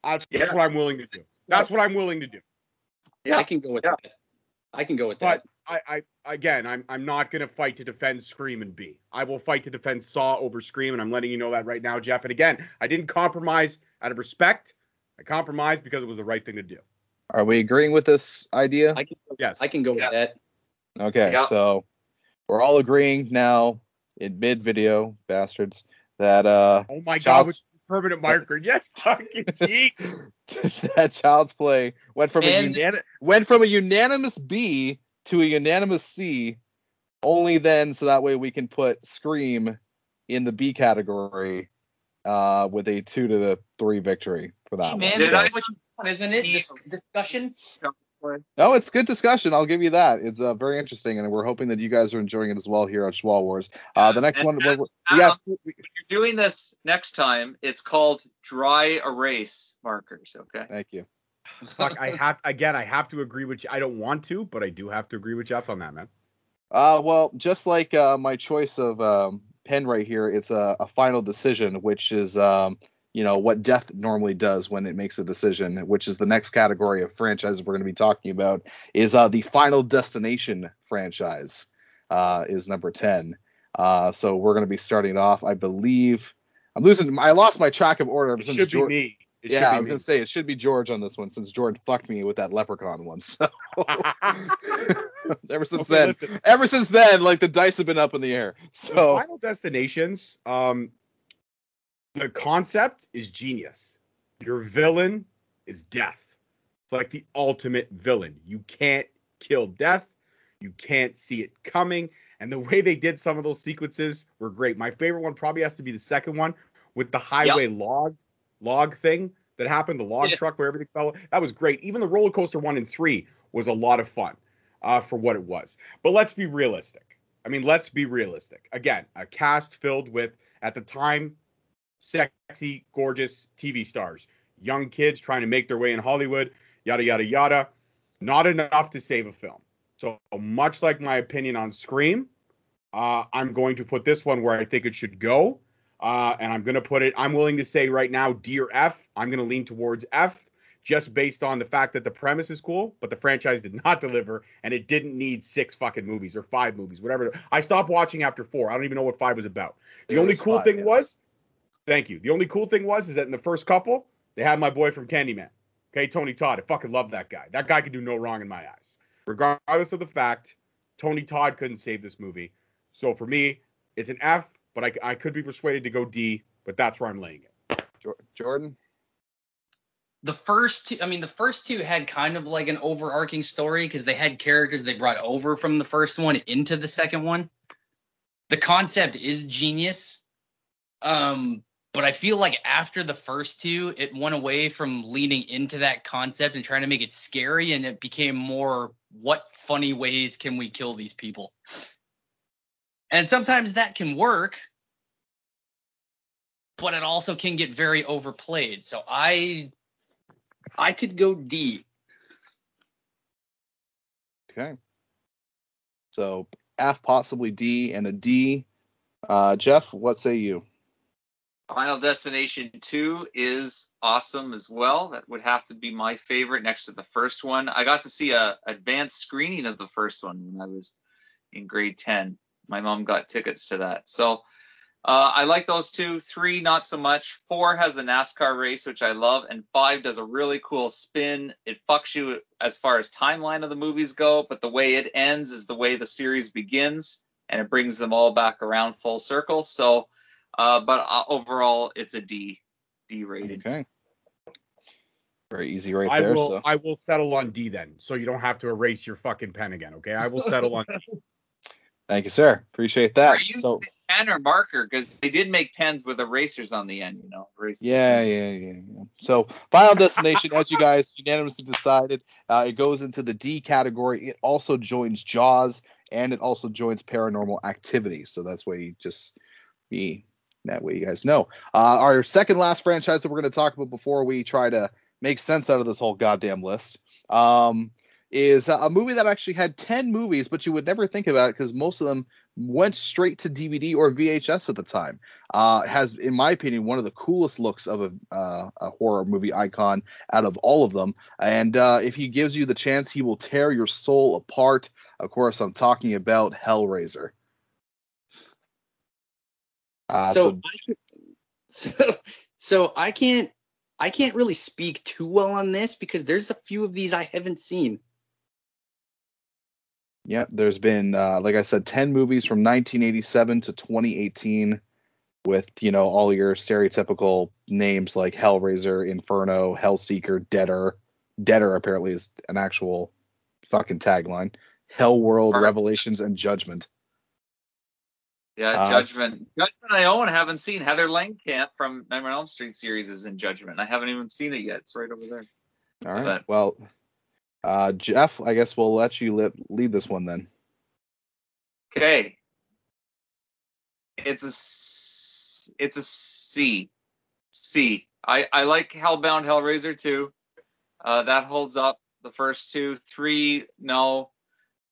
That's, 0.04 0.26
Yeah. 0.30 0.40
that's 0.40 0.54
what 0.54 0.62
I'm 0.64 0.74
willing 0.74 0.98
to 0.98 1.06
do. 1.08 1.24
That's 1.48 1.70
what 1.70 1.80
I'm 1.80 1.94
willing 1.94 2.20
to 2.20 2.28
do. 2.28 2.40
Yeah. 3.24 3.38
I 3.38 3.44
can 3.44 3.60
go 3.60 3.72
with 3.72 3.84
Yeah. 3.86 3.96
that. 4.04 4.14
I 4.74 4.84
can 4.84 4.96
go 4.96 5.08
with 5.08 5.20
But 5.20 5.44
that. 5.44 5.50
I, 5.68 5.80
I 5.88 6.02
again, 6.26 6.66
I'm 6.66 6.84
I'm 6.88 7.04
not 7.06 7.30
gonna 7.32 7.48
fight 7.48 7.76
to 7.78 7.84
defend 7.84 8.24
Scream 8.24 8.62
and 8.62 8.76
B. 8.76 8.98
I 9.12 9.24
will 9.26 9.40
fight 9.40 9.64
to 9.64 9.70
defend 9.70 10.04
Saw 10.04 10.36
over 10.38 10.62
Scream, 10.62 10.94
and 10.94 11.02
I'm 11.02 11.12
letting 11.12 11.30
you 11.32 11.38
know 11.38 11.52
that 11.52 11.66
right 11.66 11.82
now, 11.82 12.00
Jeff. 12.00 12.24
And 12.24 12.32
again, 12.32 12.68
I 12.80 12.88
didn't 12.88 13.08
compromise 13.08 13.80
out 14.02 14.12
of 14.12 14.18
respect. 14.18 14.74
I 15.20 15.24
compromised 15.24 15.84
because 15.84 16.04
it 16.04 16.06
was 16.08 16.18
the 16.18 16.24
right 16.24 16.44
thing 16.46 16.56
to 16.56 16.64
do. 16.64 16.78
Are 17.32 17.44
we 17.44 17.60
agreeing 17.60 17.92
with 17.92 18.06
this 18.06 18.48
idea? 18.54 18.94
I 18.96 19.04
can 19.04 19.18
Yes. 19.40 19.62
I 19.62 19.68
can 19.68 19.84
go 19.84 19.94
Yeah. 19.96 20.06
with 20.10 20.12
that. 20.14 20.36
Okay, 21.08 21.32
Yeah. 21.34 21.46
so 21.48 21.86
we're 22.48 22.62
all 22.62 22.78
agreeing 22.78 23.28
now 23.32 23.82
in 24.16 24.40
mid 24.40 24.64
video, 24.64 25.18
bastards, 25.28 25.84
that 26.18 26.46
uh 26.46 26.84
oh 26.90 27.02
my 27.06 27.18
God, 27.18 27.22
Child's- 27.22 27.48
with 27.74 27.82
permanent 27.90 28.22
marker. 28.22 28.58
Yes, 28.58 28.90
fucking 28.96 29.44
jeez. 29.46 29.92
that 30.96 31.12
Child's 31.12 31.54
Play 31.54 31.94
went 32.16 32.32
from 32.32 32.44
a 32.44 32.48
And- 32.48 32.76
unani- 32.76 33.02
went 33.20 33.48
from 33.48 33.62
a 33.64 33.66
unanimous 33.66 34.38
B 34.38 35.00
to 35.28 35.42
a 35.42 35.46
unanimous 35.46 36.04
C, 36.04 36.58
only 37.24 37.58
then 37.58 37.94
so 37.94 38.06
that 38.08 38.24
way 38.24 38.36
we 38.36 38.52
can 38.52 38.68
put 38.68 39.06
Scream 39.06 39.78
in 40.28 40.44
the 40.44 40.52
B 40.52 40.74
category 40.74 41.70
uh, 42.26 42.68
with 42.72 42.88
a 42.88 43.02
two 43.02 43.28
to 43.28 43.38
the 43.38 43.60
three 43.80 44.00
victory 44.00 44.52
for 44.70 44.78
that 44.78 44.86
Hey, 44.86 44.92
one. 44.92 45.00
man, 45.00 45.12
Did 45.12 45.20
this 45.22 45.34
I- 45.34 45.46
is 45.46 45.54
what 45.54 45.64
you 45.70 45.76
want, 45.98 46.10
isn't 46.10 46.34
it? 46.34 46.44
This 46.44 46.74
discussion. 46.90 47.54
No, 48.58 48.74
it's 48.74 48.90
good 48.90 49.06
discussion. 49.06 49.54
I'll 49.54 49.68
give 49.68 49.84
you 49.84 49.92
that. 49.92 50.22
It's 50.22 50.42
uh, 50.42 50.56
very 50.56 50.80
interesting, 50.80 51.20
and 51.20 51.32
we're 51.32 51.46
hoping 51.46 51.68
that 51.68 51.78
you 51.80 51.88
guys 51.88 52.16
are 52.16 52.20
enjoying 52.20 52.50
it 52.50 52.58
as 52.58 52.68
well 52.68 52.88
here 52.88 53.06
on 53.06 53.12
Schwal 53.12 53.44
Wars. 53.44 53.70
Uh, 53.96 54.12
the 54.12 54.22
next 54.22 54.40
And 54.40 54.46
one, 54.48 54.58
Adam- 54.64 54.80
we 54.80 55.16
we 55.16 55.20
When 55.64 55.74
you're 56.10 56.22
doing 56.22 56.36
this 56.36 56.74
next 56.84 57.12
time, 57.14 57.56
it's 57.62 57.82
called 57.82 58.22
dry 58.42 59.00
erase 59.06 59.78
markers. 59.84 60.36
Okay. 60.38 60.66
Thank 60.68 60.88
you. 60.92 61.06
Fuck, 61.66 62.00
I 62.00 62.10
have 62.20 62.40
again. 62.44 62.76
I 62.76 62.84
have 62.84 63.08
to 63.10 63.22
agree 63.22 63.46
with 63.46 63.64
you. 63.64 63.70
I 63.72 63.80
don't 63.80 64.00
want 64.00 64.24
to, 64.26 64.46
but 64.46 64.64
I 64.64 64.70
do 64.70 64.90
have 64.90 65.08
to 65.10 65.16
agree 65.16 65.34
with 65.34 65.48
Jeff 65.48 65.70
on 65.70 65.80
that, 65.80 65.94
man. 65.94 66.08
Uh, 66.70 67.02
well, 67.04 67.32
just 67.38 67.66
like 67.66 67.94
uh, 67.94 68.18
my 68.18 68.36
choice 68.36 68.78
of 68.78 69.00
um, 69.00 69.42
pen 69.64 69.88
right 69.88 70.06
here, 70.06 70.28
it's 70.28 70.52
a, 70.52 70.76
a 70.80 70.88
final 70.88 71.22
decision, 71.22 71.76
which 71.76 72.12
is, 72.12 72.38
um, 72.38 72.78
you 73.14 73.24
know, 73.24 73.36
what 73.38 73.62
death 73.62 73.94
normally 73.94 74.34
does 74.34 74.70
when 74.70 74.86
it 74.86 74.96
makes 74.96 75.18
a 75.18 75.24
decision, 75.24 75.78
which 75.88 76.08
is 76.08 76.18
the 76.18 76.26
next 76.26 76.50
category 76.50 77.04
of 77.04 77.14
franchises 77.14 77.64
we're 77.64 77.74
going 77.74 77.82
to 77.82 77.86
be 77.86 77.94
talking 77.94 78.32
about, 78.32 78.64
is 78.94 79.16
uh, 79.16 79.28
the 79.28 79.42
Final 79.42 79.82
Destination 79.84 80.70
franchise, 80.88 81.68
uh, 82.10 82.46
is 82.50 82.68
number 82.68 82.92
10. 82.92 83.38
Uh, 83.74 84.12
so 84.12 84.36
we're 84.36 84.54
going 84.54 84.64
to 84.64 84.70
be 84.70 84.78
starting 84.78 85.18
off, 85.18 85.44
I 85.44 85.54
believe. 85.54 86.34
I'm 86.76 86.84
losing, 86.84 87.18
I 87.18 87.32
lost 87.32 87.60
my 87.60 87.70
track 87.70 88.00
of 88.00 88.08
order 88.08 88.38
It 88.38 88.46
since 88.46 88.58
should 88.58 88.68
be 88.68 88.72
George. 88.72 88.90
me. 88.90 89.18
It 89.48 89.54
yeah, 89.54 89.72
I 89.72 89.78
was 89.80 89.88
to 89.88 89.98
say 89.98 90.20
it 90.20 90.30
should 90.30 90.46
be 90.46 90.56
George 90.56 90.90
on 90.90 91.00
this 91.02 91.18
one 91.18 91.30
since 91.30 91.52
George 91.52 91.78
fucked 91.86 92.10
me 92.10 92.24
with 92.24 92.36
that 92.38 92.52
leprechaun 92.54 93.06
one. 93.06 93.20
So 93.22 93.50
ever 95.50 95.66
since 95.66 95.90
Okay, 95.90 95.94
then, 95.94 96.08
listen. 96.08 96.40
ever 96.44 96.68
since 96.68 96.90
then, 96.90 97.22
like 97.22 97.40
the 97.40 97.48
dice 97.48 97.78
have 97.78 97.86
been 97.86 97.98
up 97.98 98.14
in 98.14 98.22
the 98.22 98.34
air. 98.36 98.56
The 98.60 98.68
So 98.72 99.18
Final 99.18 99.38
Destinations, 99.38 100.38
um, 100.46 100.92
the 102.16 102.30
concept 102.30 103.08
is 103.14 103.30
genius. 103.30 103.98
Your 104.44 104.60
villain 104.62 105.26
is 105.66 105.84
death. 105.84 106.24
It's 106.86 106.94
like 106.94 107.10
the 107.10 107.26
ultimate 107.36 107.90
villain. 107.92 108.40
You 108.46 108.60
can't 108.68 109.08
kill 109.40 109.68
death. 109.68 110.06
You 110.60 110.72
can't 110.72 111.18
see 111.18 111.42
it 111.42 111.52
coming. 111.64 112.10
And 112.40 112.52
the 112.52 112.60
way 112.60 112.82
they 112.82 112.96
did 112.96 113.20
some 113.20 113.38
of 113.38 113.44
those 113.44 113.62
sequences 113.62 114.28
were 114.40 114.50
great. 114.50 114.78
My 114.78 114.92
favorite 114.92 115.22
one 115.22 115.34
probably 115.34 115.64
has 115.64 115.76
to 115.76 115.84
be 115.84 115.92
the 115.92 116.00
second 116.00 116.38
one 116.38 116.54
with 116.96 117.12
the 117.12 117.20
highway 117.20 117.68
log 117.68 118.16
log 118.62 118.96
thing 118.96 119.32
that 119.58 119.68
happened, 119.68 120.00
the 120.00 120.04
log 120.06 120.30
Yeah. 120.30 120.36
truck 120.36 120.60
where 120.60 120.68
everything 120.68 120.88
fell. 120.94 121.16
That 121.32 121.42
was 121.42 121.52
great. 121.52 121.82
Even 121.82 122.02
the 122.02 122.08
roller 122.08 122.32
coaster 122.32 122.60
one 122.60 122.78
and 122.78 122.88
three 122.88 123.28
was 123.52 123.68
a 123.68 123.74
lot 123.74 124.00
of 124.00 124.08
fun 124.08 124.36
uh, 124.82 125.00
for 125.00 125.18
what 125.18 125.36
it 125.36 125.44
was. 125.44 125.78
But 126.04 126.12
let's 126.12 126.34
be 126.34 126.46
realistic. 126.46 127.18
I 127.46 127.50
mean, 127.50 127.64
let's 127.64 127.90
be 127.90 128.06
realistic. 128.06 128.68
Again, 128.74 129.06
a 129.16 129.26
cast 129.26 129.76
filled 129.76 130.10
with, 130.10 130.36
at 130.62 130.74
the 130.76 130.82
time, 130.82 131.36
sexy, 132.00 132.86
gorgeous 132.94 133.48
TV 133.58 133.86
stars, 133.86 134.28
young 134.62 134.90
kids 134.90 135.20
trying 135.20 135.42
to 135.42 135.48
make 135.48 135.68
their 135.68 135.78
way 135.78 135.94
in 135.94 136.00
Hollywood, 136.00 136.52
yada, 136.84 137.04
yada, 137.04 137.24
yada. 137.24 137.70
Not 138.20 138.48
enough 138.48 138.90
to 138.92 139.00
save 139.00 139.28
a 139.28 139.32
film. 139.32 139.62
So, 139.96 140.20
much 140.38 140.82
like 140.82 141.02
my 141.02 141.18
opinion 141.18 141.56
on 141.56 141.72
Scream, 141.72 142.28
uh, 142.94 143.26
I'm 143.34 143.54
going 143.54 143.76
to 143.78 143.86
put 143.86 144.04
this 144.06 144.26
one 144.26 144.42
where 144.42 144.60
I 144.60 144.66
think 144.66 144.86
it 144.86 144.94
should 144.96 145.20
go. 145.20 145.60
Uh, 146.00 146.36
and 146.40 146.54
I'm 146.54 146.64
going 146.64 146.76
to 146.76 146.82
put 146.82 147.02
it, 147.02 147.14
I'm 147.18 147.34
willing 147.34 147.58
to 147.58 147.66
say 147.66 147.90
right 147.90 148.12
now, 148.12 148.34
dear 148.34 148.68
F. 148.72 149.02
I'm 149.16 149.30
going 149.30 149.40
to 149.40 149.46
lean 149.46 149.66
towards 149.66 150.06
F 150.12 150.48
just 150.84 151.14
based 151.14 151.44
on 151.44 151.60
the 151.60 151.66
fact 151.66 151.92
that 151.94 152.06
the 152.06 152.12
premise 152.12 152.50
is 152.50 152.62
cool, 152.62 152.96
but 153.02 153.10
the 153.10 153.16
franchise 153.16 153.62
did 153.62 153.84
not 153.84 154.00
deliver, 154.08 154.44
and 154.64 154.74
it 154.74 154.88
didn't 154.88 155.18
need 155.18 155.44
six 155.44 155.76
fucking 155.76 156.06
movies 156.06 156.36
or 156.36 156.44
five 156.44 156.78
movies, 156.78 157.02
whatever. 157.02 157.32
I 157.52 157.60
stopped 157.60 157.90
watching 157.90 158.24
after 158.24 158.44
four. 158.44 158.70
I 158.70 158.76
don't 158.76 158.86
even 158.86 158.96
know 158.96 159.04
what 159.04 159.20
five 159.20 159.36
was 159.36 159.46
about. 159.46 159.76
The 160.08 160.16
It 160.16 160.20
only 160.20 160.36
cool 160.36 160.58
five, 160.58 160.66
thing 160.66 160.80
yeah. 160.80 160.86
was, 160.86 161.18
thank 161.86 162.10
you. 162.10 162.20
The 162.20 162.30
only 162.30 162.46
cool 162.46 162.68
thing 162.68 162.86
was 162.86 163.10
is 163.10 163.16
that 163.16 163.26
in 163.26 163.32
the 163.32 163.38
first 163.38 163.66
couple, 163.66 164.06
they 164.36 164.44
had 164.44 164.60
my 164.60 164.70
boy 164.70 164.92
from 164.92 165.08
Candyman. 165.08 165.50
Okay, 165.94 166.08
Tony 166.08 166.34
Todd. 166.34 166.60
I 166.60 166.62
fucking 166.62 166.92
love 166.92 167.12
that 167.12 167.30
guy. 167.30 167.48
That 167.52 167.68
guy 167.68 167.82
could 167.82 167.92
do 167.92 168.02
no 168.02 168.16
wrong 168.16 168.42
in 168.42 168.48
my 168.48 168.64
eyes. 168.70 168.98
Regardless 169.26 169.92
of 169.94 170.00
the 170.00 170.08
fact, 170.08 170.56
Tony 170.98 171.24
Todd 171.24 171.58
couldn't 171.58 171.78
save 171.78 172.02
this 172.02 172.20
movie. 172.20 172.54
So 172.94 173.14
for 173.14 173.28
me, 173.28 173.60
it's 173.96 174.10
an 174.10 174.18
F, 174.22 174.50
but 174.78 174.84
I, 174.84 175.12
I 175.12 175.16
could 175.16 175.34
be 175.34 175.42
persuaded 175.42 175.86
to 175.86 175.90
go 175.90 176.06
D, 176.06 176.44
but 176.64 176.78
that's 176.78 177.00
where 177.00 177.10
I'm 177.10 177.20
laying 177.20 177.42
it. 177.42 177.84
Jordan, 178.36 178.78
The 180.22 180.34
first 180.34 180.90
two, 180.90 180.98
I 181.02 181.08
mean, 181.08 181.20
the 181.20 181.26
first 181.26 181.66
two 181.66 181.80
had 181.80 182.06
kind 182.06 182.38
of 182.38 182.46
like 182.46 182.68
an 182.68 182.78
overarching 182.84 183.42
story 183.42 183.86
because 183.86 184.06
they 184.06 184.14
had 184.14 184.38
characters 184.38 184.84
they 184.84 184.94
brought 184.94 185.18
over 185.18 185.56
from 185.56 185.80
the 185.80 185.84
first 185.84 186.20
one 186.20 186.36
into 186.46 186.76
the 186.76 186.88
second 186.88 187.24
one. 187.24 187.50
The 188.50 188.58
concept 188.58 189.16
is 189.16 189.48
genius. 189.48 190.24
Um, 191.02 191.64
but 191.92 192.04
I 192.04 192.12
feel 192.12 192.38
like 192.38 192.60
after 192.64 193.02
the 193.02 193.16
first 193.16 193.62
two, 193.62 193.96
it 193.98 194.16
went 194.16 194.36
away 194.36 194.70
from 194.70 195.06
leaning 195.06 195.50
into 195.50 195.80
that 195.80 196.04
concept 196.04 196.54
and 196.54 196.64
trying 196.64 196.82
to 196.82 196.88
make 196.88 197.02
it 197.02 197.12
scary, 197.12 197.74
and 197.74 197.84
it 197.84 198.00
became 198.00 198.36
more 198.36 198.92
what 199.20 199.52
funny 199.54 199.94
ways 199.94 200.38
can 200.38 200.58
we 200.58 200.70
kill 200.70 200.94
these 200.94 201.16
people? 201.16 201.52
And 203.12 203.26
sometimes 203.26 203.74
that 203.74 203.96
can 203.96 204.16
work, 204.16 204.58
but 206.78 206.94
it 206.94 207.04
also 207.04 207.36
can 207.36 207.56
get 207.56 207.70
very 207.70 208.04
overplayed. 208.04 208.84
So 208.84 209.02
I 209.08 209.72
I 210.78 210.94
could 210.94 211.18
go 211.18 211.36
D. 211.36 211.86
okay. 214.52 214.78
So 216.12 216.48
F, 216.78 217.02
possibly 217.02 217.52
D, 217.52 217.94
and 217.94 218.08
a 218.08 218.12
D. 218.12 218.66
Uh, 219.28 219.56
Jeff, 219.56 219.94
what 219.94 220.18
say 220.18 220.36
you? 220.36 220.64
Final 221.68 222.00
Destination 222.00 222.72
2 222.80 223.28
is 223.34 223.94
awesome 224.02 224.54
as 224.54 224.70
well. 224.70 225.10
That 225.10 225.28
would 225.28 225.42
have 225.42 225.66
to 225.66 225.76
be 225.76 225.94
my 225.94 226.16
favorite 226.16 226.64
next 226.64 226.86
to 226.86 226.94
the 226.94 227.04
first 227.04 227.44
one. 227.44 227.68
I 227.68 227.84
got 227.84 228.04
to 228.04 228.10
see 228.10 228.32
a 228.32 228.58
advanced 228.66 229.18
screening 229.18 229.66
of 229.66 229.78
the 229.78 229.90
first 229.90 230.24
one 230.24 230.40
when 230.52 230.62
I 230.62 230.66
was 230.66 230.96
in 231.52 231.68
grade 231.68 231.98
10. 231.98 232.38
My 232.68 232.82
mom 232.82 233.04
got 233.04 233.30
tickets 233.30 233.70
to 233.70 233.78
that. 233.80 234.10
So 234.10 234.42
uh, 235.06 235.32
I 235.34 235.46
like 235.46 235.68
those 235.68 235.92
two. 235.92 236.20
Three, 236.20 236.62
not 236.62 236.86
so 236.86 236.98
much. 236.98 237.40
Four 237.48 237.76
has 237.76 237.98
a 237.98 238.04
NASCAR 238.04 238.58
race, 238.58 238.86
which 238.86 239.02
I 239.02 239.14
love. 239.14 239.46
And 239.50 239.64
five 239.74 240.04
does 240.04 240.18
a 240.18 240.26
really 240.26 240.60
cool 240.64 240.90
spin. 240.90 241.54
It 241.66 241.80
fucks 241.90 242.16
you 242.16 242.42
as 242.60 242.78
far 242.78 243.00
as 243.00 243.12
timeline 243.12 243.64
of 243.64 243.70
the 243.70 243.76
movies 243.76 244.14
go, 244.14 244.46
but 244.48 244.62
the 244.62 244.70
way 244.70 244.96
it 244.96 245.12
ends 245.14 245.52
is 245.52 245.68
the 245.68 245.76
way 245.76 245.96
the 245.96 246.06
series 246.06 246.50
begins, 246.50 247.24
and 247.48 247.62
it 247.62 247.70
brings 247.70 247.98
them 247.98 248.12
all 248.12 248.34
back 248.34 248.62
around 248.62 248.96
full 248.96 249.20
circle. 249.20 249.64
So 249.64 250.08
uh, 250.58 250.82
but 250.82 251.06
uh, 251.08 251.24
overall, 251.28 251.92
it's 251.96 252.14
a 252.14 252.22
D, 252.22 252.62
D 253.08 253.24
rated. 253.24 253.66
Okay. 253.66 253.86
Very 255.52 255.72
easy 255.72 255.94
right 255.94 256.10
I 256.10 256.20
there. 256.22 256.34
will 256.34 256.48
So 256.48 256.62
I 256.66 256.76
will 256.76 256.96
settle 256.96 257.34
on 257.36 257.52
D 257.52 257.70
then, 257.70 257.94
so 258.00 258.16
you 258.16 258.26
don't 258.26 258.42
have 258.42 258.60
to 258.60 258.70
erase 258.70 259.06
your 259.06 259.16
fucking 259.16 259.54
pen 259.54 259.74
again. 259.74 259.94
Okay, 259.96 260.14
I 260.14 260.28
will 260.28 260.42
settle 260.42 260.76
on. 260.76 260.86
D. 260.88 261.20
Thank 262.08 262.24
you, 262.24 262.30
sir. 262.30 262.64
Appreciate 262.74 263.16
that. 263.16 263.36
Are 263.36 263.42
you 263.42 263.60
so 263.60 263.80
pen 264.08 264.30
or 264.30 264.40
marker? 264.40 264.88
Because 264.90 265.20
they 265.20 265.30
did 265.30 265.50
make 265.50 265.74
pens 265.74 266.06
with 266.06 266.20
erasers 266.20 266.72
on 266.72 266.88
the 266.88 267.02
end, 267.02 267.20
you 267.24 267.30
know. 267.30 267.50
Erasers. 267.60 267.82
yeah, 267.82 268.22
yeah, 268.22 268.52
yeah, 268.52 268.80
yeah. 268.94 269.04
So 269.22 269.48
Final 269.72 269.96
Destination, 269.96 270.54
as 270.54 270.72
you 270.72 270.78
guys 270.78 271.14
unanimously 271.18 271.66
decided, 271.66 272.22
uh, 272.48 272.66
it 272.68 272.74
goes 272.74 273.02
into 273.02 273.24
the 273.24 273.34
D 273.34 273.60
category. 273.60 274.30
It 274.30 274.38
also 274.42 274.78
joins 274.78 275.22
Jaws 275.22 275.82
and 276.12 276.32
it 276.32 276.40
also 276.40 276.70
joins 276.70 277.04
Paranormal 277.04 277.60
Activity. 277.66 278.24
So 278.24 278.44
that's 278.44 278.66
why 278.66 278.76
you 278.76 278.96
just 279.02 279.38
be 279.90 280.26
that 280.66 280.84
way 280.84 280.96
you 280.96 281.06
guys 281.06 281.26
know. 281.26 281.50
Uh, 281.74 282.00
our 282.00 282.24
second 282.24 282.58
last 282.58 282.84
franchise 282.84 283.24
that 283.24 283.30
we're 283.30 283.42
going 283.42 283.52
to 283.52 283.56
talk 283.56 283.76
about 283.76 283.90
before 283.90 284.24
we 284.24 284.44
try 284.44 284.70
to 284.70 284.90
make 285.22 285.40
sense 285.40 285.70
out 285.70 285.80
of 285.80 285.86
this 285.86 286.00
whole 286.00 286.16
goddamn 286.16 286.62
list. 286.62 287.00
Um, 287.30 287.92
is 288.30 288.68
a 288.68 288.90
movie 288.90 289.14
that 289.14 289.28
actually 289.28 289.54
had 289.54 289.78
10 289.78 290.12
movies, 290.12 290.48
but 290.48 290.66
you 290.66 290.72
would 290.74 290.86
never 290.86 291.08
think 291.08 291.28
about 291.28 291.50
it 291.50 291.58
because 291.58 291.74
most 291.74 292.02
of 292.02 292.08
them 292.08 292.26
went 292.58 292.96
straight 292.96 293.40
to 293.40 293.50
DVD 293.50 293.96
or 293.96 294.12
VHS 294.12 294.68
at 294.70 294.76
the 294.76 294.84
time. 294.84 295.20
Uh, 295.54 295.86
has, 295.88 296.16
in 296.16 296.34
my 296.34 296.52
opinion, 296.52 296.84
one 296.84 296.98
of 296.98 297.04
the 297.04 297.12
coolest 297.12 297.60
looks 297.60 297.88
of 297.88 298.02
a, 298.02 298.36
uh, 298.36 298.70
a 298.82 298.90
horror 298.90 299.24
movie 299.24 299.54
icon 299.54 300.04
out 300.34 300.44
of 300.44 300.58
all 300.58 300.84
of 300.84 300.92
them. 300.92 301.14
And 301.40 301.78
uh, 301.78 302.00
if 302.04 302.16
he 302.16 302.28
gives 302.28 302.56
you 302.56 302.66
the 302.66 302.74
chance, 302.74 303.10
he 303.10 303.22
will 303.22 303.38
tear 303.38 303.72
your 303.72 303.88
soul 303.88 304.36
apart. 304.36 304.90
Of 305.20 305.32
course, 305.32 305.62
I'm 305.62 305.74
talking 305.74 306.16
about 306.16 306.54
Hellraiser. 306.54 307.30
Uh, 310.10 310.28
so, 310.28 310.52
so, 310.52 310.62
I 310.64 310.78
can, 310.86 310.96
so 311.70 312.12
so 312.58 312.94
I 312.96 313.12
can't 313.12 313.50
I 314.00 314.10
can't 314.10 314.36
really 314.36 314.54
speak 314.54 315.04
too 315.04 315.32
well 315.32 315.54
on 315.54 315.72
this 315.72 315.96
because 315.96 316.26
there's 316.26 316.52
a 316.52 316.56
few 316.56 316.86
of 316.86 316.94
these 316.94 317.14
I 317.14 317.24
haven't 317.24 317.60
seen. 317.60 318.00
Yeah, 320.28 320.44
there's 320.50 320.78
been, 320.78 321.16
uh, 321.16 321.40
like 321.40 321.56
I 321.56 321.62
said, 321.62 321.86
10 321.86 322.12
movies 322.12 322.44
from 322.44 322.60
1987 322.60 323.62
to 323.62 323.74
2018 323.74 324.82
with, 325.46 325.72
you 325.80 325.92
know, 325.92 326.04
all 326.04 326.34
your 326.34 326.54
stereotypical 326.54 327.52
names 327.70 328.18
like 328.18 328.36
Hellraiser, 328.36 329.10
Inferno, 329.10 329.74
Hellseeker, 329.78 330.46
Deader. 330.50 330.98
Deader 331.42 331.76
apparently 331.76 332.12
is 332.12 332.30
an 332.50 332.58
actual 332.58 333.14
fucking 333.68 334.00
tagline. 334.00 334.54
Hell 334.94 335.18
World, 335.18 335.56
Alright. 335.56 335.64
Revelations, 335.64 336.20
and 336.20 336.36
Judgment. 336.36 336.90
Yeah, 338.58 338.72
Uh, 338.72 338.90
Judgment. 338.90 339.48
Judgment 339.58 339.92
I 339.92 340.06
own, 340.06 340.28
haven't 340.28 340.58
seen. 340.58 340.82
Heather 340.82 341.08
Langenkamp 341.08 341.70
from 341.78 342.06
Nightmare 342.10 342.32
on 342.32 342.40
Elm 342.40 342.48
Street 342.48 342.76
series 342.76 343.10
is 343.10 343.26
in 343.26 343.38
Judgment. 343.38 343.80
I 343.80 343.86
haven't 343.86 344.10
even 344.10 344.28
seen 344.28 344.54
it 344.54 344.62
yet. 344.62 344.80
It's 344.80 344.94
right 344.94 345.10
over 345.10 345.22
there. 345.22 345.46
All 346.06 346.14
right. 346.14 346.26
Bet. 346.40 346.44
Well, 346.48 346.76
uh, 347.64 347.92
Jeff, 347.94 348.42
I 348.42 348.54
guess 348.54 348.78
we'll 348.78 348.96
let 348.96 349.20
you 349.22 349.36
let, 349.36 349.54
lead 349.70 349.92
this 349.92 350.08
one 350.08 350.26
then. 350.26 350.48
Okay. 351.96 352.38
It's 354.18 354.44
a 354.44 355.84
it's 355.84 355.98
a 355.98 356.04
C. 356.04 356.90
C. 357.52 358.08
I 358.26 358.48
I 358.52 358.64
like 358.64 358.92
Hellbound 358.92 359.46
Hellraiser 359.46 360.00
too. 360.00 360.34
Uh, 361.04 361.24
that 361.24 361.46
holds 361.46 361.78
up. 361.78 362.00
The 362.24 362.32
first 362.32 362.72
two, 362.72 362.96
three, 362.96 363.66
no. 363.80 364.32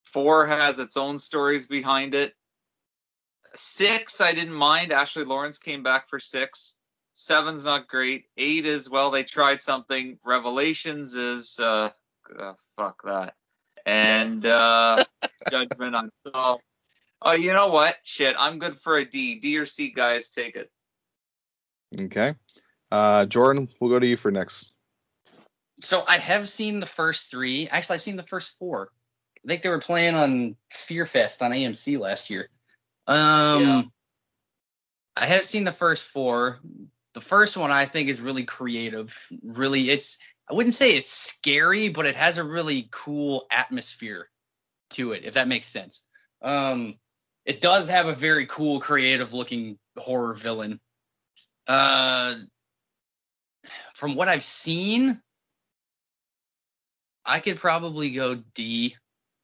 Four 0.03 0.45
has 0.47 0.79
its 0.79 0.95
own 0.95 1.17
stories 1.17 1.67
behind 1.67 2.13
it. 2.13 2.33
Six, 3.55 4.21
I 4.21 4.33
didn't 4.33 4.53
mind. 4.53 4.91
Ashley 4.91 5.25
Laurence 5.25 5.59
came 5.59 5.81
back 5.81 6.07
for 6.07 6.19
six. 6.19 6.77
Seven's 7.13 7.65
not 7.65 7.87
great. 7.87 8.25
Eight 8.37 8.65
is 8.65 8.89
well, 8.89 9.09
they 9.11 9.23
tried 9.23 9.61
something. 9.61 10.19
Revelations 10.23 11.15
is 11.15 11.59
uh, 11.59 11.89
uh 12.37 12.53
fuck 12.77 13.03
that. 13.03 13.35
And 13.85 14.45
uh 14.45 15.03
Judgment 15.51 15.95
on 15.95 16.09
so 16.25 16.59
Oh, 17.21 17.31
you 17.31 17.53
know 17.53 17.69
what? 17.69 17.95
Shit, 18.03 18.35
I'm 18.37 18.59
good 18.59 18.75
for 18.75 18.97
a 18.97 19.05
D. 19.05 19.39
D 19.39 19.57
or 19.57 19.65
C, 19.65 19.89
guys, 19.89 20.29
take 20.29 20.55
it. 20.55 20.69
Okay. 21.99 22.35
Uh, 22.91 23.25
Jordan, 23.25 23.67
we'll 23.79 23.89
go 23.89 23.99
to 23.99 24.05
you 24.05 24.15
for 24.15 24.29
next. 24.29 24.71
So 25.81 26.03
I 26.07 26.19
have 26.19 26.47
seen 26.47 26.79
the 26.79 26.85
first 26.85 27.31
three. 27.31 27.67
Actually, 27.67 27.95
I've 27.95 28.01
seen 28.01 28.15
the 28.15 28.23
first 28.23 28.57
four. 28.59 28.89
I 29.43 29.47
think 29.47 29.61
they 29.63 29.69
were 29.69 29.79
playing 29.79 30.15
on 30.15 30.55
Fear 30.71 31.05
Fest 31.05 31.41
on 31.41 31.51
AMC 31.51 31.99
last 31.99 32.29
year. 32.29 32.47
Um, 33.07 33.61
Yeah. 33.61 33.81
I 35.17 35.25
have 35.25 35.43
seen 35.43 35.63
the 35.63 35.71
first 35.71 36.07
four. 36.07 36.59
The 37.13 37.21
first 37.21 37.55
one 37.55 37.71
I 37.71 37.85
think 37.85 38.09
is 38.09 38.19
really 38.19 38.43
creative. 38.43 39.17
Really, 39.41 39.83
it's 39.83 40.19
I 40.49 40.53
wouldn't 40.53 40.75
say 40.75 40.95
it's 40.95 41.09
scary, 41.09 41.89
but 41.89 42.05
it 42.05 42.15
has 42.15 42.37
a 42.37 42.43
really 42.43 42.87
cool 42.91 43.45
atmosphere 43.51 44.27
to 44.91 45.13
it, 45.13 45.25
if 45.25 45.33
that 45.33 45.47
makes 45.47 45.65
sense. 45.65 46.07
Um, 46.41 46.95
it 47.45 47.61
does 47.61 47.89
have 47.89 48.07
a 48.07 48.13
very 48.13 48.45
cool, 48.45 48.79
creative 48.79 49.33
looking 49.33 49.77
horror 49.97 50.33
villain. 50.33 50.79
Uh, 51.67 52.35
from 53.95 54.15
what 54.15 54.27
I've 54.27 54.43
seen, 54.43 55.19
I 57.25 57.39
could 57.39 57.57
probably 57.57 58.11
go 58.11 58.35
D 58.53 58.95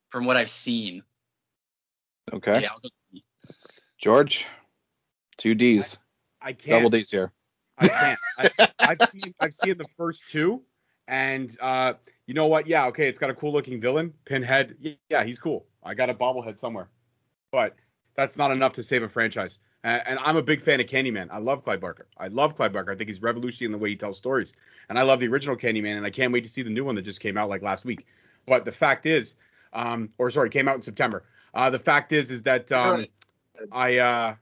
from 0.09 0.25
what 0.25 0.37
I've 0.37 0.49
seen. 0.49 1.03
Okay. 2.31 2.61
Yeah, 2.61 2.69
I'll 2.71 2.79
go 2.79 2.89
D. 3.11 3.23
George, 3.97 4.45
two 5.37 5.55
D's, 5.55 5.97
I 6.41 6.53
can't. 6.53 6.77
double 6.77 6.89
D's 6.91 7.09
here. 7.09 7.31
I 7.77 7.87
can't. 7.87 8.19
I, 8.37 8.67
I've 8.79 9.09
seen 9.09 9.33
I've 9.39 9.53
seen 9.53 9.77
the 9.77 9.87
first 9.97 10.29
two, 10.29 10.61
and 11.07 11.55
uh, 11.61 11.93
you 12.27 12.33
know 12.33 12.47
what? 12.47 12.67
Yeah, 12.67 12.87
okay, 12.87 13.07
it's 13.07 13.19
got 13.19 13.29
a 13.29 13.33
cool 13.33 13.51
looking 13.51 13.79
villain, 13.81 14.13
Pinhead. 14.25 14.75
Yeah, 15.09 15.23
he's 15.23 15.39
cool. 15.39 15.65
I 15.83 15.93
got 15.93 16.09
a 16.09 16.13
bobblehead 16.13 16.59
somewhere, 16.59 16.89
but 17.51 17.75
that's 18.15 18.37
not 18.37 18.51
enough 18.51 18.73
to 18.73 18.83
save 18.83 19.03
a 19.03 19.09
franchise. 19.09 19.59
And, 19.83 20.01
and 20.05 20.19
I'm 20.19 20.37
a 20.37 20.41
big 20.41 20.61
fan 20.61 20.79
of 20.79 20.85
Candyman. 20.85 21.27
I 21.31 21.39
love 21.39 21.63
Clive 21.63 21.81
Barker. 21.81 22.07
I 22.17 22.27
love 22.27 22.55
Clive 22.55 22.73
Barker. 22.73 22.91
I 22.91 22.95
think 22.95 23.09
he's 23.09 23.21
revolutionary 23.21 23.67
in 23.67 23.71
the 23.71 23.83
way 23.83 23.89
he 23.89 23.95
tells 23.95 24.17
stories, 24.17 24.53
and 24.89 24.99
I 24.99 25.03
love 25.03 25.19
the 25.19 25.27
original 25.27 25.55
Candyman. 25.55 25.97
And 25.97 26.05
I 26.05 26.11
can't 26.11 26.31
wait 26.31 26.43
to 26.43 26.49
see 26.49 26.61
the 26.61 26.69
new 26.69 26.85
one 26.85 26.95
that 26.95 27.03
just 27.03 27.19
came 27.19 27.37
out 27.37 27.49
like 27.49 27.61
last 27.61 27.85
week. 27.85 28.05
But 28.45 28.65
the 28.65 28.71
fact 28.71 29.05
is, 29.05 29.35
um, 29.73 30.09
or 30.17 30.29
sorry, 30.31 30.49
came 30.49 30.67
out 30.67 30.75
in 30.75 30.81
September. 30.81 31.23
Uh, 31.53 31.69
the 31.69 31.79
fact 31.79 32.11
is, 32.11 32.31
is 32.31 32.43
that 32.43 32.71
um, 32.71 33.05
I 33.71 33.97
uh, 33.97 34.35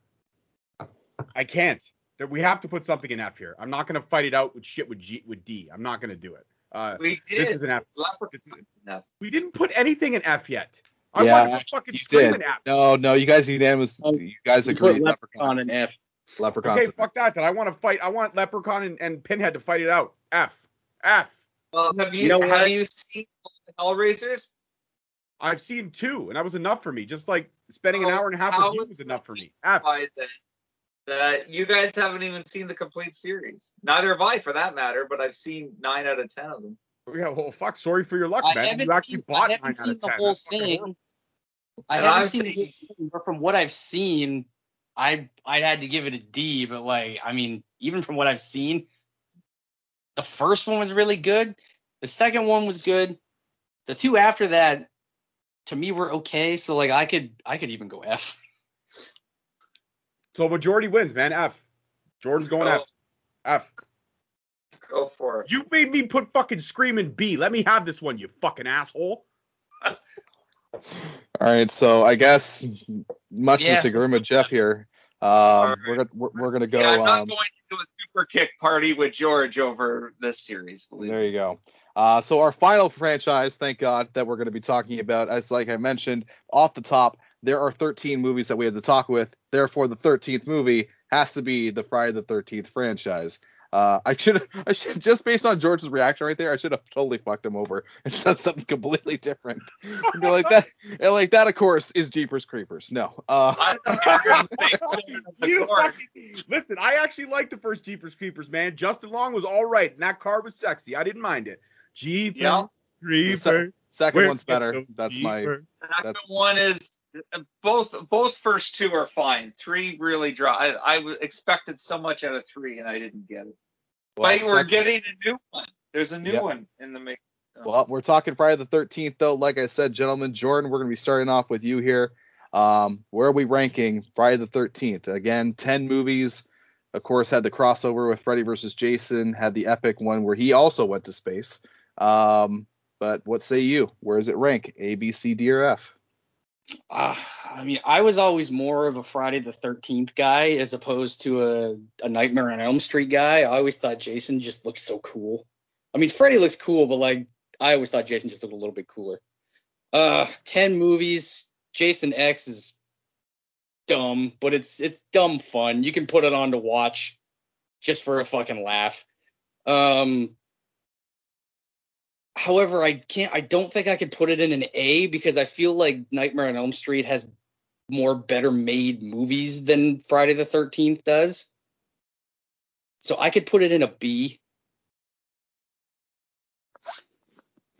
I 1.36 1.44
can't. 1.44 1.90
That 2.20 2.30
we 2.30 2.42
have 2.42 2.60
to 2.62 2.68
put 2.68 2.84
something 2.84 3.10
in 3.10 3.20
F 3.22 3.38
here. 3.38 3.56
I'm 3.58 3.70
not 3.70 3.88
gonna 3.88 4.02
fight 4.02 4.26
it 4.26 4.34
out 4.34 4.54
with 4.54 4.66
shit 4.66 4.88
with 4.90 5.00
G 5.00 5.24
with 5.26 5.44
D. 5.46 5.70
I'm 5.74 5.82
not 5.82 6.02
gonna 6.02 6.16
do 6.18 6.36
it. 6.36 6.46
Uh, 6.72 6.98
We 7.00 7.22
did. 7.28 7.40
this 7.40 7.52
is 7.52 7.64
an 7.64 7.72
F. 7.72 7.84
Leprechaun 7.96 8.30
this 8.32 8.42
is- 8.46 8.54
enough. 8.86 9.10
We 9.22 9.30
didn't 9.30 9.54
put 9.54 9.72
anything 9.76 10.14
in 10.16 10.24
F 10.26 10.50
yet. 10.50 10.82
I 11.14 11.24
Yeah, 11.24 11.48
wanted 11.48 11.60
to 11.62 11.66
fucking 11.72 11.94
you 11.94 11.98
scream 11.98 12.32
did. 12.34 12.36
in 12.36 12.44
F. 12.44 12.60
No, 12.66 12.96
no, 12.98 13.14
you 13.14 13.26
guys 13.26 13.48
unanimous. 13.50 14.00
Oh, 14.04 14.14
you 14.14 14.36
guys 14.46 14.68
You 14.68 14.74
agree. 14.74 14.94
put 14.94 15.02
Leprechaun. 15.02 15.58
Leprechaun 15.58 15.60
in 15.60 15.70
F. 15.72 15.98
Leprechaun. 16.40 16.78
Okay, 16.78 16.92
fuck 16.92 17.16
that. 17.16 17.34
Then 17.34 17.44
I 17.46 17.50
want 17.52 17.68
to 17.68 17.74
fight. 17.80 18.00
I 18.04 18.10
want 18.10 18.36
Leprechaun 18.36 18.84
and, 18.84 18.98
and 19.02 19.24
Pinhead 19.24 19.54
to 19.54 19.60
fight 19.60 19.82
it 19.82 19.90
out. 19.90 20.14
F. 20.32 20.62
F. 21.04 21.34
Well, 21.74 21.94
have 21.98 22.14
you, 22.14 22.24
You 22.24 22.30
know 22.30 22.42
have 22.42 22.50
what? 22.52 22.70
you 22.70 22.86
seen 22.86 23.26
Hellraisers? 23.80 24.54
I've 25.40 25.62
seen 25.62 25.90
two, 25.92 26.28
and 26.30 26.36
that 26.36 26.44
was 26.44 26.54
enough 26.56 26.84
for 26.84 26.92
me. 26.92 27.06
Just 27.06 27.28
like 27.30 27.50
spending 27.72 28.04
an 28.04 28.10
hour 28.12 28.26
and 28.28 28.36
a 28.36 28.38
half 28.38 28.58
with 28.58 28.76
you 28.76 28.86
was 28.86 29.00
enough 29.00 29.26
for 29.26 29.34
me. 29.34 29.54
F. 29.64 29.84
Why 29.84 30.08
then? 30.18 30.28
That 31.10 31.50
you 31.50 31.66
guys 31.66 31.96
haven't 31.96 32.24
even 32.24 32.46
seen 32.46 32.68
the 32.68 32.76
complete 32.76 33.14
series. 33.16 33.74
Neither 33.84 34.10
have 34.10 34.22
I, 34.22 34.40
for 34.40 34.54
that 34.54 34.76
matter. 34.76 35.06
But 35.10 35.22
I've 35.22 35.36
seen 35.36 35.74
nine 35.80 36.08
out 36.08 36.20
of 36.20 36.34
ten 36.34 36.46
of 36.46 36.62
them. 36.62 36.78
Yeah, 37.14 37.30
well, 37.30 37.52
fuck. 37.52 37.76
Sorry 37.76 38.04
for 38.04 38.18
your 38.18 38.28
luck, 38.28 38.44
I 38.46 38.54
man. 38.56 38.66
haven't 38.66 38.86
You 38.86 38.92
actually 38.94 39.16
seen, 39.16 39.24
bought 39.28 39.50
I 39.50 39.54
haven't 39.54 39.68
out 39.70 39.76
seen 39.76 39.90
of 39.92 40.02
the 40.02 40.08
ten. 40.08 40.18
whole 40.18 40.28
That's 40.28 40.42
thing. 40.42 40.96
I 41.90 41.98
And 41.98 42.06
haven't 42.06 42.22
I've 42.24 42.30
seen 42.30 42.44
the 42.44 42.54
seen- 42.54 42.74
whole 42.88 42.96
thing, 42.98 43.10
but 43.12 43.26
from 43.26 43.40
what 43.42 43.56
I've 43.56 43.72
seen, 43.72 44.46
I 44.96 45.30
I 45.46 45.62
had 45.62 45.82
to 45.82 45.88
give 45.88 46.06
it 46.06 46.14
a 46.14 46.20
D. 46.20 46.66
But 46.66 46.82
like, 46.84 47.20
I 47.24 47.34
mean, 47.34 47.64
even 47.80 48.02
from 48.04 48.16
what 48.16 48.28
I've 48.28 48.42
seen, 48.42 48.88
the 50.16 50.24
first 50.24 50.68
one 50.68 50.80
was 50.80 50.94
really 50.94 51.16
good. 51.18 51.56
The 52.02 52.08
second 52.08 52.46
one 52.48 52.66
was 52.68 52.80
good. 52.80 53.18
The 53.88 53.96
two 53.96 54.18
after 54.18 54.48
that, 54.50 54.88
to 55.68 55.76
me, 55.76 55.92
were 55.92 56.12
okay. 56.16 56.58
So 56.58 56.76
like, 56.78 56.92
I 56.92 57.06
could 57.06 57.32
I 57.46 57.58
could 57.58 57.70
even 57.72 57.88
go 57.88 58.02
F. 58.02 58.40
So 60.40 60.48
majority 60.48 60.88
wins, 60.88 61.14
man. 61.14 61.34
F. 61.34 61.62
Jordan's 62.24 62.48
going 62.48 62.66
F. 62.66 62.80
Oh. 62.80 62.86
F. 63.44 63.74
Go 64.90 65.08
for 65.08 65.42
it. 65.42 65.52
You 65.52 65.66
made 65.70 65.92
me 65.92 66.04
put 66.04 66.32
fucking 66.32 66.60
screaming 66.60 67.12
B. 67.12 67.36
Let 67.36 67.52
me 67.52 67.62
have 67.64 67.86
this 67.86 68.02
one, 68.02 68.18
you 68.18 68.30
fucking 68.40 68.66
asshole. 68.66 69.26
All 69.86 70.00
right, 71.42 71.70
so 71.70 72.06
I 72.06 72.16
guess 72.16 72.66
much 73.30 73.66
Yeah. 73.66 73.82
to 73.82 73.90
agreement 73.90 74.22
with 74.22 74.24
Jeff 74.24 74.50
here. 74.50 74.88
Um, 75.22 75.30
right. 75.30 75.76
we're 75.86 75.96
gonna 75.98 76.10
we're, 76.14 76.30
we're 76.34 76.52
gonna 76.52 76.68
go. 76.68 76.80
yeah, 76.80 76.92
I'm 76.92 77.00
not 77.00 77.22
um, 77.24 77.28
going 77.28 77.38
to 77.38 77.76
do 77.76 77.82
a 77.82 77.86
super 78.02 78.26
kick 78.26 78.52
party 78.62 78.94
with 78.94 79.12
George 79.12 79.60
over 79.60 80.14
this 80.22 80.40
series. 80.40 80.86
Believe 80.86 81.12
There 81.12 81.20
me. 81.20 81.26
you 81.28 81.34
go. 81.34 81.60
Uh, 81.98 82.22
so 82.22 82.40
our 82.40 82.54
final 82.54 82.90
franchise, 82.90 83.58
thank 83.58 83.80
God, 83.80 84.08
that 84.14 84.26
we're 84.26 84.38
going 84.38 84.46
to 84.46 84.52
be 84.52 84.62
talking 84.62 85.02
about, 85.02 85.28
as 85.28 85.52
like 85.52 85.68
I 85.68 85.76
mentioned 85.76 86.24
off 86.54 86.74
the 86.74 86.82
top, 86.82 87.18
there 87.44 87.60
are 87.60 87.72
13 87.72 88.22
movies 88.22 88.50
that 88.50 88.58
we 88.58 88.66
had 88.66 88.74
to 88.74 88.82
talk 88.82 89.10
with. 89.10 89.34
Therefore, 89.52 89.88
the 89.88 89.96
13th 89.96 90.46
movie 90.48 90.90
has 91.12 91.34
to 91.34 91.42
be 91.42 91.70
the 91.70 91.84
Friday 91.84 92.12
the 92.12 92.24
13th 92.24 92.68
franchise. 92.68 93.40
Uh, 93.72 94.00
I 94.04 94.16
should 94.16 94.48
I 94.68 94.74
should 94.74 95.00
just 95.00 95.24
based 95.24 95.46
on 95.46 95.60
George's 95.60 95.90
reaction 95.90 96.26
right 96.26 96.38
there, 96.38 96.52
I 96.52 96.58
should 96.58 96.72
have 96.72 96.82
totally 96.90 97.20
fucked 97.20 97.46
him 97.46 97.56
over 97.56 97.86
and 98.04 98.14
said 98.16 98.42
something 98.42 98.66
completely 98.66 99.18
different. 99.18 99.62
And 99.84 100.22
be 100.22 100.28
like 100.28 100.50
that, 100.50 100.68
and 101.00 101.14
like 101.14 101.32
that, 101.32 101.48
of 101.48 101.56
course, 101.56 101.92
is 101.92 102.10
Jeepers 102.10 102.46
Creepers. 102.46 102.92
No. 102.92 103.14
Uh, 103.28 103.76
You 105.44 105.68
fucking, 105.68 106.34
listen, 106.48 106.78
I 106.80 106.96
actually 106.96 107.26
liked 107.26 107.52
the 107.52 107.58
first 107.58 107.86
Jeepers 107.86 108.16
Creepers, 108.16 108.50
man. 108.50 108.76
Justin 108.76 109.12
Long 109.12 109.34
was 109.34 109.46
all 109.46 109.66
right, 109.66 109.92
and 109.92 110.02
that 110.02 110.20
car 110.20 110.42
was 110.42 110.56
sexy. 110.56 110.96
I 110.96 111.04
didn't 111.04 111.22
mind 111.22 111.48
it. 111.48 111.62
Jeepers 111.94 112.42
Yeah. 112.42 112.66
Creepers. 113.04 113.72
Second 114.00 114.18
where's 114.18 114.28
one's 114.30 114.44
better. 114.44 114.72
those 114.74 114.96
That's 114.96 115.22
my. 115.22 115.42
Jeepers? 115.42 115.66
Second 115.82 116.04
That's- 116.04 116.24
one 116.28 116.58
is 116.58 117.02
both 117.62 118.10
both 118.10 118.38
first 118.38 118.76
two 118.76 118.92
are 118.94 119.06
fine. 119.08 119.54
Three 119.60 119.98
really 120.00 120.32
dry. 120.32 120.74
I 120.84 120.98
expected 121.22 121.80
so 121.80 122.00
much 122.00 122.24
out 122.24 122.34
of 122.36 122.44
three 122.48 122.80
and 122.80 122.88
I 122.88 122.98
didn't 123.00 123.28
get 123.28 123.42
it. 123.48 123.56
well, 124.18 124.38
but 124.40 124.46
we're 124.46 124.56
second- 124.58 124.70
getting 124.70 125.02
a 125.02 125.30
new 125.30 125.38
one. 125.52 125.68
There's 125.94 126.12
a 126.14 126.20
new 126.20 126.32
Yep. 126.34 126.44
one 126.44 126.68
in 126.80 126.94
the 126.94 127.00
make. 127.00 127.20
Well, 127.64 127.86
we're 127.90 128.02
talking 128.02 128.36
Friday 128.36 128.56
the 128.56 128.66
13th, 128.66 129.18
though. 129.18 129.34
Like 129.36 129.58
I 129.58 129.66
said, 129.66 129.92
gentlemen, 129.92 130.34
Jordan, 130.34 130.70
we're 130.72 130.78
going 130.78 130.88
to 130.88 130.92
be 130.92 130.96
starting 130.96 131.28
off 131.30 131.50
with 131.50 131.64
you 131.64 131.80
here. 131.80 132.14
Um, 132.54 133.04
where 133.10 133.28
are 133.28 133.32
we 133.34 133.44
ranking 133.44 134.04
Friday 134.16 134.38
the 134.38 134.48
13th? 134.48 135.08
Again, 135.10 135.54
10 135.56 135.88
movies. 135.88 136.44
Of 136.94 137.04
course, 137.04 137.30
had 137.30 137.44
the 137.44 137.52
crossover 137.52 138.08
with 138.10 138.22
Freddy 138.22 138.44
versus 138.44 138.74
Jason, 138.76 139.34
had 139.34 139.54
the 139.54 139.68
epic 139.68 140.00
one 140.00 140.24
where 140.24 140.36
he 140.36 140.54
also 140.54 140.86
went 140.86 141.04
to 141.06 141.14
space. 141.14 141.60
Um, 141.98 142.66
but 143.00 143.26
what 143.26 143.44
say 143.44 143.60
you? 143.62 143.92
Where 144.00 144.18
does 144.18 144.28
it 144.28 144.38
rank? 144.38 144.74
A, 144.78 144.96
B, 144.96 145.12
C, 145.12 145.34
D, 145.34 145.50
or 145.52 145.64
F? 145.64 145.96
Uh, 146.90 147.16
I 147.56 147.64
mean, 147.64 147.80
I 147.86 148.02
was 148.02 148.18
always 148.18 148.52
more 148.52 148.88
of 148.88 148.98
a 148.98 149.04
Friday 149.04 149.40
the 149.40 149.52
13th 149.52 150.16
guy 150.16 150.52
as 150.52 150.74
opposed 150.74 151.22
to 151.22 151.42
a, 151.42 151.76
a 152.04 152.10
Nightmare 152.10 152.52
on 152.52 152.60
Elm 152.60 152.80
Street 152.80 153.10
guy. 153.10 153.40
I 153.40 153.58
always 153.58 153.78
thought 153.78 154.00
Jason 154.00 154.40
just 154.40 154.66
looked 154.66 154.80
so 154.80 155.00
cool. 155.00 155.44
I 155.94 155.98
mean, 155.98 156.10
Freddy 156.10 156.38
looks 156.38 156.56
cool, 156.56 156.86
but 156.86 156.98
like, 156.98 157.28
I 157.60 157.74
always 157.74 157.90
thought 157.90 158.06
Jason 158.06 158.30
just 158.30 158.44
looked 158.44 158.54
a 158.54 158.58
little 158.58 158.74
bit 158.74 158.88
cooler. 158.88 159.20
Uh, 159.92 160.28
10 160.46 160.78
movies. 160.78 161.50
Jason 161.74 162.14
X 162.14 162.48
is 162.48 162.78
dumb, 163.88 164.32
but 164.40 164.54
it's 164.54 164.80
it's 164.80 165.06
dumb 165.12 165.40
fun. 165.40 165.84
You 165.84 165.92
can 165.92 166.08
put 166.08 166.24
it 166.24 166.34
on 166.34 166.52
to 166.52 166.58
watch 166.58 167.20
just 167.82 168.04
for 168.04 168.20
a 168.20 168.26
fucking 168.26 168.64
laugh. 168.64 169.06
Um, 169.66 170.36
however, 172.40 172.82
I 172.82 172.94
can't. 172.94 173.34
I 173.34 173.42
don't 173.42 173.72
think 173.72 173.88
I 173.88 173.98
could 173.98 174.14
put 174.14 174.30
it 174.30 174.40
in 174.40 174.54
an 174.54 174.64
A 174.74 175.08
because 175.08 175.38
I 175.38 175.44
feel 175.44 175.74
like 175.74 176.06
Nightmare 176.12 176.48
on 176.48 176.56
Elm 176.56 176.72
Street 176.72 177.06
has 177.06 177.30
more 177.90 178.16
better 178.16 178.50
made 178.50 179.02
movies 179.02 179.66
than 179.66 180.00
Friday 180.00 180.34
the 180.34 180.46
Thirteenth 180.46 181.04
does. 181.04 181.54
So 183.00 183.20
I 183.20 183.30
could 183.30 183.46
put 183.46 183.62
it 183.62 183.72
in 183.72 183.84
a 183.84 183.88
B. 183.88 184.40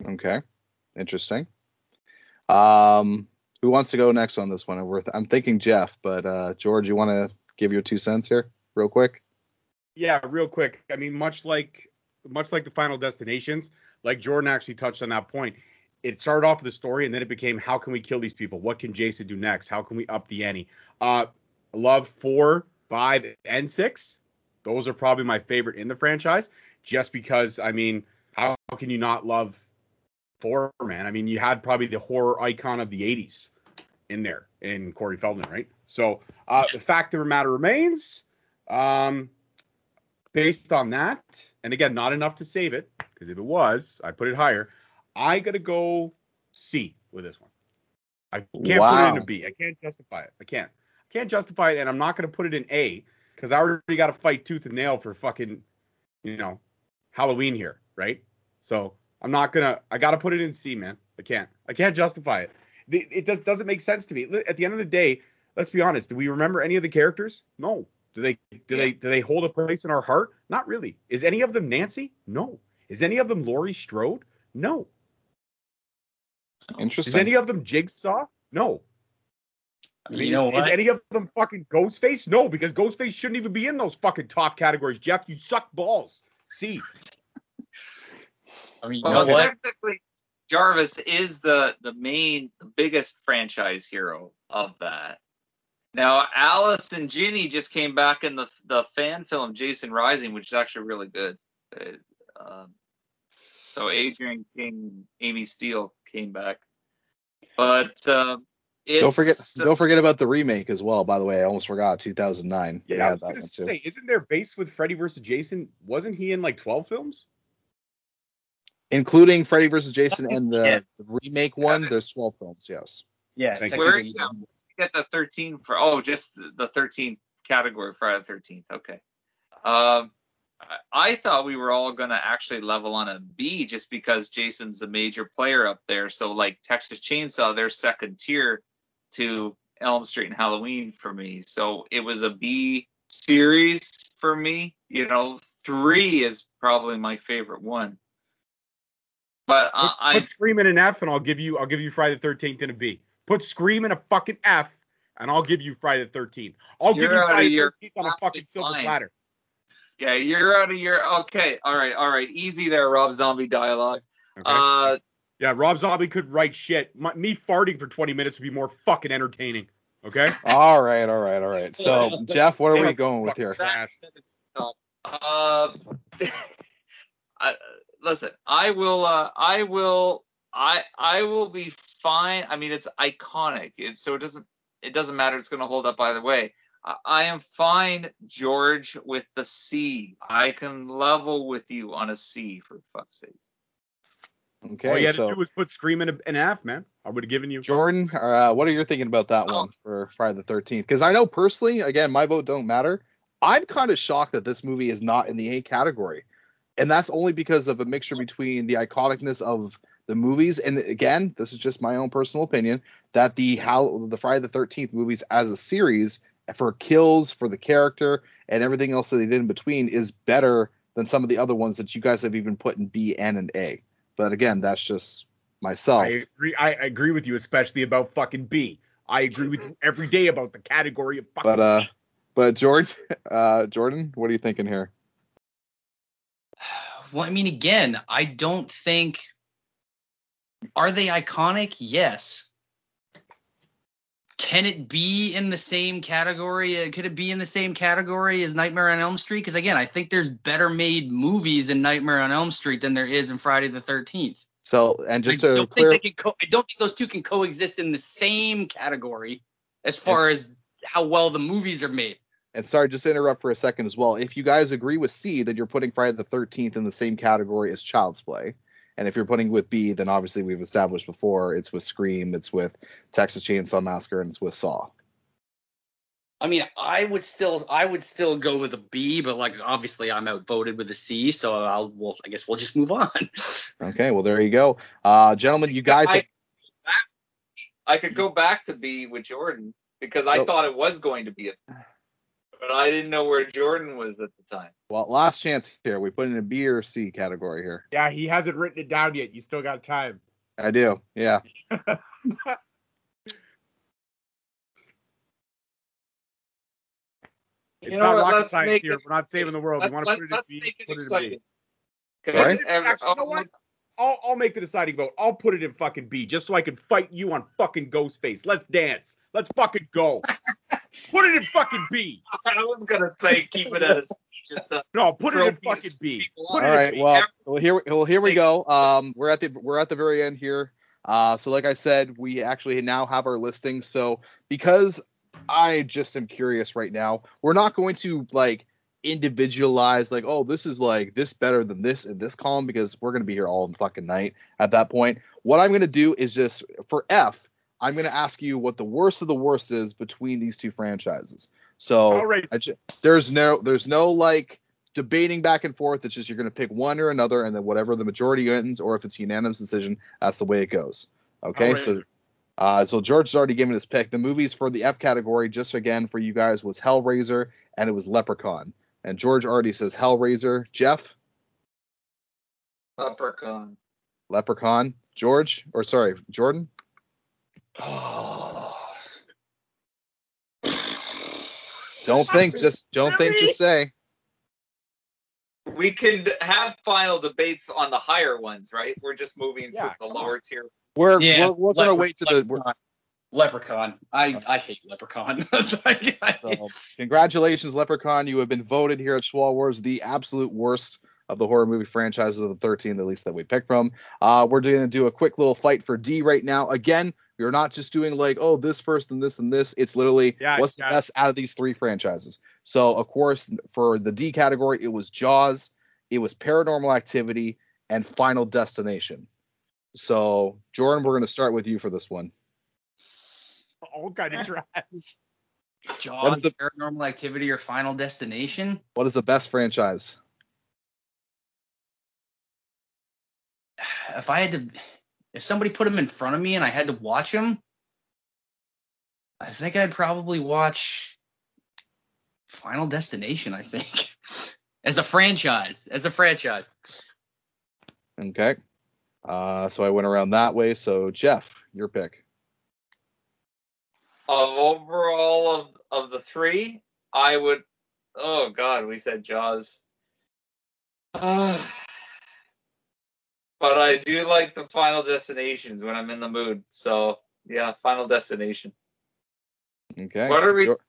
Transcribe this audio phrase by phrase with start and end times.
[0.06, 0.42] Okay.
[0.98, 1.46] Interesting.
[2.48, 3.28] Um,
[3.62, 4.78] who wants to go next on this one?
[5.14, 8.88] I'm thinking Jeff, but uh, George, you want to give your two cents here, real
[8.88, 9.22] quick?
[9.94, 10.82] Yeah, real quick.
[10.90, 11.90] I mean, much like
[12.28, 13.70] much like the Final Destinations,
[14.02, 15.56] like Jordan actually touched on that point.
[16.02, 18.58] It started off the story, and then it became how can we kill these people?
[18.60, 19.68] What can Jason do next?
[19.68, 20.66] How can we up the ante?
[21.00, 21.26] Uh,
[21.72, 24.18] love four, five, and six.
[24.62, 26.48] Those are probably my favorite in the franchise,
[26.82, 28.02] just because I mean,
[28.32, 29.58] how can you not love
[30.40, 31.06] four, man?
[31.06, 33.50] I mean, you had probably the horror icon of the '80s
[34.08, 35.68] in there in Corey Feldman, right?
[35.86, 38.24] So uh, the fact of the matter remains.
[38.68, 39.30] Um,
[40.32, 41.22] based on that,
[41.64, 42.88] and again, not enough to save it,
[43.20, 44.70] because if it was, I'd put it higher.
[45.14, 46.14] I gotta go
[46.52, 47.50] C with this one.
[48.32, 49.44] I can't put it in a B.
[49.46, 50.32] I can't justify it.
[50.40, 50.70] I can't.
[50.70, 53.96] I can't justify it, and I'm not gonna put it in A because I already
[53.96, 55.62] got to fight tooth and nail for fucking,
[56.22, 56.60] you know,
[57.10, 58.22] Halloween here, right?
[58.62, 59.80] So I'm not gonna.
[59.90, 60.96] I gotta put it in C, man.
[61.18, 61.48] I can't.
[61.68, 62.52] I can't justify it.
[62.90, 64.26] It just doesn't make sense to me.
[64.48, 65.20] At the end of the day,
[65.56, 66.08] let's be honest.
[66.08, 67.42] Do we remember any of the characters?
[67.58, 67.86] No.
[68.14, 70.30] Do they do they do they hold a place in our heart?
[70.48, 70.96] Not really.
[71.08, 72.12] Is any of them Nancy?
[72.26, 72.58] No.
[72.90, 74.24] Is any of them Laurie Strode?
[74.52, 74.88] No.
[76.78, 77.12] Interesting.
[77.12, 78.26] Is any of them Jigsaw?
[78.52, 78.82] No.
[80.06, 80.72] I mean, you know is what?
[80.72, 82.28] any of them fucking Ghostface?
[82.28, 84.98] No, because Ghostface shouldn't even be in those fucking top categories.
[84.98, 86.24] Jeff, you suck balls.
[86.50, 86.80] See,
[88.82, 89.46] I mean, you Well, know what?
[89.62, 90.02] technically,
[90.48, 95.18] Jarvis is the the main, the biggest franchise hero of that.
[95.94, 100.48] Now, Alice and Ginny just came back in the the fan film Jason Rising, which
[100.48, 101.38] is actually really good.
[101.72, 102.00] It,
[102.38, 102.74] um,
[103.80, 106.58] so Adrienne King, Amy Steele came back,
[107.56, 108.44] but um,
[108.84, 111.04] it's, don't forget, don't forget about the remake as well.
[111.04, 111.98] By the way, I almost forgot.
[112.00, 112.82] 2009.
[112.86, 113.66] yeah, They I was that gonna too.
[113.66, 115.70] say, isn't there based with Freddy versus Jason?
[115.86, 117.24] Wasn't he in like 12 films?
[118.92, 119.92] including Freddy vs.
[119.92, 120.80] Jason and the, Yeah.
[120.98, 121.82] the remake one.
[121.88, 122.66] There's 12 films.
[122.68, 123.04] Yes.
[123.36, 124.46] Yeah, Thank Where technically, yeah, you
[124.76, 128.64] get the 13 for oh just the 13th category Friday the 13th.
[128.72, 129.00] Okay.
[129.64, 130.10] Um,
[130.92, 134.86] I- thought we were all gonna actually level on a B just because Jason's the
[134.86, 136.08] major player up there.
[136.08, 138.62] So like Texas Chainsaw, they're second tier
[139.12, 141.42] to Elm Street and Halloween for me.
[141.42, 144.74] So it was a B series for me.
[144.88, 147.98] You know, three is probably my favorite one.
[149.46, 151.80] But uh, Put, I put Scream in an F, and I'll give you I'll give
[151.80, 153.00] you Friday the 13th in a B.
[153.26, 154.76] Put Scream in a fucking F,
[155.18, 156.54] and I'll give you Friday the 13th.
[156.80, 159.10] I'll give you Friday the 13th on a fucking silver platter.
[160.00, 161.58] Yeah, you're out of your okay.
[161.62, 162.28] All right, all right.
[162.30, 164.00] Easy there, Rob Zombie dialogue.
[164.38, 164.50] Okay?
[164.50, 164.96] Uh,
[165.38, 166.94] yeah, Rob Zombie could write shit.
[166.96, 169.68] My, me farting for 20 minutes would be more fucking entertaining.
[170.04, 170.28] Okay.
[170.46, 171.08] All right.
[171.08, 171.42] All right.
[171.42, 171.76] All right.
[171.76, 173.54] So Jeff, what are we going with here?
[173.58, 174.68] Uh,
[177.40, 177.54] I,
[178.02, 179.04] listen, I will.
[179.04, 180.24] Uh, I will.
[180.52, 181.72] I I will be
[182.02, 182.46] fine.
[182.48, 183.72] I mean, it's iconic.
[183.76, 184.46] It's so it doesn't.
[184.82, 185.36] It doesn't matter.
[185.36, 186.54] It's going to hold up either way.
[186.84, 190.16] I, I am fine, George, with the C.
[190.28, 193.34] I can level with you on a C for fuck's sake.
[194.72, 194.88] Okay.
[194.90, 196.84] All you had So to do was put Scream in a- an F, man.
[197.04, 197.60] I would have given you.
[197.62, 199.60] Jordan, uh, what are you thinking about that Oh.
[199.60, 200.82] one for Friday the 13th?
[200.86, 203.02] Because I know personally, again, my vote don't matter.
[203.42, 206.24] I'm kind of shocked that this movie is not in the A category,
[206.76, 211.32] and that's only because of a mixture between the iconicness of the movies and again,
[211.38, 212.82] this is just my own personal opinion
[213.12, 216.18] that the how the Friday the 13th movies as a series
[216.56, 220.70] for kills for the character and everything else that they did in between is better
[220.94, 223.38] than some of the other ones that you guys have even put in B and
[223.38, 223.82] an A.
[224.16, 225.26] But again, that's just
[225.60, 226.06] myself.
[226.06, 226.54] I agree.
[226.54, 228.80] I agree with you, especially about fucking B.
[229.08, 231.50] I agree with you every day about the category of fucking.
[231.50, 231.86] But uh, B.
[232.34, 232.90] but Jordan,
[233.30, 234.90] uh, Jordan, what are you thinking here?
[237.12, 239.18] Well, I mean, again, I don't think.
[240.76, 241.74] Are they iconic?
[241.80, 242.49] Yes.
[244.40, 246.80] Can it be in the same category?
[246.82, 249.40] uh, Could it be in the same category as Nightmare on Elm Street?
[249.40, 253.06] Because again, I think there's better made movies in Nightmare on Elm Street than there
[253.06, 254.46] is in Friday the 13th.
[254.62, 256.94] So, and just I to don't clear, think they can co- I don't think those
[256.94, 259.42] two can coexist in the same category
[259.84, 260.54] as far as
[260.84, 262.16] how well the movies are made.
[262.54, 264.16] and sorry, just to interrupt for a second as well.
[264.16, 267.16] If you guys agree with C, then you're putting Friday the 13th in the same
[267.16, 268.54] category as Child's Play.
[269.00, 272.52] And if you're putting with B, then obviously we've established before it's with Scream, it's
[272.52, 272.76] with
[273.12, 274.90] Texas Chainsaw Massacre, and it's with Saw.
[276.38, 280.12] I mean, I would still I would still go with a B, but like obviously
[280.12, 283.08] I'm outvoted with a C, so I'll well I guess we'll just move on.
[283.82, 285.74] Okay, well there you go, uh, gentlemen.
[285.74, 286.24] You guys, I, have,
[287.86, 289.72] I could go back to B with Jordan
[290.02, 290.44] because I Oh.
[290.44, 291.52] thought it was going to be a,
[292.60, 294.70] but I didn't know where Jordan was at the time.
[294.88, 295.98] well, last chance here.
[296.00, 297.84] We put in a B or C category here.
[297.92, 299.34] yeah, he hasn't written it down yet.
[299.34, 300.20] You still got time.
[300.58, 301.40] I do, yeah.
[307.82, 308.92] It's You know not what, rocket let's science here.
[308.92, 309.80] it- We're not saving the world.
[309.80, 310.62] Let, you want to put it in B?
[310.78, 311.30] it Put it in exciting.
[311.30, 311.40] B.
[312.24, 312.58] 'Cause Sorry?
[312.68, 313.46] Actually, you know what?
[313.96, 315.12] I'll, I'll make the deciding vote.
[315.18, 318.44] I'll put it in fucking B just so I can fight you on fucking Ghostface.
[318.46, 319.16] Let's dance.
[319.32, 320.20] Let's fucking go.
[321.10, 322.22] put it in fucking B.
[322.46, 324.10] I was gonna say keep it as
[324.48, 326.18] just uh, No, put it in fucking B.
[326.20, 327.00] people Put All it in right, B.
[327.02, 328.64] well, well here, well here we go.
[328.64, 330.72] Um, we're at the we're at the very end here.
[331.04, 333.82] Uh, so like I said, we actually now have our listing.
[333.82, 335.00] So because
[335.48, 338.66] I just am curious right now, we're not going to like
[339.02, 343.12] individualize like, oh, this is like this better than this in this column because we're
[343.12, 345.18] gonna be here all the fucking night at that point.
[345.42, 347.48] What I'm gonna do is just for F,
[347.80, 351.48] I'm gonna ask you what the worst of the worst is between these two franchises.
[351.78, 352.46] So All right.
[352.52, 354.60] I ju- there's no there's no like
[354.94, 356.04] debating back and forth.
[356.04, 358.96] It's just you're gonna pick one or another, and then whatever the majority wins, or
[358.96, 361.06] if it's unanimous decision, that's the way it goes.
[361.42, 361.80] Okay, All right.
[361.80, 362.02] so
[362.58, 364.10] uh, so George has already given his pick.
[364.10, 367.46] The movies for the F category, just again for you guys, was Hellraiser
[367.78, 368.74] and it was Leprechaun.
[369.02, 370.66] And George already says Hellraiser.
[370.70, 371.14] Jeff,
[372.98, 373.78] leprechaun.
[374.28, 374.94] Leprechaun.
[375.14, 376.68] George, or sorry, Jordan.
[382.06, 383.92] Don't think, just don't think, just say.
[385.76, 388.96] We can have final debates on the higher ones, right?
[389.00, 390.64] We're just moving Yeah, to the come lower tier.
[390.96, 392.44] We're Yeah, we're, we're gonna wait to the.
[392.46, 392.60] We're,
[393.32, 393.94] Leprechaun.
[394.12, 395.42] I I hate Leprechaun.
[396.40, 398.26] So, congratulations, Leprechaun.
[398.26, 400.98] You have been voted here at Schwal Wars the absolute worst
[401.30, 403.92] of the horror movie franchises of the 13, at least that we picked from.
[404.20, 406.68] Uh, we're going to do a quick little fight for D right now.
[406.68, 409.74] Again, we're not just doing like, oh, this first and this and this.
[409.78, 410.88] It's literally Yeah, what's yeah.
[410.88, 412.38] the best out of these three franchises.
[412.64, 415.70] So, of course, for the D category, it was Jaws,
[416.10, 417.58] it was Paranormal Activity,
[417.88, 419.26] and Final Destination.
[419.96, 422.30] So, Jordan, we're going to start with you for this one.
[423.94, 425.16] All kind of trash.
[425.98, 428.80] Jaws, the- Paranormal Activity, or Final Destination.
[428.94, 430.18] What is the best franchise?
[434.20, 434.68] If I had to,
[435.32, 437.58] if somebody put them in front of me and I had to watch them,
[439.40, 441.18] I think I'd probably watch
[442.46, 443.54] Final Destination.
[443.54, 443.86] I think
[444.84, 446.68] as a franchise, as a franchise.
[448.20, 448.56] Okay.
[449.24, 450.74] Uh, so I went around that way.
[450.74, 452.22] So Jeff, your pick.
[454.28, 457.62] Of overall of of the three, I would.
[458.14, 459.82] Oh God, we said Jaws.
[461.14, 461.58] Uh,
[463.60, 466.64] but I do like the Final Destinations when I'm in the mood.
[466.70, 468.72] So yeah, Final Destination.
[469.98, 470.28] Okay.
[470.28, 470.80] What are we- Jor-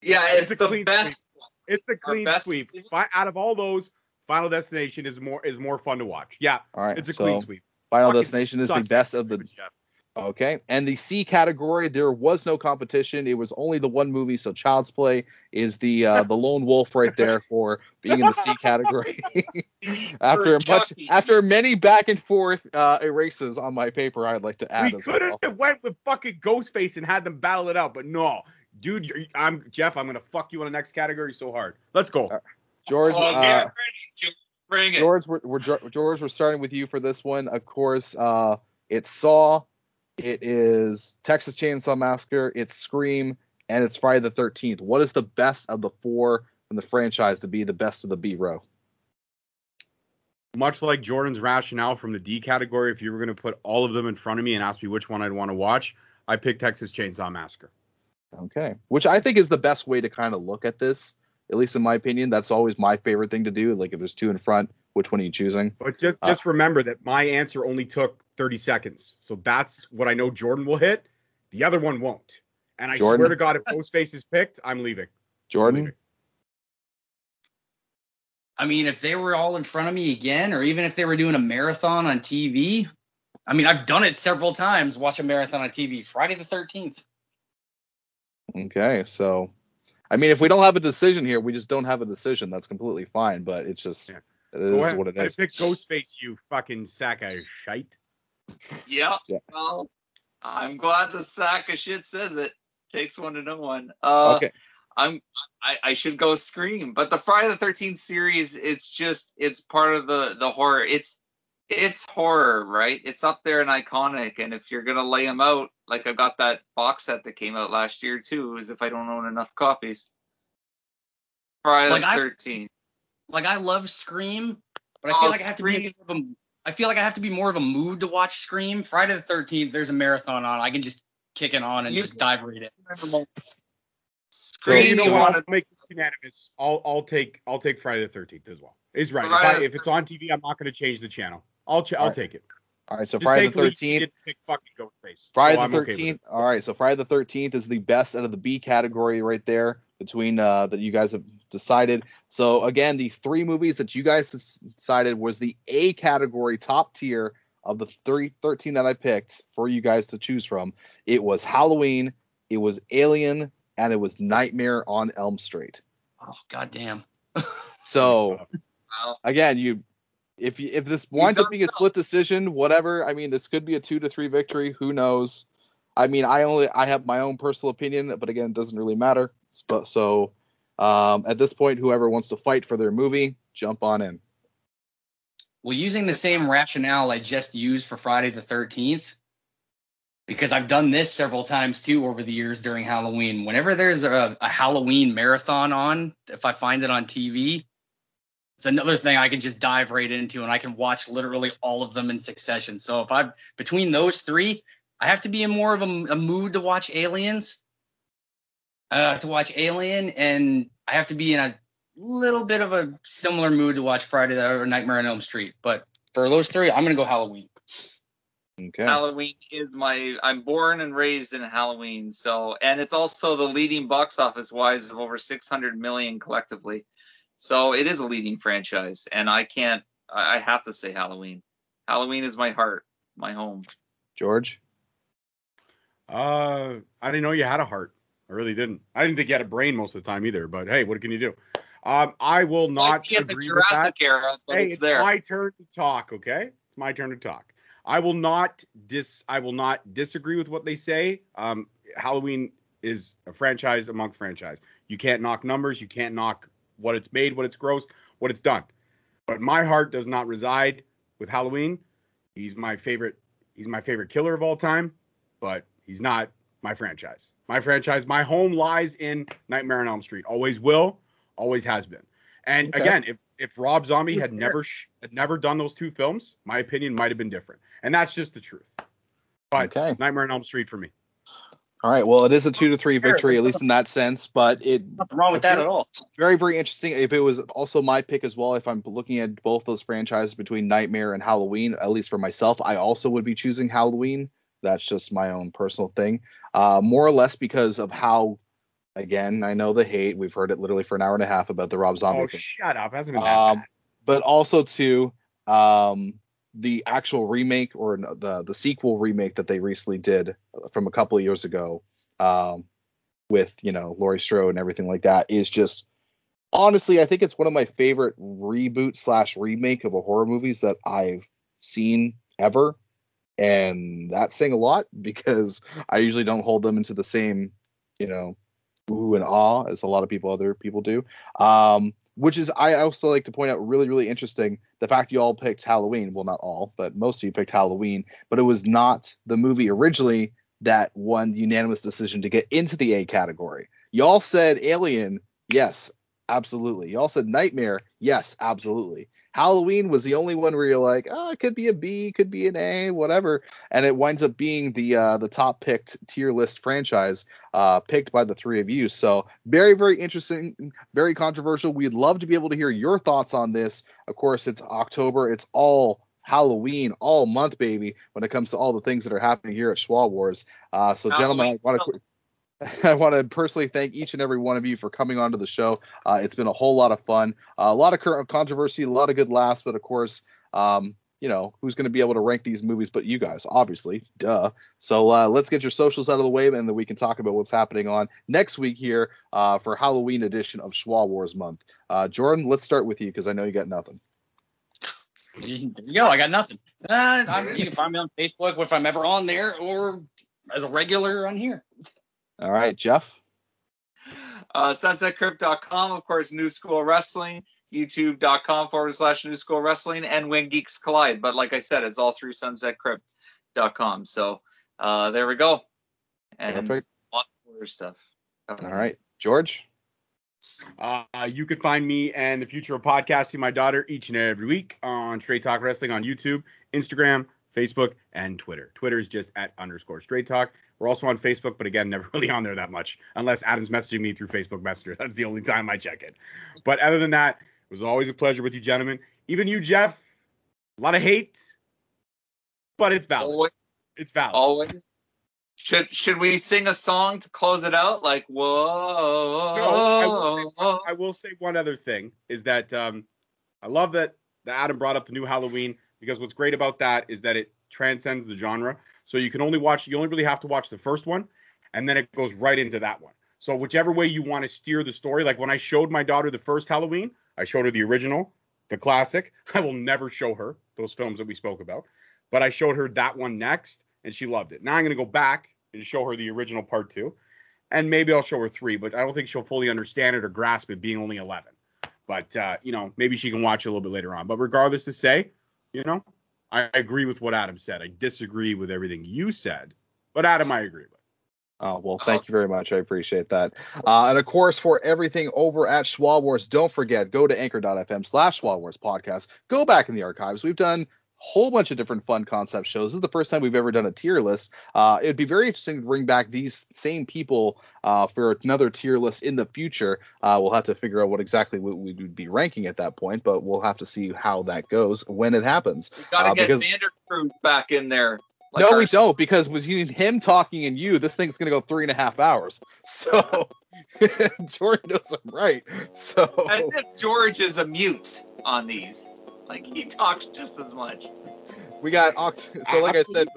[0.00, 1.26] Yeah, It's it's, a the clean best.
[1.68, 2.70] It's a clean best- sweep.
[2.90, 3.92] Fi- out of all those,
[4.26, 6.36] Final Destination is more is more fun to watch.
[6.40, 6.96] Yeah, All right.
[6.98, 7.62] it's a so clean sweep.
[7.90, 9.44] Final Fucking Destination is the best of the.
[10.14, 10.60] Okay.
[10.68, 13.26] And the C category, there was no competition.
[13.26, 14.36] It was only the one movie.
[14.36, 18.32] So Child's Play is the uh, the lone wolf right there for being in the
[18.32, 19.18] C category.
[20.20, 24.70] after much after many back and forth uh, erases on my paper, I'd like to
[24.70, 25.38] add We as could well.
[25.42, 28.42] have went with fucking Ghostface and had them battle it out, but no,
[28.80, 29.10] dude.
[29.34, 29.96] I'm Jeff.
[29.96, 31.76] I'm gonna fuck you on the next category so hard.
[31.94, 32.26] Let's go.
[32.26, 32.40] Uh,
[32.86, 33.72] George, Oh, uh, get ready.
[34.16, 34.34] George.
[34.68, 34.98] Bring it.
[34.98, 37.48] George, we're, we're George, we're starting with you for this one.
[37.48, 38.56] Of course, uh,
[38.88, 39.62] it's Saw,
[40.18, 43.36] it is Texas Chainsaw Massacre, it's Scream,
[43.68, 44.80] and it's Friday the 13th.
[44.80, 48.10] What is the best of the four in the franchise to be the best of
[48.10, 48.62] the B row?
[50.54, 53.94] Much like Jordan's rationale from the D category, if you were gonna put all of
[53.94, 55.96] them in front of me and ask me which one I'd want to watch,
[56.28, 57.70] I picked Texas Chainsaw Massacre.
[58.38, 61.14] Okay, which I think is the best way to kind of look at this,
[61.50, 62.28] at least in my opinion.
[62.28, 63.74] That's always my favorite thing to do.
[63.74, 65.74] Like if there's two in front, which one are you choosing?
[65.78, 70.14] But just Uh, remember that my answer only took 30 seconds, so that's what I
[70.14, 71.04] know Jordan will hit.
[71.50, 72.40] The other one won't.
[72.78, 73.20] And I Jordan?
[73.20, 75.06] swear to God, if Ghostface is picked, I'm leaving.
[75.48, 75.92] Jordan?
[78.56, 81.04] I mean, if they were all in front of me again, or even if they
[81.04, 82.88] were doing a marathon on TV,
[83.46, 84.96] I mean, I've done it several times.
[84.96, 86.04] Watch a marathon on TV.
[86.06, 87.04] Friday the 13th.
[88.54, 89.52] Okay, so
[90.10, 92.50] I mean, if we don't have a decision here, we just don't have a decision.
[92.50, 93.44] That's completely fine.
[93.44, 94.20] But it's just Yeah.
[94.52, 94.96] It Go is ahead.
[94.98, 95.36] what it I is.
[95.36, 97.96] picked Ghostface, you fucking sack of shite.
[98.86, 99.18] Yep.
[99.28, 99.38] Yeah.
[99.52, 99.90] Well,
[100.42, 102.52] I'm glad the sack of shit says it.
[102.92, 103.90] Takes one to know one.
[104.02, 104.50] Uh, okay,
[104.96, 105.20] I'm
[105.62, 109.94] I, I should go scream, but the Friday the Thirteenth series, it's just it's part
[109.94, 110.84] of the the horror.
[110.84, 111.18] It's
[111.70, 113.00] it's horror, right?
[113.02, 114.38] It's up there and iconic.
[114.38, 117.56] And if you're gonna lay them out, like I've got that box set that came
[117.56, 120.10] out last year too, as if I don't own enough copies.
[121.62, 122.70] Friday Like, the Thirteenth.
[123.32, 124.58] Like I love Scream,
[125.02, 126.22] but I Oh, feel like I have to be more of a,
[126.64, 128.82] I feel like I have to be more of a mood to watch Scream.
[128.82, 130.60] Friday the 13th, there's a marathon on.
[130.60, 131.02] I can just
[131.34, 132.72] kick it on and You- just dive read it.
[134.30, 134.86] Scream.
[134.86, 135.20] you know you what?
[135.20, 136.50] wanna- I'll make this unanimous.
[136.58, 138.76] I'll I'll take I'll take Friday the Thirteenth as well.
[138.94, 139.24] He's right.
[139.26, 141.42] If, I, if it's on TV, I'm not going to change the channel.
[141.66, 142.14] I'll ch- I'll Alright.
[142.14, 142.42] take it.
[142.88, 143.08] all right.
[143.08, 144.00] So Just Friday the Thirteenth.
[144.00, 144.36] didn't pick.
[144.46, 145.92] Friday so the I'm okay.
[145.92, 146.20] Thirteenth.
[146.30, 149.44] All right, so Friday the Thirteenth is the best out of the B category right
[149.46, 152.04] there between uh, that you guys have decided.
[152.28, 157.34] So again, the three movies that you guys decided was the A category top tier
[157.64, 160.72] of the three, 13 that I picked for you guys to choose from.
[161.06, 162.12] It was Halloween,
[162.50, 165.80] it was Alien, and it was Nightmare on Elm Street.
[166.20, 167.04] Oh goddamn.
[167.92, 168.46] So
[169.22, 169.82] again, you
[170.38, 173.06] if you if this winds up done being a split decision, whatever.
[173.06, 174.74] I mean, this could be a two to three victory.
[174.78, 175.44] Who knows?
[175.94, 178.94] I mean, I only I have my own personal opinion, but again, it doesn't really
[178.94, 179.30] matter.
[179.68, 180.32] But so
[180.78, 184.20] um, at this point, whoever wants to fight for their movie, jump on in.
[185.62, 189.16] Well, using the same rationale I just used for Friday the 13th,
[190.26, 193.44] because I've done this several times too over the years during Halloween.
[193.44, 197.64] Whenever there's a, a Halloween marathon on, if I find it on TV,
[198.56, 201.82] it's another thing I can just dive right into and I can watch literally all
[201.82, 202.78] of them in succession.
[202.78, 204.62] So if I between those three,
[205.00, 207.62] I have to be in more of a, a mood to watch Aliens,
[208.92, 211.54] uh, to watch Alien, and I have to be in a
[211.96, 215.54] little bit of a similar mood to watch Friday the or Nightmare on Elm Street.
[215.62, 217.48] But for those three, I'm gonna go Halloween.
[218.60, 218.84] Okay.
[218.84, 223.88] Halloween is my I'm born and raised in Halloween, so and it's also the leading
[223.88, 226.84] box office wise of over 600 million collectively.
[227.36, 229.82] So it is a leading franchise, and I can't
[230.12, 231.42] I I have to say Halloween.
[231.88, 232.84] Halloween is my heart,
[233.16, 233.62] my home.
[234.16, 234.60] George.
[236.10, 237.94] Uh, I didn't know you had a heart.
[238.32, 238.80] I really didn't.
[238.94, 240.48] I didn't think you had a brain most of the time either.
[240.48, 241.34] But hey, what can you do?
[241.84, 243.94] Um, I will not Might be in the agree with that.
[244.00, 246.12] Era, but hey, it's it's my turn to talk.
[246.14, 247.52] Okay, it's my turn to talk.
[247.84, 249.22] I will not dis.
[249.28, 251.20] I will not disagree with what they say.
[251.34, 252.52] Um, Halloween
[252.82, 254.62] is a franchise among franchise.
[254.88, 255.80] You can't knock numbers.
[255.82, 256.48] You can't knock
[256.78, 257.86] what it's made, what it's gross,
[258.18, 258.64] what it's done.
[259.26, 260.84] But my heart does not reside
[261.18, 261.78] with Halloween.
[262.34, 263.18] He's my favorite.
[263.54, 264.94] He's my favorite killer of all time.
[265.38, 266.30] But he's not
[266.62, 267.30] my franchise.
[267.48, 270.24] My franchise, my home lies in Nightmare on Elm Street.
[270.24, 270.98] Always will,
[271.36, 272.04] always has been.
[272.44, 272.80] And Okay.
[272.80, 276.58] again, if if Rob Zombie had never sh- had never done those two films, my
[276.58, 277.60] opinion might have been different.
[277.82, 278.70] And that's just the truth.
[279.50, 279.96] But Okay.
[279.98, 280.90] Nightmare on Elm Street for me.
[281.84, 282.06] All right.
[282.06, 284.28] Well, it is a two to three victory, at least in that sense.
[284.28, 285.88] But it Nothing wrong with that at all.
[286.16, 289.42] very very interesting if it was also my pick as well if i'm looking at
[289.42, 293.34] both those franchises between nightmare and halloween at least for myself i also would be
[293.34, 294.30] choosing halloween
[294.62, 296.20] that's just my own personal thing
[296.54, 298.38] uh, more or less because of how
[298.96, 301.48] again i know the hate we've heard it literally for an hour and a half
[301.50, 302.92] about the rob zombie Oh, thing shut up.
[302.92, 303.66] Hasn't been that um, bad.
[304.04, 305.12] but also to
[305.46, 306.14] um,
[306.54, 310.36] the actual remake or the the sequel remake that they recently did
[310.72, 311.82] from a couple of years ago
[312.20, 312.64] um,
[313.30, 315.86] with you know Laurie Strode and everything like that is just
[316.52, 320.60] honestly I think it's one of my favorite reboot slash remake of a horror movies
[320.60, 321.26] that I've
[321.60, 322.74] seen ever
[323.38, 327.52] and that's saying a lot because I usually don't hold them into the same
[327.98, 328.36] you know
[328.90, 331.04] ooh and ah, as a lot of people other people do.
[331.38, 335.20] Um, which is I also like to point out really really interesting the fact you
[335.20, 336.12] all picked Halloween.
[336.12, 339.70] Well, not all, but most of you picked Halloween, but it was not the movie
[339.70, 340.32] originally
[340.62, 343.68] that won unanimous decision to get into the A category.
[343.90, 345.20] Y'all said Alien,
[345.52, 345.90] yes,
[346.28, 346.90] absolutely.
[346.90, 349.08] Y'all said Nightmare, yes, absolutely.
[349.32, 352.30] Halloween was the only one where you're like, oh, it could be a B, could
[352.30, 356.32] be an A, whatever, and it winds up being the uh, the top picked tier
[356.32, 358.88] list franchise uh, picked by the three of you.
[358.88, 361.72] So very very interesting, very controversial.
[361.72, 363.84] We'd love to be able to hear your thoughts on this.
[364.06, 365.32] Of course, it's October.
[365.32, 369.18] It's all Halloween all month, baby, when it comes to all the things that are
[369.18, 370.46] happening here at Schwa Wars.
[370.72, 372.00] Uh, so, gentlemen, I want to.
[372.84, 375.46] I want to personally thank each and every one of you for coming onto the
[375.46, 375.80] show.
[376.04, 378.90] Uh, it's been a whole lot of fun, uh, a lot of current controversy, a
[378.90, 380.22] lot of good laughs, but of course,
[380.52, 383.46] um, you know, who's going to be able to rank these movies but you guys,
[383.48, 384.50] obviously, duh.
[384.78, 387.20] So uh, let's get your socials out of the way, and then we can talk
[387.20, 391.64] about what's happening on next week here uh, for Halloween edition of Schwa Wars Month.
[391.88, 394.00] Uh, Jordan, let's start with you because I know you got nothing.
[395.36, 396.08] There you go.
[396.08, 396.58] I got nothing.
[396.88, 400.02] Uh, you can find me on Facebook if I'm ever on there, or
[400.54, 401.64] as a regular on here.
[402.42, 403.20] All right, Jeff.
[404.52, 410.48] Uh, sunsetcrypt.com, of course, New School Wrestling, youtube.com forward slash New School Wrestling, and When
[410.48, 411.22] Geeks Collide.
[411.22, 414.06] But like I said, it's all through sunsetcrypt.com.
[414.06, 414.40] So
[414.80, 415.60] uh, there we go.
[416.36, 416.88] And Perfect.
[417.12, 417.96] lots of other stuff.
[418.48, 419.62] All right, George.
[420.80, 424.46] Uh, you can find me and the future of podcasting my daughter each and every
[424.46, 426.42] week on Straight Talk Wrestling on YouTube,
[426.74, 428.72] Instagram, Facebook, and Twitter.
[428.74, 430.52] Twitter is just at underscore Straight Talk.
[430.82, 434.00] We're also on Facebook, but again, never really on there that much unless Adam's messaging
[434.00, 434.96] me through Facebook Messenger.
[434.98, 436.16] That's the only time I check it.
[436.64, 438.98] But other than that, it was always a pleasure with you, gentlemen.
[439.28, 439.96] Even you, Jeff.
[440.78, 441.38] A lot of hate,
[442.78, 443.26] but it's valid.
[443.26, 443.50] Always.
[443.96, 444.34] It's valid.
[444.34, 444.72] Always.
[445.54, 448.02] Should should we sing a song to close it out?
[448.02, 449.54] Like whoa.
[449.56, 453.04] No, I, will say, I will say one other thing is that um,
[453.62, 457.04] I love that, that Adam brought up the new Halloween because what's great about that
[457.08, 458.78] is that it transcends the genre.
[459.12, 461.28] So you can only watch, you only really have to watch the first one,
[461.74, 463.12] and then it goes right into that one.
[463.40, 466.30] So whichever way you want to steer the story, like when I showed my daughter
[466.30, 468.32] the first Halloween, I showed her the original,
[468.70, 469.34] the classic.
[469.54, 471.84] I will never show her those films that we spoke about,
[472.30, 474.62] but I showed her that one next, and she loved it.
[474.62, 477.12] Now I'm gonna go back and show her the original part two,
[477.70, 480.30] and maybe I'll show her three, but I don't think she'll fully understand it or
[480.30, 481.52] grasp it being only 11.
[482.06, 484.26] But uh, you know, maybe she can watch it a little bit later on.
[484.26, 485.32] But regardless to say,
[485.74, 486.02] you know,
[486.52, 487.82] I agree with what Adam said.
[487.82, 489.74] I disagree with everything you said,
[490.12, 491.00] but Adam, I agree with.
[491.60, 492.72] Oh, well, thank you very much.
[492.72, 493.54] I appreciate that.
[493.86, 498.04] Uh, and of course, for everything over at Schwa Wars, don't forget, go to anchor.fm
[498.04, 499.28] slash Schwa Wars podcast.
[499.48, 500.42] Go back in the archives.
[500.42, 500.88] We've done
[501.24, 502.90] whole bunch of different fun concept shows.
[502.90, 504.52] This is the first time we've ever done a tier list.
[504.74, 508.98] Uh, it'd be very interesting to bring back these same people uh, for another tier
[508.98, 510.00] list in the future.
[510.20, 513.22] Uh, we'll have to figure out what exactly we would be ranking at that point,
[513.22, 515.92] but we'll have to see how that goes when it happens.
[515.96, 518.18] We gotta Uh, get because- back in there.
[518.52, 521.60] Like no, our- we don't, because between him talking and you, this thing's gonna go
[521.60, 522.60] three and a half hours.
[522.84, 523.48] So
[524.46, 525.62] Jordan knows I'm right.
[525.94, 529.08] So As if George is a mute on these.
[529.52, 531.08] Like he talks just as much.
[531.82, 533.28] we got Oct- so like I said,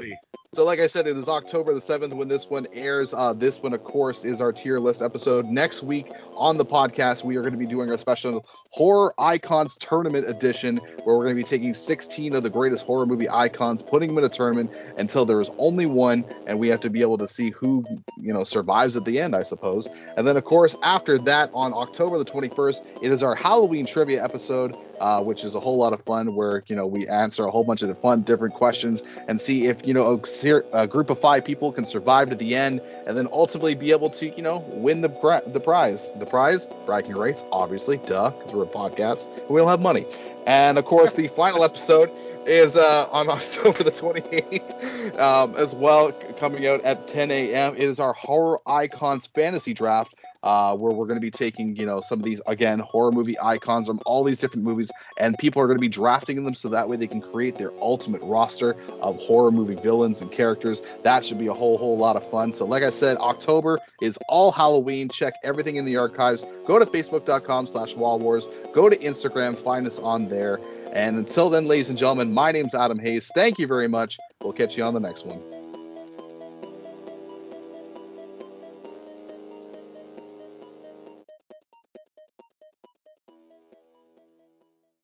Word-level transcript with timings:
So, 0.53 0.63
like 0.63 0.79
I 0.79 0.87
said, 0.87 1.07
it 1.07 1.17
is 1.17 1.27
October 1.27 1.73
the 1.73 1.81
7th 1.81 2.13
when 2.13 2.29
this 2.29 2.49
one 2.49 2.65
airs. 2.71 3.13
Uh, 3.13 3.33
this 3.33 3.61
one, 3.61 3.73
of 3.73 3.83
course, 3.83 4.23
is 4.23 4.39
our 4.39 4.53
tier 4.53 4.79
list 4.79 5.01
episode. 5.01 5.47
Next 5.47 5.83
week 5.83 6.09
on 6.37 6.57
the 6.57 6.63
podcast, 6.63 7.25
we 7.25 7.35
are 7.35 7.41
going 7.41 7.51
to 7.51 7.59
be 7.59 7.65
doing 7.65 7.91
our 7.91 7.97
special 7.97 8.47
Horror 8.75 9.13
Icons 9.17 9.77
Tournament 9.77 10.29
edition, 10.29 10.81
where 11.05 11.15
we're 11.15 11.23
going 11.23 11.37
to 11.37 11.41
be 11.41 11.47
taking 11.47 11.73
16 11.73 12.35
of 12.35 12.43
the 12.43 12.49
greatest 12.49 12.85
horror 12.85 13.05
movie 13.05 13.29
icons, 13.29 13.81
putting 13.81 14.09
them 14.09 14.17
in 14.17 14.25
a 14.25 14.29
tournament 14.29 14.69
until 14.97 15.25
there 15.25 15.39
is 15.39 15.49
only 15.57 15.85
one, 15.85 16.25
and 16.45 16.59
we 16.59 16.67
have 16.67 16.81
to 16.81 16.89
be 16.89 16.99
able 17.01 17.17
to 17.19 17.27
see 17.29 17.51
who, 17.51 17.85
you 18.17 18.33
know, 18.33 18.43
survives 18.43 18.97
at 18.97 19.05
the 19.05 19.21
end, 19.21 19.33
I 19.33 19.43
suppose. 19.43 19.87
And 20.17 20.27
then, 20.27 20.35
of 20.35 20.43
course, 20.43 20.75
after 20.83 21.17
that, 21.19 21.51
on 21.53 21.71
October 21.73 22.17
the 22.17 22.25
21st, 22.25 22.85
it 23.01 23.13
is 23.13 23.23
our 23.23 23.33
Halloween 23.33 23.85
trivia 23.85 24.21
episode, 24.21 24.75
uh, 24.99 25.23
which 25.23 25.45
is 25.45 25.55
a 25.55 25.59
whole 25.61 25.77
lot 25.77 25.93
of 25.93 26.01
fun, 26.01 26.35
where, 26.35 26.63
you 26.67 26.75
know, 26.75 26.85
we 26.85 27.07
answer 27.07 27.45
a 27.45 27.51
whole 27.51 27.63
bunch 27.63 27.81
of 27.81 27.97
fun, 28.01 28.23
different 28.23 28.55
questions 28.55 29.03
and 29.29 29.39
see 29.39 29.67
if, 29.67 29.87
you 29.87 29.93
know, 29.93 30.21
a, 30.21 30.61
a 30.73 30.85
group 30.85 31.09
of 31.09 31.17
five 31.17 31.45
people 31.45 31.71
can 31.71 31.85
survive 31.85 32.29
to 32.29 32.35
the 32.35 32.55
end 32.55 32.81
and 33.07 33.17
then 33.17 33.29
ultimately 33.31 33.73
be 33.73 33.91
able 33.91 34.09
to, 34.09 34.27
you 34.35 34.41
know, 34.41 34.57
win 34.73 34.99
the, 34.99 35.41
the 35.47 35.61
prize. 35.61 36.11
The 36.17 36.25
prize, 36.25 36.65
bragging 36.85 37.15
rights, 37.15 37.41
obviously, 37.53 37.97
duh, 38.05 38.31
because 38.31 38.53
we're 38.53 38.64
a 38.65 38.67
podcast. 38.71 39.27
and 39.39 39.49
We 39.49 39.59
don't 39.59 39.69
have 39.69 39.81
money. 39.81 40.05
And, 40.45 40.77
of 40.77 40.85
course, 40.85 41.13
the 41.13 41.27
final 41.27 41.63
episode 41.63 42.11
is 42.45 42.77
uh, 42.77 43.07
on 43.11 43.29
October 43.39 43.83
the 43.83 43.91
28th 43.91 45.19
um, 45.19 45.55
as 45.55 45.73
well, 45.75 46.11
coming 46.37 46.67
out 46.67 46.81
at 46.81 47.07
10 47.07 47.31
a.m. 47.31 47.75
It 47.75 47.83
is 47.83 47.99
our 47.99 48.13
Horror 48.13 48.59
Icons 48.67 49.25
Fantasy 49.27 49.73
Draft. 49.73 50.15
Uh, 50.45 50.75
where 50.75 50.93
we're 50.93 51.07
going 51.07 51.17
to 51.17 51.21
be 51.21 51.31
taking, 51.31 51.75
you 51.75 51.87
know, 51.87 52.01
some 52.01 52.19
of 52.19 52.23
these 52.23 52.39
again 52.45 52.77
horror 52.77 53.11
movie 53.11 53.35
icons 53.41 53.87
from 53.87 53.99
all 54.05 54.23
these 54.23 54.37
different 54.37 54.63
movies, 54.63 54.91
and 55.17 55.35
people 55.39 55.59
are 55.59 55.65
going 55.65 55.77
to 55.77 55.81
be 55.81 55.89
drafting 55.89 56.45
them 56.45 56.53
so 56.53 56.69
that 56.69 56.87
way 56.87 56.95
they 56.95 57.07
can 57.07 57.19
create 57.19 57.57
their 57.57 57.71
ultimate 57.81 58.21
roster 58.21 58.75
of 59.01 59.17
horror 59.17 59.51
movie 59.51 59.73
villains 59.73 60.21
and 60.21 60.31
characters. 60.31 60.83
That 61.01 61.25
should 61.25 61.39
be 61.39 61.47
a 61.47 61.53
whole 61.53 61.79
whole 61.79 61.97
lot 61.97 62.15
of 62.15 62.29
fun. 62.29 62.53
So, 62.53 62.65
like 62.65 62.83
I 62.83 62.91
said, 62.91 63.17
October 63.17 63.79
is 64.03 64.19
all 64.29 64.51
Halloween. 64.51 65.09
Check 65.09 65.33
everything 65.43 65.77
in 65.77 65.85
the 65.85 65.97
archives. 65.97 66.45
Go 66.67 66.77
to 66.77 66.85
facebook.com/slash 66.85 67.95
Wall 67.95 68.19
Wars. 68.19 68.47
Go 68.71 68.87
to 68.87 68.95
Instagram. 68.97 69.57
Find 69.57 69.87
us 69.87 69.97
on 69.97 70.29
there. 70.29 70.59
And 70.93 71.17
until 71.17 71.49
then, 71.49 71.67
ladies 71.67 71.89
and 71.89 71.97
gentlemen, 71.97 72.31
my 72.31 72.51
name's 72.51 72.75
Adam 72.75 72.99
Hayes. 72.99 73.31
Thank 73.35 73.57
you 73.57 73.67
very 73.67 73.87
much. 73.87 74.17
We'll 74.41 74.53
catch 74.53 74.77
you 74.77 74.83
on 74.83 74.93
the 74.93 74.99
next 74.99 75.25
one. 75.25 75.54